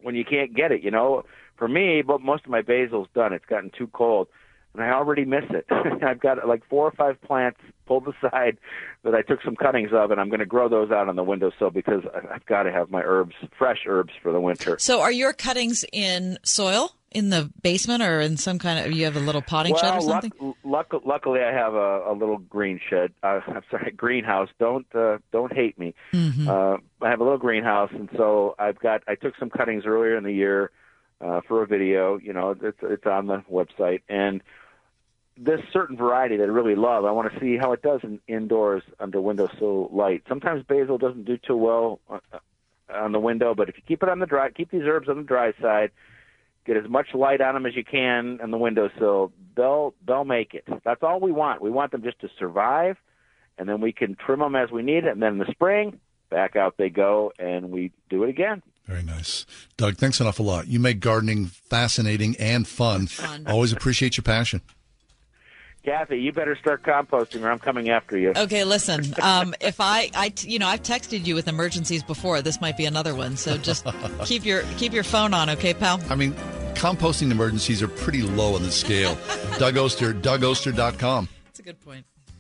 when 0.01 0.15
you 0.15 0.23
can't 0.25 0.53
get 0.55 0.71
it 0.71 0.81
you 0.83 0.91
know? 0.91 1.23
For 1.57 1.67
me 1.67 2.01
but 2.01 2.21
most 2.21 2.45
of 2.45 2.51
my 2.51 2.61
basil's 2.61 3.07
done. 3.13 3.33
It's 3.33 3.45
gotten 3.45 3.69
too 3.77 3.87
cold 3.87 4.27
and 4.73 4.83
I 4.83 4.91
already 4.91 5.25
miss 5.25 5.45
it. 5.49 5.65
I've 6.03 6.19
got 6.19 6.45
like 6.47 6.63
four 6.69 6.85
or 6.85 6.91
five 6.91 7.21
plants 7.21 7.59
pulled 7.85 8.07
aside 8.07 8.57
that 9.03 9.15
I 9.15 9.21
took 9.21 9.41
some 9.41 9.55
cuttings 9.55 9.89
of, 9.93 10.11
and 10.11 10.21
I'm 10.21 10.29
going 10.29 10.39
to 10.39 10.45
grow 10.45 10.69
those 10.69 10.91
out 10.91 11.09
on 11.09 11.15
the 11.15 11.23
windowsill 11.23 11.71
because 11.71 12.03
I've 12.31 12.45
got 12.45 12.63
to 12.63 12.71
have 12.71 12.91
my 12.91 13.01
herbs, 13.03 13.35
fresh 13.57 13.79
herbs 13.87 14.13
for 14.21 14.31
the 14.31 14.39
winter. 14.39 14.77
So, 14.79 15.01
are 15.01 15.11
your 15.11 15.33
cuttings 15.33 15.83
in 15.91 16.37
soil 16.43 16.91
in 17.11 17.31
the 17.31 17.51
basement 17.63 18.03
or 18.03 18.21
in 18.21 18.37
some 18.37 18.59
kind 18.59 18.85
of? 18.85 18.91
You 18.91 19.05
have 19.05 19.15
a 19.15 19.21
little 19.21 19.41
potting 19.41 19.75
shed 19.75 19.95
or 19.95 19.97
well, 19.99 20.07
luck, 20.07 20.21
something? 20.23 20.55
luck, 20.63 20.93
luckily, 21.03 21.41
I 21.41 21.51
have 21.51 21.73
a, 21.73 22.11
a 22.11 22.13
little 22.13 22.37
green 22.37 22.79
shed. 22.89 23.11
Uh, 23.23 23.39
I'm 23.47 23.63
sorry, 23.71 23.91
greenhouse. 23.91 24.49
Don't 24.59 24.85
uh, 24.93 25.17
don't 25.31 25.51
hate 25.51 25.79
me. 25.79 25.95
Mm-hmm. 26.13 26.47
Uh, 26.47 26.77
I 27.01 27.09
have 27.09 27.21
a 27.21 27.23
little 27.23 27.39
greenhouse, 27.39 27.91
and 27.91 28.09
so 28.15 28.55
I've 28.59 28.79
got. 28.79 29.01
I 29.07 29.15
took 29.15 29.35
some 29.37 29.49
cuttings 29.49 29.85
earlier 29.87 30.15
in 30.15 30.23
the 30.23 30.33
year 30.33 30.71
uh, 31.21 31.41
for 31.47 31.63
a 31.63 31.67
video. 31.67 32.17
You 32.17 32.33
know, 32.33 32.55
it's 32.61 32.77
it's 32.81 33.05
on 33.05 33.27
the 33.27 33.43
website, 33.51 34.01
and 34.07 34.41
this 35.39 35.61
certain 35.71 35.95
variety 35.95 36.37
that 36.37 36.43
I 36.43 36.47
really 36.47 36.75
love. 36.75 37.05
I 37.05 37.11
want 37.11 37.33
to 37.33 37.39
see 37.39 37.57
how 37.57 37.71
it 37.71 37.81
does 37.81 38.01
in, 38.03 38.19
indoors 38.27 38.83
under 38.99 39.21
windowsill 39.21 39.89
light. 39.91 40.23
Sometimes 40.27 40.63
basil 40.63 40.97
doesn't 40.97 41.25
do 41.25 41.37
too 41.37 41.55
well 41.55 41.99
uh, 42.09 42.19
on 42.93 43.13
the 43.13 43.19
window, 43.19 43.55
but 43.55 43.69
if 43.69 43.77
you 43.77 43.83
keep 43.87 44.03
it 44.03 44.09
on 44.09 44.19
the 44.19 44.25
dry, 44.25 44.49
keep 44.51 44.69
these 44.69 44.83
herbs 44.83 45.07
on 45.07 45.17
the 45.17 45.23
dry 45.23 45.53
side, 45.61 45.91
get 46.65 46.75
as 46.75 46.89
much 46.89 47.13
light 47.13 47.39
on 47.39 47.53
them 47.53 47.65
as 47.65 47.75
you 47.75 47.85
can 47.85 48.39
on 48.41 48.51
the 48.51 48.57
windowsill, 48.57 49.31
they'll 49.55 49.93
they'll 50.05 50.25
make 50.25 50.53
it. 50.53 50.65
That's 50.83 51.03
all 51.03 51.19
we 51.21 51.31
want. 51.31 51.61
We 51.61 51.69
want 51.69 51.91
them 51.91 52.03
just 52.03 52.19
to 52.19 52.29
survive, 52.37 52.97
and 53.57 53.69
then 53.69 53.79
we 53.79 53.93
can 53.93 54.15
trim 54.15 54.39
them 54.39 54.55
as 54.55 54.71
we 54.71 54.81
need 54.81 55.05
it. 55.05 55.11
And 55.11 55.21
then 55.21 55.33
in 55.33 55.39
the 55.39 55.51
spring, 55.51 56.01
back 56.29 56.57
out 56.57 56.75
they 56.77 56.89
go, 56.89 57.31
and 57.39 57.71
we 57.71 57.93
do 58.09 58.23
it 58.23 58.29
again. 58.29 58.61
Very 58.85 59.03
nice. 59.03 59.45
Doug, 59.77 59.95
thanks 59.97 60.19
an 60.19 60.27
awful 60.27 60.45
lot. 60.45 60.67
You 60.67 60.79
make 60.79 60.99
gardening 60.99 61.45
fascinating 61.45 62.35
and 62.37 62.67
fun. 62.67 63.07
Always 63.47 63.71
appreciate 63.71 64.17
your 64.17 64.23
passion. 64.23 64.61
Kathy, 65.83 66.17
you 66.17 66.31
better 66.33 66.55
start 66.57 66.83
composting, 66.83 67.43
or 67.43 67.49
I'm 67.49 67.59
coming 67.59 67.89
after 67.89 68.17
you. 68.17 68.33
Okay, 68.35 68.63
listen. 68.63 69.03
Um, 69.21 69.53
if 69.59 69.79
I, 69.81 70.09
I, 70.15 70.33
you 70.39 70.59
know, 70.59 70.67
I've 70.67 70.81
texted 70.81 71.25
you 71.25 71.35
with 71.35 71.47
emergencies 71.47 72.03
before. 72.03 72.41
This 72.41 72.61
might 72.61 72.77
be 72.77 72.85
another 72.85 73.13
one. 73.13 73.37
So 73.37 73.57
just 73.57 73.85
keep 74.25 74.45
your 74.45 74.63
keep 74.77 74.93
your 74.93 75.03
phone 75.03 75.33
on, 75.33 75.49
okay, 75.51 75.73
pal? 75.73 75.99
I 76.09 76.15
mean, 76.15 76.33
composting 76.73 77.29
emergencies 77.31 77.83
are 77.83 77.87
pretty 77.87 78.21
low 78.21 78.55
on 78.55 78.63
the 78.63 78.71
scale. 78.71 79.17
Doug 79.59 79.77
Oster, 79.77 80.13
DougOster.com. 80.13 81.27
That's 81.45 81.59
a 81.59 81.63
good 81.63 81.79
point. 81.81 82.05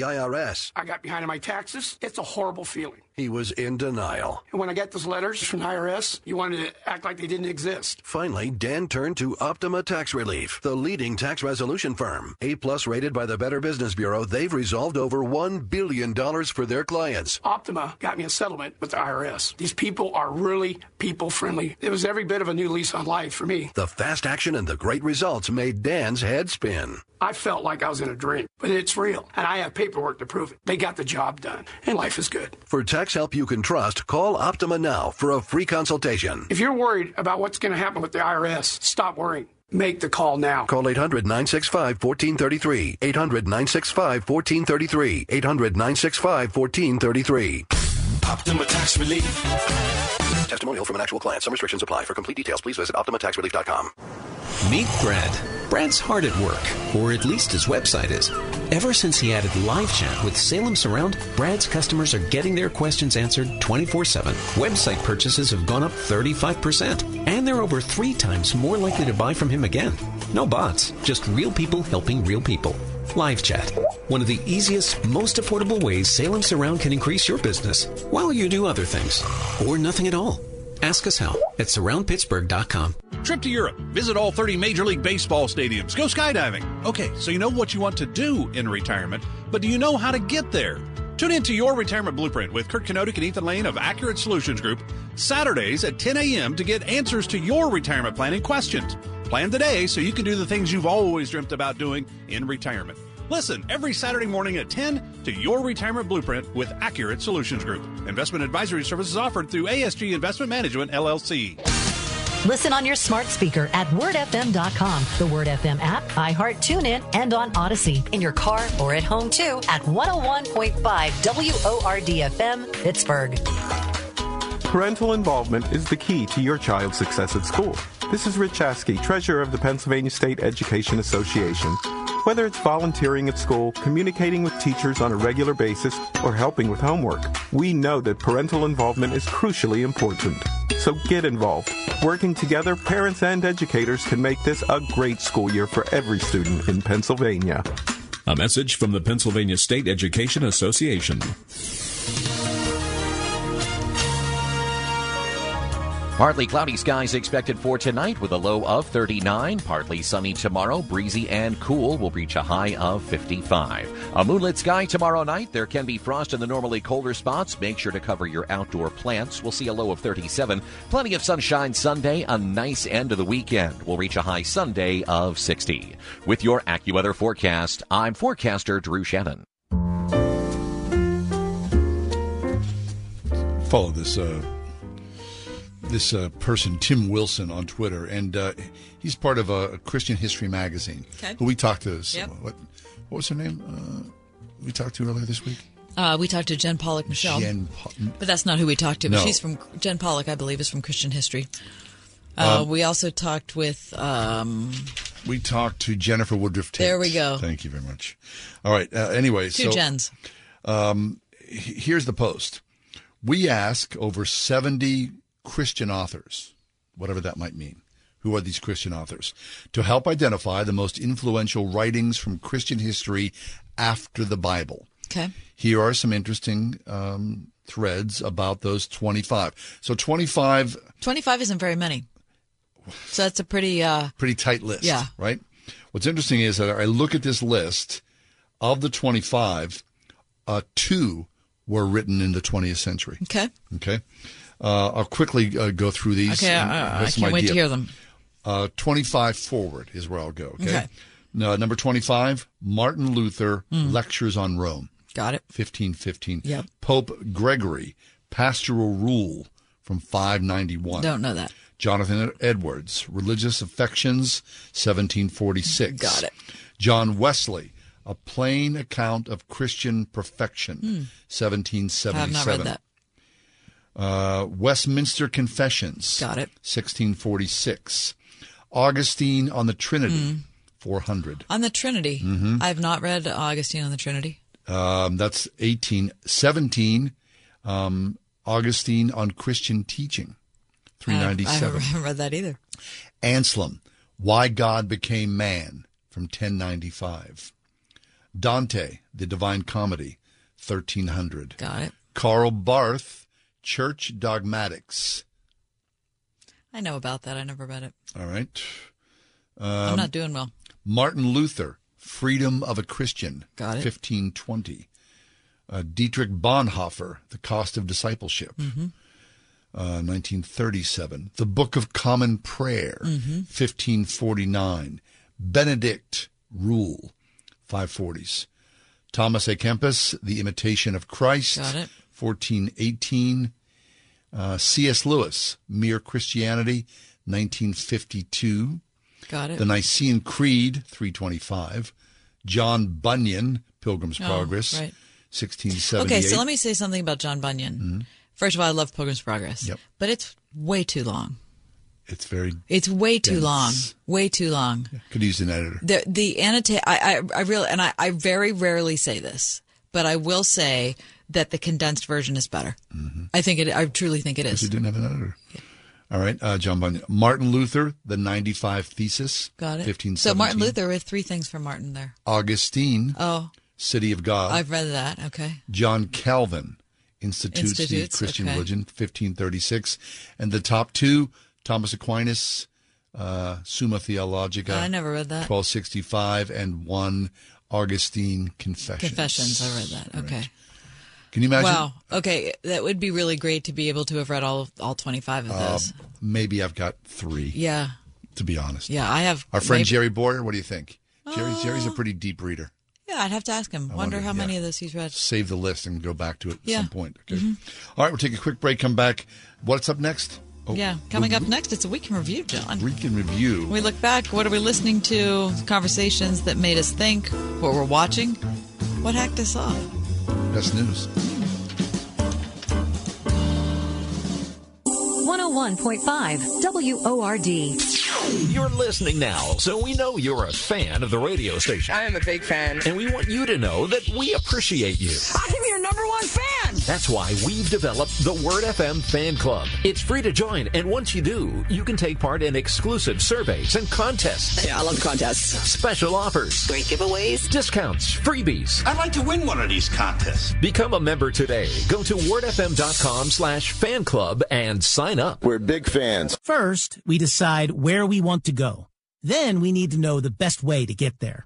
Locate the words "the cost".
317.30-317.76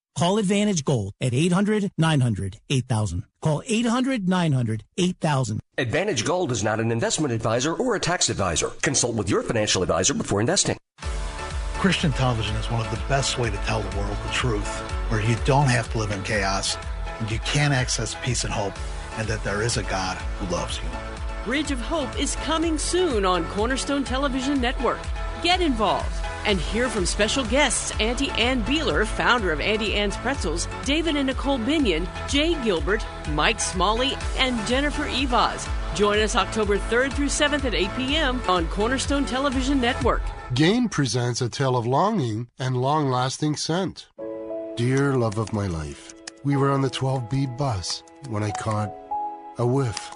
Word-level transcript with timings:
Call 0.17 0.37
Advantage 0.37 0.83
Gold 0.83 1.13
at 1.21 1.33
800 1.33 1.91
900 1.97 2.59
8000. 2.69 3.23
Call 3.41 3.63
800 3.65 4.27
900 4.27 4.83
8000. 4.97 5.59
Advantage 5.77 6.25
Gold 6.25 6.51
is 6.51 6.63
not 6.63 6.79
an 6.79 6.91
investment 6.91 7.33
advisor 7.33 7.73
or 7.73 7.95
a 7.95 7.99
tax 7.99 8.29
advisor. 8.29 8.69
Consult 8.81 9.15
with 9.15 9.29
your 9.29 9.41
financial 9.41 9.81
advisor 9.81 10.13
before 10.13 10.41
investing. 10.41 10.77
Christian 11.79 12.11
television 12.11 12.55
is 12.57 12.69
one 12.69 12.85
of 12.85 12.91
the 12.91 13.01
best 13.07 13.39
way 13.39 13.49
to 13.49 13.57
tell 13.57 13.81
the 13.81 13.97
world 13.97 14.17
the 14.25 14.31
truth, 14.31 14.69
where 15.09 15.21
you 15.21 15.35
don't 15.45 15.67
have 15.67 15.91
to 15.93 15.97
live 15.97 16.11
in 16.11 16.21
chaos 16.21 16.77
and 17.19 17.31
you 17.31 17.39
can 17.39 17.71
access 17.71 18.15
peace 18.23 18.43
and 18.43 18.53
hope, 18.53 18.73
and 19.17 19.27
that 19.27 19.43
there 19.43 19.61
is 19.61 19.77
a 19.77 19.83
God 19.83 20.17
who 20.17 20.53
loves 20.53 20.77
you. 20.77 20.89
Bridge 21.45 21.71
of 21.71 21.79
Hope 21.79 22.19
is 22.19 22.35
coming 22.37 22.77
soon 22.77 23.25
on 23.25 23.45
Cornerstone 23.49 24.03
Television 24.03 24.59
Network. 24.61 24.99
Get 25.43 25.59
involved 25.59 26.11
and 26.45 26.59
hear 26.59 26.87
from 26.87 27.05
special 27.05 27.43
guests 27.45 27.91
Auntie 27.99 28.29
Anne 28.31 28.63
Beiler, 28.63 29.05
founder 29.05 29.51
of 29.51 29.59
Auntie 29.59 29.95
Anne's 29.95 30.17
Pretzels, 30.17 30.67
David 30.85 31.15
and 31.15 31.27
Nicole 31.27 31.57
Binion, 31.57 32.07
Jay 32.29 32.61
Gilbert, 32.63 33.05
Mike 33.29 33.59
Smalley, 33.59 34.13
and 34.37 34.65
Jennifer 34.67 35.05
Eivaz. 35.05 35.67
Join 35.95 36.19
us 36.19 36.35
October 36.35 36.77
3rd 36.77 37.13
through 37.13 37.27
7th 37.27 37.65
at 37.65 37.73
8 37.73 37.89
p.m. 37.95 38.41
on 38.47 38.67
Cornerstone 38.67 39.25
Television 39.25 39.81
Network. 39.81 40.21
Gain 40.53 40.89
presents 40.89 41.41
a 41.41 41.49
tale 41.49 41.75
of 41.75 41.87
longing 41.87 42.47
and 42.59 42.77
long 42.77 43.09
lasting 43.09 43.55
scent. 43.55 44.07
Dear 44.75 45.15
love 45.15 45.37
of 45.37 45.53
my 45.53 45.67
life, 45.67 46.13
we 46.43 46.55
were 46.55 46.71
on 46.71 46.81
the 46.81 46.89
12B 46.89 47.57
bus 47.57 48.03
when 48.29 48.43
I 48.43 48.51
caught 48.51 48.93
a 49.57 49.65
whiff. 49.65 50.11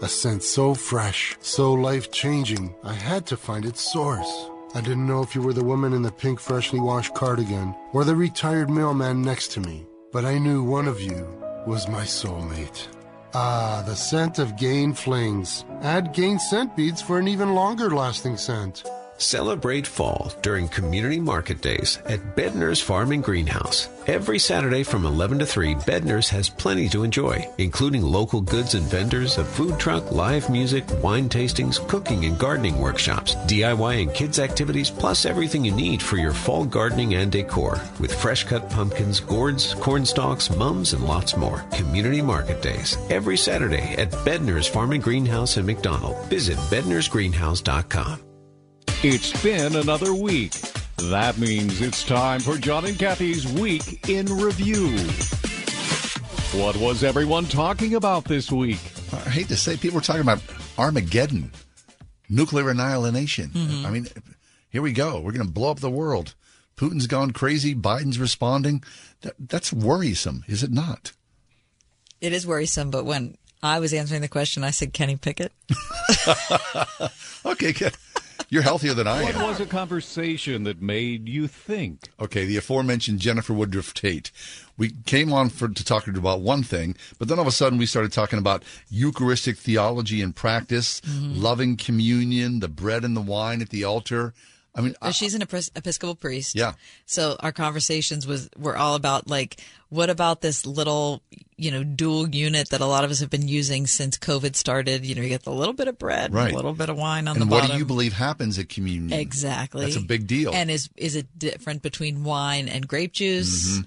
A 0.00 0.08
scent 0.08 0.44
so 0.44 0.74
fresh, 0.74 1.36
so 1.40 1.72
life 1.72 2.12
changing, 2.12 2.72
I 2.84 2.92
had 2.92 3.26
to 3.26 3.36
find 3.36 3.64
its 3.64 3.80
source. 3.80 4.48
I 4.72 4.80
didn't 4.80 5.08
know 5.08 5.22
if 5.22 5.34
you 5.34 5.42
were 5.42 5.52
the 5.52 5.64
woman 5.64 5.92
in 5.92 6.02
the 6.02 6.12
pink 6.12 6.38
freshly 6.38 6.78
washed 6.78 7.14
cardigan 7.14 7.74
or 7.92 8.04
the 8.04 8.14
retired 8.14 8.70
mailman 8.70 9.22
next 9.22 9.48
to 9.52 9.60
me, 9.60 9.86
but 10.12 10.24
I 10.24 10.38
knew 10.38 10.62
one 10.62 10.86
of 10.86 11.00
you 11.00 11.26
was 11.66 11.88
my 11.88 12.02
soulmate. 12.02 12.86
Ah, 13.34 13.82
the 13.84 13.96
scent 13.96 14.38
of 14.38 14.56
Gain 14.56 14.94
Flings. 14.94 15.64
Add 15.82 16.14
Gain 16.14 16.38
scent 16.38 16.76
beads 16.76 17.02
for 17.02 17.18
an 17.18 17.26
even 17.26 17.56
longer 17.56 17.90
lasting 17.90 18.36
scent. 18.36 18.84
Celebrate 19.18 19.84
fall 19.84 20.32
during 20.42 20.68
Community 20.68 21.18
Market 21.18 21.60
Days 21.60 21.98
at 22.06 22.36
Bedner's 22.36 22.80
Farm 22.80 23.10
and 23.10 23.22
Greenhouse. 23.22 23.88
Every 24.06 24.38
Saturday 24.38 24.84
from 24.84 25.04
11 25.04 25.40
to 25.40 25.46
3, 25.46 25.74
Bedner's 25.74 26.30
has 26.30 26.48
plenty 26.48 26.88
to 26.90 27.02
enjoy, 27.02 27.46
including 27.58 28.02
local 28.02 28.40
goods 28.40 28.74
and 28.74 28.86
vendors, 28.86 29.36
a 29.36 29.44
food 29.44 29.78
truck, 29.80 30.12
live 30.12 30.48
music, 30.48 30.84
wine 31.02 31.28
tastings, 31.28 31.76
cooking 31.88 32.26
and 32.26 32.38
gardening 32.38 32.78
workshops, 32.78 33.34
DIY 33.46 34.02
and 34.02 34.14
kids 34.14 34.38
activities, 34.38 34.88
plus 34.88 35.26
everything 35.26 35.64
you 35.64 35.72
need 35.72 36.00
for 36.00 36.16
your 36.16 36.32
fall 36.32 36.64
gardening 36.64 37.16
and 37.16 37.32
decor, 37.32 37.80
with 37.98 38.14
fresh 38.14 38.44
cut 38.44 38.70
pumpkins, 38.70 39.18
gourds, 39.18 39.74
corn 39.74 40.06
stalks, 40.06 40.48
mums, 40.48 40.92
and 40.92 41.04
lots 41.04 41.36
more. 41.36 41.64
Community 41.72 42.22
Market 42.22 42.62
Days, 42.62 42.96
every 43.10 43.36
Saturday 43.36 43.94
at 43.98 44.12
Bedner's 44.24 44.68
Farm 44.68 44.92
and 44.92 45.02
Greenhouse 45.02 45.56
in 45.56 45.66
McDonald. 45.66 46.16
Visit 46.26 46.56
bednersgreenhouse.com. 46.70 48.27
It's 49.04 49.40
been 49.44 49.76
another 49.76 50.12
week. 50.12 50.50
That 50.96 51.38
means 51.38 51.80
it's 51.80 52.02
time 52.02 52.40
for 52.40 52.56
John 52.56 52.84
and 52.84 52.98
Kathy's 52.98 53.46
Week 53.46 54.08
in 54.08 54.26
Review. 54.26 54.88
What 56.60 56.76
was 56.78 57.04
everyone 57.04 57.44
talking 57.44 57.94
about 57.94 58.24
this 58.24 58.50
week? 58.50 58.80
I 59.12 59.30
hate 59.30 59.46
to 59.48 59.56
say, 59.56 59.76
people 59.76 59.98
were 59.98 60.04
talking 60.04 60.22
about 60.22 60.42
Armageddon, 60.76 61.52
nuclear 62.28 62.70
annihilation. 62.70 63.50
Mm-hmm. 63.50 63.86
I 63.86 63.90
mean, 63.90 64.08
here 64.68 64.82
we 64.82 64.90
go. 64.90 65.20
We're 65.20 65.30
going 65.30 65.46
to 65.46 65.52
blow 65.52 65.70
up 65.70 65.78
the 65.78 65.88
world. 65.90 66.34
Putin's 66.76 67.06
gone 67.06 67.30
crazy. 67.30 67.76
Biden's 67.76 68.18
responding. 68.18 68.82
That, 69.20 69.34
that's 69.38 69.72
worrisome, 69.72 70.42
is 70.48 70.64
it 70.64 70.72
not? 70.72 71.12
It 72.20 72.32
is 72.32 72.48
worrisome, 72.48 72.90
but 72.90 73.04
when 73.04 73.36
I 73.62 73.78
was 73.78 73.94
answering 73.94 74.22
the 74.22 74.28
question, 74.28 74.64
I 74.64 74.72
said 74.72 74.92
Kenny 74.92 75.14
Pickett. 75.14 75.52
okay, 77.46 77.72
good. 77.72 77.94
You're 78.50 78.62
healthier 78.62 78.94
than 78.94 79.06
I 79.06 79.22
am. 79.24 79.34
What 79.36 79.48
was 79.48 79.60
a 79.60 79.66
conversation 79.66 80.64
that 80.64 80.80
made 80.80 81.28
you 81.28 81.46
think? 81.48 82.08
Okay, 82.18 82.46
the 82.46 82.56
aforementioned 82.56 83.18
Jennifer 83.20 83.52
Woodruff 83.52 83.92
Tate. 83.92 84.30
We 84.78 84.92
came 85.04 85.32
on 85.34 85.50
for 85.50 85.68
to 85.68 85.84
talk 85.84 86.04
to 86.04 86.12
her 86.12 86.18
about 86.18 86.40
one 86.40 86.62
thing, 86.62 86.96
but 87.18 87.28
then 87.28 87.38
all 87.38 87.42
of 87.42 87.48
a 87.48 87.52
sudden 87.52 87.78
we 87.78 87.84
started 87.84 88.10
talking 88.12 88.38
about 88.38 88.62
Eucharistic 88.90 89.58
theology 89.58 90.22
and 90.22 90.34
practice, 90.34 91.02
Mhm. 91.02 91.40
loving 91.42 91.76
communion, 91.76 92.60
the 92.60 92.68
bread 92.68 93.04
and 93.04 93.14
the 93.14 93.20
wine 93.20 93.60
at 93.60 93.68
the 93.68 93.84
altar. 93.84 94.32
I 94.78 94.80
mean, 94.80 94.94
She's 95.12 95.34
an 95.34 95.42
Episcopal 95.42 96.14
priest. 96.14 96.54
Yeah. 96.54 96.74
So 97.04 97.36
our 97.40 97.50
conversations 97.52 98.26
was 98.26 98.48
were 98.56 98.76
all 98.76 98.94
about 98.94 99.28
like, 99.28 99.60
what 99.88 100.08
about 100.08 100.40
this 100.40 100.64
little, 100.64 101.20
you 101.56 101.70
know, 101.72 101.82
dual 101.82 102.28
unit 102.28 102.68
that 102.70 102.80
a 102.80 102.86
lot 102.86 103.02
of 103.04 103.10
us 103.10 103.18
have 103.20 103.30
been 103.30 103.48
using 103.48 103.86
since 103.88 104.16
COVID 104.16 104.54
started? 104.54 105.04
You 105.04 105.14
know, 105.16 105.22
you 105.22 105.28
get 105.30 105.42
the 105.42 105.50
little 105.52 105.74
bit 105.74 105.88
of 105.88 105.98
bread, 105.98 106.32
Right. 106.32 106.52
a 106.52 106.56
little 106.56 106.74
bit 106.74 106.88
of 106.90 106.96
wine 106.96 107.26
on 107.26 107.36
and 107.36 107.42
the 107.42 107.46
what 107.52 107.62
bottom. 107.62 107.74
do 107.76 107.78
you 107.80 107.84
believe 107.84 108.12
happens 108.12 108.58
at 108.58 108.68
communion? 108.68 109.18
Exactly. 109.18 109.84
That's 109.84 109.96
a 109.96 110.00
big 110.00 110.26
deal. 110.26 110.54
And 110.54 110.70
is 110.70 110.88
is 110.96 111.16
it 111.16 111.36
different 111.38 111.82
between 111.82 112.22
wine 112.22 112.68
and 112.68 112.86
grape 112.86 113.12
juice, 113.14 113.78
Mhm. 113.78 113.86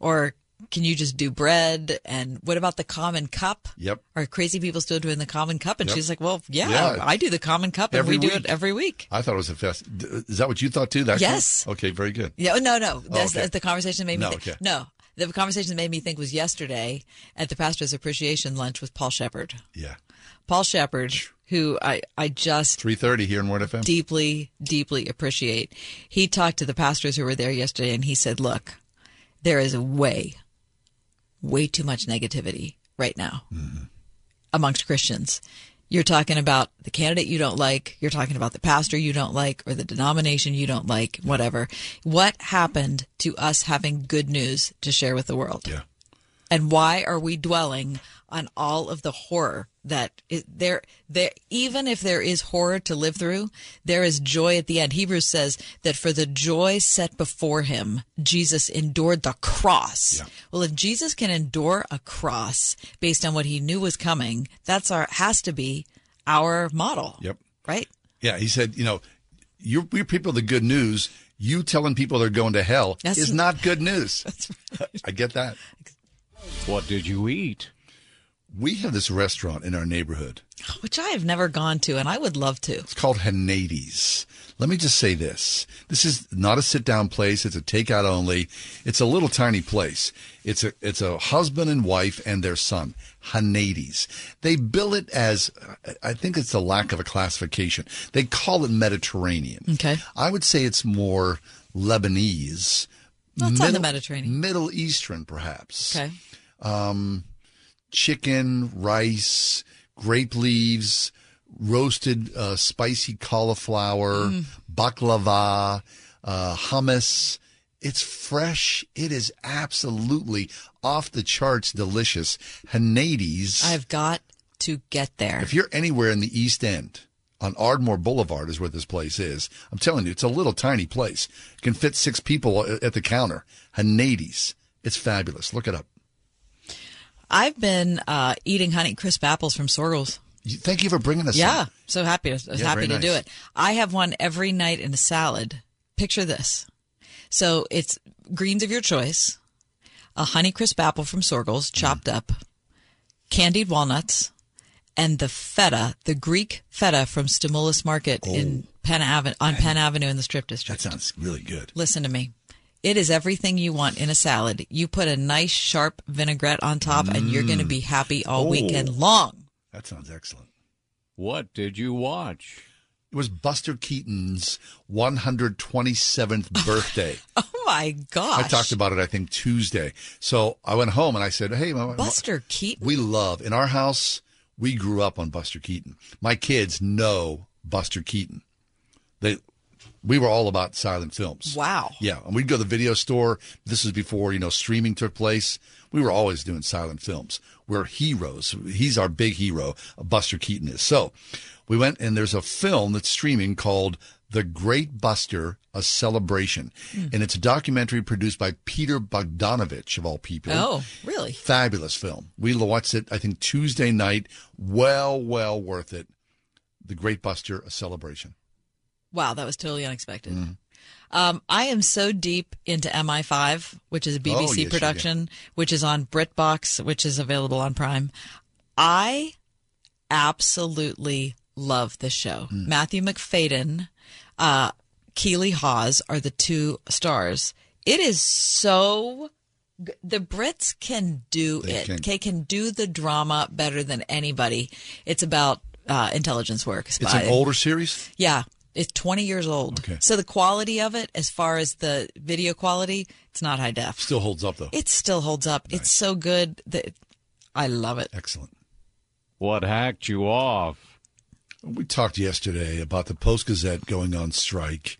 or 0.00 0.34
can 0.70 0.84
you 0.84 0.94
just 0.94 1.16
do 1.16 1.30
bread? 1.30 1.98
And 2.04 2.38
what 2.44 2.56
about 2.56 2.76
the 2.76 2.84
common 2.84 3.26
cup? 3.26 3.68
Yep. 3.76 4.00
Are 4.16 4.26
crazy 4.26 4.60
people 4.60 4.80
still 4.80 4.98
doing 5.00 5.18
the 5.18 5.26
common 5.26 5.58
cup? 5.58 5.80
And 5.80 5.88
Yep. 5.90 5.96
she's 5.96 6.08
like, 6.08 6.20
"Well, 6.20 6.42
yeah, 6.48 6.68
Yeah. 6.70 6.96
I 7.00 7.16
do 7.16 7.30
the 7.30 7.38
common 7.38 7.70
cup, 7.70 7.94
and 7.94 8.06
we 8.06 8.18
do 8.18 8.28
it 8.28 8.46
every 8.46 8.72
week." 8.72 9.08
I 9.10 9.22
thought 9.22 9.34
it 9.34 9.36
was 9.38 9.50
a 9.50 9.54
fest. 9.56 9.84
Is 10.28 10.38
that 10.38 10.48
what 10.48 10.62
you 10.62 10.68
thought 10.70 10.90
too? 10.90 11.04
That 11.04 11.20
Yes. 11.20 11.66
Okay, 11.66 11.90
very 11.90 12.12
good. 12.12 12.32
Yeah, 12.36 12.52
oh, 12.54 12.58
no, 12.58 12.78
no. 12.78 13.02
Oh, 13.04 13.08
that's, 13.10 13.32
okay. 13.32 13.40
that's 13.40 13.52
the 13.52 13.60
conversation 13.60 14.06
that 14.06 14.12
made 14.12 14.18
me 14.20 14.24
No, 14.26 14.30
think. 14.30 14.48
okay. 14.48 14.56
No, 14.60 14.86
the 15.16 15.32
conversation 15.32 15.70
that 15.70 15.76
made 15.76 15.90
me 15.90 16.00
think 16.00 16.18
was 16.18 16.32
yesterday 16.32 17.02
at 17.36 17.48
the 17.48 17.56
pastor's 17.56 17.92
appreciation 17.92 18.56
lunch 18.56 18.80
with 18.80 18.94
Paul 18.94 19.10
Shepard. 19.10 19.54
Yeah. 19.74 19.96
Paul 20.46 20.64
Shepard, 20.64 21.14
who 21.46 21.78
I, 21.80 22.02
I 22.18 22.28
just 22.28 22.80
Three 22.80 22.94
thirty 22.96 23.26
here 23.26 23.40
in 23.40 23.48
Word 23.48 23.62
FM. 23.62 23.84
deeply, 23.84 24.50
deeply 24.62 25.06
appreciate. 25.06 25.72
He 26.08 26.26
talked 26.28 26.58
to 26.58 26.66
the 26.66 26.74
pastors 26.74 27.16
who 27.16 27.24
were 27.24 27.34
there 27.34 27.52
yesterday 27.52 27.94
and 27.94 28.04
he 28.04 28.14
said, 28.14 28.40
look, 28.40 28.74
there 29.42 29.58
is 29.60 29.72
a 29.74 29.80
way, 29.82 30.34
way 31.42 31.66
too 31.66 31.84
much 31.84 32.06
negativity 32.06 32.76
right 32.96 33.16
now 33.16 33.42
mm-hmm. 33.52 33.84
amongst 34.52 34.86
Christians. 34.86 35.42
You're 35.88 36.02
talking 36.02 36.38
about 36.38 36.70
the 36.84 36.90
candidate 36.90 37.26
you 37.26 37.38
don't 37.38 37.58
like. 37.58 37.98
You're 38.00 38.10
talking 38.10 38.36
about 38.36 38.54
the 38.54 38.60
pastor 38.60 38.96
you 38.96 39.12
don't 39.12 39.34
like 39.34 39.62
or 39.66 39.74
the 39.74 39.84
denomination 39.84 40.54
you 40.54 40.66
don't 40.66 40.86
like, 40.86 41.18
whatever. 41.22 41.68
What 42.02 42.40
happened 42.40 43.06
to 43.18 43.36
us 43.36 43.64
having 43.64 44.06
good 44.08 44.30
news 44.30 44.72
to 44.80 44.90
share 44.90 45.14
with 45.14 45.26
the 45.26 45.36
world? 45.36 45.68
Yeah. 45.68 45.82
And 46.50 46.70
why 46.70 47.04
are 47.06 47.18
we 47.18 47.36
dwelling 47.36 48.00
on 48.32 48.48
all 48.56 48.88
of 48.90 49.02
the 49.02 49.12
horror 49.12 49.68
that 49.84 50.22
is 50.28 50.44
there 50.48 50.82
there 51.08 51.30
even 51.50 51.86
if 51.86 52.00
there 52.00 52.22
is 52.22 52.40
horror 52.40 52.78
to 52.80 52.94
live 52.94 53.16
through 53.16 53.48
there 53.84 54.02
is 54.04 54.18
joy 54.20 54.56
at 54.56 54.66
the 54.66 54.80
end 54.80 54.92
hebrews 54.92 55.26
says 55.26 55.58
that 55.82 55.96
for 55.96 56.12
the 56.12 56.26
joy 56.26 56.78
set 56.78 57.16
before 57.16 57.62
him 57.62 58.02
jesus 58.22 58.68
endured 58.68 59.22
the 59.22 59.34
cross 59.40 60.22
well 60.50 60.62
if 60.62 60.74
jesus 60.74 61.14
can 61.14 61.30
endure 61.30 61.84
a 61.90 61.98
cross 62.00 62.76
based 63.00 63.24
on 63.24 63.34
what 63.34 63.46
he 63.46 63.60
knew 63.60 63.80
was 63.80 63.96
coming 63.96 64.46
that's 64.64 64.90
our 64.90 65.06
has 65.10 65.42
to 65.42 65.52
be 65.52 65.84
our 66.26 66.68
model 66.72 67.18
Yep. 67.20 67.36
right 67.66 67.88
Yeah, 68.20 68.38
he 68.38 68.46
said, 68.48 68.76
you 68.76 68.84
know, 68.84 69.00
you're, 69.58 69.86
we're 69.90 70.04
people 70.04 70.30
of 70.30 70.36
the 70.36 70.42
good 70.42 70.62
news. 70.62 71.08
You 71.38 71.64
telling 71.64 71.96
people 71.96 72.20
they're 72.20 72.30
going 72.30 72.52
to 72.52 72.62
hell 72.62 72.98
That's- 73.02 73.18
is 73.18 73.32
not 73.32 73.62
good 73.62 73.82
news. 73.82 74.24
I 75.04 75.10
get 75.10 75.32
that. 75.34 75.56
What 76.66 76.86
did 76.86 77.04
you 77.06 77.28
eat? 77.28 77.70
We 78.58 78.74
have 78.76 78.92
this 78.92 79.10
restaurant 79.10 79.64
in 79.64 79.74
our 79.74 79.86
neighborhood. 79.86 80.42
which 80.80 80.98
i 80.98 81.08
have 81.10 81.24
never 81.24 81.48
gone 81.48 81.78
to 81.80 81.96
and 81.98 82.08
i 82.08 82.18
would 82.18 82.36
love 82.36 82.60
to 82.62 82.72
It's 82.72 82.94
called 82.94 83.18
Hanades. 83.18 84.26
Let 84.58 84.68
me 84.68 84.76
just 84.76 84.96
say 84.96 85.14
this. 85.14 85.66
This 85.88 86.04
is 86.04 86.28
not 86.30 86.56
a 86.58 86.62
sit 86.62 86.84
down 86.84 87.08
place. 87.08 87.44
It's 87.44 87.56
a 87.56 87.62
takeout 87.62 88.04
only. 88.04 88.48
It's 88.84 89.00
a 89.00 89.06
little 89.06 89.28
tiny 89.28 89.60
place. 89.60 90.12
It's 90.44 90.62
a 90.62 90.72
it's 90.80 91.00
a 91.02 91.18
husband 91.18 91.68
and 91.68 91.84
wife 91.84 92.20
and 92.24 92.44
their 92.44 92.54
son. 92.54 92.94
Hanades. 93.32 94.06
They 94.42 94.54
bill 94.54 94.94
it 94.94 95.08
as 95.10 95.50
I 96.02 96.14
think 96.14 96.36
it's 96.36 96.54
a 96.54 96.60
lack 96.60 96.92
of 96.92 97.00
a 97.00 97.04
classification. 97.04 97.86
They 98.12 98.24
call 98.24 98.64
it 98.64 98.70
Mediterranean. 98.70 99.64
Okay. 99.70 99.96
I 100.14 100.30
would 100.30 100.44
say 100.44 100.64
it's 100.64 100.84
more 100.84 101.40
Lebanese. 101.74 102.86
Well, 103.38 103.50
it's 103.50 103.60
on 103.60 103.72
the 103.72 103.80
Mediterranean. 103.80 104.38
Middle 104.38 104.70
Eastern, 104.70 105.24
perhaps 105.24 105.96
okay 105.96 106.12
um, 106.62 107.24
chicken, 107.92 108.70
rice, 108.74 109.62
grape 109.94 110.34
leaves, 110.34 111.12
roasted 111.60 112.34
uh, 112.36 112.56
spicy 112.56 113.14
cauliflower, 113.14 114.14
Mm. 114.28 114.44
baklava, 114.74 115.82
uh, 116.24 116.56
hummus. 116.56 117.38
It's 117.80 118.00
fresh. 118.02 118.84
It 118.94 119.10
is 119.12 119.32
absolutely 119.44 120.48
off 120.82 121.10
the 121.10 121.22
charts 121.22 121.72
delicious. 121.72 122.38
Hanades. 122.68 123.62
i've 123.64 123.88
got 123.88 124.20
to 124.60 124.80
get 124.90 125.10
there 125.16 125.40
If 125.42 125.52
you're 125.52 125.68
anywhere 125.72 126.10
in 126.10 126.20
the 126.20 126.38
East 126.40 126.62
End, 126.64 127.00
on 127.40 127.54
Ardmore 127.58 127.96
Boulevard 127.98 128.48
is 128.48 128.60
where 128.60 128.68
this 128.68 128.84
place 128.84 129.18
is. 129.18 129.50
I'm 129.72 129.78
telling 129.78 130.04
you, 130.06 130.12
it's 130.12 130.22
a 130.22 130.28
little 130.28 130.52
tiny 130.52 130.86
place. 130.86 131.26
Can 131.60 131.74
fit 131.74 131.96
six 131.96 132.20
people 132.20 132.64
at 132.80 132.92
the 132.92 133.00
counter. 133.00 133.44
Hanades. 133.76 134.54
It's 134.84 134.96
fabulous. 134.96 135.52
Look 135.52 135.66
it 135.66 135.74
up. 135.74 135.86
I've 137.32 137.58
been 137.58 137.98
uh, 138.06 138.34
eating 138.44 138.72
honey 138.72 138.94
crisp 138.94 139.24
apples 139.24 139.56
from 139.56 139.66
Soergel's 139.66 140.20
Thank 140.46 140.82
you 140.82 140.90
for 140.90 140.98
bringing 140.98 141.28
us. 141.28 141.36
Yeah, 141.36 141.66
so 141.86 142.02
happy 142.04 142.36
to 142.36 142.56
Yeah, 142.56 142.66
happy 142.66 142.88
to 142.88 142.98
do 142.98 143.12
it. 143.12 143.28
I 143.54 143.72
have 143.72 143.92
one 143.92 144.14
every 144.18 144.50
night 144.50 144.80
in 144.80 144.92
a 144.92 144.96
salad. 144.96 145.62
Picture 145.96 146.24
this. 146.24 146.66
So 147.30 147.64
it's 147.70 147.98
greens 148.34 148.62
of 148.64 148.70
your 148.70 148.80
choice, 148.80 149.38
a 150.16 150.24
honey 150.24 150.50
crisp 150.50 150.80
apple 150.80 151.04
from 151.04 151.20
Soergel's 151.20 151.70
chopped 151.70 152.06
Mm. 152.06 152.14
up, 152.14 152.32
candied 153.30 153.68
walnuts, 153.68 154.32
and 154.96 155.20
the 155.20 155.28
feta, 155.28 155.94
the 156.04 156.14
Greek 156.14 156.62
feta 156.68 157.06
from 157.06 157.26
Stamoolis 157.26 157.84
Market 157.84 158.26
in 158.26 158.66
Penn 158.82 159.00
Avenue 159.00 159.34
on 159.40 159.54
Penn 159.54 159.76
Avenue 159.76 160.08
in 160.08 160.16
the 160.16 160.22
Strip 160.24 160.48
District. 160.48 160.80
Oh. 160.80 160.90
That 160.90 160.90
sounds 160.90 161.12
really 161.16 161.42
good. 161.42 161.70
Listen 161.76 162.02
to 162.02 162.08
me. 162.08 162.32
It 162.82 162.96
is 162.96 163.10
everything 163.10 163.58
you 163.58 163.72
want 163.72 164.00
in 164.00 164.10
a 164.10 164.14
salad. 164.14 164.66
You 164.68 164.88
put 164.88 165.06
a 165.08 165.16
nice 165.16 165.50
sharp 165.50 166.02
vinaigrette 166.08 166.62
on 166.62 166.80
top, 166.80 167.06
and 167.08 167.28
you're 167.30 167.44
going 167.44 167.60
to 167.60 167.64
be 167.64 167.80
happy 167.80 168.24
all 168.26 168.46
Oh. 168.46 168.48
weekend 168.50 168.88
long. 168.88 169.44
That 169.72 169.86
sounds 169.86 170.10
excellent. 170.10 170.48
What 171.14 171.52
did 171.54 171.78
you 171.78 171.94
watch? 171.94 172.62
It 173.12 173.16
was 173.16 173.28
Buster 173.28 173.76
Keaton's 173.76 174.58
127th 174.90 176.50
birthday. 176.66 177.18
Oh 177.36 177.42
my 177.66 177.92
gosh! 178.10 178.44
I 178.44 178.48
talked 178.48 178.72
about 178.72 178.92
it, 178.92 178.98
I 178.98 179.06
think, 179.06 179.30
Tuesday. 179.30 179.92
So 180.20 180.56
I 180.64 180.74
went 180.74 180.90
home 180.90 181.14
and 181.14 181.24
I 181.24 181.28
said, 181.28 181.52
Hey, 181.54 181.72
Mama, 181.72 181.94
Buster 181.94 182.42
Keaton. 182.48 182.86
we 182.86 182.96
love, 182.96 183.40
in 183.42 183.52
our 183.52 183.68
house, 183.68 184.22
we 184.58 184.74
grew 184.74 185.02
up 185.02 185.18
on 185.18 185.30
Buster 185.30 185.58
Keaton. 185.58 185.96
My 186.20 186.34
kids 186.34 186.80
know 186.80 187.46
Buster 187.64 188.02
Keaton. 188.02 188.42
They, 189.20 189.36
we 190.04 190.18
were 190.18 190.28
all 190.28 190.48
about 190.48 190.74
silent 190.74 191.14
films. 191.14 191.54
Wow. 191.56 191.92
Yeah, 192.00 192.18
and 192.26 192.34
we'd 192.34 192.48
go 192.48 192.56
to 192.56 192.62
the 192.64 192.68
video 192.68 192.94
store. 192.94 193.38
This 193.64 193.84
was 193.84 193.92
before 193.92 194.32
you 194.32 194.38
know 194.38 194.50
streaming 194.50 194.94
took 194.94 195.14
place. 195.14 195.58
We 195.90 196.02
were 196.02 196.10
always 196.10 196.42
doing 196.44 196.62
silent 196.62 197.00
films. 197.02 197.38
We're 197.68 197.84
heroes. 197.84 198.54
He's 198.66 198.96
our 198.98 199.08
big 199.08 199.34
hero. 199.34 199.74
Buster 200.02 200.38
Keaton 200.38 200.68
is. 200.68 200.82
So 200.82 201.12
we 201.68 201.76
went 201.76 202.00
and 202.00 202.16
there's 202.16 202.34
a 202.34 202.42
film 202.42 202.92
that's 202.92 203.08
streaming 203.08 203.54
called 203.56 203.98
The 204.30 204.42
Great 204.42 205.00
Buster: 205.00 205.58
A 205.74 205.82
Celebration, 205.82 206.72
Hmm. 206.92 207.06
and 207.12 207.22
it's 207.22 207.34
a 207.34 207.38
documentary 207.40 208.02
produced 208.02 208.38
by 208.38 208.56
Peter 208.64 208.98
Bogdanovich 208.98 209.98
of 209.98 210.06
all 210.06 210.18
people. 210.18 210.52
Oh, 210.54 210.82
really? 211.04 211.32
Fabulous 211.32 211.94
film. 211.94 212.30
We 212.38 212.54
watched 212.56 212.94
it, 212.94 213.06
I 213.12 213.18
think, 213.18 213.38
Tuesday 213.40 213.92
night. 213.92 214.26
Well, 214.58 215.20
well 215.22 215.60
worth 215.62 215.92
it. 215.92 216.08
The 216.84 216.94
Great 216.94 217.22
Buster: 217.22 217.60
A 217.60 217.70
Celebration. 217.70 218.34
Wow, 219.12 219.34
that 219.34 219.44
was 219.44 219.56
totally 219.56 219.84
unexpected. 219.84 220.32
Mm. 220.32 220.56
Um, 221.10 221.42
I 221.48 221.64
am 221.64 221.82
so 221.82 222.10
deep 222.12 222.56
into 222.64 222.88
MI5, 222.88 223.78
which 223.90 224.06
is 224.06 224.16
a 224.16 224.18
Oh, 224.18 224.22
BBC 224.22 224.62
yes, 224.64 224.70
production, 224.72 225.28
which 225.54 225.72
is 225.72 225.84
on 225.84 226.06
BritBox, 226.06 226.82
which 226.82 227.04
is 227.04 227.18
available 227.18 227.58
on 227.60 227.74
Prime. 227.74 228.10
I 228.78 229.34
absolutely 230.10 231.34
love 231.56 231.98
this 231.98 232.12
show. 232.12 232.48
Mm. 232.52 232.66
Matthew 232.68 233.02
Macfadyen, 233.02 233.88
uh, 234.38 234.70
Keeley 235.14 235.50
Hawes 235.50 236.00
are 236.08 236.20
the 236.20 236.30
two 236.30 236.80
stars. 236.88 237.52
It 237.84 238.00
is 238.00 238.20
so. 238.20 239.30
The 240.04 240.20
Brits 240.20 240.78
can 240.78 241.22
do 241.30 241.60
They 241.62 241.72
it. 241.74 241.86
can. 241.86 241.96
They 242.02 242.18
can 242.18 242.42
do 242.44 242.70
the 242.70 242.86
drama 242.86 243.48
better 243.50 243.82
than 243.82 244.02
anybody. 244.02 244.70
It's 245.04 245.22
about 245.24 245.60
uh, 245.88 246.10
intelligence 246.14 246.64
work. 246.66 246.86
It's 246.88 246.98
an 247.14 247.28
older 247.28 247.52
series. 247.52 248.08
Yeah, 248.16 248.44
it's 248.74 248.92
20 248.92 249.22
years 249.22 249.46
old. 249.46 249.80
Okay. 249.80 249.98
So 250.00 250.16
the 250.16 250.24
quality 250.24 250.80
of 250.80 250.94
it, 250.94 251.10
as 251.14 251.30
far 251.30 251.58
as 251.58 251.74
the 251.74 252.08
video 252.16 252.54
quality, 252.54 253.06
it's 253.30 253.42
not 253.42 253.58
high 253.58 253.70
def. 253.70 254.00
Still 254.00 254.20
holds 254.20 254.44
up 254.44 254.56
though. 254.56 254.70
It 254.72 254.88
still 254.88 255.20
holds 255.20 255.46
up. 255.46 255.66
It's 255.70 255.90
so 255.90 256.14
good 256.14 256.62
that 256.66 256.94
I 257.54 257.66
love 257.66 257.98
it. 257.98 258.08
Excellent. 258.12 258.56
What 259.38 259.64
hacked 259.64 260.08
you 260.08 260.24
off? 260.24 260.98
We 261.62 261.84
talked 261.84 262.18
yesterday 262.18 262.80
about 262.80 263.06
the 263.06 263.14
Post 263.14 263.46
Gazette 263.46 263.86
going 263.86 264.14
on 264.14 264.32
strike 264.32 264.98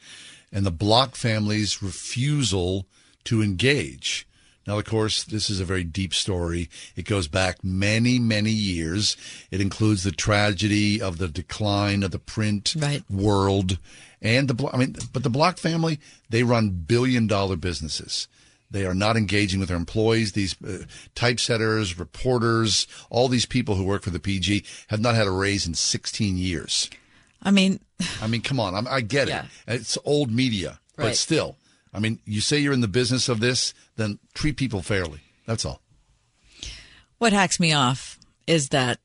and 0.53 0.66
the 0.66 0.70
Block 0.70 1.16
family's 1.16 1.82
refusal 1.82 2.86
to 3.24 3.43
engage. 3.43 4.27
Now, 4.67 4.79
of 4.79 4.85
course, 4.85 5.25
this 5.25 5.51
is 5.51 5.59
a 5.61 5.65
very 5.65 5.83
deep 5.85 6.15
story. 6.15 6.69
It 6.95 7.05
goes 7.05 7.27
back 7.29 7.65
many, 7.65 8.19
many 8.21 8.51
years. 8.53 9.17
It 9.51 9.61
includes 9.61 10.05
the 10.05 10.13
tragedy 10.13 11.03
of 11.03 11.19
the 11.19 11.29
decline 11.29 12.03
of 12.05 12.13
the 12.13 12.19
print 12.21 12.75
Right. 12.79 13.03
world 13.11 13.79
and 14.21 14.47
the. 14.49 14.69
I 14.73 14.77
mean, 14.77 14.95
but 15.13 15.25
the 15.25 15.31
Block 15.31 15.59
family 15.59 15.99
they 16.31 16.45
run 16.45 16.71
billion-dollar 16.71 17.57
businesses. 17.57 18.29
They 18.71 18.87
are 18.87 18.95
not 18.95 19.17
engaging 19.19 19.61
with 19.61 19.69
their 19.69 19.77
employees. 19.77 20.33
These 20.33 20.55
uh, 20.63 20.85
typesetters, 21.15 21.99
reporters, 21.99 22.87
all 23.11 23.29
these 23.29 23.45
people 23.47 23.75
who 23.75 23.85
work 23.85 24.03
for 24.03 24.11
the 24.11 24.19
PG 24.21 24.65
have 24.87 25.01
not 25.01 25.15
had 25.15 25.27
a 25.27 25.31
raise 25.31 25.67
in 25.67 25.75
16 25.75 26.39
years. 26.39 26.89
I 27.43 27.51
mean, 27.51 27.81
I 28.23 28.29
mean, 28.29 28.41
come 28.43 28.59
on. 28.61 28.75
I'm, 28.75 28.87
I 28.89 29.01
get 29.03 29.29
Yeah. 29.29 29.45
it. 29.67 29.75
It's 29.81 29.99
old 30.05 30.31
media, 30.31 30.79
but 30.97 31.17
still. 31.17 31.57
I 31.93 32.01
mean, 32.01 32.20
you 32.24 32.40
say 32.40 32.59
you're 32.59 32.73
in 32.73 32.81
the 32.81 32.89
business 32.89 33.28
of 33.28 33.40
this, 33.40 33.74
then 33.97 34.19
treat 34.35 34.56
people 34.56 34.82
fairly. 34.82 35.20
That's 35.47 35.64
all. 35.64 35.81
What 37.19 37.32
hacks 37.32 37.60
me 37.60 37.73
off 37.73 38.19
is 38.47 38.70
that 38.70 38.98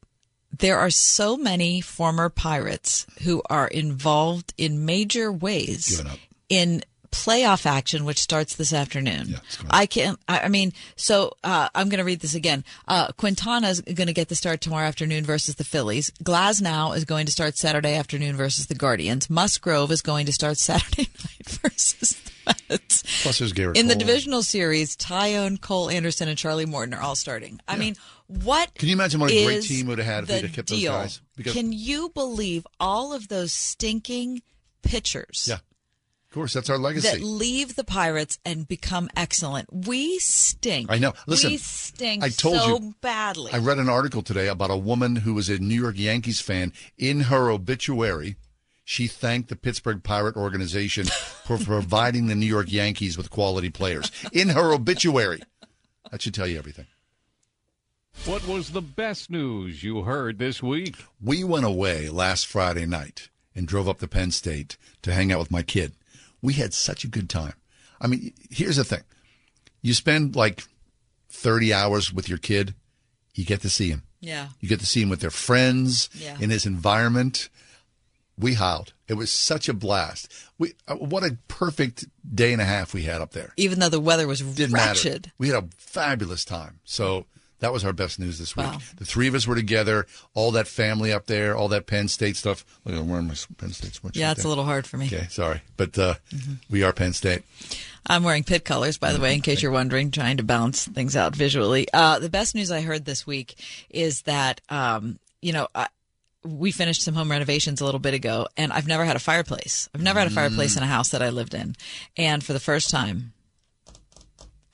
there 0.57 0.79
are 0.79 0.89
so 0.89 1.37
many 1.37 1.81
former 1.81 2.29
pirates 2.29 3.05
who 3.23 3.41
are 3.49 3.67
involved 3.67 4.53
in 4.57 4.85
major 4.85 5.31
ways 5.31 6.01
in 6.49 6.83
playoff 7.11 7.65
action, 7.65 8.05
which 8.05 8.19
starts 8.19 8.55
this 8.55 8.73
afternoon. 8.73 9.35
I 9.69 9.85
can't. 9.85 10.19
I 10.27 10.41
I 10.41 10.47
mean, 10.49 10.73
so 10.95 11.33
uh, 11.43 11.69
I'm 11.75 11.89
going 11.89 11.99
to 11.99 12.03
read 12.05 12.21
this 12.21 12.35
again. 12.35 12.63
Uh, 12.87 13.11
Quintana 13.13 13.69
is 13.69 13.81
going 13.81 14.07
to 14.07 14.13
get 14.13 14.29
the 14.29 14.35
start 14.35 14.61
tomorrow 14.61 14.87
afternoon 14.87 15.23
versus 15.23 15.55
the 15.55 15.63
Phillies. 15.63 16.11
Glasnow 16.23 16.95
is 16.95 17.05
going 17.05 17.25
to 17.25 17.31
start 17.31 17.57
Saturday 17.57 17.95
afternoon 17.95 18.35
versus 18.35 18.67
the 18.67 18.75
Guardians. 18.75 19.29
Musgrove 19.29 19.91
is 19.91 20.01
going 20.01 20.25
to 20.25 20.31
start 20.31 20.57
Saturday 20.57 21.09
night 21.23 21.59
versus 21.61 22.15
Mets. 22.69 23.03
Plus, 23.23 23.39
there's 23.39 23.53
Gerrit 23.53 23.77
In 23.77 23.87
the 23.87 23.95
divisional 23.95 24.43
series, 24.43 24.95
Taillon, 24.95 25.59
Cole 25.59 25.89
Anderson, 25.89 26.27
and 26.27 26.37
Charlie 26.37 26.65
Morton 26.65 26.93
are 26.93 27.01
all 27.01 27.15
starting. 27.15 27.59
I 27.67 27.77
mean, 27.77 27.95
what? 28.27 28.73
Can 28.75 28.89
you 28.89 28.93
imagine 28.95 29.19
what 29.19 29.31
a 29.31 29.45
great 29.45 29.63
team 29.63 29.87
would 29.87 29.97
have 29.99 30.07
had 30.07 30.23
if 30.23 30.29
we'd 30.29 30.35
the 30.43 30.47
have 30.47 30.55
kept 30.55 30.69
those 30.69 30.83
guys? 30.83 31.21
Because- 31.35 31.53
Can 31.53 31.71
you 31.71 32.09
believe 32.09 32.65
all 32.79 33.13
of 33.13 33.27
those 33.27 33.51
stinking 33.53 34.41
pitchers? 34.81 35.45
Yeah. 35.49 35.55
Of 36.29 36.33
course, 36.33 36.53
that's 36.53 36.69
our 36.69 36.77
legacy. 36.77 37.07
That 37.07 37.21
leave 37.23 37.75
the 37.77 37.85
Pirates 37.85 38.37
and 38.45 38.67
become 38.67 39.09
excellent. 39.15 39.69
We 39.87 40.19
stink. 40.19 40.91
I 40.91 40.97
know. 40.97 41.13
Listen, 41.25 41.51
we 41.51 41.57
stink 41.57 42.21
I 42.21 42.29
told 42.29 42.57
so 42.57 42.67
you- 42.79 42.95
badly. 43.01 43.53
I 43.53 43.57
read 43.59 43.77
an 43.79 43.89
article 43.89 44.21
today 44.21 44.47
about 44.47 44.69
a 44.69 44.75
woman 44.77 45.15
who 45.15 45.33
was 45.33 45.49
a 45.49 45.57
New 45.57 45.73
York 45.81 45.95
Yankees 45.97 46.41
fan. 46.41 46.73
In 46.97 47.21
her 47.21 47.49
obituary, 47.49 48.35
she 48.89 49.05
thanked 49.05 49.49
the 49.49 49.55
Pittsburgh 49.57 50.01
Pirate 50.01 50.37
organization 50.37 51.07
for 51.43 51.57
providing 51.57 52.27
the 52.27 52.35
New 52.35 52.45
York 52.45 52.71
Yankees 52.71 53.17
with 53.17 53.29
quality 53.29 53.69
players. 53.69 54.09
In 54.31 54.47
her 54.47 54.71
obituary. 54.73 55.41
That 56.09 56.21
should 56.21 56.33
tell 56.33 56.47
you 56.47 56.57
everything. 56.57 56.85
What 58.23 58.47
was 58.47 58.69
the 58.71 58.81
best 58.81 59.29
news 59.29 59.83
you 59.83 60.03
heard 60.03 60.39
this 60.39 60.63
week? 60.63 60.95
We 61.21 61.43
went 61.43 61.65
away 61.65 62.07
last 62.07 62.47
Friday 62.47 62.85
night 62.85 63.27
and 63.53 63.67
drove 63.67 63.89
up 63.89 63.99
to 63.99 64.07
Penn 64.07 64.31
State 64.31 64.77
to 65.01 65.11
hang 65.13 65.33
out 65.33 65.39
with 65.39 65.51
my 65.51 65.63
kid. 65.63 65.91
We 66.41 66.53
had 66.53 66.73
such 66.73 67.03
a 67.03 67.09
good 67.09 67.29
time. 67.29 67.55
I 67.99 68.07
mean, 68.07 68.31
here's 68.49 68.77
the 68.77 68.85
thing. 68.85 69.03
You 69.81 69.93
spend 69.93 70.33
like 70.37 70.63
30 71.29 71.73
hours 71.73 72.13
with 72.13 72.29
your 72.29 72.37
kid, 72.37 72.73
you 73.35 73.43
get 73.43 73.59
to 73.63 73.69
see 73.69 73.89
him. 73.89 74.03
Yeah. 74.21 74.47
You 74.61 74.69
get 74.69 74.79
to 74.79 74.85
see 74.85 75.01
him 75.01 75.09
with 75.09 75.19
their 75.19 75.29
friends 75.29 76.09
Yeah. 76.17 76.37
in 76.39 76.51
his 76.51 76.65
environment. 76.65 77.49
We 78.39 78.53
howled. 78.53 78.93
It 79.07 79.15
was 79.15 79.31
such 79.31 79.67
a 79.67 79.73
blast. 79.73 80.31
We 80.57 80.73
uh, 80.87 80.95
what 80.95 81.23
a 81.23 81.37
perfect 81.47 82.05
day 82.35 82.53
and 82.53 82.61
a 82.61 82.65
half 82.65 82.93
we 82.93 83.03
had 83.03 83.21
up 83.21 83.31
there. 83.31 83.53
Even 83.57 83.79
though 83.79 83.89
the 83.89 83.99
weather 83.99 84.27
was 84.27 84.41
Didn't 84.41 84.73
wretched. 84.75 85.25
matter. 85.27 85.33
We 85.37 85.49
had 85.49 85.63
a 85.63 85.67
fabulous 85.77 86.45
time. 86.45 86.79
So 86.83 87.25
that 87.59 87.73
was 87.73 87.83
our 87.83 87.93
best 87.93 88.19
news 88.19 88.37
this 88.37 88.55
week. 88.55 88.67
Wow. 88.67 88.77
The 88.97 89.05
three 89.05 89.27
of 89.27 89.33
us 89.33 89.47
were 89.47 89.55
together. 89.55 90.05
All 90.35 90.51
that 90.51 90.67
family 90.67 91.11
up 91.11 91.25
there. 91.25 91.55
All 91.55 91.67
that 91.69 91.87
Penn 91.87 92.07
State 92.07 92.35
stuff. 92.35 92.63
Look, 92.85 92.95
I'm 92.95 93.09
wearing 93.09 93.27
my 93.27 93.35
Penn 93.57 93.71
State 93.71 93.93
sweatshirt. 93.93 94.15
Yeah, 94.17 94.31
it's 94.31 94.41
there. 94.43 94.47
a 94.47 94.49
little 94.49 94.65
hard 94.65 94.85
for 94.85 94.97
me. 94.97 95.07
Okay, 95.07 95.25
sorry, 95.29 95.61
but 95.75 95.97
uh, 95.97 96.15
we 96.69 96.83
are 96.83 96.93
Penn 96.93 97.13
State. 97.13 97.41
I'm 98.05 98.23
wearing 98.23 98.43
pit 98.43 98.63
colors, 98.63 98.97
by 98.97 99.11
the 99.11 99.19
way, 99.19 99.33
in 99.33 99.41
case 99.41 99.61
you're 99.61 99.71
wondering, 99.71 100.11
trying 100.11 100.37
to 100.37 100.43
balance 100.43 100.85
things 100.85 101.15
out 101.17 101.35
visually. 101.35 101.87
Uh, 101.93 102.19
the 102.19 102.29
best 102.29 102.55
news 102.55 102.71
I 102.71 102.81
heard 102.81 103.03
this 103.03 103.25
week 103.27 103.55
is 103.89 104.21
that, 104.21 104.61
um, 104.69 105.19
you 105.41 105.51
know, 105.51 105.67
I, 105.75 105.87
we 106.43 106.71
finished 106.71 107.01
some 107.01 107.13
home 107.13 107.31
renovations 107.31 107.81
a 107.81 107.85
little 107.85 107.99
bit 107.99 108.13
ago, 108.13 108.47
and 108.55 108.71
I've 108.71 108.87
never 108.87 109.05
had 109.05 109.15
a 109.15 109.19
fireplace. 109.19 109.89
I've 109.93 110.01
never 110.01 110.19
had 110.19 110.27
a 110.27 110.33
fireplace 110.33 110.77
in 110.77 110.83
a 110.83 110.87
house 110.87 111.09
that 111.09 111.21
I 111.21 111.29
lived 111.29 111.53
in. 111.53 111.75
And 112.15 112.43
for 112.43 112.53
the 112.53 112.59
first 112.59 112.89
time, 112.89 113.33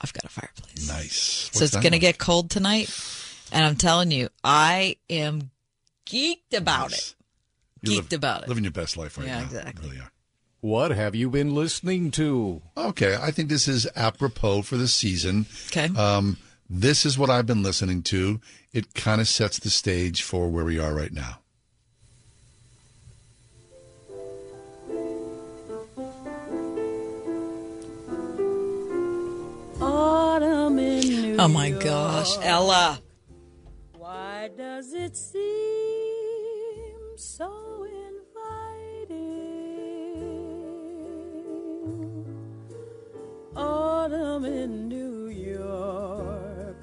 I've 0.00 0.12
got 0.12 0.24
a 0.24 0.28
fireplace. 0.28 0.88
Nice. 0.88 1.50
so 1.52 1.64
it's 1.64 1.76
going 1.76 1.92
to 1.92 1.98
get 1.98 2.18
cold 2.18 2.50
tonight. 2.50 2.90
And 3.52 3.64
I'm 3.64 3.76
telling 3.76 4.10
you, 4.10 4.28
I 4.42 4.96
am 5.08 5.50
geeked 6.06 6.56
about 6.56 6.92
it. 6.92 7.14
You 7.82 8.00
Geeked 8.00 8.12
about 8.12 8.42
it. 8.42 8.48
Living 8.48 8.64
your 8.64 8.72
best 8.72 8.96
life 8.96 9.18
right 9.18 9.26
now. 9.26 9.34
Yeah, 9.34 9.40
now. 9.40 9.46
exactly. 9.46 9.90
Really 9.90 10.00
are. 10.00 10.10
What 10.60 10.92
have 10.92 11.14
you 11.14 11.28
been 11.28 11.54
listening 11.54 12.10
to? 12.12 12.62
Okay, 12.76 13.16
I 13.20 13.30
think 13.30 13.50
this 13.50 13.68
is 13.68 13.86
apropos 13.94 14.62
for 14.62 14.78
the 14.78 14.88
season. 14.88 15.44
Okay. 15.66 15.90
Um, 15.94 16.38
this 16.70 17.04
is 17.04 17.18
what 17.18 17.28
I've 17.28 17.44
been 17.44 17.62
listening 17.62 18.02
to. 18.04 18.40
It 18.72 18.94
kind 18.94 19.20
of 19.20 19.28
sets 19.28 19.58
the 19.58 19.68
stage 19.68 20.22
for 20.22 20.48
where 20.48 20.64
we 20.64 20.78
are 20.78 20.94
right 20.94 21.12
now. 21.12 21.40
Oh 31.44 31.48
my 31.48 31.68
gosh, 31.68 32.38
Ella. 32.40 33.02
Why 33.98 34.48
does 34.56 34.94
it 34.94 35.14
seem 35.14 35.36
so 37.16 37.84
inviting? 37.84 38.24
Autumn 43.54 44.46
in 44.46 44.88
New 44.88 45.28
York, 45.28 46.78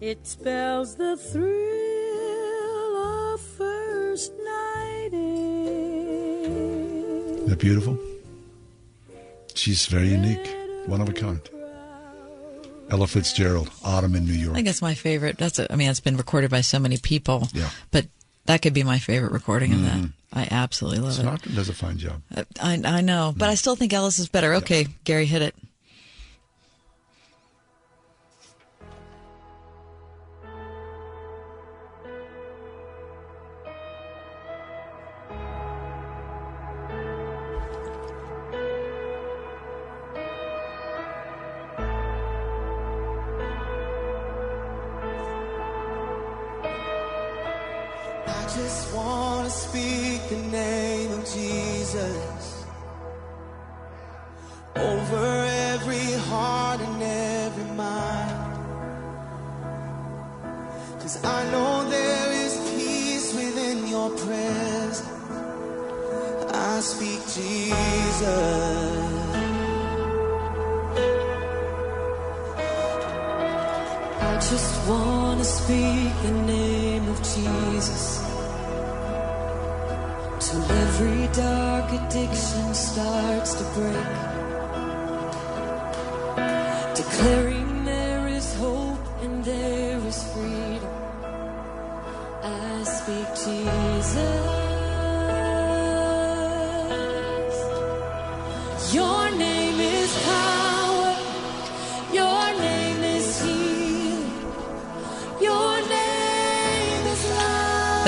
it 0.00 0.24
spells 0.24 0.94
the 0.94 1.16
thrill 1.16 2.96
of 2.96 3.40
first 3.40 4.32
nighting. 4.38 5.18
Isn't 7.38 7.48
that 7.48 7.58
beautiful? 7.58 7.98
She's 9.56 9.86
very 9.86 10.10
unique, 10.10 10.48
one 10.86 11.00
of 11.00 11.08
a 11.08 11.12
kind. 11.12 11.40
Ella 12.90 13.06
Fitzgerald, 13.06 13.70
Autumn 13.84 14.14
in 14.16 14.26
New 14.26 14.32
York. 14.32 14.52
I 14.52 14.56
think 14.56 14.68
it's 14.68 14.82
my 14.82 14.94
favorite. 14.94 15.38
That's 15.38 15.58
a, 15.58 15.72
I 15.72 15.76
mean, 15.76 15.88
it's 15.90 16.00
been 16.00 16.16
recorded 16.16 16.50
by 16.50 16.60
so 16.60 16.78
many 16.78 16.96
people. 16.98 17.48
Yeah. 17.52 17.70
But 17.90 18.06
that 18.46 18.62
could 18.62 18.74
be 18.74 18.82
my 18.82 18.98
favorite 18.98 19.32
recording 19.32 19.72
of 19.72 19.82
that. 19.82 19.96
Mhm. 19.96 20.12
I 20.32 20.48
absolutely 20.50 21.00
love 21.00 21.18
it. 21.18 21.22
Sinatra 21.24 21.54
does 21.54 21.68
a 21.68 21.74
fine 21.74 21.98
job. 21.98 22.22
I, 22.60 22.80
I 22.84 23.00
know, 23.00 23.34
but 23.36 23.48
I 23.48 23.54
still 23.56 23.74
think 23.76 23.92
Ellis 23.92 24.18
is 24.18 24.28
better. 24.28 24.54
Okay, 24.54 24.86
Gary, 25.04 25.26
hit 25.26 25.42
it. 25.42 25.54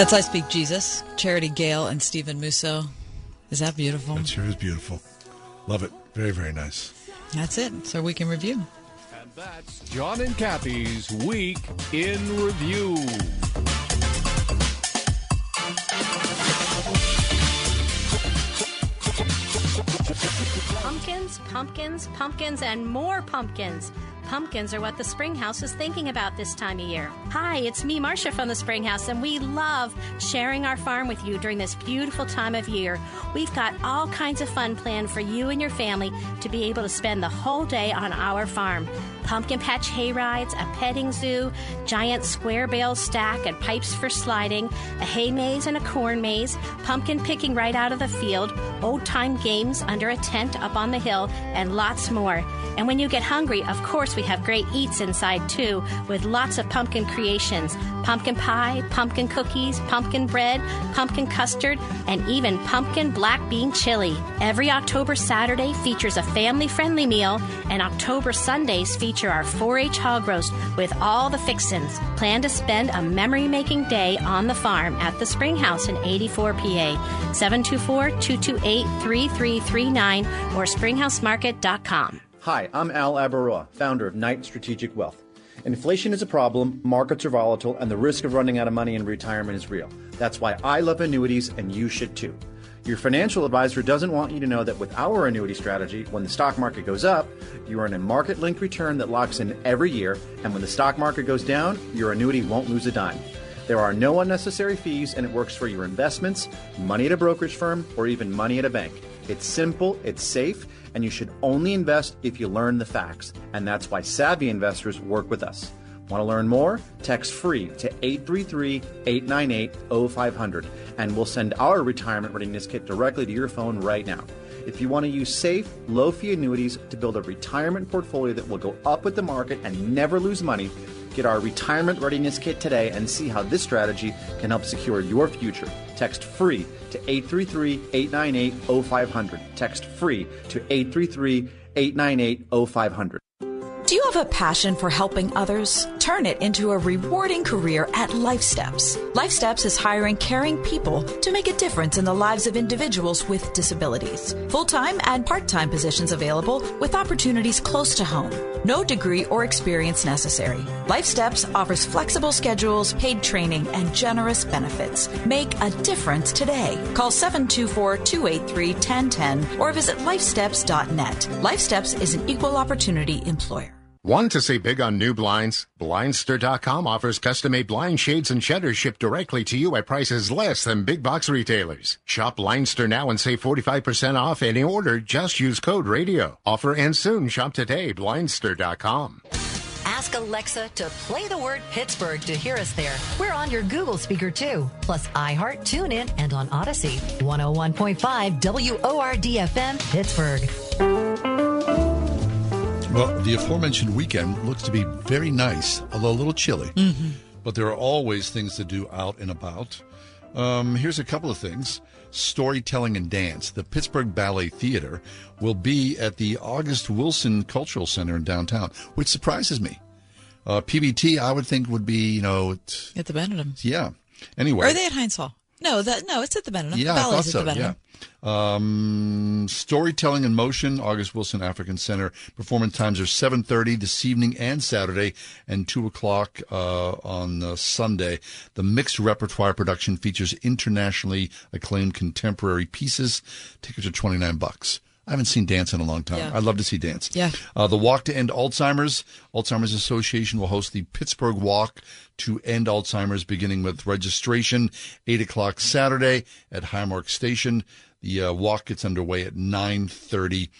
That's 0.02 0.12
I 0.14 0.20
Speak 0.20 0.48
Jesus, 0.48 1.04
Charity 1.16 1.48
Gayle, 1.48 1.86
and 1.86 2.02
Steven 2.02 2.40
Musso. 2.40 2.86
Is 3.52 3.60
that 3.60 3.76
beautiful? 3.76 4.16
That 4.16 4.26
sure 4.26 4.42
is 4.46 4.56
beautiful. 4.56 5.00
Love 5.68 5.84
it. 5.84 5.92
Very, 6.14 6.32
very 6.32 6.52
nice. 6.52 6.92
That's 7.36 7.56
it. 7.56 7.86
So 7.86 8.02
we 8.02 8.12
can 8.12 8.26
review. 8.26 8.54
And 9.20 9.30
that's 9.36 9.78
John 9.90 10.20
and 10.20 10.36
Kathy's 10.36 11.08
Week 11.24 11.60
in 11.92 12.18
Review. 12.36 12.96
Pumpkins, 20.82 21.38
pumpkins, 21.48 22.08
pumpkins, 22.16 22.62
and 22.62 22.84
more 22.84 23.22
pumpkins. 23.22 23.92
Pumpkins 24.32 24.72
are 24.72 24.80
what 24.80 24.96
the 24.96 25.04
Springhouse 25.04 25.62
is 25.62 25.74
thinking 25.74 26.09
about 26.09 26.38
this 26.38 26.54
time 26.54 26.80
of 26.80 26.86
year. 26.86 27.10
Hi, 27.32 27.59
it's 27.59 27.84
me, 27.84 28.00
Marcia 28.00 28.32
from 28.32 28.48
the 28.48 28.54
Springhouse, 28.54 29.09
and 29.09 29.20
we 29.20 29.38
love 29.38 29.94
sharing 30.18 30.64
our 30.64 30.78
farm 30.78 31.06
with 31.06 31.22
you 31.22 31.36
during 31.36 31.59
this 31.59 31.74
beautiful 31.74 32.24
time 32.24 32.54
of 32.54 32.66
year. 32.66 32.98
We've 33.34 33.54
got 33.54 33.74
all 33.84 34.09
kinds 34.09 34.40
of 34.40 34.48
fun 34.48 34.74
planned 34.74 35.10
for 35.10 35.20
you 35.20 35.50
and 35.50 35.60
your 35.60 35.68
family 35.68 36.10
to 36.40 36.48
be 36.48 36.64
able 36.64 36.82
to 36.82 36.88
spend 36.88 37.22
the 37.22 37.28
whole 37.28 37.66
day 37.66 37.92
on 37.92 38.10
our 38.10 38.46
farm. 38.46 38.88
Pumpkin 39.24 39.59
patch 39.59 39.89
hay 39.89 40.12
rides, 40.12 40.55
a 40.55 40.65
petting 40.74 41.12
zoo, 41.12 41.53
giant 41.86 42.24
square 42.24 42.66
bale 42.66 42.94
stack 42.94 43.47
and 43.47 43.59
pipes 43.61 43.94
for 43.94 44.11
sliding, 44.11 44.66
a 45.01 45.05
hay 45.05 45.31
maze 45.31 45.66
and 45.66 45.77
a 45.77 45.81
corn 45.81 46.20
maze, 46.20 46.59
pumpkin 46.85 47.23
picking 47.23 47.55
right 47.55 47.74
out 47.74 47.93
of 47.93 47.99
the 47.99 48.09
field, 48.09 48.53
old 48.82 49.05
time 49.07 49.36
games 49.36 49.82
under 49.82 50.11
a 50.11 50.16
tent 50.16 50.61
up 50.61 50.77
on 50.77 50.90
the 50.90 50.99
hill, 50.99 51.28
and 51.55 51.77
lots 51.77 52.11
more. 52.11 52.44
And 52.77 52.86
when 52.86 52.99
you 52.99 53.09
get 53.09 53.23
hungry, 53.23 53.62
of 53.65 53.82
course, 53.82 54.16
we 54.16 54.23
have 54.23 54.44
great 54.44 54.66
eats 54.74 55.01
inside 55.01 55.49
too, 55.49 55.82
with 56.09 56.24
lots 56.24 56.59
of 56.59 56.69
pumpkin 56.69 57.07
creations 57.07 57.77
pumpkin 58.03 58.35
pie, 58.35 58.82
pumpkin 58.90 59.28
cookies, 59.28 59.78
pumpkin 59.81 60.27
bread, 60.27 60.61
pumpkin 60.93 61.24
custard, 61.24 61.78
and 62.09 62.20
even 62.28 62.59
pumpkin 62.65 63.12
black 63.12 63.40
bean 63.49 63.70
chili. 63.70 64.16
Every 64.40 64.73
October 64.73 65.15
Saturday 65.15 65.73
features 65.85 66.16
a 66.16 66.23
family 66.24 66.66
friendly 66.66 67.07
meal, 67.07 67.40
and 67.70 67.81
October 67.81 68.32
Sundays 68.32 68.97
feature 68.97 69.11
our 69.30 69.44
4 69.44 69.78
H 69.78 69.98
hog 69.98 70.26
roast 70.26 70.52
with 70.76 70.93
all 70.97 71.30
the 71.30 71.39
fixins. 71.39 71.98
Plan 72.16 72.43
to 72.43 72.48
spend 72.48 72.90
a 72.90 73.02
memory 73.02 73.48
making 73.48 73.84
day 73.89 74.18
on 74.18 74.47
the 74.47 74.55
farm 74.55 74.94
at 74.97 75.18
the 75.18 75.26
Springhouse 75.26 75.89
in 75.89 75.97
84 75.98 76.55
PA. 76.55 77.32
724 77.32 78.10
228 78.20 78.84
3339 79.02 80.24
or 80.56 80.64
springhousemarket.com. 80.64 82.20
Hi, 82.40 82.68
I'm 82.72 82.90
Al 82.90 83.14
Abaroa, 83.14 83.68
founder 83.70 84.06
of 84.06 84.14
Knight 84.16 84.44
Strategic 84.44 84.97
Wealth. 84.97 85.22
Inflation 85.64 86.12
is 86.12 86.22
a 86.22 86.26
problem, 86.26 86.80
markets 86.82 87.24
are 87.24 87.30
volatile, 87.30 87.76
and 87.78 87.89
the 87.89 87.97
risk 87.97 88.24
of 88.24 88.34
running 88.34 88.59
out 88.59 88.66
of 88.66 88.74
money 88.74 88.97
in 88.97 89.05
retirement 89.05 89.55
is 89.55 89.70
real. 89.70 89.89
That's 90.18 90.40
why 90.40 90.56
I 90.64 90.80
love 90.80 91.01
annuities, 91.01 91.51
and 91.51 91.72
you 91.72 91.89
should 91.89 92.16
too. 92.16 92.34
Your 92.84 92.96
financial 92.96 93.44
advisor 93.44 93.80
doesn't 93.80 94.10
want 94.10 94.32
you 94.32 94.40
to 94.40 94.46
know 94.46 94.64
that 94.64 94.76
with 94.76 94.92
our 94.98 95.28
annuity 95.28 95.54
strategy, 95.54 96.02
when 96.10 96.24
the 96.24 96.28
stock 96.28 96.59
market 96.59 96.84
goes 96.84 97.04
up, 97.04 97.28
you 97.68 97.78
earn 97.78 97.94
a 97.94 97.98
market 97.98 98.40
linked 98.40 98.60
return 98.60 98.98
that 98.98 99.09
locks 99.09 99.38
in 99.38 99.56
every 99.64 99.88
year, 99.88 100.18
and 100.42 100.52
when 100.52 100.62
the 100.62 100.66
stock 100.66 100.98
market 100.98 101.22
goes 101.22 101.44
down, 101.44 101.78
your 101.94 102.10
annuity 102.10 102.42
won't 102.42 102.68
lose 102.68 102.86
a 102.86 102.92
dime. 102.92 103.20
There 103.68 103.78
are 103.78 103.92
no 103.92 104.18
unnecessary 104.18 104.74
fees, 104.74 105.14
and 105.14 105.24
it 105.24 105.30
works 105.30 105.54
for 105.54 105.68
your 105.68 105.84
investments, 105.84 106.48
money 106.80 107.06
at 107.06 107.12
a 107.12 107.16
brokerage 107.16 107.54
firm, 107.54 107.86
or 107.96 108.09
even 108.09 108.32
money 108.32 108.59
at 108.59 108.64
a 108.64 108.70
bank. 108.70 108.92
It's 109.28 109.46
simple, 109.46 109.96
it's 110.02 110.24
safe, 110.24 110.66
and 110.94 111.04
you 111.04 111.10
should 111.10 111.30
only 111.40 111.74
invest 111.74 112.16
if 112.24 112.40
you 112.40 112.48
learn 112.48 112.78
the 112.78 112.84
facts. 112.84 113.32
And 113.52 113.66
that's 113.66 113.92
why 113.92 114.02
savvy 114.02 114.50
investors 114.50 114.98
work 114.98 115.30
with 115.30 115.44
us. 115.44 115.70
Want 116.08 116.20
to 116.20 116.24
learn 116.24 116.48
more? 116.48 116.80
Text 117.02 117.32
free 117.32 117.68
to 117.78 117.88
833 118.02 118.82
898 119.06 120.10
0500 120.10 120.66
and 120.98 121.16
we'll 121.16 121.24
send 121.24 121.54
our 121.58 121.82
retirement 121.82 122.34
readiness 122.34 122.66
kit 122.66 122.84
directly 122.86 123.24
to 123.24 123.32
your 123.32 123.48
phone 123.48 123.78
right 123.80 124.06
now. 124.06 124.24
If 124.66 124.80
you 124.80 124.88
want 124.88 125.04
to 125.04 125.08
use 125.08 125.34
safe, 125.34 125.72
low 125.88 126.12
fee 126.12 126.32
annuities 126.32 126.78
to 126.90 126.96
build 126.96 127.16
a 127.16 127.22
retirement 127.22 127.90
portfolio 127.90 128.34
that 128.34 128.48
will 128.48 128.58
go 128.58 128.76
up 128.84 129.04
with 129.04 129.16
the 129.16 129.22
market 129.22 129.58
and 129.64 129.94
never 129.94 130.20
lose 130.20 130.42
money, 130.42 130.70
get 131.14 131.26
our 131.26 131.40
retirement 131.40 131.98
readiness 132.00 132.38
kit 132.38 132.60
today 132.60 132.90
and 132.90 133.08
see 133.08 133.28
how 133.28 133.42
this 133.42 133.62
strategy 133.62 134.14
can 134.40 134.50
help 134.50 134.64
secure 134.64 135.00
your 135.00 135.28
future. 135.28 135.70
Text 135.96 136.24
free 136.24 136.66
to 136.90 136.98
833 137.10 137.80
898 137.92 138.84
0500. 138.84 139.40
Text 139.56 139.84
free 139.84 140.26
to 140.48 140.60
833 140.70 141.48
898 141.76 142.46
0500. 142.68 143.20
Do 143.86 143.96
you 143.96 144.02
have 144.12 144.16
a 144.16 144.30
passion 144.30 144.76
for 144.76 144.88
helping 144.88 145.36
others? 145.36 145.86
Turn 145.98 146.24
it 146.24 146.40
into 146.40 146.70
a 146.70 146.78
rewarding 146.78 147.42
career 147.42 147.88
at 147.94 148.10
LifeSteps. 148.10 149.12
LifeSteps 149.12 149.66
is 149.66 149.76
hiring 149.76 150.16
caring 150.16 150.56
people 150.62 151.02
to 151.02 151.32
make 151.32 151.48
a 151.48 151.56
difference 151.56 151.98
in 151.98 152.04
the 152.04 152.14
lives 152.14 152.46
of 152.46 152.56
individuals 152.56 153.28
with 153.28 153.52
disabilities. 153.52 154.34
Full 154.48 154.64
time 154.64 155.00
and 155.04 155.26
part 155.26 155.48
time 155.48 155.68
positions 155.68 156.12
available 156.12 156.60
with 156.80 156.94
opportunities 156.94 157.60
close 157.60 157.94
to 157.96 158.04
home. 158.04 158.30
No 158.64 158.84
degree 158.84 159.24
or 159.26 159.44
experience 159.44 160.04
necessary. 160.04 160.62
LifeSteps 160.86 161.52
offers 161.54 161.84
flexible 161.84 162.32
schedules, 162.32 162.94
paid 162.94 163.22
training, 163.22 163.66
and 163.68 163.92
generous 163.94 164.44
benefits. 164.44 165.09
Make 165.26 165.60
a 165.60 165.70
difference 165.82 166.32
today. 166.32 166.78
Call 166.94 167.10
724 167.10 167.98
283 167.98 168.72
1010 168.72 169.60
or 169.60 169.72
visit 169.72 169.98
lifesteps.net. 169.98 171.42
Life 171.42 171.60
Steps 171.60 171.94
is 171.94 172.14
an 172.14 172.28
equal 172.28 172.56
opportunity 172.56 173.22
employer. 173.26 173.74
Want 174.04 174.32
to 174.32 174.40
say 174.40 174.58
big 174.58 174.80
on 174.80 174.98
new 174.98 175.14
blinds? 175.14 175.68
Blindster.com 175.80 176.88
offers 176.88 177.20
custom 177.20 177.52
made 177.52 177.68
blind 177.68 178.00
shades 178.00 178.32
and 178.32 178.42
shutters 178.42 178.76
shipped 178.76 178.98
directly 178.98 179.44
to 179.44 179.56
you 179.56 179.76
at 179.76 179.86
prices 179.86 180.28
less 180.28 180.64
than 180.64 180.82
big 180.82 181.04
box 181.04 181.28
retailers. 181.28 181.98
Shop 182.04 182.36
Blindster 182.36 182.88
now 182.88 183.10
and 183.10 183.20
save 183.20 183.40
45% 183.40 184.16
off 184.20 184.42
any 184.42 184.64
order. 184.64 184.98
Just 184.98 185.38
use 185.38 185.60
code 185.60 185.86
radio. 185.86 186.36
Offer 186.44 186.74
ends 186.74 186.98
soon. 186.98 187.28
Shop 187.28 187.52
today. 187.52 187.94
Blindster.com. 187.94 189.22
Ask 189.84 190.16
Alexa 190.16 190.70
to 190.74 190.84
play 191.06 191.28
the 191.28 191.38
word 191.38 191.62
Pittsburgh 191.70 192.20
to 192.22 192.34
hear 192.36 192.56
us 192.56 192.72
there. 192.72 192.96
We're 193.20 193.32
on 193.32 193.52
your 193.52 193.62
Google 193.62 193.98
speaker 193.98 194.32
too, 194.32 194.68
plus 194.80 195.06
iHeart, 195.08 195.60
TuneIn, 195.60 196.12
and 196.18 196.32
on 196.32 196.48
Audacy. 196.48 196.98
101.5 197.20 198.82
WORD 198.82 199.22
FM, 199.22 199.78
Pittsburgh. 199.92 201.81
Well, 202.93 203.19
the 203.23 203.35
aforementioned 203.35 203.97
weekend 203.97 204.39
looks 204.47 204.62
to 204.64 204.70
be 204.70 204.85
very 204.85 205.31
nice, 205.31 205.81
although 205.93 206.10
a 206.10 206.12
little 206.12 206.35
chilly. 206.35 206.69
Mm-hmm. 206.69 207.09
But 207.43 207.55
there 207.55 207.66
are 207.66 207.74
always 207.74 208.28
things 208.28 208.56
to 208.56 208.64
do 208.64 208.86
out 208.93 209.16
and 209.19 209.31
about. 209.31 209.81
Um, 210.35 210.77
here's 210.77 210.98
a 210.98 211.05
couple 211.05 211.31
of 211.31 211.39
things 211.39 211.81
storytelling 212.10 212.98
and 212.98 213.09
dance. 213.09 213.51
The 213.51 213.64
Pittsburgh 213.64 214.14
Ballet 214.14 214.51
Theater 214.51 215.01
will 215.40 215.55
be 215.55 215.98
at 215.98 216.19
the 216.19 216.36
August 216.36 216.90
Wilson 216.90 217.44
Cultural 217.44 217.86
Center 217.86 218.14
in 218.16 218.24
downtown, 218.24 218.70
which 218.94 219.09
surprises 219.09 219.59
me. 219.59 219.81
Uh, 220.47 220.60
PBT, 220.60 221.19
I 221.19 221.32
would 221.32 221.47
think, 221.47 221.69
would 221.69 221.86
be, 221.86 222.10
you 222.10 222.20
know, 222.20 222.52
At 222.94 223.06
the 223.06 223.14
Benedum. 223.14 223.55
yeah. 223.64 223.90
Anyway. 224.36 224.66
Or 224.66 224.69
are 224.69 224.74
they 224.74 224.85
at 224.86 224.93
Heinz 224.93 225.16
Hall? 225.16 225.35
No, 225.62 225.82
that 225.82 226.06
no, 226.06 226.22
it's 226.22 226.36
at 226.36 226.44
the 226.44 226.51
Benedum. 226.51 226.76
Yeah, 226.76 226.94
the 226.94 227.01
I 227.01 227.02
thought 227.02 227.24
so. 227.24 227.43
the 227.44 227.55
Yeah. 227.55 227.74
Um, 228.24 229.47
storytelling 229.48 230.24
in 230.24 230.34
motion. 230.34 230.80
August 230.80 231.14
Wilson 231.14 231.43
African 231.43 231.76
Center. 231.76 232.12
Performance 232.36 232.76
times 232.76 233.01
are 233.01 233.06
seven 233.06 233.43
thirty 233.43 233.76
this 233.76 234.05
evening 234.05 234.36
and 234.39 234.62
Saturday, 234.62 235.14
and 235.47 235.68
two 235.68 235.86
o'clock 235.86 236.40
uh, 236.51 236.93
on 237.05 237.43
uh, 237.43 237.56
Sunday. 237.56 238.18
The 238.55 238.62
mixed 238.62 238.98
repertoire 238.98 239.55
production 239.55 239.97
features 239.97 240.32
internationally 240.43 241.30
acclaimed 241.52 241.94
contemporary 241.94 242.66
pieces. 242.66 243.22
Tickets 243.60 243.86
are 243.86 243.93
twenty 243.93 244.18
nine 244.18 244.36
bucks. 244.36 244.80
I 245.06 245.10
haven't 245.10 245.24
seen 245.26 245.46
dance 245.46 245.72
in 245.72 245.80
a 245.80 245.84
long 245.84 246.04
time. 246.04 246.18
Yeah. 246.18 246.30
I'd 246.32 246.44
love 246.44 246.58
to 246.58 246.64
see 246.64 246.78
dance. 246.78 247.10
Yeah. 247.12 247.32
Uh, 247.56 247.66
the 247.66 247.76
Walk 247.76 248.04
to 248.04 248.16
End 248.16 248.30
Alzheimer's. 248.30 249.04
Alzheimer's 249.34 249.74
Association 249.74 250.38
will 250.38 250.46
host 250.46 250.72
the 250.72 250.82
Pittsburgh 250.92 251.36
Walk 251.36 251.80
to 252.18 252.40
End 252.44 252.68
Alzheimer's, 252.68 253.24
beginning 253.24 253.64
with 253.64 253.84
registration 253.84 254.70
8 255.08 255.20
o'clock 255.20 255.58
Saturday 255.58 256.24
at 256.52 256.64
Highmark 256.64 257.08
Station. 257.08 257.64
The 258.00 258.22
uh, 258.22 258.32
walk 258.32 258.66
gets 258.66 258.84
underway 258.84 259.24
at 259.24 259.34
9.30. 259.34 260.50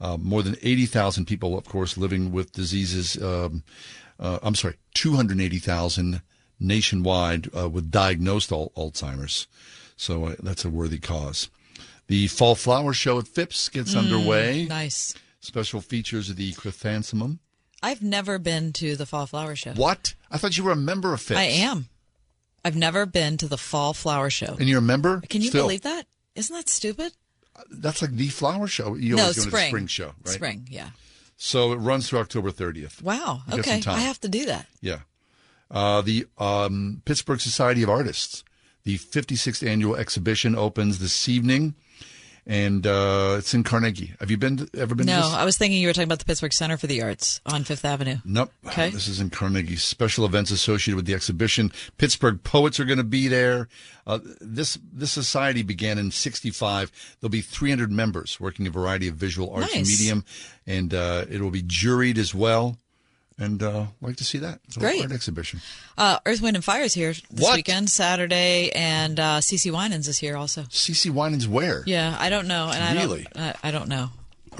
Uh, 0.00 0.16
more 0.16 0.44
than 0.44 0.56
80,000 0.62 1.26
people, 1.26 1.58
of 1.58 1.64
course, 1.64 1.96
living 1.96 2.30
with 2.30 2.52
diseases. 2.52 3.20
Um, 3.20 3.64
uh, 4.20 4.38
I'm 4.42 4.54
sorry, 4.54 4.76
280,000 4.94 6.22
nationwide 6.60 7.48
uh, 7.56 7.68
with 7.68 7.90
diagnosed 7.90 8.52
al- 8.52 8.72
Alzheimer's. 8.76 9.48
So 9.96 10.26
uh, 10.26 10.34
that's 10.40 10.64
a 10.64 10.70
worthy 10.70 10.98
cause. 10.98 11.50
The 12.08 12.26
Fall 12.28 12.54
Flower 12.54 12.92
Show 12.92 13.18
at 13.18 13.28
Phipps 13.28 13.68
gets 13.68 13.94
Mm, 13.94 13.98
underway. 13.98 14.64
Nice. 14.66 15.14
Special 15.40 15.80
features 15.80 16.28
of 16.30 16.36
the 16.36 16.52
chrysanthemum. 16.54 17.38
I've 17.82 18.02
never 18.02 18.38
been 18.38 18.72
to 18.74 18.96
the 18.96 19.06
Fall 19.06 19.26
Flower 19.26 19.54
Show. 19.54 19.72
What? 19.74 20.14
I 20.30 20.38
thought 20.38 20.58
you 20.58 20.64
were 20.64 20.72
a 20.72 20.76
member 20.76 21.12
of 21.14 21.20
Phipps. 21.20 21.38
I 21.38 21.44
am. 21.44 21.88
I've 22.64 22.74
never 22.76 23.06
been 23.06 23.36
to 23.36 23.46
the 23.46 23.56
Fall 23.58 23.94
Flower 23.94 24.30
Show. 24.30 24.56
And 24.58 24.68
you're 24.68 24.80
a 24.80 24.82
member? 24.82 25.22
Can 25.28 25.42
you 25.42 25.48
Still. 25.48 25.64
believe 25.64 25.82
that? 25.82 26.06
Isn't 26.34 26.54
that 26.56 26.68
stupid? 26.68 27.12
That's 27.70 28.02
like 28.02 28.12
the 28.12 28.28
flower 28.28 28.68
show. 28.68 28.94
You 28.94 29.16
no, 29.16 29.22
always 29.22 29.36
go 29.36 29.44
to 29.44 29.50
the 29.50 29.56
spring. 29.56 29.68
spring 29.70 29.86
show, 29.88 30.06
right? 30.24 30.28
Spring, 30.34 30.68
yeah. 30.70 30.90
So 31.36 31.72
it 31.72 31.76
runs 31.76 32.08
through 32.08 32.20
October 32.20 32.50
30th. 32.52 33.02
Wow. 33.02 33.42
You 33.52 33.58
Okay, 33.60 33.80
I 33.86 34.00
have 34.00 34.20
to 34.20 34.28
do 34.28 34.46
that. 34.46 34.66
Yeah. 34.80 35.00
Uh, 35.70 36.00
the 36.00 36.26
um, 36.38 37.02
Pittsburgh 37.04 37.40
Society 37.40 37.82
of 37.82 37.90
Artists, 37.90 38.44
the 38.84 38.96
56th 38.98 39.66
annual 39.66 39.96
exhibition 39.96 40.54
opens 40.56 40.98
this 41.00 41.28
evening, 41.28 41.74
and 42.48 42.86
uh, 42.86 43.36
it's 43.38 43.52
in 43.52 43.62
Carnegie. 43.62 44.14
Have 44.20 44.30
you 44.30 44.38
been 44.38 44.56
to, 44.56 44.68
ever 44.78 44.94
been 44.94 45.06
No, 45.06 45.16
to 45.16 45.20
this? 45.22 45.34
I 45.34 45.44
was 45.44 45.58
thinking 45.58 45.80
you 45.80 45.86
were 45.86 45.92
talking 45.92 46.08
about 46.08 46.18
the 46.18 46.24
Pittsburgh 46.24 46.52
Center 46.52 46.76
for 46.78 46.86
the 46.86 47.02
Arts 47.02 47.40
on 47.46 47.62
Fifth 47.62 47.84
Avenue. 47.84 48.16
Nope. 48.24 48.50
Okay. 48.66 48.88
This 48.90 49.06
is 49.06 49.20
in 49.20 49.28
Carnegie. 49.30 49.76
Special 49.76 50.24
events 50.24 50.50
associated 50.50 50.96
with 50.96 51.04
the 51.06 51.14
exhibition. 51.14 51.70
Pittsburgh 51.98 52.42
poets 52.42 52.80
are 52.80 52.84
going 52.86 52.98
to 52.98 53.04
be 53.04 53.28
there. 53.28 53.68
Uh, 54.06 54.18
this 54.40 54.78
this 54.92 55.12
society 55.12 55.62
began 55.62 55.98
in 55.98 56.10
'65. 56.10 56.90
There'll 57.20 57.30
be 57.30 57.42
300 57.42 57.92
members 57.92 58.40
working 58.40 58.66
a 58.66 58.70
variety 58.70 59.06
of 59.08 59.16
visual 59.16 59.50
arts 59.52 59.72
and 59.74 59.86
Nice. 59.86 60.00
medium, 60.00 60.24
and 60.66 60.94
uh, 60.94 61.26
it 61.30 61.40
will 61.42 61.50
be 61.50 61.62
juried 61.62 62.16
as 62.16 62.34
well. 62.34 62.78
And 63.40 63.62
uh, 63.62 63.86
like 64.00 64.16
to 64.16 64.24
see 64.24 64.38
that. 64.38 64.58
It's 64.64 64.76
a 64.76 64.80
Great. 64.80 65.00
art 65.00 65.12
exhibition. 65.12 65.60
Uh, 65.96 66.18
Earth, 66.26 66.40
Wind, 66.42 66.56
and 66.56 66.64
Fire 66.64 66.82
is 66.82 66.94
here 66.94 67.12
this 67.12 67.22
What? 67.44 67.54
weekend, 67.56 67.88
Saturday, 67.88 68.70
and 68.72 69.20
uh, 69.20 69.38
CeCe 69.38 69.70
Winans 69.72 70.08
is 70.08 70.18
here 70.18 70.36
also. 70.36 70.62
CeCe 70.62 71.10
Winans 71.10 71.46
where? 71.46 71.84
Yeah, 71.86 72.16
I 72.18 72.30
don't 72.30 72.48
know, 72.48 72.68
and 72.68 72.82
I 72.82 73.00
Really? 73.00 73.26
don't. 73.32 73.44
I, 73.44 73.54
I 73.62 73.70
don't 73.70 73.88
know. 73.88 74.10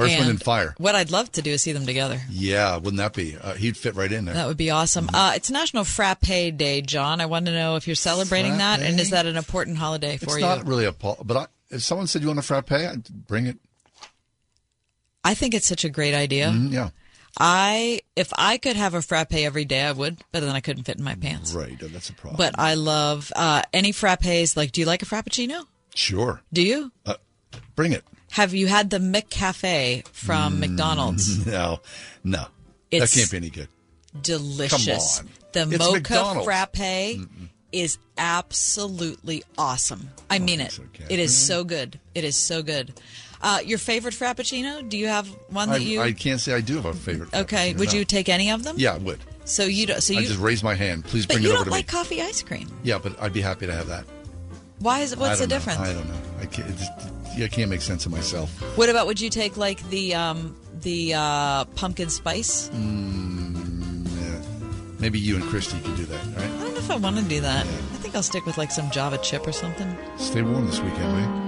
Earth, 0.00 0.16
Wind, 0.16 0.30
and 0.30 0.40
Fire. 0.40 0.76
What 0.78 0.94
I'd 0.94 1.10
love 1.10 1.32
to 1.32 1.42
do 1.42 1.50
is 1.50 1.62
see 1.62 1.72
them 1.72 1.84
together. 1.84 2.20
Yeah, 2.30 2.76
wouldn't 2.76 2.98
that 2.98 3.14
be? 3.14 3.36
Uh, 3.36 3.54
he'd 3.54 3.76
fit 3.76 3.96
right 3.96 4.12
in 4.12 4.26
there. 4.26 4.34
That 4.34 4.46
would 4.46 4.56
be 4.56 4.70
awesome. 4.70 5.08
Uh, 5.12 5.32
it's 5.34 5.50
National 5.50 5.82
Frappe 5.82 6.20
Day, 6.56 6.80
John. 6.80 7.20
I 7.20 7.26
want 7.26 7.46
to 7.46 7.52
know 7.52 7.74
if 7.74 7.88
you're 7.88 7.96
celebrating 7.96 8.58
that, 8.58 8.78
and 8.80 9.00
is 9.00 9.10
that 9.10 9.26
an 9.26 9.36
important 9.36 9.76
holiday 9.78 10.16
for 10.18 10.26
it's 10.26 10.34
you? 10.36 10.40
not 10.42 10.64
really 10.68 10.84
a 10.84 10.92
but 10.92 11.36
I, 11.36 11.46
if 11.70 11.82
someone 11.82 12.06
said 12.06 12.22
you 12.22 12.28
want 12.28 12.38
a 12.38 12.42
frappe, 12.42 12.70
I'd 12.70 13.08
bring 13.26 13.46
it. 13.46 13.58
I 15.24 15.34
think 15.34 15.52
it's 15.52 15.66
such 15.66 15.84
a 15.84 15.88
great 15.90 16.14
idea. 16.14 16.50
Mhm, 16.50 16.72
yeah. 16.72 16.90
I, 17.36 18.00
if 18.16 18.32
I 18.36 18.58
could 18.58 18.76
have 18.76 18.94
a 18.94 19.02
frappe 19.02 19.34
every 19.34 19.64
day, 19.64 19.82
I 19.82 19.92
would, 19.92 20.18
but 20.32 20.40
then 20.40 20.50
I 20.54 20.60
couldn't 20.60 20.84
fit 20.84 20.98
in 20.98 21.04
my 21.04 21.14
pants. 21.14 21.52
Right, 21.52 21.76
that's 21.78 22.10
a 22.10 22.14
problem. 22.14 22.36
But 22.36 22.58
I 22.58 22.74
love 22.74 23.32
uh, 23.36 23.62
any 23.72 23.92
frappes. 23.92 24.56
Like, 24.56 24.72
do 24.72 24.80
you 24.80 24.86
like 24.86 25.02
a 25.02 25.06
frappuccino? 25.06 25.64
Sure. 25.94 26.40
Do 26.52 26.62
you? 26.62 26.90
Uh, 27.06 27.14
bring 27.76 27.92
it. 27.92 28.04
Have 28.32 28.54
you 28.54 28.66
had 28.66 28.90
the 28.90 28.98
McCafe 28.98 30.06
from 30.08 30.60
McDonald's? 30.60 31.46
No, 31.46 31.80
no. 32.24 32.46
It's 32.90 33.12
that 33.12 33.18
can't 33.20 33.30
be 33.30 33.36
any 33.36 33.50
good. 33.50 33.68
Delicious. 34.20 35.22
The 35.52 35.62
It's 35.62 35.78
mocha 35.78 35.92
McDonald's. 35.94 36.44
frappe 36.44 37.26
is 37.72 37.98
absolutely 38.16 39.44
awesome. 39.56 40.10
I 40.30 40.38
mean 40.38 40.60
it. 40.60 40.78
It 41.08 41.18
is 41.18 41.36
so 41.36 41.64
good. 41.64 41.98
It 42.14 42.24
is 42.24 42.36
so 42.36 42.62
good. 42.62 42.92
Uh, 43.40 43.60
your 43.64 43.78
favorite 43.78 44.14
frappuccino? 44.14 44.86
Do 44.88 44.98
you 44.98 45.06
have 45.06 45.28
one 45.48 45.68
that 45.70 45.80
I, 45.80 45.84
you? 45.84 46.00
I 46.00 46.12
can't 46.12 46.40
say 46.40 46.54
I 46.54 46.60
do 46.60 46.76
have 46.76 46.86
a 46.86 46.94
favorite. 46.94 47.32
okay. 47.34 47.72
Would 47.74 47.88
no. 47.92 47.98
you 47.98 48.04
take 48.04 48.28
any 48.28 48.50
of 48.50 48.64
them? 48.64 48.76
Yeah, 48.78 48.94
I 48.94 48.98
would. 48.98 49.20
So 49.44 49.64
you 49.64 49.86
don't. 49.86 50.02
So 50.02 50.14
I 50.14 50.20
you. 50.20 50.26
just 50.26 50.40
raise 50.40 50.62
my 50.62 50.74
hand. 50.74 51.04
Please 51.04 51.26
but 51.26 51.34
bring 51.36 51.44
you 51.44 51.50
it 51.50 51.52
over 51.52 51.58
don't 51.58 51.64
to 51.66 51.70
like 51.70 51.86
me. 51.86 51.98
coffee 51.98 52.20
ice 52.20 52.42
cream. 52.42 52.68
Yeah, 52.82 52.98
but 52.98 53.20
I'd 53.22 53.32
be 53.32 53.40
happy 53.40 53.66
to 53.66 53.72
have 53.72 53.86
that. 53.88 54.04
Why 54.80 55.00
is 55.00 55.12
it? 55.12 55.18
I 55.18 55.22
What's 55.22 55.40
the 55.40 55.46
don't 55.46 55.50
know. 55.50 55.72
difference? 55.72 55.88
I 55.88 55.92
don't 55.92 56.08
know. 56.08 56.20
I 56.40 56.46
can't. 56.46 56.68
It 56.68 56.76
just, 56.76 56.92
I 57.42 57.48
can't 57.48 57.70
make 57.70 57.80
sense 57.80 58.04
of 58.06 58.12
myself. 58.12 58.50
What 58.76 58.88
about? 58.88 59.06
Would 59.06 59.20
you 59.20 59.30
take 59.30 59.56
like 59.56 59.88
the 59.90 60.14
um 60.14 60.56
the 60.80 61.14
uh, 61.14 61.64
pumpkin 61.76 62.10
spice? 62.10 62.68
Mm, 62.74 64.06
yeah. 64.06 64.40
Maybe 64.98 65.18
you 65.18 65.36
and 65.36 65.44
Christy 65.44 65.78
could 65.80 65.96
do 65.96 66.04
that. 66.06 66.26
All 66.26 66.42
I 66.42 66.46
don't 66.46 66.72
know 66.74 66.78
if 66.78 66.90
I 66.90 66.96
want 66.96 67.16
to 67.16 67.22
do 67.22 67.40
that. 67.40 67.64
I 67.64 67.98
think 68.00 68.14
I'll 68.14 68.22
stick 68.22 68.44
with 68.46 68.58
like 68.58 68.70
some 68.70 68.90
Java 68.90 69.18
chip 69.18 69.46
or 69.46 69.52
something. 69.52 69.96
Stay 70.18 70.42
warm 70.42 70.66
this 70.66 70.80
weekend, 70.80 71.20
you? 71.20 71.47